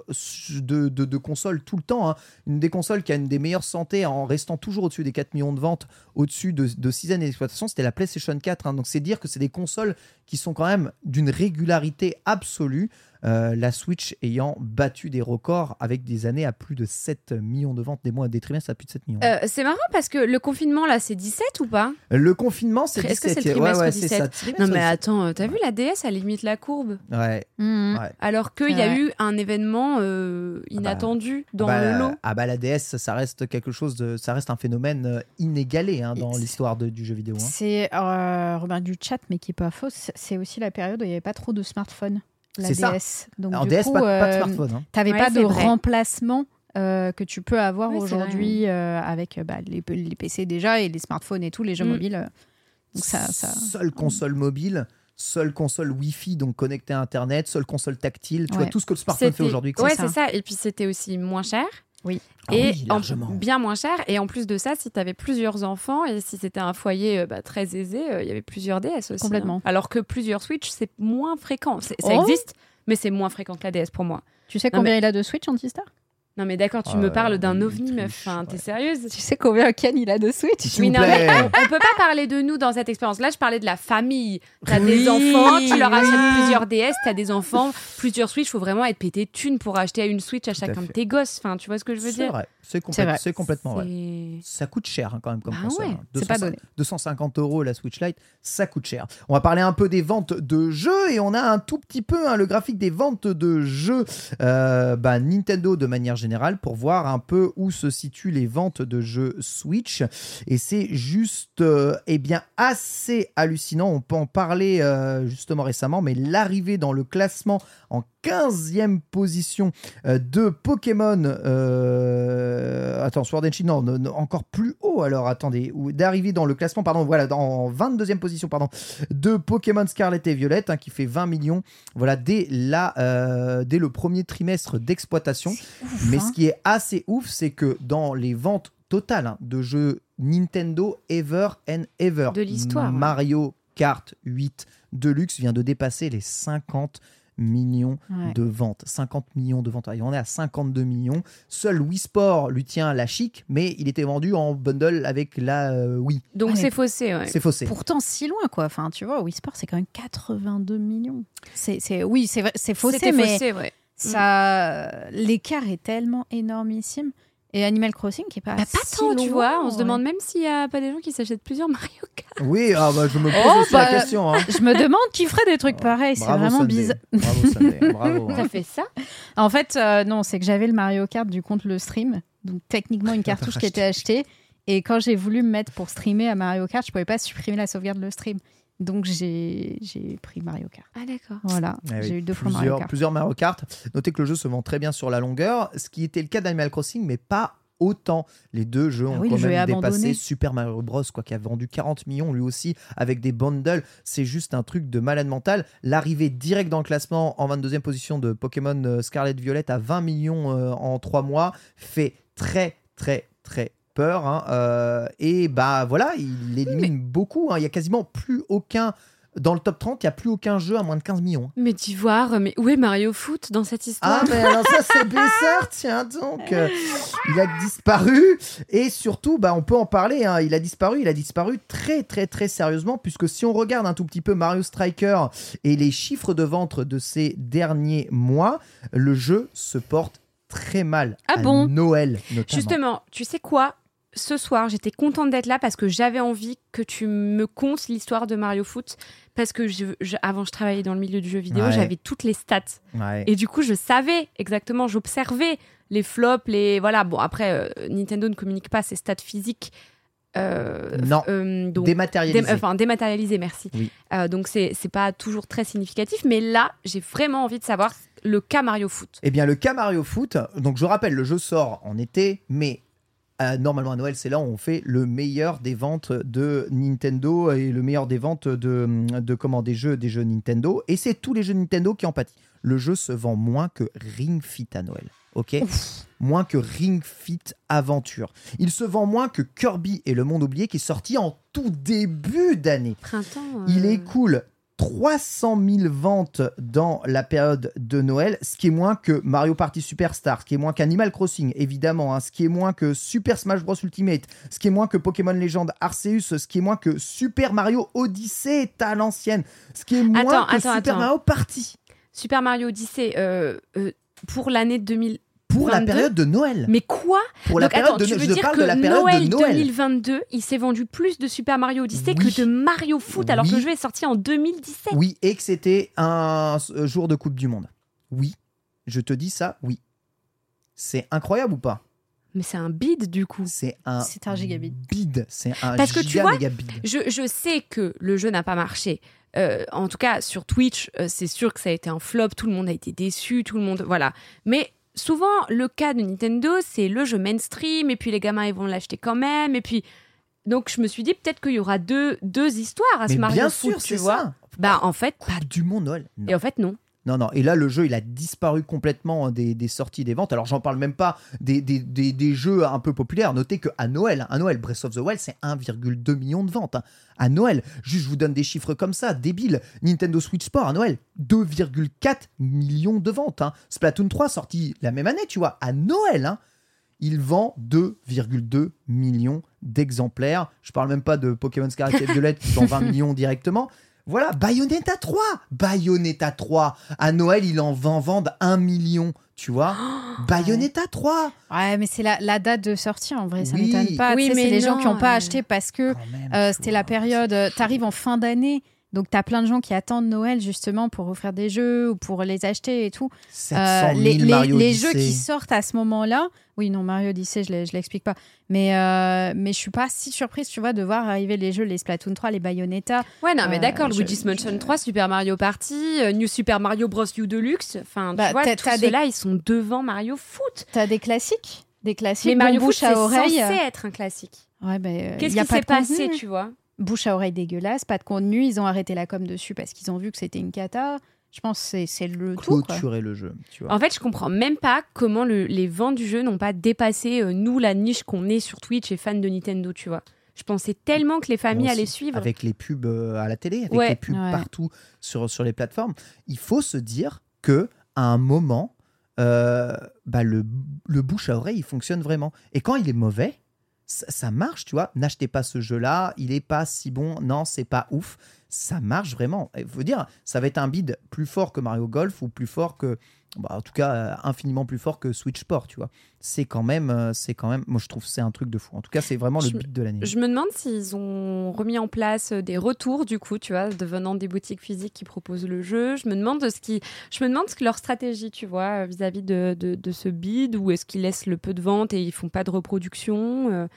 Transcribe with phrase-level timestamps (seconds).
[0.49, 2.09] de, de- de consoles tout le temps.
[2.09, 2.15] hein.
[2.45, 5.33] Une des consoles qui a une des meilleures santé en restant toujours au-dessus des 4
[5.33, 8.67] millions de ventes au-dessus de, de 6 années d'exploitation, c'était la PlayStation 4.
[8.67, 8.73] hein.
[8.73, 9.95] Donc c'est dire que c'est des consoles
[10.25, 12.89] qui sont quand même d'une régularité absolue.
[13.25, 17.73] Euh, la Switch ayant battu des records avec des années à plus de 7 millions
[17.73, 19.19] de ventes, des mois, des trimestres à plus de 7 millions.
[19.23, 21.91] Euh, c'est marrant parce que le confinement là, c'est 17 ou pas?
[22.11, 23.45] Le confinement, c'est Est-ce que c'est 17.
[23.45, 24.17] le trimestre ouais, ouais, c'est 17?
[24.19, 24.27] ça.
[24.27, 24.83] Trimestre Non mais 17.
[24.93, 26.97] attends, euh, t'as vu la DS, elle limite la courbe.
[27.11, 27.97] Ouais, Mhm.
[27.99, 28.11] ouais.
[28.19, 28.99] Alors qu'il y a Ouais.
[28.99, 32.11] eu un événement euh, inattendu dans bah, le lot.
[32.23, 36.01] Ah bah la DS, ça reste quelque chose de, ça reste un phénomène euh, inégalé
[36.03, 37.35] hein, dans l'histoire du jeu vidéo.
[37.35, 37.39] hein.
[37.39, 39.87] C'est euh, du chat, mais qui est pas faux.
[39.89, 42.21] c'est- aussi la période où il n'y avait pas trop de smartphones.
[42.59, 42.91] La ça.
[42.91, 43.27] DS.
[43.37, 44.71] Donc En du DS, coup, pas, pas de smartphone.
[44.77, 44.83] hein.
[44.91, 45.63] T'avais Ouais, pas de vrai.
[45.63, 46.45] remplacement
[46.77, 50.99] euh, que tu peux avoir aujourd'hui euh, avec bah, les, les PC déjà et les
[50.99, 51.89] smartphones et tout, les jeux Mm.
[51.89, 52.15] mobiles.
[52.15, 52.23] euh.
[52.93, 53.47] Donc ça, ça...
[53.53, 54.87] Seule console mobile,
[55.17, 58.63] seule console Wi-Fi donc connectée à Internet, seule console tactile, tu Ouais.
[58.63, 59.73] vois tout ce que le smarphone fait aujourd'hui.
[59.79, 60.07] Ouais, ça.
[60.07, 60.31] c'est ça.
[60.31, 61.65] Et puis c'était aussi moins cher.
[62.05, 62.21] Oui.
[62.47, 63.25] Ah et oui, en- largement.
[63.31, 63.97] bien moins cher.
[64.07, 67.19] Et en plus de ça, si tu avais plusieurs enfants et si c'était un foyer
[67.19, 69.17] euh, bah, très aisé, euh, il y avait plusieurs DS aussi.
[69.19, 69.55] Complètement.
[69.57, 69.61] hein.
[69.65, 71.81] Alors que plusieurs Switch, c'est moins fréquent.
[71.81, 72.21] Ça Oh.
[72.21, 72.53] existe,
[72.85, 74.21] mais c'est moins fréquent que la DS pour moi.
[74.47, 75.83] Tu sais Non, combien il a de Switch, Antistar?
[76.37, 78.23] Non mais d'accord, tu Ah, me parles d'un ovni, meuf.
[78.27, 78.59] Enfin, t'es ouais.
[78.59, 78.99] sérieuse?
[79.11, 80.77] Tu sais combien Ken il a de Switch?
[80.79, 83.19] Oui, non, mais on peut pas parler de nous dans cette expérience.
[83.19, 84.39] Là, je parlais de la famille.
[84.65, 86.39] T'as Oui, des enfants, tu leur achètes oui.
[86.41, 88.49] plusieurs DS, t'as des enfants, plusieurs Switch.
[88.49, 91.05] Faut vraiment être pété de thunes pour acheter une Switch à à chacun de tes
[91.05, 91.39] gosses.
[91.43, 92.31] Enfin, tu vois ce que je veux dire?
[92.61, 93.17] c'est complè- C'est vrai.
[93.19, 93.87] c'est complètement vrai.
[94.43, 95.85] Ça coûte cher hein, quand même comme console.
[95.85, 95.99] ouais, hein.
[96.13, 96.57] c'est pas 200 donné.
[96.77, 99.07] 250 euros la Switch Lite, ça coûte cher.
[99.29, 102.01] On va parler un peu des ventes de jeux et on a un tout petit
[102.01, 104.03] peu hein, le graphique des ventes de jeux
[104.41, 106.26] euh, bah, Nintendo de manière générale
[106.61, 110.03] pour voir un peu où se situent les ventes de jeux Switch.
[110.47, 113.89] Et c'est juste euh, eh bien assez hallucinant.
[113.89, 119.71] On peut en parler euh, justement récemment, mais l'arrivée dans le classement en 15e position
[120.05, 121.23] euh, de Pokémon.
[121.25, 123.03] Euh...
[123.05, 125.71] Attends, Sword and Shield, non, encore plus haut alors, attendez.
[125.73, 128.67] ou- D'arriver dans le classement, pardon, voilà, dans, en 22e position, pardon,
[129.11, 131.63] de Pokémon Scarlet et Violet, hein, qui fait 20 millions,
[131.95, 135.53] voilà, dès, la, euh, dès le premier trimestre d'exploitation.
[136.09, 136.19] Mais hein.
[136.27, 140.97] ce qui est assez ouf, c'est que dans les ventes totales hein, de jeux Nintendo
[141.09, 142.31] ever and ever.
[142.33, 142.91] De l'histoire.
[142.91, 146.99] Mario Kart 8 Deluxe vient de dépasser les 50
[147.37, 148.33] millions Ouais.
[148.33, 148.83] de ventes.
[148.85, 149.89] 50 millions de ventes.
[149.93, 151.21] Il en est à 52 millions.
[151.49, 155.71] Seul Wii Sport lui tient la chic, mais il était vendu en bundle avec la
[155.71, 156.21] euh, Wii.
[156.35, 157.27] Donc Ah, c'est faussé, ouais.
[157.27, 157.65] C'est faussé.
[157.65, 158.65] Pourtant, si loin, quoi.
[158.65, 161.23] Enfin, tu vois, Wii Sport, c'est quand même 82 millions.
[161.53, 163.71] C'est, c'est, oui, c'est, vrai- c'est faussé, mais faussé, ouais.
[163.95, 167.11] ça, l'écart est tellement énormissime.
[167.53, 169.61] Et Animal Crossing, qui est pas Bah, pas si tant, tu vois.
[169.63, 172.33] On se demande même s'il y a pas des gens qui s'achètent plusieurs Mario Kart.
[172.41, 174.33] Oui, ah bah, je me pose Oh, aussi la bah, question.
[174.33, 174.37] hein.
[174.49, 176.17] Je me demande qui ferait des trucs pareils.
[176.17, 176.97] C'est vraiment bizarre.
[177.13, 177.79] Bravo, Sunday.
[177.93, 178.29] Bravo.
[178.29, 178.33] hein.
[178.35, 178.83] T'as fait ça?
[179.37, 182.21] En fait, euh, non, c'est que j'avais le Mario Kart du compte le stream.
[182.43, 184.25] Donc, techniquement, une cartouche qui était achetée.
[184.67, 187.55] Et quand j'ai voulu me mettre pour streamer à Mario Kart, je pouvais pas supprimer
[187.55, 188.39] la sauvegarde le stream.
[188.79, 190.87] Donc, j'ai, j'ai pris Mario Kart.
[190.95, 191.37] Ah d'accord.
[191.43, 191.77] Voilà.
[191.89, 192.89] Ah oui, j'ai eu deux fois Mario Kart.
[192.89, 193.63] plusieurs Mario Kart.
[193.95, 196.27] Notez que le jeu se vend très bien sur la longueur, ce qui était le
[196.27, 198.25] cas d'Animal Crossing, mais pas autant.
[198.53, 200.13] Les deux jeux Ah ont oui, quand même dépassé.
[200.13, 203.83] Super Mario Bros, quoi, qui a vendu 40 millions lui aussi avec des bundles.
[204.03, 205.65] C'est juste un truc de malade mental.
[205.83, 210.01] L'arrivée directe dans le classement en 22e position de Pokémon euh, Scarlet Violet à 20
[210.01, 214.27] millions euh, en 3 mois fait très très très peur.
[214.27, 214.45] hein.
[214.49, 217.49] Euh, et bah voilà, il élimine beaucoup.
[217.51, 217.57] hein.
[217.57, 218.93] Il y a quasiment plus aucun.
[219.39, 221.51] Dans le top 30, il n'y a plus aucun jeu à moins de 15 millions.
[221.55, 224.21] Mais d'Ivoire, mais où est Mario Foot dans cette histoire?
[224.23, 226.51] Ah, mais alors ça, c'est bizarre, tiens donc.
[226.51, 226.67] Euh,
[227.29, 228.39] il a disparu.
[228.69, 230.25] Et surtout, bah, on peut en parler.
[230.25, 232.97] hein, Il a disparu, il a disparu très, très, très sérieusement.
[232.97, 235.25] Puisque si on regarde un tout petit peu Mario Striker
[235.63, 238.59] et les chiffres de vente de ces derniers mois,
[238.91, 241.15] le jeu se porte très mal.
[241.27, 241.67] Ah à bon?
[241.67, 242.45] Noël, notamment.
[242.47, 243.75] Justement, tu sais quoi?
[244.17, 248.27] Ce soir, j'étais contente d'être là parce que j'avais envie que tu me contes l'histoire
[248.27, 248.97] de Mario Foot.
[249.35, 251.71] Parce que je- je- avant, je travaillais dans le milieu du jeu vidéo, Ouais.
[251.71, 252.61] j'avais toutes les stats.
[252.95, 253.23] Ouais.
[253.27, 255.57] Et du coup, je savais exactement, j'observais
[255.91, 256.79] les flops, les.
[256.79, 259.71] Voilà, bon, après, euh, Nintendo ne communique pas ses stats physiques.
[260.35, 261.23] euh, Non.
[261.29, 262.41] euh, donc, Dématérialisé.
[262.45, 263.71] Dé- enfin, dématérialisé, merci.
[263.73, 263.89] Oui.
[264.13, 266.23] Euh, donc, c'est c'est pas toujours très significatif.
[266.25, 269.19] Mais là, j'ai vraiment envie de savoir le cas Mario Foot.
[269.23, 272.81] Eh bien, le cas Mario Foot, donc je rappelle, le jeu sort en été, mais
[273.41, 277.51] euh, normalement à Noël, c'est là où on fait le meilleur des ventes de Nintendo
[277.51, 278.87] et le meilleur des ventes de,
[279.19, 280.81] de comment, des jeux, des jeux Nintendo.
[280.87, 282.35] Et c'est tous les jeux Nintendo qui en pâtissent.
[282.63, 285.07] Le jeu se vend moins que Ring Fit à Noël.
[285.35, 285.55] Ok?
[286.19, 287.39] Moins que Ring Fit
[287.69, 288.33] Aventure.
[288.57, 291.69] Il se vend moins que Kirby et le monde oublié qui est sorti en tout
[291.69, 292.95] début d'année.
[292.99, 293.41] Printemps.
[293.59, 294.41] euh, Il écoule
[294.77, 299.81] 300 000 ventes dans la période de Noël, ce qui est moins que Mario Party
[299.81, 303.39] Superstar, ce qui est moins qu'Animal Crossing, évidemment, hein, ce qui est moins que Super
[303.39, 304.21] Smash Bros Ultimate,
[304.51, 307.89] ce qui est moins que Pokémon Legend Arceus, ce qui est moins que Super Mario
[307.95, 309.43] Odyssey à l'ancienne,
[309.73, 310.99] ce qui est moins Attends, que attends, Super attends.
[310.99, 311.75] Mario Party
[312.13, 313.91] Super Mario Odyssey euh, euh,
[314.27, 315.19] pour l'année 2000.
[315.57, 315.85] Pour la 22.
[315.85, 316.65] période de Noël.
[316.69, 318.65] Mais quoi Pour la Donc, période attends, de tu veux Je dire parle que de
[318.65, 319.53] la période Noël, de Noël.
[319.55, 322.33] 2022, il s'est vendu plus de Super Mario Odyssey Oui.
[322.33, 324.93] que de Mario Foot, alors que le jeu est sorti en 2017.
[324.95, 327.67] Oui, et que c'était un euh, jour de Coupe du Monde.
[328.11, 328.33] Oui,
[328.87, 329.79] je te dis ça, oui.
[330.75, 331.81] C'est incroyable ou pas?
[332.35, 333.43] Mais c'est un bid du coup.
[333.47, 334.71] C'est un, C'est un gigabit.
[334.89, 335.25] bid.
[335.27, 336.33] C'est un Parce que tu vois,
[336.83, 339.01] je sais que le jeu n'a pas marché.
[339.35, 342.29] Euh, en tout cas, sur Twitch, euh, c'est sûr que ça a été un flop.
[342.29, 343.43] Tout le monde a été déçu.
[343.43, 344.13] Tout le monde, voilà.
[344.45, 348.53] Mais souvent, le cas de Nintendo, c'est le jeu mainstream, et puis les gamins ils
[348.53, 349.83] vont l'acheter quand même, et puis.
[350.45, 353.19] Donc je me suis dit peut-être qu'il y aura deux, deux histoires à ce Mais
[353.19, 354.17] Mario bien Foot, sûr, tu c'est vois.
[354.17, 354.33] ça.
[354.57, 355.25] Bah en fait, pas.
[355.25, 356.05] Coupe du monde.
[356.17, 356.25] Non.
[356.29, 356.77] Et en fait non.
[357.07, 357.31] Non, non.
[357.31, 360.31] Et là, le jeu, il a disparu complètement des, des sorties des ventes.
[360.33, 363.33] Alors, j'en parle même pas des, des, des- des jeux un peu populaires.
[363.33, 366.75] Notez qu'à Noël, à Noël, Breath of the Wild, c'est 1,2 million de ventes.
[366.75, 366.83] hein.
[367.17, 369.61] À Noël, juste je vous donne des chiffres comme ça, débiles.
[369.81, 373.41] Nintendo Switch Sport à Noël, 2,4 millions de ventes.
[373.41, 373.53] hein.
[373.69, 376.25] Splatoon 3 sorti la même année, tu vois, à Noël.
[376.27, 376.37] hein.
[376.99, 380.51] il vend 2,2 millions d'exemplaires.
[380.61, 383.69] Je parle même pas de Pokémon Scarlet et Violet qui vend 20 millions directement.
[384.07, 385.19] Voilà, Bayonetta 3
[385.51, 389.75] Bayonetta 3 À Noël, il en vend, vendent 1 million, tu vois
[390.27, 393.71] Bayonetta 3 Ouais, mais c'est la, la date de sortie en vrai, ça Oui.
[393.73, 394.15] m'étonne pas.
[394.15, 395.93] Oui, Tu sais, mais c'est les gens qui n'ont pas acheté parce que
[396.33, 397.33] euh, c'était la période.
[397.33, 398.63] euh, T'arrives en fin d'année,
[398.93, 402.23] donc t'as plein de gens qui attendent Noël justement pour offrir des jeux ou pour
[402.23, 403.09] les acheter et tout.
[403.29, 404.87] 700 Euh, 000 les, les- Mario les Odyssey.
[404.87, 408.15] jeux qui sortent à ce moment-là, oui, non, Mario Odyssey, je je l'explique pas.
[408.49, 411.63] Mais, euh, mais je suis pas si surprise, tu vois, de voir arriver les jeux,
[411.65, 413.03] les Splatoon 3, les Bayonetta.
[413.21, 416.59] Ouais, non, mais Euh, d'accord, je- Luigi's Mansion 3, Super Mario Party, euh, New Super
[416.59, 417.05] Mario Bros.
[417.17, 417.77] U Deluxe.
[417.81, 420.65] Enfin, Bah, tu vois, tous des- ceux-là, ils sont devant Mario Foot.
[420.71, 421.65] T'as des classiques?
[421.83, 422.29] Des classiques.
[422.29, 423.37] Mais Mario Foot, bouche c'est censé
[423.67, 424.47] être un classique.
[424.63, 424.79] Ouais,
[425.19, 426.49] Qu'est-ce qui s'est passé, tu vois?
[426.79, 428.43] Bouche à oreille dégueulasse, pas de contenu.
[428.43, 430.97] Ils ont arrêté la com dessus parce qu'ils ont vu que c'était une cata.
[431.31, 432.61] Je pense que c'est- le tout.
[432.63, 433.35] clôturer le jeu.
[433.51, 433.73] Tu vois.
[433.73, 437.21] En fait, je comprends même pas comment le- les ventes du jeu n'ont pas dépassé
[437.21, 440.03] euh, nous la niche qu'on est sur Twitch et fans de Nintendo, tu vois.
[440.35, 442.15] Je pensais tellement que les familles allaient suivre.
[442.17, 443.89] Avec les pubs euh, à la télé, avec Ouais.
[443.89, 444.31] les pubs Ouais.
[444.31, 444.69] partout
[445.01, 445.93] sur, sur les plateformes.
[446.27, 448.75] Il faut se dire que à un moment,
[449.19, 449.75] euh,
[450.05, 450.45] bah, le,
[450.87, 452.31] le bouche à oreille, il fonctionne vraiment.
[452.53, 453.39] Et quand il est mauvais,
[453.87, 454.91] ça, marche, tu vois.
[454.95, 458.17] N'achetez pas ce jeu-là, il est pas si bon, non, c'est pas ouf.
[458.59, 459.51] Ça marche vraiment.
[459.55, 462.47] Il faut dire, ça va être un bid plus fort que Mario Golf ou plus
[462.47, 462.97] fort que,
[463.37, 465.89] bah, en tout cas, euh, infiniment plus fort que Switch Sport, tu vois.
[466.19, 468.57] C'est quand même, euh, c'est quand même, moi je trouve que c'est un truc de
[468.57, 468.75] fou.
[468.75, 470.03] En tout cas, c'est vraiment le Je bid de l'année.
[470.03, 473.69] Je me demande s'ils ont remis en place euh, des retours, du coup, tu vois,
[473.69, 475.95] devenant des boutiques physiques qui proposent le jeu.
[475.95, 476.81] Je me demande de ce qui,
[477.11, 480.55] je me demande ce que leur stratégie, tu vois, vis-à-vis de, de, de ce bid,
[480.55, 483.51] ou est-ce qu'ils laissent le peu de vente et ils font pas de reproduction.
[483.51, 483.67] euh,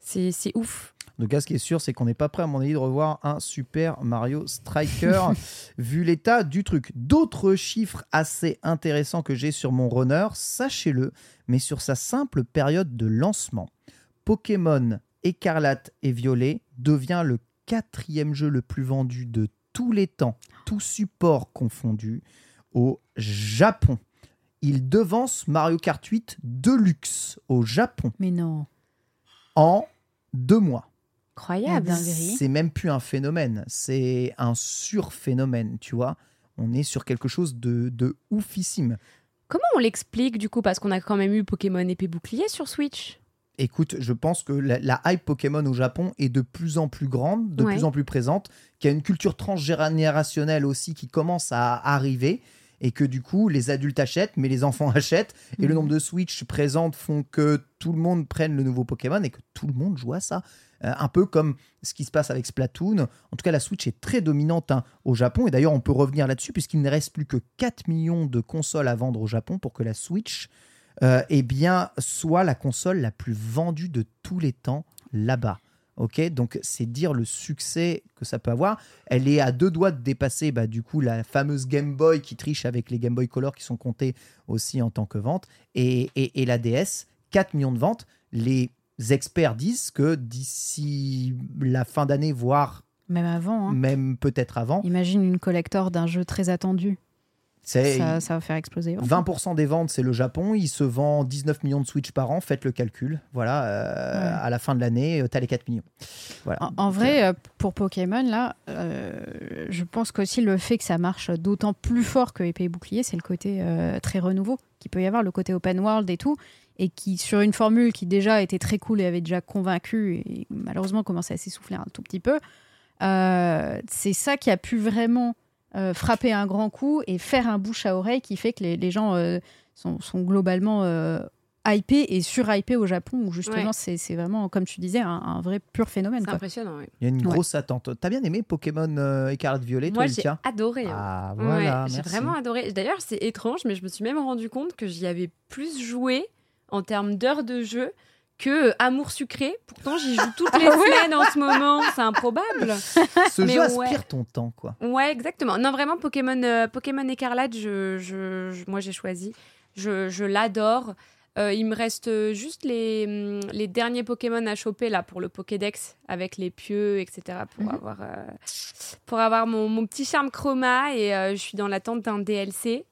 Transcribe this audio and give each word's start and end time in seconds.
c'est 0.00 0.52
ouf. 0.54 0.94
En 1.18 1.22
tout 1.22 1.28
cas, 1.28 1.40
ce 1.40 1.46
qui 1.46 1.54
est 1.54 1.58
sûr, 1.58 1.80
c'est 1.80 1.94
qu'on 1.94 2.04
n'est 2.04 2.14
pas 2.14 2.28
prêt, 2.28 2.42
à 2.42 2.46
mon 2.46 2.60
avis, 2.60 2.72
de 2.72 2.78
revoir 2.78 3.20
un 3.22 3.40
Super 3.40 4.02
Mario 4.02 4.46
Striker, 4.46 5.28
vu 5.78 6.04
l'état 6.04 6.44
du 6.44 6.62
truc. 6.62 6.92
D'autres 6.94 7.54
chiffres 7.54 8.04
assez 8.12 8.58
intéressants 8.62 9.22
que 9.22 9.34
j'ai 9.34 9.50
sur 9.50 9.72
mon 9.72 9.88
runner, 9.88 10.28
sachez-le, 10.34 11.12
mais 11.48 11.58
sur 11.58 11.80
sa 11.80 11.94
simple 11.94 12.44
période 12.44 12.96
de 12.96 13.06
lancement, 13.06 13.70
Pokémon 14.26 15.00
Écarlate 15.22 15.90
et 16.02 16.12
Violet 16.12 16.60
devient 16.76 17.22
le 17.24 17.38
quatrième 17.64 18.34
jeu 18.34 18.48
le 18.48 18.62
plus 18.62 18.82
vendu 18.82 19.24
de 19.24 19.48
tous 19.72 19.92
les 19.92 20.06
temps, 20.06 20.36
tout 20.66 20.80
support 20.80 21.52
confondu, 21.52 22.22
au 22.72 23.00
Japon. 23.16 23.98
Il 24.60 24.88
devance 24.88 25.48
Mario 25.48 25.78
Kart 25.78 26.04
8 26.04 26.38
Deluxe 26.42 27.40
au 27.48 27.62
Japon 27.62 28.12
Mais 28.18 28.30
non. 28.30 28.66
En 29.56 29.86
deux 30.32 30.60
mois. 30.60 30.88
Incroyable. 31.36 31.92
C'est 31.92 32.48
même 32.48 32.70
plus 32.70 32.88
un 32.90 33.00
phénomène, 33.00 33.64
c'est 33.66 34.32
un 34.38 34.54
surphénomène, 34.54 35.78
tu 35.80 35.94
vois. 35.94 36.16
On 36.58 36.72
est 36.72 36.82
sur 36.82 37.04
quelque 37.04 37.28
chose 37.28 37.56
de, 37.56 37.90
de 37.90 38.16
oufissime. 38.30 38.96
Comment 39.48 39.64
on 39.76 39.78
l'explique, 39.78 40.38
du 40.38 40.48
coup, 40.48 40.62
parce 40.62 40.78
qu'on 40.78 40.90
a 40.90 41.00
quand 41.00 41.16
même 41.16 41.34
eu 41.34 41.44
Pokémon 41.44 41.86
épée 41.86 42.08
bouclier 42.08 42.48
sur 42.48 42.68
Switch 42.68 43.20
Écoute, 43.58 43.96
je 43.98 44.12
pense 44.12 44.42
que 44.42 44.52
la, 44.52 44.78
la 44.80 45.00
hype 45.06 45.24
Pokémon 45.24 45.64
au 45.66 45.72
Japon 45.72 46.12
est 46.18 46.28
de 46.28 46.40
plus 46.42 46.78
en 46.78 46.88
plus 46.88 47.08
grande, 47.08 47.54
de 47.54 47.64
Ouais. 47.64 47.74
plus 47.74 47.84
en 47.84 47.90
plus 47.90 48.04
présente, 48.04 48.48
qu'il 48.78 48.90
y 48.90 48.92
a 48.92 48.96
une 48.96 49.02
culture 49.02 49.34
transgénérationnelle 49.36 50.64
aussi 50.66 50.94
qui 50.94 51.08
commence 51.08 51.52
à 51.52 51.74
arriver 51.76 52.42
et 52.80 52.90
que 52.92 53.04
du 53.04 53.22
coup 53.22 53.48
les 53.48 53.70
adultes 53.70 53.98
achètent, 54.00 54.36
mais 54.36 54.48
les 54.48 54.64
enfants 54.64 54.90
achètent 54.94 55.34
et 55.58 55.62
le 55.62 55.68
Mhm. 55.68 55.74
nombre 55.74 55.88
de 55.88 55.98
Switch 55.98 56.44
présentes 56.44 56.94
font 56.96 57.22
que 57.22 57.64
tout 57.78 57.92
le 57.92 57.98
monde 57.98 58.28
prenne 58.28 58.56
le 58.56 58.62
nouveau 58.62 58.84
Pokémon 58.84 59.22
et 59.22 59.30
que 59.30 59.40
tout 59.54 59.66
le 59.66 59.72
monde 59.72 59.96
joue 59.98 60.12
à 60.12 60.20
ça. 60.20 60.42
Euh, 60.84 60.92
un 60.98 61.08
peu 61.08 61.24
comme 61.24 61.56
ce 61.82 61.94
qui 61.94 62.04
se 62.04 62.10
passe 62.10 62.30
avec 62.30 62.44
Splatoon. 62.44 62.98
En 62.98 63.36
tout 63.36 63.42
cas, 63.42 63.50
la 63.50 63.60
Switch 63.60 63.86
est 63.86 63.98
très 63.98 64.20
dominante 64.20 64.70
hein, 64.70 64.84
au 65.06 65.14
Japon 65.14 65.46
et 65.46 65.50
d'ailleurs 65.50 65.72
on 65.72 65.80
peut 65.80 65.92
revenir 65.92 66.26
là-dessus 66.26 66.52
puisqu'il 66.52 66.82
ne 66.82 66.90
reste 66.90 67.14
plus 67.14 67.24
que 67.24 67.38
4 67.56 67.88
millions 67.88 68.26
de 68.26 68.40
consoles 68.40 68.88
à 68.88 68.94
vendre 68.94 69.20
au 69.22 69.26
Japon 69.26 69.58
pour 69.58 69.72
que 69.72 69.82
la 69.82 69.94
Switch 69.94 70.48
euh, 71.02 71.22
eh 71.30 71.42
bien, 71.42 71.90
soit 71.98 72.44
la 72.44 72.54
console 72.54 72.98
la 73.00 73.10
plus 73.10 73.32
vendue 73.34 73.88
de 73.88 74.04
tous 74.22 74.38
les 74.38 74.52
temps 74.52 74.84
là-bas. 75.12 75.60
Ok, 75.96 76.20
donc 76.30 76.58
c'est 76.62 76.84
dire 76.84 77.14
le 77.14 77.24
succès 77.24 78.02
que 78.16 78.24
ça 78.26 78.38
peut 78.38 78.50
avoir. 78.50 78.78
Elle 79.06 79.26
est 79.28 79.40
à 79.40 79.50
deux 79.50 79.70
doigts 79.70 79.92
de 79.92 80.02
dépasser, 80.02 80.52
bah, 80.52 80.66
du 80.66 80.82
coup, 80.82 81.00
la 81.00 81.24
fameuse 81.24 81.66
Game 81.66 81.96
Boy 81.96 82.20
qui 82.20 82.36
triche 82.36 82.66
avec 82.66 82.90
les 82.90 82.98
Game 82.98 83.14
Boy 83.14 83.28
Color 83.28 83.54
qui 83.54 83.64
sont 83.64 83.78
comptés 83.78 84.14
aussi 84.46 84.82
en 84.82 84.90
tant 84.90 85.06
que 85.06 85.16
vente, 85.16 85.46
et, 85.74 86.10
et- 86.14 86.42
et 86.42 86.44
la 86.44 86.58
DS, 86.58 87.06
4 87.30 87.54
millions 87.54 87.72
de 87.72 87.78
ventes. 87.78 88.06
Les 88.32 88.70
experts 89.10 89.54
disent 89.54 89.90
que 89.90 90.14
d'ici 90.16 91.34
la 91.60 91.84
fin 91.84 92.06
d'année, 92.06 92.32
voire 92.32 92.84
Même 93.08 93.24
avant. 93.26 93.68
hein. 93.68 93.72
même 93.72 94.16
peut-être 94.18 94.58
avant, 94.58 94.82
Imagine 94.82 95.22
une 95.24 95.38
collector 95.38 95.90
d'un 95.90 96.06
jeu 96.06 96.24
très 96.24 96.48
attendu. 96.48 96.98
Ça, 97.68 98.20
ça 98.20 98.34
va 98.34 98.40
faire 98.40 98.54
exploser. 98.54 98.94
20% 98.96 99.56
des 99.56 99.66
ventes, 99.66 99.90
c'est 99.90 100.02
le 100.02 100.12
Japon. 100.12 100.54
Il 100.54 100.68
se 100.68 100.84
vend 100.84 101.24
19 101.24 101.64
millions 101.64 101.80
de 101.80 101.86
Switch 101.86 102.12
par 102.12 102.30
an. 102.30 102.40
Faites 102.40 102.64
le 102.64 102.70
calcul. 102.70 103.20
Voilà, 103.32 103.64
euh, 103.64 104.12
Ouais. 104.20 104.38
à 104.44 104.50
la 104.50 104.58
fin 104.60 104.76
de 104.76 104.80
l'année, 104.80 105.24
tu 105.28 105.36
as 105.36 105.40
les 105.40 105.48
4 105.48 105.68
millions. 105.68 105.82
Voilà. 106.44 106.60
En, 106.62 106.84
en 106.86 106.90
vrai, 106.90 107.24
euh, 107.24 107.32
pour 107.58 107.74
Pokémon, 107.74 108.22
là, 108.22 108.54
euh, 108.68 109.12
je 109.68 109.82
pense 109.82 110.12
qu'aussi 110.12 110.42
le 110.42 110.56
fait 110.58 110.78
que 110.78 110.84
ça 110.84 110.96
marche 110.96 111.30
d'autant 111.30 111.72
plus 111.72 112.04
fort 112.04 112.32
que 112.32 112.44
épée 112.44 112.64
et 112.64 112.68
bouclier, 112.68 113.02
c'est 113.02 113.16
le 113.16 113.22
côté 113.22 113.58
euh, 113.60 113.98
très 113.98 114.20
renouveau 114.20 114.58
qu'il 114.78 114.90
peut 114.92 115.02
y 115.02 115.06
avoir, 115.06 115.24
le 115.24 115.32
côté 115.32 115.52
open 115.52 115.80
world 115.80 116.08
et 116.08 116.16
tout, 116.18 116.36
et 116.78 116.88
qui, 116.88 117.16
sur 117.18 117.40
une 117.40 117.52
formule 117.52 117.92
qui 117.92 118.06
déjà 118.06 118.42
était 118.42 118.60
très 118.60 118.78
cool 118.78 119.00
et 119.00 119.06
avait 119.06 119.22
déjà 119.22 119.40
convaincu, 119.40 120.22
et 120.24 120.46
malheureusement 120.50 121.02
commençait 121.02 121.34
à 121.34 121.36
s'essouffler 121.38 121.74
un 121.76 121.86
tout 121.92 122.02
petit 122.02 122.20
peu, 122.20 122.38
euh, 123.02 123.80
c'est 123.90 124.12
ça 124.12 124.36
qui 124.36 124.50
a 124.50 124.56
pu 124.56 124.78
vraiment 124.78 125.34
euh, 125.74 125.92
frapper 125.94 126.32
un 126.32 126.46
grand 126.46 126.70
coup 126.70 127.02
et 127.06 127.18
faire 127.18 127.48
un 127.48 127.58
bouche 127.58 127.86
à 127.86 127.96
oreille 127.96 128.20
qui 128.20 128.36
fait 128.36 128.52
que 128.52 128.62
les, 128.62 128.76
les 128.76 128.90
gens 128.90 129.14
euh, 129.14 129.38
sont, 129.74 130.00
sont 130.00 130.22
globalement 130.22 130.84
euh, 130.84 131.18
hypés 131.66 132.06
et 132.14 132.22
surhypés 132.22 132.76
au 132.76 132.86
Japon, 132.86 133.24
où 133.26 133.32
justement 133.32 133.70
Ouais. 133.72 133.96
c'est 133.96 134.14
vraiment, 134.14 134.48
comme 134.48 134.64
tu 134.64 134.80
disais, 134.80 135.00
un, 135.00 135.08
un 135.10 135.40
vrai 135.40 135.58
pur 135.58 135.88
phénomène. 135.88 136.22
C'est 136.24 136.30
impressionnant, 136.32 136.76
oui. 136.78 136.84
Il 137.00 137.04
y 137.04 137.06
a 137.06 137.08
une 137.08 137.26
Ouais. 137.26 137.32
grosse 137.32 137.54
attente. 137.56 137.90
T'as 138.00 138.08
bien 138.08 138.22
aimé 138.22 138.42
Pokémon 138.42 138.86
euh, 138.96 139.28
Écarlate 139.30 139.64
Violet, 139.64 139.90
toi, 139.90 140.04
Moi, 140.04 140.12
j'ai 140.12 140.22
adoré. 140.44 140.84
hein. 140.88 140.94
Ah, 140.96 141.34
Ouais, 141.36 141.44
voilà. 141.44 141.86
j'ai 141.88 142.02
vraiment 142.02 142.34
adoré. 142.34 142.72
D'ailleurs, 142.72 143.00
c'est 143.00 143.16
étrange, 143.22 143.60
mais 143.64 143.74
je 143.74 143.82
me 143.82 143.88
suis 143.88 144.04
même 144.04 144.18
rendu 144.18 144.48
compte 144.48 144.76
que 144.76 144.86
j'y 144.86 145.06
avais 145.06 145.28
plus 145.48 145.78
joué 145.84 146.26
en 146.70 146.82
termes 146.82 147.16
d'heures 147.16 147.42
de 147.44 147.62
jeu 147.62 147.92
que 148.38 148.68
euh, 148.68 148.72
Amour 148.78 149.10
sucré. 149.10 149.56
Pourtant, 149.66 149.96
j'y 149.98 150.14
joue 150.14 150.30
toutes 150.36 150.52
les 150.58 150.70
semaines 150.70 151.14
en 151.14 151.24
ce 151.24 151.38
moment. 151.38 151.82
C'est 151.94 152.02
improbable. 152.02 152.74
Ce 153.30 153.42
Mais 153.42 153.54
jeu 153.54 153.60
ouais. 153.74 153.84
aspire 153.86 154.06
ton 154.06 154.24
temps, 154.24 154.52
quoi. 154.56 154.76
Ouais, 154.80 155.10
exactement. 155.10 155.56
Non, 155.58 155.72
vraiment, 155.72 155.96
Pokémon, 155.96 156.42
euh, 156.42 156.68
Pokémon 156.68 157.08
Écarlate, 157.08 157.54
je, 157.54 157.96
je- 157.98 158.50
je- 158.52 158.70
moi 158.70 158.80
j'ai 158.80 158.92
choisi. 158.92 159.32
Je, 159.76 160.08
je 160.08 160.24
l'adore. 160.24 160.94
Euh, 161.38 161.52
il 161.52 161.66
me 161.66 161.76
reste 161.76 162.32
juste 162.32 162.64
les, 162.64 163.04
hum, 163.06 163.40
les 163.52 163.66
derniers 163.68 164.02
Pokémon 164.02 164.46
à 164.46 164.54
choper 164.54 164.88
là 164.88 165.02
pour 165.02 165.20
le 165.20 165.28
Pokédex 165.28 165.96
avec 166.08 166.38
les 166.38 166.50
pieux, 166.50 166.98
etc. 166.98 167.40
pour 167.54 167.64
Mhm. 167.64 167.74
avoir, 167.74 167.98
euh, 168.00 168.14
pour 169.04 169.18
avoir 169.18 169.46
mon, 169.46 169.68
mon 169.68 169.86
petit 169.86 170.06
charme 170.06 170.30
chroma 170.30 170.94
et 170.94 171.14
euh, 171.14 171.32
je 171.32 171.36
suis 171.36 171.56
dans 171.58 171.68
l'attente 171.68 172.00
d'un 172.02 172.18
DLC 172.18 172.86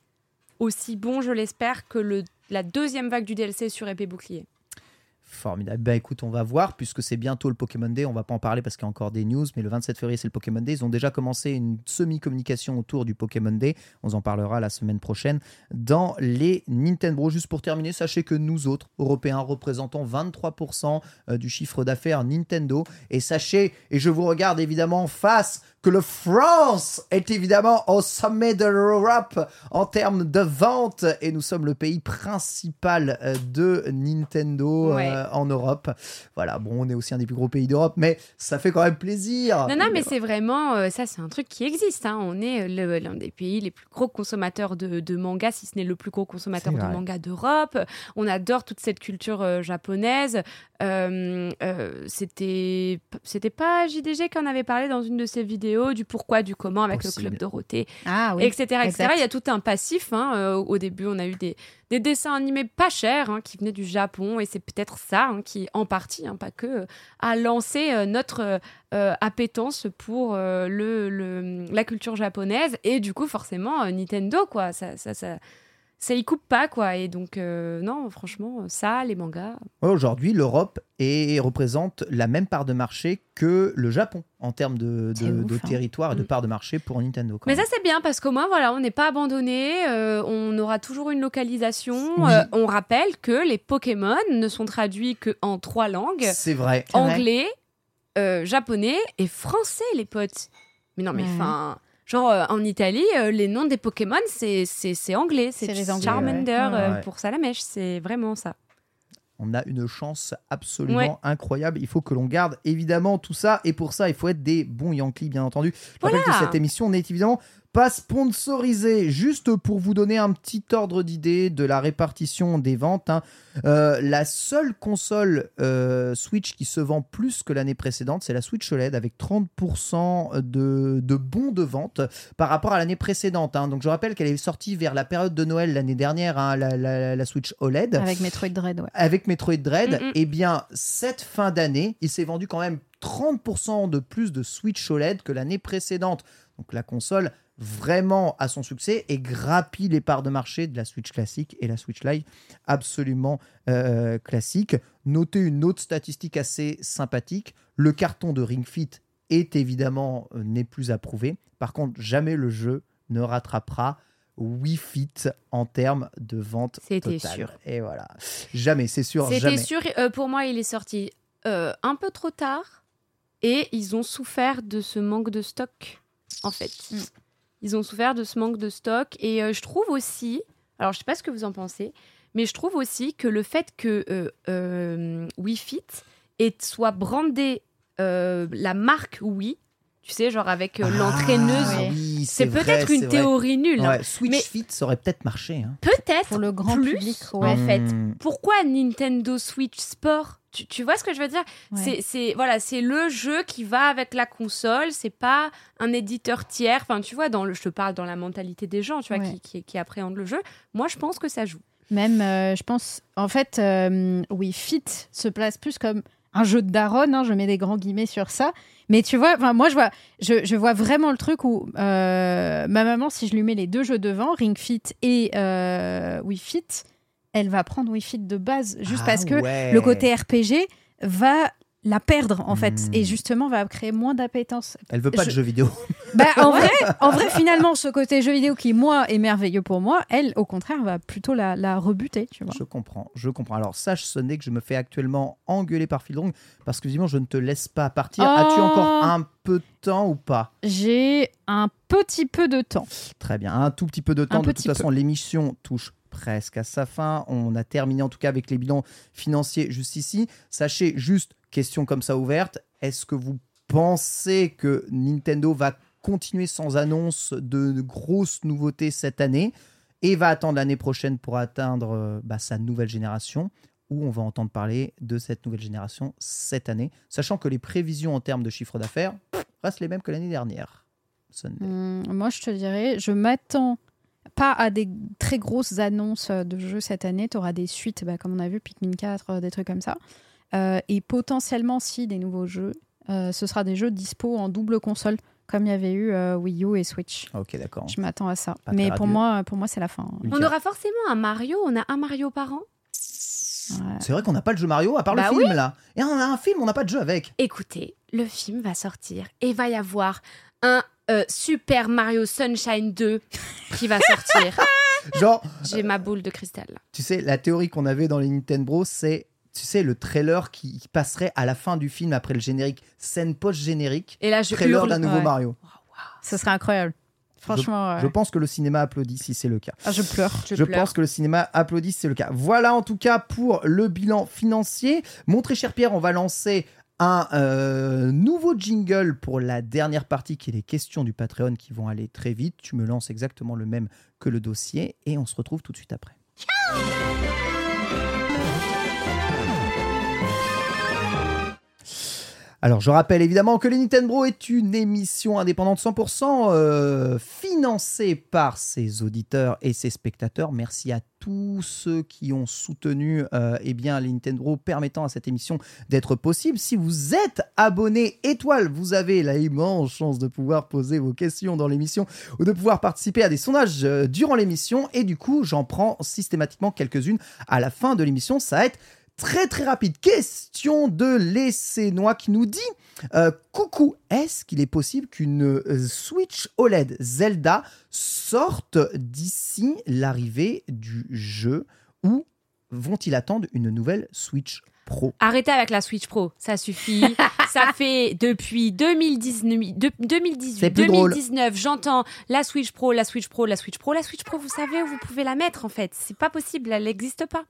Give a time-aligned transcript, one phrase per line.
[0.58, 4.44] aussi bon, je l'espère, que le, la deuxième vague du DLC sur épée bouclier.
[5.34, 5.82] Formidable.
[5.82, 8.06] Ben écoute, on va voir, puisque c'est bientôt le Pokémon Day.
[8.06, 9.98] On va pas en parler parce qu'il y a encore des news, mais le 27
[9.98, 10.72] février, c'est le Pokémon Day.
[10.72, 13.74] Ils ont déjà commencé une semi-communication autour du Pokémon Day.
[14.02, 15.40] On en parlera la semaine prochaine
[15.72, 17.28] dans les Nintendo.
[17.30, 22.84] Juste pour terminer, sachez que nous autres, Européens, représentons 23% euh, du chiffre d'affaires Nintendo.
[23.10, 28.00] Et sachez, et je vous regarde évidemment en face, que le France est évidemment au
[28.00, 29.38] sommet de l'Europe
[29.70, 31.04] en termes de vente.
[31.20, 35.08] Et nous sommes le pays principal euh, de Nintendo Ouais.
[35.08, 35.90] euh, en Europe.
[36.36, 38.82] Voilà, bon, on est aussi un des plus gros pays d'Europe, mais ça fait quand
[38.82, 39.66] même plaisir.
[39.68, 42.06] Non, non, mais c'est vraiment, euh, ça c'est un truc qui existe.
[42.06, 42.18] hein.
[42.20, 45.84] On est l'un des pays les plus gros consommateurs de, de manga, si ce n'est
[45.84, 47.78] le plus gros consommateur de manga d'Europe.
[48.16, 50.42] On adore toute cette culture euh, japonaise.
[50.82, 55.73] Euh, euh, C'était c'était pas JDG qui en avait parlé dans une de ses vidéos.
[55.76, 57.24] Vidéo, du pourquoi, du comment avec Possible.
[57.24, 58.44] le club Dorothée, Ah oui.
[58.44, 58.82] etc., etc.
[58.84, 59.12] exact.
[59.16, 60.12] Il y a tout un passif.
[60.12, 60.32] hein.
[60.36, 61.56] Euh, au début, on a eu des,
[61.90, 65.42] des dessins animés pas chers hein, qui venaient du Japon et c'est peut-être ça hein,
[65.42, 66.86] qui, en partie, hein, pas que, euh,
[67.20, 68.60] a lancé euh, notre
[69.20, 74.72] appétence pour euh, le, le- la culture japonaise et du coup, forcément, Nintendo, quoi.
[74.72, 75.38] Ça, ça, ça,
[75.98, 76.96] ça y coupe pas, quoi.
[76.96, 79.54] Et donc, euh, non, franchement, ça, les mangas.
[79.80, 85.12] Aujourd'hui, l'Europe est- représente la même part de marché que le Japon en termes de,
[85.16, 85.60] C'est de- ouf, de hein.
[85.66, 86.26] territoire et de Mm.
[86.26, 87.40] part de marché pour Nintendo.
[87.46, 90.78] Mais ça c'est bien parce qu'au moins voilà, on n'est pas abandonné, euh, on aura
[90.78, 91.96] toujours une localisation.
[92.18, 92.30] Oui.
[92.32, 96.84] Euh, on rappelle que les Pokémon ne sont traduits que en trois langues c'est vrai.
[96.92, 97.46] Anglais,
[98.18, 100.48] euh, japonais et français, les potes.
[100.96, 104.94] Mais non, mais enfin, genre euh, en Italie, euh, les noms des Pokémon c'est c'est
[104.94, 106.58] c'est anglais, c'est Charmander ouais.
[106.58, 107.00] euh, Ouais.
[107.00, 108.56] pour Salamèche, c'est vraiment ça.
[109.40, 111.10] On a une chance absolument Ouais.
[111.24, 111.78] incroyable.
[111.80, 113.60] Il faut que l'on garde évidemment tout ça.
[113.64, 115.74] Et pour ça, il faut être des bons Yankees, bien entendu.
[115.74, 116.38] Je rappelle Voilà.
[116.38, 117.40] que cette émission n'est évidemment
[117.74, 119.10] pas sponsorisée.
[119.10, 123.10] Juste pour vous donner un petit ordre d'idée de la répartition des ventes.
[123.10, 123.22] hein.
[123.66, 128.40] Euh, la seule console euh, Switch qui se vend plus que l'année précédente, c'est la
[128.42, 132.00] Switch OLED avec 30% de, de bons de vente
[132.36, 133.56] par rapport à l'année précédente.
[133.56, 133.68] hein.
[133.68, 136.76] Donc je rappelle qu'elle est sortie vers la période de Noël l'année dernière, hein, la,
[136.76, 138.88] la- la Switch OLED Avec Metroid Dread, ouais.
[138.94, 140.12] avec Metroid Dread, Mm, mm.
[140.14, 144.90] eh bien, cette fin d'année, il s'est vendu quand même 30% de plus de Switch
[144.90, 146.24] OLED que l'année précédente.
[146.58, 150.84] Donc la console vraiment à son succès et grappille les parts de marché de la
[150.84, 152.26] Switch classique et la Switch Lite
[152.66, 154.76] absolument euh, classique.
[155.04, 157.54] Notez une autre statistique assez sympathique.
[157.76, 158.90] Le carton de Ring Fit
[159.30, 161.36] est évidemment euh, n'est plus approuvé.
[161.58, 163.98] Par contre, jamais le jeu ne rattrapera
[164.36, 167.52] Wii Fit en termes de vente C'était sûr.
[167.64, 168.08] Et voilà.
[168.52, 169.80] Jamais, c'est sûr, C'était sûr.
[169.98, 171.10] euh, pour moi, il est sorti
[171.46, 172.84] euh, un peu trop tard
[173.42, 176.02] et ils ont souffert de ce manque de stock,
[176.42, 176.72] en fait.
[176.90, 176.98] Mm.
[177.64, 180.42] Ils ont souffert de ce manque de stock et euh, je trouve aussi,
[180.78, 181.92] alors je sais pas ce que vous en pensez,
[182.34, 185.80] mais je trouve aussi que le fait que euh, euh, Wii Fit
[186.38, 187.62] est, soit brandé
[188.00, 189.56] euh, la marque Wii,
[190.02, 193.08] tu sais, genre avec euh, Ah, l'entraîneuse, oui, c'est peut-être une vrai.
[193.08, 193.80] théorie nulle.
[193.80, 193.88] hein.
[193.96, 195.62] Ouais, Switch Mais- Fit, ça aurait peut-être marché.
[195.66, 195.76] hein.
[195.80, 197.78] Peut-être Pour le grand plus, public, en fait.
[197.78, 198.16] Mm.
[198.20, 201.42] Pourquoi Nintendo Switch Sport tu, tu vois ce que je veux dire?
[201.72, 202.00] Ouais.
[202.00, 204.92] C'est- voilà, c'est le jeu qui va avec la console.
[204.92, 205.50] C'est pas
[205.80, 206.80] un éditeur tiers.
[206.82, 209.22] Enfin, tu vois, dans le, je te parle dans la mentalité des gens, tu vois,
[209.22, 209.32] Ouais.
[209.34, 210.40] qui, qui, qui appréhendent le jeu.
[210.72, 211.58] Moi, je pense que ça joue.
[211.90, 216.02] Même, euh, je pense, en fait, euh, oui, Fit se place plus comme
[216.32, 218.52] un jeu de daronne, hein, je mets des grands guillemets sur ça.
[218.88, 219.90] Mais tu vois, moi, je vois,
[220.20, 223.66] je, je vois vraiment le truc où euh, ma maman, si je lui mets les
[223.66, 226.66] deux jeux devant, Ring Fit et euh, Wii Fit,
[227.34, 229.72] elle va prendre Wii Fit de base, juste Ah parce que ouais.
[229.72, 230.66] le côté RPG
[231.02, 231.50] va
[231.86, 232.94] la perdre, en fait, Hmm.
[232.94, 234.78] et justement va créer moins d'appétence.
[234.88, 235.68] Elle veut pas Je- de jeux vidéo.
[236.14, 236.70] Bah, en, vrai,
[237.00, 240.44] en vrai, finalement, ce côté jeu vidéo qui, moi, est merveilleux pour moi, elle, au
[240.46, 242.54] contraire, va plutôt la, la rebuter, tu vois.
[242.56, 243.56] Je comprends, je comprends.
[243.56, 246.30] Alors sache, Sonné, que je me fais actuellement engueuler par Philong
[246.64, 248.24] parce que visiblement je ne te laisse pas partir.
[248.26, 248.32] Oh.
[248.40, 250.52] As-tu encore un peu de temps ou pas?
[250.62, 252.86] J'ai un petit peu de temps.
[253.18, 254.38] Très bien, un tout petit peu de temps.
[254.38, 257.24] Un de toute façon, l'émission touche presque à sa fin.
[257.26, 260.28] On a terminé en tout cas avec les bilans financiers juste ici.
[260.48, 266.76] Sachez juste, question comme ça ouverte, est-ce que vous pensez que Nintendo va continuer sans
[266.76, 269.52] annonce de, grosses nouveautés cette année
[270.02, 273.50] et va attendre l'année prochaine pour atteindre euh, bah, sa nouvelle génération?
[273.90, 278.14] Ou on va entendre parler de cette nouvelle génération cette année, sachant que les prévisions
[278.14, 279.14] en termes de chiffre d'affaires
[279.62, 280.86] restent les mêmes que l'année dernière.
[281.60, 283.78] Hum, moi, je te dirais, je m'attends
[284.34, 284.88] pas à des
[285.18, 287.28] très grosses annonces euh, de jeux cette année.
[287.28, 289.80] Tu auras des suites, bah, comme on a vu, Pikmin 4, euh, des trucs comme
[289.80, 289.96] ça.
[290.54, 292.72] Euh, et potentiellement, si des nouveaux jeux,
[293.10, 296.36] euh, ce sera des jeux dispo en double console, comme il y avait eu euh,
[296.36, 297.26] Wii U et Switch.
[297.34, 297.88] Ok, d'accord.
[297.88, 298.54] Je m'attends à ça.
[298.64, 300.08] Pas Mais pour moi, pour moi, c'est la fin.
[300.30, 301.58] On aura forcément un Mario.
[301.66, 302.60] On a un Mario par an.
[303.70, 303.96] Ouais.
[304.00, 305.74] C'est vrai qu'on n'a pas de jeu Mario à part Bah le film là.
[305.96, 307.32] Et on a un film, on n'a pas de jeu avec.
[307.38, 310.20] Écoutez, le film va sortir et va y avoir
[310.62, 313.20] un euh, Super Mario Sunshine 2
[313.76, 314.58] qui va sortir.
[315.20, 316.64] Genre, J'ai ma boule de cristal.
[316.68, 316.78] là.
[316.92, 320.50] tu sais, la théorie qu'on avait dans les Nintendo Bros, c'est, tu sais, le trailer
[320.50, 324.42] qui qui passerait à la fin du film après le générique, scène post-générique, Et là,
[324.42, 325.22] je trailer d'un nouveau Ouais.
[325.22, 325.56] Mario.
[326.22, 326.94] Ce serait incroyable.
[327.38, 328.12] Franchement, Je ouais.
[328.12, 329.72] pense que le cinéma applaudit si c'est le cas.
[329.84, 330.32] Ah, je pleure.
[330.48, 330.80] Je, Je, pleure.
[330.80, 332.30] pense que le cinéma applaudit si c'est le cas.
[332.32, 335.02] Voilà en tout cas pour le bilan financier.
[335.26, 336.64] Mon très cher Pierre, on va lancer
[336.98, 341.72] un euh, nouveau jingle pour la dernière partie qui est les questions du Patreon qui
[341.72, 342.56] vont aller très vite.
[342.62, 343.88] Tu me lances exactement le même
[344.20, 346.16] que le dossier et on se retrouve tout de suite après.
[352.64, 358.56] Alors, je rappelle évidemment que le Nintendo est une émission indépendante 100% euh, financée par
[358.56, 360.50] ses auditeurs et ses spectateurs.
[360.50, 365.58] Merci à tous ceux qui ont soutenu euh, eh les permettant à cette émission
[365.90, 366.58] d'être possible.
[366.58, 371.58] Si vous êtes abonné étoile, vous avez la immense chance de pouvoir poser vos questions
[371.58, 372.06] dans l'émission
[372.38, 374.88] ou de pouvoir participer à des sondages euh, durant l'émission.
[374.94, 378.40] Et du coup, j'en prends systématiquement quelques-unes à la fin de l'émission.
[378.40, 378.78] Ça va être
[379.16, 379.98] très très rapide.
[380.00, 382.58] Question de l'Essénois qui nous dit
[383.14, 391.06] euh, Coucou, est-ce qu'il est possible qu'une euh, Switch OLED Zelda sorte d'ici l'arrivée du
[391.10, 391.66] jeu
[392.02, 392.26] ou
[392.70, 395.14] vont-ils attendre une nouvelle Switch Pro?
[395.20, 397.16] Arrêtez avec la Switch Pro, ça suffit.
[397.52, 401.10] ça fait depuis 2019, de- 2018, C'est plus drôle.
[401.10, 403.92] 2019, j'entends la Switch Pro, la Switch Pro, la Switch Pro.
[403.92, 405.92] La Switch Pro, vous savez où vous pouvez la mettre en fait.
[405.94, 407.44] C'est pas possible, elle n'existe pas.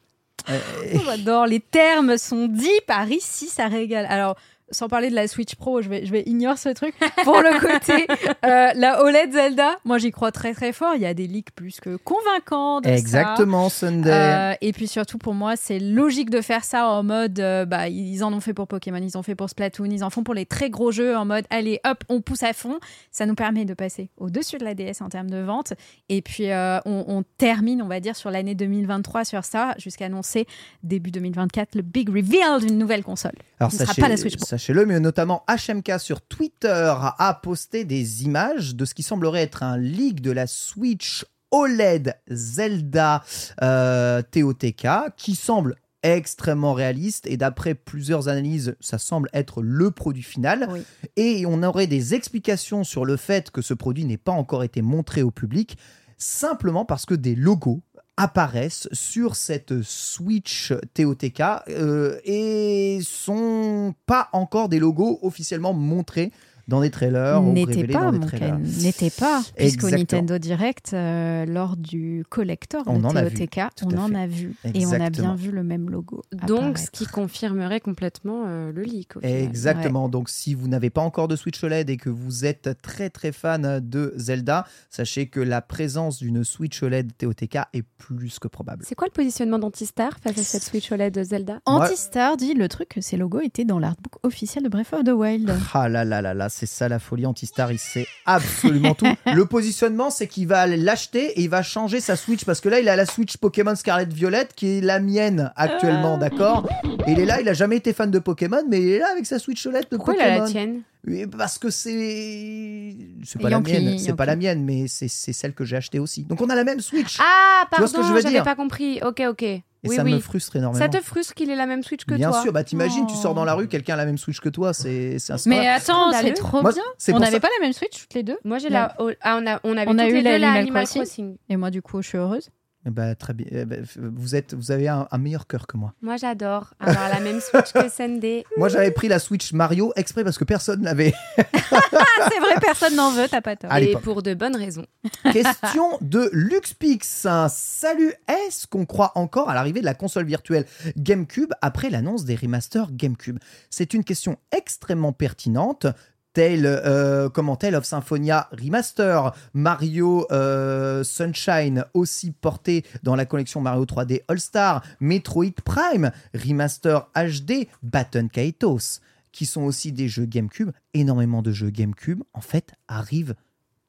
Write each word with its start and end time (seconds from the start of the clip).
J'adore, 1.05 1.47
les 1.47 1.61
termes 1.61 2.19
sont 2.19 2.48
dits 2.48 2.81
par 2.86 3.11
ici, 3.11 3.48
ça 3.48 3.66
régale. 3.66 4.06
Alors, 4.09 4.36
sans 4.70 4.89
parler 4.89 5.11
de 5.11 5.15
la 5.15 5.28
Switch 5.28 5.55
Pro, 5.55 5.82
je 5.82 5.89
vais, 5.89 6.07
je 6.07 6.12
vais 6.12 6.23
ignorer 6.27 6.57
ce 6.57 6.70
truc. 6.70 6.95
Pour 7.24 7.36
le 7.36 7.59
côté, 7.61 8.07
euh, 8.45 8.73
la 8.74 9.03
OLED 9.03 9.32
Zelda, 9.32 9.77
moi 9.85 9.99
j'y 9.99 10.11
crois 10.11 10.32
très 10.32 10.55
très 10.55 10.73
fort. 10.73 10.95
Il 10.95 11.03
y 11.03 11.07
a 11.07 11.15
des 11.15 11.27
leaks 11.27 11.53
plus 11.55 11.81
que 11.81 11.97
convaincants 11.97 12.81
de 12.81 12.86
ça. 12.86 12.95
Exactement, 12.95 13.69
Sunday. 13.69 14.11
Euh, 14.11 14.55
et 14.61 14.73
puis 14.73 14.89
surtout 14.89 15.19
pour 15.19 15.35
moi, 15.35 15.57
c'est 15.57 15.78
logique 15.78 16.31
de 16.31 16.41
faire 16.41 16.65
ça 16.65 16.89
en 16.89 17.03
mode, 17.03 17.39
euh, 17.41 17.65
bah, 17.65 17.89
ils 17.89 18.24
en 18.24 18.32
ont 18.32 18.41
fait 18.41 18.55
pour 18.55 18.66
Pokémon, 18.66 18.99
ils 18.99 19.16
en 19.16 19.20
ont 19.20 19.23
fait 19.23 19.35
pour 19.35 19.51
Splatoon, 19.51 19.86
ils 19.86 20.05
en 20.05 20.11
font 20.11 20.24
pour 20.24 20.35
les 20.35 20.47
très 20.47 20.70
gros 20.70 20.91
jeux 20.91 21.16
en 21.16 21.24
mode, 21.24 21.45
allez 21.51 21.81
hop, 21.85 22.05
on 22.09 22.20
pousse 22.20 22.43
à 22.43 22.53
fond. 22.53 22.78
Ça 23.11 23.27
nous 23.27 23.35
permet 23.35 23.65
de 23.65 23.74
passer 23.74 24.11
au-dessus 24.16 24.59
de 24.59 24.65
la 24.65 24.74
DS 24.74 25.01
en 25.01 25.09
termes 25.09 25.31
de 25.31 25.39
vente. 25.41 25.74
Et 26.09 26.23
puis 26.23 26.51
euh, 26.51 26.78
on, 26.86 27.05
on 27.09 27.24
termine, 27.39 27.82
on 27.82 27.89
va 27.89 28.01
dire, 28.01 28.16
sur 28.16 28.31
l'année 28.31 28.55
2023 28.55 29.24
sur 29.24 29.45
ça, 29.45 29.74
jusqu'à 29.78 30.07
annoncer 30.07 30.47
début 30.82 31.11
2024 31.11 31.74
le 31.74 31.82
big 31.82 32.09
reveal 32.09 32.61
d'une 32.61 32.78
nouvelle 32.78 33.03
console. 33.03 33.32
Alors 33.61 33.70
ce 33.70 33.82
ne 33.82 33.86
sera 33.86 33.95
pas 33.95 34.09
la 34.09 34.16
Switch 34.16 34.36
Pro. 34.36 34.54
Sachez-le, 34.55 34.87
mais 34.87 35.01
notamment 35.01 35.45
HMK 35.49 35.99
sur 35.99 36.21
Twitter 36.21 36.95
a 37.19 37.41
posté 37.43 37.85
des 37.85 38.23
images 38.23 38.77
de 38.77 38.85
ce 38.85 38.95
qui 38.95 39.03
semblerait 39.03 39.43
être 39.43 39.65
un 39.65 39.77
leak 39.77 40.21
de 40.21 40.31
la 40.31 40.47
Switch 40.47 41.25
OLED 41.51 42.15
Zelda 42.31 43.25
euh, 43.63 44.23
TOTK 44.23 44.87
qui 45.17 45.35
semble 45.35 45.75
extrêmement 46.05 46.73
réaliste 46.73 47.27
et 47.27 47.37
d'après 47.37 47.75
plusieurs 47.75 48.29
analyses, 48.29 48.77
ça 48.79 48.99
semble 48.99 49.29
être 49.33 49.61
le 49.61 49.91
produit 49.91 50.23
final. 50.23 50.69
Oui. 50.71 50.85
Et 51.17 51.47
on 51.47 51.65
aurait 51.65 51.89
des 51.89 52.15
explications 52.15 52.85
sur 52.85 53.05
le 53.05 53.17
fait 53.17 53.51
que 53.51 53.61
ce 53.61 53.75
produit 53.75 54.05
n'ait 54.05 54.17
pas 54.17 54.31
encore 54.31 54.63
été 54.63 54.83
montré 54.83 55.25
au 55.25 55.33
public, 55.33 55.77
simplement 56.17 56.85
parce 56.85 57.07
que 57.07 57.15
des 57.15 57.35
logos 57.35 57.83
apparaissent 58.16 58.89
sur 58.93 59.35
cette 59.36 59.82
Switch 59.82 60.73
TOTK 60.95 61.43
euh, 61.69 62.19
et 62.24 63.01
sont 63.03 63.95
pas 64.07 64.28
encore 64.32 64.69
des 64.69 64.78
logos 64.78 65.19
officiellement 65.23 65.73
montrés 65.73 66.31
dans 66.69 66.81
des 66.81 66.91
trailers 66.91 67.43
ou 67.43 67.55
pas, 67.55 67.93
dans 67.93 68.12
des 68.12 68.20
trailers. 68.20 68.59
N'était 68.59 69.11
pas, 69.11 69.43
puisqu'au. 69.57 69.91
Nintendo 69.91 70.39
Direct, 70.39 70.93
euh, 70.93 71.45
lors 71.47 71.77
du 71.77 72.24
collector 72.28 72.82
On 72.86 72.99
de 72.99 73.28
TOTK, 73.28 73.74
tout 73.77 73.86
on 73.93 73.99
en 73.99 74.15
a 74.15 74.27
vu. 74.27 74.55
Et 74.74 74.86
on 74.86 74.93
a 74.93 75.11
bien 75.11 75.35
vu 75.35 75.51
le 75.51 75.62
même 75.62 75.91
logo. 75.91 76.23
Donc, 76.32 76.59
apparaître. 76.59 76.81
ce 76.81 76.91
qui 76.91 77.07
confirmerait 77.07 77.81
complètement 77.81 78.45
euh, 78.47 78.73
le 78.73 78.82
leak. 78.82 79.16
Au 79.16 79.20
final. 79.20 79.36
Exactement. 79.36 80.09
Donc, 80.09 80.28
si 80.28 80.55
vous 80.55 80.69
n'avez 80.69 80.91
pas 80.91 81.03
encore 81.03 81.28
de 81.28 81.36
Switch 81.36 81.62
OLED 81.62 81.91
et 81.91 81.97
que 81.97 82.11
vous 82.11 82.45
êtes 82.45 82.70
très 82.82 83.11
très 83.11 83.32
fan 83.32 83.81
de 83.81 84.12
Zelda, 84.16 84.66
sachez 84.91 85.27
que 85.27 85.41
la 85.41 85.61
présence 85.62 86.19
d'une 86.19 86.45
Switch 86.45 86.82
OLED 86.82 87.16
TOTK 87.16 87.59
est 87.73 87.85
plus 87.99 88.39
que 88.39 88.49
probable. 88.49 88.85
C'est 88.86 88.95
quoi 88.95 89.07
le 89.07 89.12
positionnement 89.12 89.59
d'Antistar 89.59 90.19
face 90.23 90.39
à 90.39 90.43
cette 90.43 90.62
Switch 90.62 90.91
OLED 90.91 91.15
de 91.15 91.23
Zelda? 91.23 91.61
Antistar 91.66 92.36
dit 92.36 92.55
le 92.55 92.69
truc 92.69 92.89
que 92.89 93.01
ces 93.01 93.16
logos 93.16 93.41
étaient 93.41 93.65
dans 93.65 93.78
l'artbook 93.78 94.15
officiel 94.23 94.65
de 94.65 94.69
Breath 94.69 94.93
of 94.93 95.05
the 95.05 95.11
Wild. 95.11 95.53
Ah 95.73 95.89
là 95.89 96.05
là 96.05 96.23
là 96.23 96.35
là, 96.35 96.49
c'est 96.57 96.67
ça 96.67 96.89
la 96.89 96.99
folie 97.01 97.27
Antistar, 97.27 97.73
il 97.73 97.79
sait 97.79 98.07
absolument 98.27 98.95
tout. 98.95 99.07
Le 99.35 99.45
positionnement, 99.47 100.11
c'est 100.11 100.29
qu'il 100.29 100.47
va 100.47 100.67
l'acheter 100.67 101.33
et 101.33 101.43
il 101.43 101.51
va 101.51 101.63
changer 101.63 102.01
sa 102.01 102.15
Switch 102.17 102.45
parce 102.45 102.61
que 102.61 102.69
là, 102.69 102.79
il 102.79 102.89
a 102.89 102.95
la 102.97 103.07
Switch 103.07 103.37
Pokémon 103.39 103.75
Scarlet 103.75 104.05
Violet 104.07 104.47
qui 104.55 104.79
est 104.79 104.81
la 104.81 105.01
mienne 105.01 105.53
actuellement, 105.57 106.17
d'accord? 106.17 106.69
Et 107.07 107.13
il 107.13 107.19
est 107.21 107.25
là, 107.27 107.41
il 107.41 107.49
a 107.49 107.55
jamais 107.55 107.77
été 107.77 107.93
fan 107.93 108.11
de 108.11 108.19
Pokémon, 108.21 108.63
mais 108.69 108.81
il 108.81 108.89
est 108.91 108.99
là 109.01 109.09
avec 109.13 109.27
sa 109.27 109.39
Switch 109.39 109.67
OLED 109.67 109.87
de 109.91 109.97
Pourquoi 109.97 110.15
il 110.15 110.19
Pokémon. 110.19 110.37
a 110.37 110.45
la 110.45 110.51
tienne? 110.51 110.83
Oui, 111.07 111.27
Parce 111.27 111.59
que 111.59 111.71
c'est 111.71 112.97
c'est 113.25 113.41
pas 113.41 113.51
la 113.51 113.61
mienne, 113.61 113.99
c'est 113.99 114.15
pas 114.15 114.25
la 114.27 114.37
mienne, 114.37 114.65
mais 114.65 114.87
c'est 114.89 115.09
c'est 115.09 115.33
celle 115.33 115.53
que 115.55 115.65
j'ai 115.65 115.77
achetée 115.77 115.99
aussi. 115.99 116.23
Donc 116.25 116.41
on 116.41 116.49
a 116.49 116.55
la 116.55 116.65
même 116.65 116.81
Switch. 116.81 117.19
Ah, 117.21 117.67
pardon, 117.71 117.87
j'avais 118.23 118.43
pas 118.43 118.55
compris. 118.55 119.01
Ok, 119.03 119.23
ok. 119.29 119.45
Et 119.85 119.89
oui, 119.89 119.97
ça 119.97 120.02
oui. 120.02 120.15
me 120.15 120.19
frustre 120.19 120.56
énormément. 120.56 120.82
Ça 120.82 120.89
te 120.89 121.01
frustre 121.02 121.35
qu'il 121.35 121.51
ait 121.51 121.56
la 121.56 121.66
même 121.66 121.82
Switch 121.82 122.05
que 122.05 122.15
Bien 122.15 122.31
toi 122.31 122.43
sûr, 122.43 122.52
bah 122.52 122.65
t'imagines, 122.65 123.06
tu 123.06 123.15
sors 123.15 123.35
dans 123.35 123.44
la 123.44 123.55
rue, 123.55 123.69
quelqu'un 123.69 123.94
a 123.94 123.98
la 123.98 124.06
même 124.06 124.19
Switch 124.19 124.40
que 124.40 124.48
toi, 124.48 124.73
c'est 124.73 125.16
un 125.31 125.36
Mais 125.47 125.69
attends, 125.69 126.12
c'est 126.12 126.32
trop 126.32 126.62
Moi, 126.62 126.73
bien. 126.73 126.82
On 127.15 127.19
n'avait 127.19 127.40
pas 127.40 127.48
la 127.61 127.65
même 127.66 127.73
Switch 127.73 128.01
toutes 128.01 128.15
les 128.15 128.23
deux. 128.23 128.39
Moi, 128.44 128.59
j'ai 128.59 128.70
La- 128.70 128.97
ah, 129.20 129.39
on 129.40 129.47
a, 129.47 129.61
on 129.65 129.77
avait 129.77 129.90
On 129.90 129.98
a 129.98 130.05
toutes 130.05 130.12
eu 130.12 130.15
les 130.16 130.23
la 130.23 130.32
deux 130.32 130.39
la 130.39 130.48
Animal 130.48 130.56
Animal 130.62 130.85
Crossing. 130.85 131.02
Crossing. 131.02 131.36
Et 131.48 131.56
moi, 131.56 131.70
du 131.70 131.82
coup, 131.82 132.02
je 132.02 132.09
suis 132.09 132.19
heureuse. 132.19 132.51
Ben, 132.90 133.15
très 133.15 133.32
bien. 133.32 133.47
Eh 133.51 133.65
ben, 133.65 133.85
vous 133.97 134.35
êtes, 134.35 134.52
vous 134.55 134.70
avez 134.70 134.89
un, 134.89 135.09
un 135.11 135.19
meilleur 135.19 135.47
cœur 135.47 135.66
que 135.66 135.77
moi. 135.77 135.94
Moi, 136.02 136.16
j'adore 136.16 136.74
avoir 136.78 137.09
la 137.09 137.20
même 137.20 137.40
Switch 137.40 137.73
que 137.73 137.89
Sunday. 137.89 138.44
Moi, 138.56 138.69
j'avais 138.69 138.90
pris 138.90 139.09
la 139.09 139.19
Switch 139.19 139.52
Mario 139.52 139.93
exprès 139.97 140.23
parce 140.23 140.36
que 140.39 140.44
personne 140.44 140.82
n'avait. 140.82 141.15
Ah, 141.39 141.43
c'est 142.31 142.40
vrai, 142.40 142.55
personne 142.61 142.94
n'en 142.97 143.11
veut, 143.11 143.27
t'as 143.28 143.40
pas 143.40 143.56
tort. 143.56 143.74
Et 143.77 143.93
pour 143.97 144.23
de 144.23 144.35
bonnes 144.35 144.56
raisons. 144.56 144.86
Question 145.32 145.98
de 146.01 146.28
LuxPix. 146.32 147.27
Salut, 147.48 148.12
est-ce 148.28 148.66
qu'on 148.66 148.85
croit 148.85 149.12
encore 149.15 149.48
à 149.48 149.55
l'arrivée 149.55 149.81
de 149.81 149.86
la 149.86 149.94
console 149.94 150.27
virtuelle 150.27 150.66
GameCube 150.97 151.52
après 151.62 151.90
l'annonce 151.90 152.24
des 152.24 152.36
remasters 152.36 152.93
GameCube? 152.93 153.39
C'est 153.70 153.94
une 153.94 154.05
question 154.05 154.36
extrêmement 154.52 155.12
pertinente. 155.12 155.86
Tale, 156.35 156.66
euh, 156.66 157.28
comment 157.28 157.56
Tale 157.56 157.77
of 157.77 157.85
Symphonia 157.85 158.48
Remaster, 158.52 159.35
Mario 159.55 160.27
euh, 160.32 161.05
Sunshine 161.05 161.85
aussi 161.94 162.32
porté 162.32 162.85
dans 163.05 163.15
la 163.15 163.24
collection 163.24 163.61
Mario 163.61 163.85
3D 163.85 164.23
All-Star, 164.28 164.82
Metroid 165.01 165.55
Prime, 165.65 166.11
Remaster 166.35 167.09
HD, 167.15 167.69
Baton 167.82 168.28
Kaitos, 168.28 169.01
qui 169.31 169.47
sont 169.47 169.62
aussi 169.62 169.93
des 169.93 170.09
jeux 170.09 170.27
GameCube. 170.27 170.73
Énormément 170.93 171.40
de 171.40 171.52
jeux 171.52 171.70
GameCube, 171.70 172.23
en 172.35 172.40
fait, 172.40 172.73
arrivent 172.89 173.36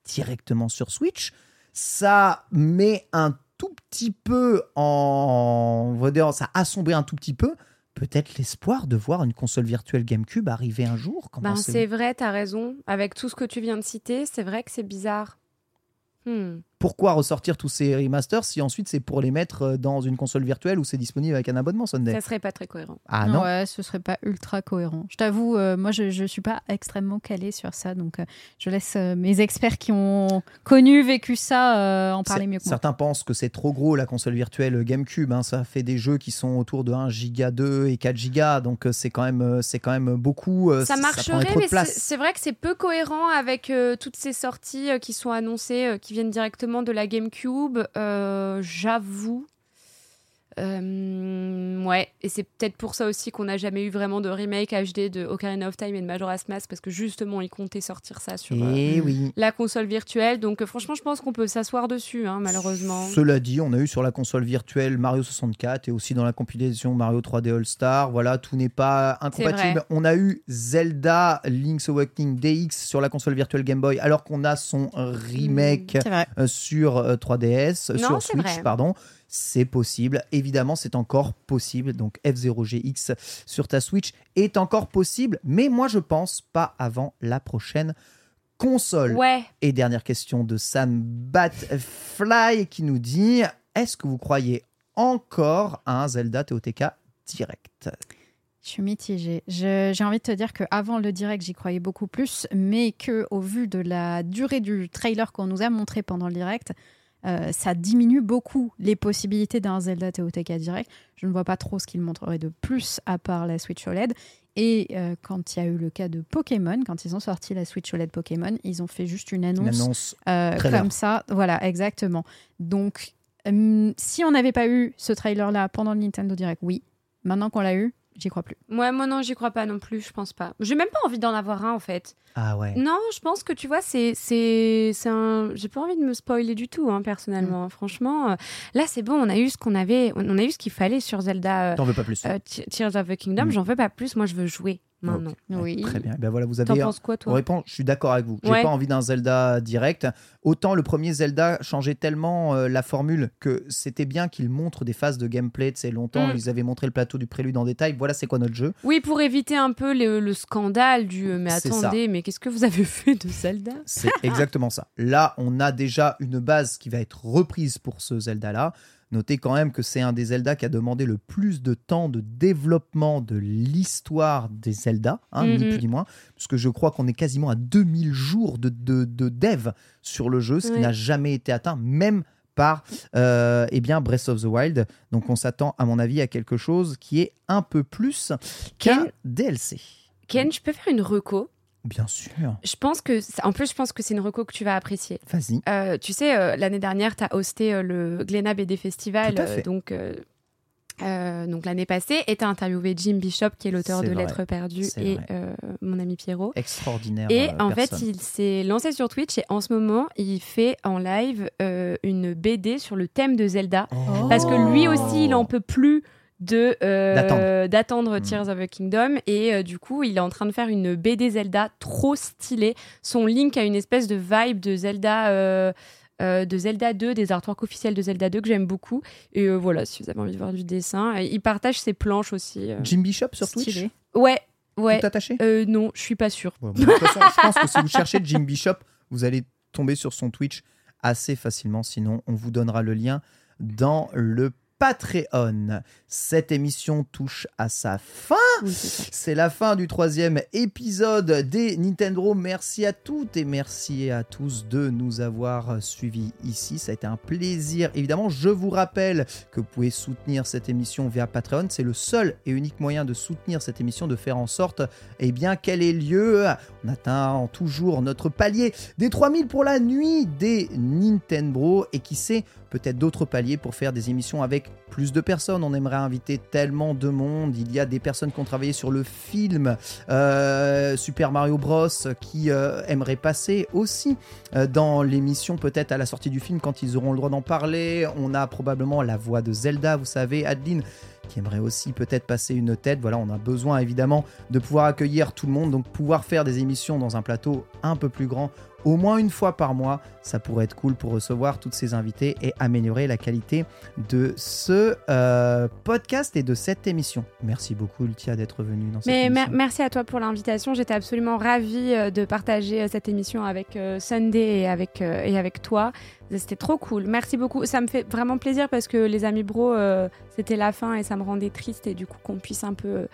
directement 0.06 0.70
sur 0.70 0.92
Switch. 0.92 1.34
Ça 1.74 2.46
met 2.52 3.08
un 3.12 3.38
tout 3.58 3.74
petit 3.90 4.12
peu 4.12 4.62
en. 4.76 5.98
on 6.00 6.32
Ça 6.32 6.50
assombrit 6.54 6.94
un 6.94 7.04
tout 7.04 7.16
petit 7.16 7.34
peu. 7.34 7.56
Peut-être 7.96 8.38
l'espoir 8.38 8.88
de 8.88 8.98
voir 8.98 9.24
une 9.24 9.34
console 9.34 9.66
virtuelle 9.66 10.04
GameCube 10.04 10.50
arriver 10.50 10.86
un 10.86 10.98
jour. 10.98 11.30
Ben, 11.42 11.56
c'est 11.56 11.86
vrai, 11.86 12.14
t'as 12.14 12.32
raison. 12.32 12.76
Avec 12.88 13.16
tout 13.16 13.30
ce 13.30 13.36
que 13.36 13.46
tu 13.46 13.62
viens 13.62 13.78
de 13.78 13.84
citer, 13.84 14.26
c'est 14.26 14.44
vrai 14.44 14.64
que 14.64 14.72
c'est 14.72 14.84
bizarre. 14.84 15.38
Hmm. 16.26 16.58
Pourquoi 16.86 17.14
ressortir 17.14 17.58
tous 17.58 17.70
ces 17.70 17.96
remasters 17.96 18.44
si 18.46 18.62
ensuite 18.62 18.88
c'est 18.88 19.00
pour 19.00 19.22
les 19.22 19.32
mettre 19.32 19.62
euh, 19.64 19.78
dans 19.78 20.02
une 20.02 20.18
console 20.18 20.44
virtuelle 20.44 20.78
où 20.80 20.84
c'est 20.84 20.98
disponible 20.98 21.34
avec 21.36 21.50
un 21.50 21.56
abonnement 21.56 21.86
Sunday 21.86 22.14
Ça 22.14 22.22
serait 22.22 22.40
pas 22.40 22.52
très 22.52 22.68
cohérent. 22.68 22.98
Ah 23.08 23.26
non 23.28 23.42
Ouais, 23.42 23.66
ce 23.66 23.82
serait 23.82 24.00
pas 24.00 24.18
ultra 24.24 24.62
cohérent. 24.62 25.06
Je 25.10 25.16
t'avoue, 25.18 25.58
euh, 25.58 25.78
moi, 25.78 25.92
je, 25.92 26.10
je 26.12 26.26
suis 26.26 26.42
pas 26.42 26.62
extrêmement 26.70 27.20
calée 27.20 27.52
sur 27.52 27.74
ça, 27.74 27.96
donc 27.96 28.20
euh, 28.20 28.26
je 28.60 28.70
laisse 28.70 28.94
euh, 28.98 29.16
mes 29.16 29.42
experts 29.42 29.78
qui 29.78 29.92
ont 29.92 30.42
connu, 30.64 31.04
vécu 31.04 31.36
ça, 31.36 31.78
euh, 31.80 32.12
en 32.14 32.24
parler 32.24 32.48
mieux 32.48 32.60
que 32.60 32.64
moi. 32.66 32.70
Certains 32.70 32.94
pensent 32.94 33.24
que 33.24 33.34
c'est 33.34 33.50
trop 33.50 33.74
gros 33.74 33.96
la 33.96 34.06
console 34.06 34.34
virtuelle 34.36 34.84
GameCube. 34.84 35.32
hein. 35.32 35.44
Ça 35.44 35.64
fait 35.64 35.84
des 35.84 35.98
jeux 35.98 36.18
qui 36.18 36.32
sont 36.32 36.58
autour 36.58 36.84
de 36.84 36.94
1 36.94 37.10
giga 37.10 37.52
2 37.52 37.88
et 37.88 37.98
4 37.98 38.16
gigas, 38.16 38.62
donc 38.62 38.86
euh, 38.86 38.92
c'est 38.92 39.10
quand 39.10 39.24
même 39.24 39.42
euh, 39.42 39.62
c'est 39.62 39.80
quand 39.80 39.92
même 39.92 40.16
beaucoup. 40.16 40.72
euh, 40.72 40.86
Ça 40.86 40.98
marcherait, 40.98 41.56
mais 41.58 41.68
c'est 41.68 41.86
c'est 41.86 42.18
vrai 42.18 42.34
que 42.34 42.40
c'est 42.40 42.54
peu 42.54 42.76
cohérent 42.76 43.28
avec 43.30 43.70
euh, 43.70 43.96
toutes 43.96 44.16
ces 44.16 44.34
sorties 44.34 44.90
euh, 44.92 45.00
qui 45.00 45.14
sont 45.14 45.32
annoncées, 45.32 45.86
euh, 45.86 45.98
qui 45.98 46.14
viennent 46.14 46.30
directement 46.30 46.75
de 46.84 46.92
la 46.92 47.08
GameCube. 47.08 47.80
Euh, 47.98 48.62
J'avoue. 48.62 49.48
Euh, 50.58 51.84
ouais, 51.84 52.08
et 52.22 52.30
c'est 52.30 52.44
peut-être 52.44 52.78
pour 52.78 52.96
ça 52.96 53.08
aussi 53.08 53.32
qu'on 53.32 53.44
n'a 53.46 53.58
jamais 53.58 53.84
eu 53.84 53.90
vraiment 53.90 54.22
de 54.22 54.30
remake 54.30 54.72
HD 54.72 55.10
de 55.10 55.26
Ocarina 55.26 55.68
of 55.68 55.76
Time 55.78 55.96
et 55.96 56.02
de 56.02 56.06
Majora's 56.06 56.48
Mask 56.48 56.70
parce 56.70 56.80
que 56.82 56.90
justement 56.90 57.42
ils 57.42 57.50
comptaient 57.50 57.82
sortir 57.82 58.22
ça 58.22 58.38
sur 58.38 58.56
euh, 58.56 58.74
Et 58.76 59.02
oui. 59.02 59.32
la 59.36 59.52
console 59.52 59.86
virtuelle. 59.86 60.40
Donc 60.40 60.62
euh, 60.62 60.66
franchement, 60.66 60.96
je 60.96 61.02
pense 61.02 61.22
qu'on 61.22 61.34
peut 61.34 61.48
s'asseoir 61.48 61.88
dessus, 61.88 62.28
hein, 62.28 62.40
malheureusement. 62.42 63.06
Cela 63.08 63.40
dit, 63.40 63.60
on 63.62 63.74
a 63.74 63.78
eu 63.80 63.88
sur 63.88 64.02
la 64.02 64.12
console 64.12 64.46
virtuelle 64.46 64.98
Mario 64.98 65.24
64 65.24 65.90
et 65.90 65.92
aussi 65.92 66.14
dans 66.14 66.24
la 66.24 66.34
compilation 66.34 66.94
Mario 66.94 67.22
3D 67.22 67.54
All 67.54 67.66
Star. 67.66 68.12
Voilà, 68.12 68.38
tout 68.38 68.56
n'est 68.56 68.70
pas 68.70 69.18
incompatible. 69.22 69.84
On 69.90 70.06
a 70.06 70.16
eu 70.16 70.42
Zelda 70.48 71.42
Link's 71.46 71.90
Awakening 71.90 72.40
DX 72.40 72.70
sur 72.88 73.02
la 73.02 73.10
console 73.10 73.34
virtuelle 73.36 73.64
Game 73.64 73.82
Boy, 73.82 74.00
alors 74.00 74.24
qu'on 74.24 74.44
a 74.44 74.56
son 74.56 74.90
remake 74.94 75.98
vrai. 76.06 76.28
euh, 76.38 76.48
sur 76.48 76.98
euh, 76.98 77.16
3DS, 77.16 77.92
euh, 77.92 77.98
Non, 77.98 78.20
sur 78.20 78.22
Switch, 78.22 78.42
vrai. 78.44 78.62
pardon. 78.64 78.94
C'est 79.28 79.66
possible. 79.66 80.24
Évidemment, 80.32 80.76
c'est 80.76 80.96
encore 80.96 81.34
possible. 81.34 81.94
Donc 81.94 82.20
F0GX 82.26 83.16
sur 83.46 83.68
ta 83.68 83.82
Switch 83.82 84.12
est 84.36 84.58
encore 84.58 84.88
possible, 84.88 85.40
mais 85.44 85.70
moi 85.70 85.88
je 85.88 86.00
pense 86.00 86.42
pas 86.42 86.76
avant 86.78 87.14
la 87.22 87.40
prochaine 87.40 87.94
console. 88.58 89.14
Ouais, 89.14 89.44
Et 89.62 89.72
dernière 89.72 90.04
question 90.04 90.44
de 90.44 90.58
Sam 90.58 91.02
Batfly 91.04 92.68
qui 92.68 92.84
nous 92.84 93.00
dit 93.00 93.44
Est-ce 93.76 93.98
que 93.98 94.08
vous 94.08 94.18
croyez 94.18 94.64
encore 94.96 95.82
à 95.86 96.04
un 96.04 96.08
Zelda 96.08 96.44
TOTK 96.44 96.86
direct? 97.26 97.90
Je 98.62 98.70
suis 98.70 98.82
mitigée. 98.82 99.44
J'ai 99.48 99.94
envie 100.02 100.18
de 100.18 100.24
te 100.24 100.32
dire 100.32 100.52
qu'avant 100.52 100.98
le 100.98 101.12
direct, 101.12 101.44
j'y 101.44 101.54
croyais 101.54 101.80
beaucoup 101.80 102.08
plus, 102.08 102.48
mais 102.52 102.94
que 102.94 103.28
au 103.30 103.40
vu 103.40 103.68
de 103.68 103.78
la 103.78 104.24
durée 104.24 104.60
du 104.60 104.90
trailer 104.90 105.32
qu'on 105.32 105.46
nous 105.46 105.62
a 105.62 105.70
montré 105.70 106.02
pendant 106.02 106.28
le 106.28 106.34
direct, 106.34 106.74
euh, 107.26 107.52
ça 107.52 107.74
diminue 107.74 108.22
beaucoup 108.22 108.72
les 108.80 108.96
possibilités 108.96 109.60
d'un 109.60 109.80
Zelda 109.80 110.12
TOTK 110.12 110.52
direct. 110.54 110.90
Je 111.16 111.26
ne 111.26 111.32
vois 111.32 111.44
pas 111.44 111.58
trop 111.58 111.80
ce 111.80 111.88
qu'il 111.88 112.02
montrerait 112.02 112.40
de 112.40 112.52
plus 112.62 113.00
à 113.06 113.18
part 113.18 113.48
la 113.48 113.58
Switch 113.60 113.88
OLED. 113.88 114.14
Et 114.58 114.88
euh, 114.92 115.16
quand 115.22 115.56
il 115.56 115.60
y 115.60 115.62
a 115.64 115.66
eu 115.66 115.76
le 115.78 115.90
cas 115.90 116.08
de 116.08 116.22
Pokémon, 116.22 116.80
quand 116.86 117.04
ils 117.04 117.16
ont 117.16 117.20
sorti 117.20 117.54
la 117.54 117.66
Switch 117.66 117.94
OLED 117.94 118.10
Pokémon, 118.12 118.58
ils 118.64 118.82
ont 118.82 118.88
fait 118.88 119.06
juste 119.06 119.32
une 119.34 119.44
Une 119.44 119.58
annonce 119.60 119.82
annonce. 119.82 120.16
euh, 120.30 120.58
comme 120.80 120.92
ça. 120.92 121.26
Voilà, 121.30 121.62
exactement. 121.66 122.24
Donc, 122.60 123.14
si 123.98 124.24
on 124.24 124.32
n'avait 124.32 124.52
pas 124.54 124.68
eu 124.68 124.94
ce 124.98 125.14
trailer-là 125.14 125.70
pendant 125.70 125.94
le 125.94 126.00
Nintendo 126.00 126.36
Direct, 126.36 126.62
oui. 126.64 126.84
Maintenant 127.24 127.50
qu'on 127.50 127.62
l'a 127.62 127.76
eu, 127.76 127.94
j'y 128.18 128.30
crois 128.30 128.44
plus. 128.44 128.56
ouais, 128.70 128.92
moi 128.92 129.08
non, 129.08 129.22
j'y 129.22 129.36
crois 129.36 129.52
pas 129.52 129.66
non 129.66 129.80
plus, 129.80 130.02
je 130.02 130.12
pense 130.12 130.34
pas. 130.34 130.54
J'ai 130.60 130.76
même 130.76 130.88
pas 130.92 131.00
envie 131.06 131.20
d'en 131.20 131.34
avoir 131.34 131.66
un 131.66 131.74
en 131.74 131.80
fait. 131.80 132.16
Ah 132.36 132.58
ouais. 132.58 132.74
Non, 132.76 132.98
je 133.14 133.20
pense 133.20 133.44
que 133.44 133.54
tu 133.54 133.68
vois, 133.68 133.82
c'est 133.82 134.14
c'est 134.16 134.92
c'est 134.94 135.10
un. 135.10 135.52
J'ai 135.56 135.70
pas 135.70 135.82
envie 135.82 135.96
de 135.96 136.04
me 136.04 136.14
spoiler 136.14 136.54
du 136.56 136.68
tout, 136.68 136.90
hein, 136.92 137.02
personnellement. 137.02 137.70
Franchement, 137.70 138.32
euh, 138.32 138.36
là 138.74 138.84
c'est 138.88 139.02
bon, 139.04 139.14
on 139.14 139.30
a 139.30 139.38
eu 139.38 139.50
ce 139.50 139.58
qu'on 139.58 139.74
avait, 139.76 140.12
on 140.16 140.38
a 140.38 140.44
eu 140.44 140.52
ce 140.52 140.58
qu'il 140.58 140.72
fallait 140.72 141.00
sur 141.00 141.22
Zelda 141.22 141.72
euh, 141.72 141.76
T'en 141.76 141.86
veux 141.86 141.94
pas 141.94 142.04
plus 142.04 142.26
euh, 142.26 142.38
Te- 142.40 142.70
Tears 142.70 142.96
of 142.96 143.08
the 143.08 143.16
Kingdom. 143.16 143.46
Mm. 143.46 143.52
J'en 143.52 143.64
veux 143.64 143.76
pas 143.76 143.90
plus. 143.90 144.16
Moi, 144.16 144.26
je 144.26 144.36
veux 144.36 144.48
jouer 144.48 144.82
maintenant. 145.02 145.34
Oui. 145.50 145.82
Très 145.82 146.00
bien. 146.00 146.16
Ben 146.18 146.30
voilà, 146.30 146.46
vous 146.46 146.56
T'en 146.56 146.74
avez. 146.74 146.82
penses 146.82 147.00
quoi, 147.00 147.16
On 147.16 147.18
toi 147.18 147.34
répond, 147.34 147.64
je 147.66 147.74
suis 147.74 147.84
d'accord 147.84 148.14
avec 148.14 148.26
vous. 148.26 148.40
J'ai 148.44 148.50
Ouais. 148.52 148.64
pas 148.64 148.70
envie 148.70 148.88
d'un 148.88 149.02
Zelda 149.02 149.62
direct. 149.62 150.08
Autant 150.44 150.74
le 150.76 150.84
premier 150.84 151.14
Zelda 151.14 151.58
changeait 151.62 151.96
tellement 151.96 152.56
euh, 152.56 152.68
la 152.68 152.82
formule 152.82 153.30
que 153.40 153.64
c'était 153.70 154.06
bien 154.06 154.28
qu'il 154.28 154.50
montre 154.50 154.86
des 154.86 154.94
phases 154.94 155.18
de 155.18 155.28
gameplay. 155.28 155.72
Tu 155.72 155.80
sais, 155.82 155.92
longtemps, 155.92 156.28
Mm. 156.28 156.34
ils 156.36 156.50
avaient 156.50 156.64
montré 156.64 156.88
le 156.88 156.92
plateau 156.92 157.18
du 157.18 157.28
prélude 157.28 157.58
en 157.58 157.66
détail. 157.66 157.96
Voilà, 157.98 158.14
c'est 158.14 158.28
quoi 158.28 158.40
notre 158.40 158.54
jeu? 158.56 158.74
Oui, 158.84 159.00
pour 159.02 159.22
éviter 159.22 159.56
un 159.56 159.72
peu 159.74 159.94
le, 159.94 160.20
le 160.20 160.34
scandale 160.34 161.08
du. 161.08 161.30
euh, 161.30 161.38
Mais 161.40 161.52
attendez, 161.52 162.08
mais 162.08 162.22
qu'est-ce 162.22 162.40
que 162.40 162.50
vous 162.50 162.64
avez 162.64 162.84
fait 162.84 163.16
de 163.16 163.30
Zelda? 163.30 163.74
C'est 163.86 164.12
exactement 164.24 164.70
ça. 164.70 164.88
Là, 164.98 165.34
on 165.38 165.60
a 165.60 165.72
déjà 165.72 166.16
une 166.20 166.40
base 166.40 166.78
qui 166.78 166.90
va 166.90 167.00
être 167.00 167.26
reprise 167.26 167.78
pour 167.78 168.02
ce 168.02 168.20
Zelda-là. 168.20 168.74
Notez 169.12 169.38
quand 169.38 169.54
même 169.54 169.72
que 169.72 169.82
c'est 169.82 170.02
un 170.02 170.14
des 170.14 170.26
Zelda 170.26 170.56
qui 170.56 170.66
a 170.66 170.70
demandé 170.70 171.06
le 171.06 171.18
plus 171.18 171.62
de 171.62 171.74
temps 171.76 172.10
de 172.10 172.22
développement 172.22 173.22
de 173.22 173.36
l'histoire 173.36 174.50
des 174.50 174.72
Zelda, 174.74 175.20
hein, 175.32 175.46
ni 175.46 175.58
Mhm. 175.64 175.70
plus 175.70 175.80
ni 175.82 175.88
moins, 175.88 176.06
parce 176.36 176.48
que 176.48 176.58
je 176.58 176.70
crois 176.70 176.92
qu'on 176.92 177.08
est 177.08 177.14
quasiment 177.14 177.50
à 177.50 177.56
2000 177.56 178.14
jours 178.14 178.58
de, 178.58 178.70
de, 178.70 179.06
de 179.06 179.30
dev 179.30 179.70
sur 180.02 180.30
le 180.30 180.40
jeu, 180.40 180.60
ce 180.60 180.72
qui 180.72 180.80
n'a 180.80 180.92
jamais 180.92 181.34
été 181.34 181.52
atteint, 181.52 181.76
même 181.76 182.24
par 182.56 182.84
euh, 183.16 183.68
eh 183.72 183.82
bien 183.82 184.00
Breath 184.02 184.30
of 184.30 184.42
the 184.42 184.46
Wild. 184.46 184.88
Donc 185.12 185.30
on 185.30 185.36
s'attend, 185.36 185.76
à 185.78 185.86
mon 185.86 186.00
avis, 186.00 186.22
à 186.22 186.28
quelque 186.28 186.58
chose 186.58 186.96
qui 187.00 187.20
est 187.22 187.34
un 187.48 187.62
peu 187.62 187.84
plus 187.84 188.32
qu'un 188.80 189.08
DLC. 189.26 189.80
Ken, 190.28 190.52
je 190.52 190.62
peux 190.62 190.72
faire 190.74 190.92
une 190.92 191.02
reco 191.02 191.50
Bien 191.86 192.08
sûr. 192.08 192.32
Je 192.64 192.76
pense 192.76 193.02
que. 193.02 193.20
En 193.46 193.54
plus, 193.54 193.70
je 193.70 193.76
pense 193.76 193.94
que 193.94 194.02
c'est 194.02 194.16
une 194.16 194.20
reco 194.20 194.44
que 194.44 194.54
tu 194.54 194.64
vas 194.64 194.76
apprécier. 194.76 195.20
Vas-y. 195.32 195.62
Euh, 195.70 195.98
tu 195.98 196.14
sais, 196.14 196.36
euh, 196.36 196.56
l'année 196.56 196.80
dernière, 196.80 197.16
tu 197.16 197.24
as 197.24 197.34
hosté 197.34 197.74
euh, 197.74 197.84
le 197.84 198.24
Glénat 198.24 198.56
BD 198.56 198.76
Festival, 198.76 199.36
Tout 199.36 199.42
à 199.42 199.46
fait. 199.46 199.62
donc, 199.62 199.94
donc 201.00 201.66
l'année 201.66 201.86
passée, 201.86 202.24
et 202.26 202.36
tu 202.36 202.44
as 202.44 202.48
interviewé 202.48 202.96
Jim 202.98 203.16
Bishop, 203.16 203.52
qui 203.60 203.68
est 203.68 203.72
l'auteur 203.72 204.02
de. 204.02 204.10
Lettres 204.10 204.46
perdues, 204.46 204.88
et 204.98 205.18
mon 205.82 206.00
ami 206.00 206.16
Pierrot. 206.16 206.54
Extraordinaire. 206.56 207.28
Et 207.30 207.50
en 207.60 207.72
personne. 207.72 208.00
fait, 208.00 208.06
il 208.06 208.20
s'est 208.20 208.64
lancé 208.64 208.92
sur 208.92 209.08
Twitch 209.08 209.38
et 209.38 209.44
en 209.50 209.62
ce 209.62 209.72
moment, 209.72 210.08
il 210.18 210.40
fait 210.40 210.78
en 210.84 210.98
live 210.98 211.50
une 211.60 212.34
BD 212.34 212.80
sur 212.80 212.96
le 212.96 213.08
thème 213.08 213.36
de 213.36 213.48
Zelda. 213.48 213.88
Oh. 213.92 214.28
Parce 214.28 214.46
que 214.46 214.72
lui 214.72 214.88
aussi, 214.88 215.26
il 215.26 215.36
en 215.36 215.46
peut 215.46 215.60
plus 215.60 216.04
de 216.40 216.76
euh, 216.84 217.68
D'attendre. 217.68 218.18
Mm. 218.18 218.22
Tears 218.22 218.50
of 218.50 218.60
the 218.60 218.68
Kingdom 218.68 219.16
et 219.26 219.54
euh, 219.54 219.64
du 219.64 219.80
coup 219.80 220.04
il 220.04 220.18
est 220.18 220.22
en 220.22 220.30
train 220.30 220.46
de 220.46 220.52
faire 220.52 220.68
une 220.68 220.96
BD 220.96 221.32
Zelda 221.32 221.70
trop 221.80 222.16
stylée 222.16 222.76
son 223.02 223.26
link 223.26 223.56
a 223.58 223.64
une 223.64 223.76
espèce 223.76 224.08
de 224.08 224.16
vibe 224.16 224.60
de 224.60 224.76
Zelda 224.76 225.30
euh, 225.30 225.74
de 226.20 226.58
Zelda 226.58 226.94
2 226.94 227.14
des 227.14 227.32
artworks 227.32 227.64
officiels 227.64 227.94
de 227.94 228.02
Zelda 228.02 228.30
2 228.30 228.42
que 228.42 228.48
j'aime 228.48 228.66
beaucoup 228.66 229.02
et 229.34 229.50
voilà 229.50 229.86
si 229.86 230.04
vous 230.04 230.10
avez 230.10 230.20
envie 230.20 230.34
de 230.34 230.38
voir 230.38 230.52
du 230.54 230.64
dessin 230.64 231.18
il 231.20 231.42
partage 231.42 231.80
ses 231.80 231.94
planches 231.94 232.34
aussi 232.34 232.70
Jim 232.84 233.00
Bishop 233.00 233.28
sur 233.34 233.50
Twitch 233.50 233.70
Stylé. 233.70 233.90
ouais 234.14 234.40
ouais 234.78 235.00
Tout 235.00 235.08
attaché 235.08 235.38
non 235.68 235.92
je 235.94 236.02
suis 236.02 236.16
pas 236.16 236.30
sûre 236.30 236.54
Ouais, 236.62 236.72
bon, 236.74 236.84
je 236.86 237.42
pense 237.42 237.56
que 237.56 237.68
si 237.68 237.82
vous 237.82 237.88
cherchez 237.88 238.20
Jim 238.24 238.42
Bishop, 238.42 238.76
vous 239.10 239.24
allez 239.24 239.44
tomber 239.72 239.96
sur 239.96 240.14
son 240.14 240.32
Twitch 240.32 240.64
assez 241.06 241.36
facilement. 241.36 241.84
Sinon, 241.84 242.24
on 242.28 242.34
vous 242.34 242.52
donnera 242.52 242.82
le 242.82 242.94
lien 242.94 243.22
dans 243.60 244.10
le 244.14 244.52
Patreon. 244.88 245.82
Cette 246.08 246.52
émission 246.52 247.04
touche 247.12 247.48
à 247.58 247.70
sa 247.70 247.98
fin. 247.98 248.36
Oui, 248.62 248.72
c'est 248.72 248.88
ça. 248.88 249.04
C'est 249.12 249.34
la 249.34 249.50
fin 249.50 249.76
du 249.76 249.88
troisième 249.88 250.40
épisode 250.54 251.32
des 251.32 251.76
Nintendo. 251.76 252.36
Merci 252.36 252.86
à 252.86 252.94
toutes 252.94 253.36
et 253.36 253.46
merci 253.46 254.12
à 254.12 254.24
tous 254.24 254.68
de 254.68 254.90
nous 254.90 255.22
avoir 255.22 255.82
suivis 255.82 256.32
ici. 256.44 256.78
Ça 256.78 256.92
a 256.92 256.94
été 256.94 257.08
un 257.08 257.18
plaisir. 257.18 257.90
Évidemment, 257.96 258.30
je 258.30 258.50
vous 258.50 258.70
rappelle 258.70 259.26
que 259.52 259.60
vous 259.60 259.66
pouvez 259.66 259.90
soutenir 259.90 260.46
cette 260.46 260.70
émission 260.70 261.10
via 261.10 261.26
Patreon. 261.26 261.66
C'est 261.70 261.82
le 261.82 261.94
seul 261.94 262.36
et 262.46 262.52
unique 262.52 262.80
moyen 262.80 263.04
de 263.04 263.16
soutenir 263.16 263.64
cette 263.64 263.82
émission, 263.82 264.08
de 264.08 264.16
faire 264.16 264.38
en 264.38 264.48
sorte 264.48 264.84
eh 265.20 265.32
bien, 265.32 265.56
qu'elle 265.56 265.82
ait 265.82 265.94
lieu. 265.94 266.46
On 266.84 266.90
atteint 266.90 267.50
toujours 267.52 268.04
notre 268.04 268.30
palier 268.30 268.72
des 269.00 269.10
3000 269.10 269.48
pour 269.48 269.64
la 269.64 269.80
nuit 269.80 270.28
des 270.28 270.70
Nintendo 270.78 271.88
et 271.92 272.00
qui 272.00 272.14
sait, 272.14 272.46
peut-être 272.76 272.98
d'autres 272.98 273.24
paliers 273.24 273.56
pour 273.56 273.74
faire 273.74 273.94
des 273.94 274.10
émissions 274.10 274.44
avec 274.44 274.70
plus 274.90 275.14
de 275.14 275.22
personnes. 275.22 275.64
On 275.64 275.74
aimerait 275.74 275.96
inviter 275.96 276.38
tellement 276.38 276.94
de 276.94 277.08
monde. 277.08 277.56
Il 277.56 277.72
y 277.72 277.80
a 277.80 277.86
des 277.86 278.00
personnes 278.00 278.34
qui 278.34 278.40
ont 278.42 278.44
travaillé 278.44 278.74
sur 278.74 278.92
le 278.92 279.04
film 279.04 279.78
euh, 280.10 280.98
Super 280.98 281.32
Mario 281.32 281.58
Bros 281.58 281.88
qui 282.20 282.52
euh, 282.52 282.82
aimeraient 282.88 283.16
passer 283.16 283.68
aussi 283.72 284.18
euh, 284.56 284.68
dans 284.68 285.04
l'émission 285.04 285.56
peut-être 285.56 285.94
à 285.94 285.98
la 285.98 286.06
sortie 286.06 286.30
du 286.30 286.42
film 286.42 286.60
quand 286.60 286.84
ils 286.84 286.98
auront 286.98 287.12
le 287.12 287.18
droit 287.18 287.30
d'en 287.30 287.42
parler. 287.42 288.06
On 288.18 288.34
a 288.34 288.46
probablement 288.46 289.02
la 289.02 289.16
voix 289.16 289.42
de 289.42 289.54
Zelda, 289.54 289.96
vous 289.96 290.04
savez, 290.04 290.46
Adeline 290.46 290.84
qui 291.30 291.40
aimerait 291.40 291.60
aussi 291.60 291.92
peut-être 291.92 292.26
passer 292.26 292.54
une 292.54 292.76
tête. 292.76 293.00
Voilà, 293.02 293.18
on 293.18 293.30
a 293.30 293.38
besoin 293.38 293.80
évidemment 293.80 294.26
de 294.52 294.60
pouvoir 294.60 294.86
accueillir 294.86 295.32
tout 295.32 295.48
le 295.48 295.54
monde, 295.54 295.72
donc 295.72 295.88
pouvoir 295.88 296.24
faire 296.24 296.44
des 296.44 296.60
émissions 296.60 297.00
dans 297.00 297.18
un 297.18 297.22
plateau 297.22 297.66
un 297.84 297.96
peu 297.96 298.10
plus 298.10 298.28
grand, 298.28 298.52
au 298.86 298.98
moins 298.98 299.18
une 299.18 299.30
fois 299.30 299.58
par 299.58 299.74
mois, 299.74 300.00
ça 300.22 300.40
pourrait 300.40 300.66
être 300.66 300.76
cool 300.76 300.96
pour 300.96 301.12
recevoir 301.12 301.60
toutes 301.60 301.74
ces 301.74 301.94
invités 301.94 302.36
et 302.42 302.54
améliorer 302.60 303.08
la 303.08 303.18
qualité 303.18 303.66
de 304.10 304.34
ce 304.38 304.96
euh, 305.10 305.68
podcast 305.84 306.36
et 306.36 306.44
de 306.44 306.54
cette 306.54 306.88
émission. 306.88 307.26
Merci 307.44 307.76
beaucoup, 307.76 308.06
Ultia, 308.06 308.36
d'être 308.36 308.64
venue 308.64 308.92
dans 308.92 309.02
cette 309.02 309.12
Mais 309.12 309.26
émission. 309.26 309.52
merci 309.52 309.82
à 309.82 309.90
toi 309.90 310.04
pour 310.04 310.20
l'invitation. 310.20 310.74
J'étais 310.74 310.94
absolument 310.94 311.38
ravie 311.38 311.94
euh, 311.94 312.12
de 312.12 312.26
partager 312.26 312.84
euh, 312.84 312.88
cette 312.90 313.10
émission 313.10 313.44
avec 313.44 313.78
Sunday 314.00 314.60
et 314.60 314.68
avec, 314.68 315.02
et 315.02 315.38
avec 315.38 315.62
toi. 315.62 315.92
C'était 316.32 316.56
trop 316.56 316.78
cool. 316.78 317.06
Merci 317.06 317.38
beaucoup. 317.38 317.66
Ça 317.66 317.82
me 317.82 317.88
fait 317.88 318.06
vraiment 318.10 318.38
plaisir 318.38 318.68
parce 318.70 318.88
que 318.88 318.98
les 318.98 319.26
amis 319.26 319.44
bros, 319.44 319.72
euh, 319.74 320.10
c'était 320.36 320.56
la 320.56 320.72
fin 320.72 320.96
et 320.96 321.04
ça 321.04 321.16
me 321.16 321.24
rendait 321.24 321.50
triste. 321.52 321.86
Et 321.88 321.94
du 321.94 322.08
coup, 322.08 322.18
qu'on 322.24 322.38
puisse 322.38 322.64
un 322.64 322.74
peu 322.74 322.88
euh, 322.88 323.06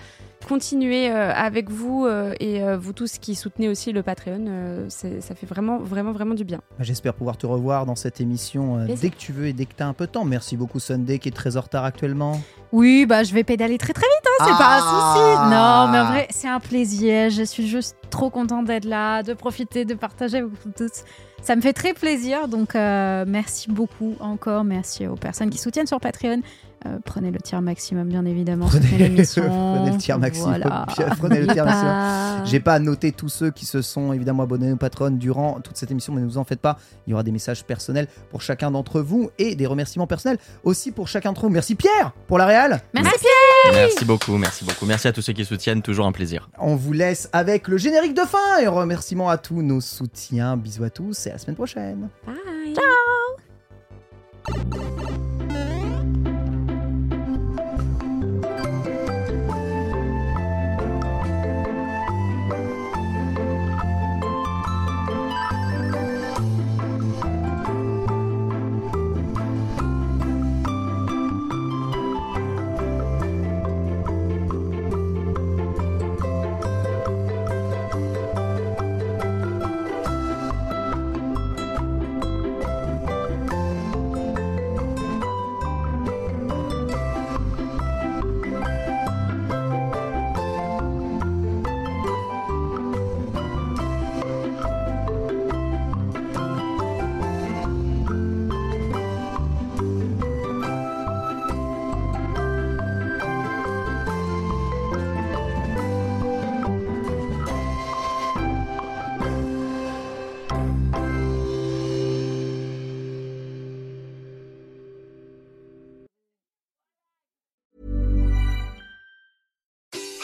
continuer 0.47 1.11
euh, 1.11 1.31
avec 1.33 1.69
vous 1.69 2.05
euh, 2.05 2.33
et 2.39 2.63
euh, 2.63 2.77
vous 2.77 2.93
tous 2.93 3.17
qui 3.19 3.35
soutenez 3.35 3.67
aussi 3.69 3.91
le 3.91 4.01
Patreon. 4.01 4.45
euh, 4.47 4.85
c'est- 4.89 5.21
ça 5.21 5.35
fait 5.35 5.45
vraiment, 5.45 5.77
vraiment, 5.77 6.13
vraiment 6.13 6.33
du 6.35 6.43
bien. 6.45 6.61
J'espère 6.79 7.13
pouvoir 7.13 7.37
te 7.37 7.45
revoir 7.45 7.85
dans 7.85 7.95
cette 7.95 8.21
émission 8.21 8.77
euh, 8.79 8.87
dès 9.01 9.09
que 9.09 9.17
tu 9.17 9.33
veux 9.33 9.47
et 9.47 9.53
dès 9.53 9.65
que 9.65 9.73
tu 9.75 9.83
as 9.83 9.87
un 9.87 9.93
peu 9.93 10.05
de 10.07 10.11
temps. 10.11 10.23
Merci 10.25 10.55
beaucoup, 10.57 10.79
Sunday, 10.79 11.19
qui 11.19 11.29
est 11.29 11.33
très 11.33 11.57
en 11.57 11.61
retard 11.61 11.83
actuellement. 11.85 12.39
Oui, 12.71 13.05
bah 13.05 13.23
je 13.23 13.33
vais 13.33 13.43
pédaler 13.43 13.77
très 13.77 13.91
très 13.93 14.07
vite, 14.07 14.27
hein, 14.39 14.45
c'est 14.45 14.53
Ah. 14.53 14.57
pas 14.57 14.77
un 14.77 14.79
souci. 14.79 15.53
Non, 15.53 15.91
mais 15.91 15.99
en 15.99 16.11
vrai, 16.11 16.27
c'est 16.31 16.47
un 16.47 16.61
plaisir. 16.61 17.29
Je 17.29 17.43
suis 17.43 17.67
juste 17.67 17.97
trop 18.09 18.29
contente 18.29 18.65
d'être 18.65 18.85
là, 18.85 19.21
de 19.23 19.33
profiter, 19.33 19.83
de 19.83 19.93
partager 19.93 20.37
avec 20.37 20.49
vous 20.49 20.71
tous. 20.75 21.03
Ça 21.41 21.55
me 21.55 21.61
fait 21.61 21.73
très 21.73 21.93
plaisir, 21.93 22.47
donc 22.47 22.75
euh, 22.75 23.25
merci 23.27 23.69
beaucoup 23.69 24.15
encore. 24.19 24.63
Merci 24.63 25.07
aux 25.07 25.15
personnes 25.15 25.49
qui 25.49 25.57
soutiennent 25.57 25.87
sur 25.87 25.99
Patreon. 25.99 26.41
Euh, 26.87 26.97
prenez 27.05 27.29
le 27.29 27.39
tir 27.39 27.61
maximum, 27.61 28.07
bien 28.07 28.25
évidemment. 28.25 28.65
Prenez, 28.65 29.09
le 29.09 29.97
tir 29.97 30.17
maximum. 30.17 30.57
Voilà. 30.57 30.85
Prenez 31.19 31.41
le 31.41 31.47
tir 31.53 31.63
maximum. 31.63 31.91
Pas- 31.93 32.43
J'ai 32.45 32.59
pas 32.59 32.79
noté 32.79 33.11
tous 33.11 33.29
ceux 33.29 33.51
qui 33.51 33.67
se 33.67 33.83
sont 33.83 34.13
évidemment 34.13 34.43
abonnés 34.43 34.71
au 34.71 34.77
Patreon 34.77 35.11
durant 35.11 35.59
toute 35.61 35.77
cette 35.77 35.91
émission, 35.91 36.11
mais 36.13 36.21
ne 36.21 36.25
vous 36.25 36.39
en 36.39 36.43
faites 36.43 36.59
pas. 36.59 36.79
Il 37.05 37.11
y 37.11 37.13
aura 37.13 37.21
des 37.21 37.31
messages 37.31 37.63
personnels 37.65 38.07
pour 38.31 38.41
chacun 38.41 38.71
d'entre 38.71 38.99
vous 39.01 39.29
et 39.37 39.53
des 39.55 39.67
remerciements 39.67 40.07
personnels 40.07 40.39
aussi 40.63 40.91
pour 40.91 41.07
chacun 41.07 41.29
d'entre 41.29 41.43
vous. 41.43 41.49
Merci 41.49 41.75
Pierre 41.75 42.13
pour 42.27 42.37
la 42.39 42.45
réal. 42.47 42.81
Merci 42.95 43.25
Merci 43.73 44.05
beaucoup, 44.05 44.37
merci 44.37 44.65
beaucoup. 44.65 44.85
Merci 44.87 45.07
à 45.07 45.13
tous 45.13 45.21
ceux 45.21 45.33
qui 45.33 45.45
soutiennent, 45.45 45.83
toujours 45.83 46.07
un 46.07 46.11
plaisir. 46.11 46.49
On 46.57 46.75
vous 46.75 46.93
laisse 46.93 47.29
avec 47.31 47.67
le 47.67 47.77
générique 47.77 48.15
de 48.15 48.21
fin 48.21 48.57
et 48.59 48.65
remerciements 48.67 49.29
à 49.29 49.37
tous 49.37 49.61
nos 49.61 49.81
soutiens. 49.81 50.57
Bisous 50.57 50.83
à 50.83 50.89
tous 50.89 51.27
et 51.27 51.29
à 51.29 51.33
la 51.33 51.37
semaine 51.39 51.55
prochaine. 51.55 52.09
Bye. 52.25 52.75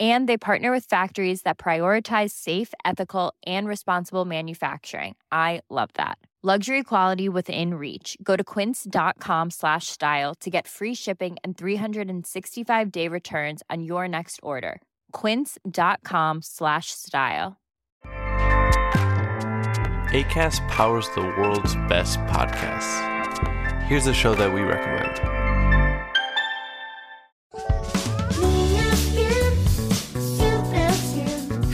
And 0.00 0.26
they 0.26 0.38
partner 0.38 0.72
with 0.72 0.86
factories 0.86 1.42
that 1.42 1.58
prioritize 1.58 2.30
safe, 2.30 2.72
ethical, 2.86 3.34
and 3.44 3.68
responsible 3.68 4.24
manufacturing. 4.24 5.16
I 5.30 5.60
love 5.68 5.90
that. 5.94 6.16
Luxury 6.42 6.82
quality 6.82 7.28
within 7.28 7.74
reach. 7.74 8.16
Go 8.22 8.34
to 8.34 8.42
quince.com 8.42 9.50
slash 9.50 9.88
style 9.88 10.34
to 10.36 10.48
get 10.48 10.66
free 10.66 10.94
shipping 10.94 11.36
and 11.44 11.54
365 11.54 12.90
day 12.90 13.08
returns 13.08 13.62
on 13.68 13.82
your 13.82 14.08
next 14.08 14.40
order. 14.42 14.80
Quince.com 15.12 16.40
slash 16.40 16.92
style. 16.92 17.58
ACAST 20.12 20.66
powers 20.68 21.10
the 21.10 21.22
world's 21.22 21.74
best 21.90 22.18
podcasts. 22.20 23.06
Here's 23.82 24.06
a 24.06 24.14
show 24.14 24.34
that 24.34 24.54
we 24.54 24.62
recommend. 24.62 25.39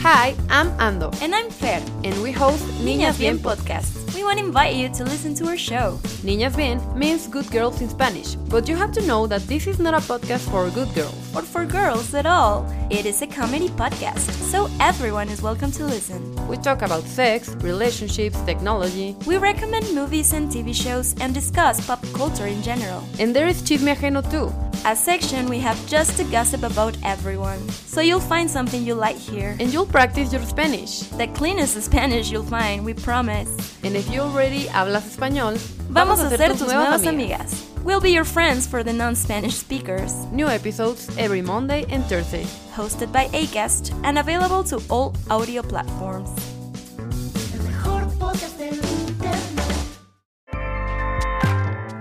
Hi, 0.09 0.33
I'm 0.57 0.71
Ando, 0.79 1.13
And 1.21 1.35
I'm 1.35 1.51
Fer. 1.51 1.79
and 2.03 2.23
we 2.23 2.31
host 2.31 2.63
Niñas 2.83 3.19
Bien 3.19 3.37
podcast. 3.37 3.93
We 4.15 4.23
want 4.23 4.39
to 4.39 4.45
invite 4.45 4.73
you 4.75 4.89
to 4.89 5.03
listen 5.03 5.35
to 5.35 5.45
our 5.49 5.57
show. 5.57 5.99
Niñas 6.25 6.55
Bien 6.57 6.79
means 6.97 7.27
good 7.27 7.45
girls 7.51 7.79
in 7.81 7.89
Spanish, 7.89 8.33
but 8.49 8.67
you 8.67 8.75
have 8.75 8.91
to 8.93 9.01
know 9.05 9.27
that 9.27 9.41
this 9.47 9.67
is 9.67 9.77
not 9.77 9.93
a 9.93 9.99
podcast 9.99 10.49
for 10.49 10.67
good 10.71 10.91
girls. 10.95 11.13
Or 11.35 11.43
for 11.43 11.63
girls 11.65 12.11
at 12.15 12.25
all. 12.25 12.65
It 12.89 13.05
is 13.05 13.21
a 13.21 13.27
comedy 13.27 13.69
podcast, 13.69 14.31
so 14.51 14.67
everyone 14.79 15.29
is 15.29 15.43
welcome 15.43 15.71
to 15.73 15.85
listen. 15.85 16.19
We 16.47 16.57
talk 16.57 16.81
about 16.81 17.03
sex, 17.03 17.49
relationships, 17.61 18.41
technology, 18.41 19.15
We 19.27 19.37
recommend 19.37 19.93
movies 19.93 20.33
and 20.33 20.49
TV 20.49 20.73
shows 20.73 21.13
and 21.21 21.33
discuss 21.35 21.85
pop 21.85 22.01
culture 22.13 22.47
in 22.47 22.63
general. 22.63 23.03
and 23.19 23.35
there 23.35 23.47
is 23.47 23.61
Chisme 23.61 23.93
Ajeno 23.95 24.23
too. 24.31 24.51
A 24.85 24.95
section 24.95 25.49
we 25.49 25.59
have 25.59 25.75
just 25.89 26.15
to 26.17 26.23
gossip 26.25 26.63
about 26.63 26.95
everyone. 27.03 27.59
So 27.87 27.99
you'll 27.99 28.21
find 28.21 28.49
something 28.49 28.85
you 28.85 28.93
like 28.93 29.17
here. 29.17 29.57
And 29.59 29.73
you'll 29.73 29.87
practice 29.87 30.31
your 30.31 30.41
Spanish. 30.47 30.99
The 31.17 31.27
cleanest 31.27 31.81
Spanish 31.81 32.31
you'll 32.31 32.43
find, 32.43 32.83
we 32.83 32.93
promise. 32.93 33.49
And 33.83 33.95
if 33.95 34.09
you 34.09 34.21
already 34.21 34.65
hablas 34.65 35.15
español, 35.15 35.57
Vamos 35.89 36.19
a 36.19 36.29
ser 36.29 36.49
tus 36.49 36.61
nuevas 36.73 37.03
amigas. 37.03 37.63
We'll 37.83 38.01
be 38.01 38.11
your 38.11 38.25
friends 38.25 38.67
for 38.67 38.83
the 38.83 38.91
non-Spanish 38.91 39.55
speakers. 39.55 40.13
New 40.31 40.47
episodes 40.47 41.09
every 41.17 41.41
Monday 41.41 41.85
and 41.89 42.03
Thursday. 42.05 42.43
Hosted 42.73 43.11
by 43.11 43.27
Acast 43.27 43.93
and 44.03 44.19
available 44.19 44.63
to 44.65 44.81
all 44.89 45.15
audio 45.29 45.61
platforms. 45.61 46.29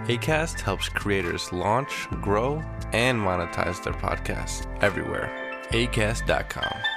ACAST 0.08 0.60
helps 0.60 0.89
creators 0.89 1.52
launch, 1.52 2.07
grow, 2.23 2.62
and 2.92 3.18
monetize 3.18 3.83
their 3.83 3.92
podcasts 3.94 4.65
everywhere. 4.81 5.31
ACAST.com. 5.70 6.95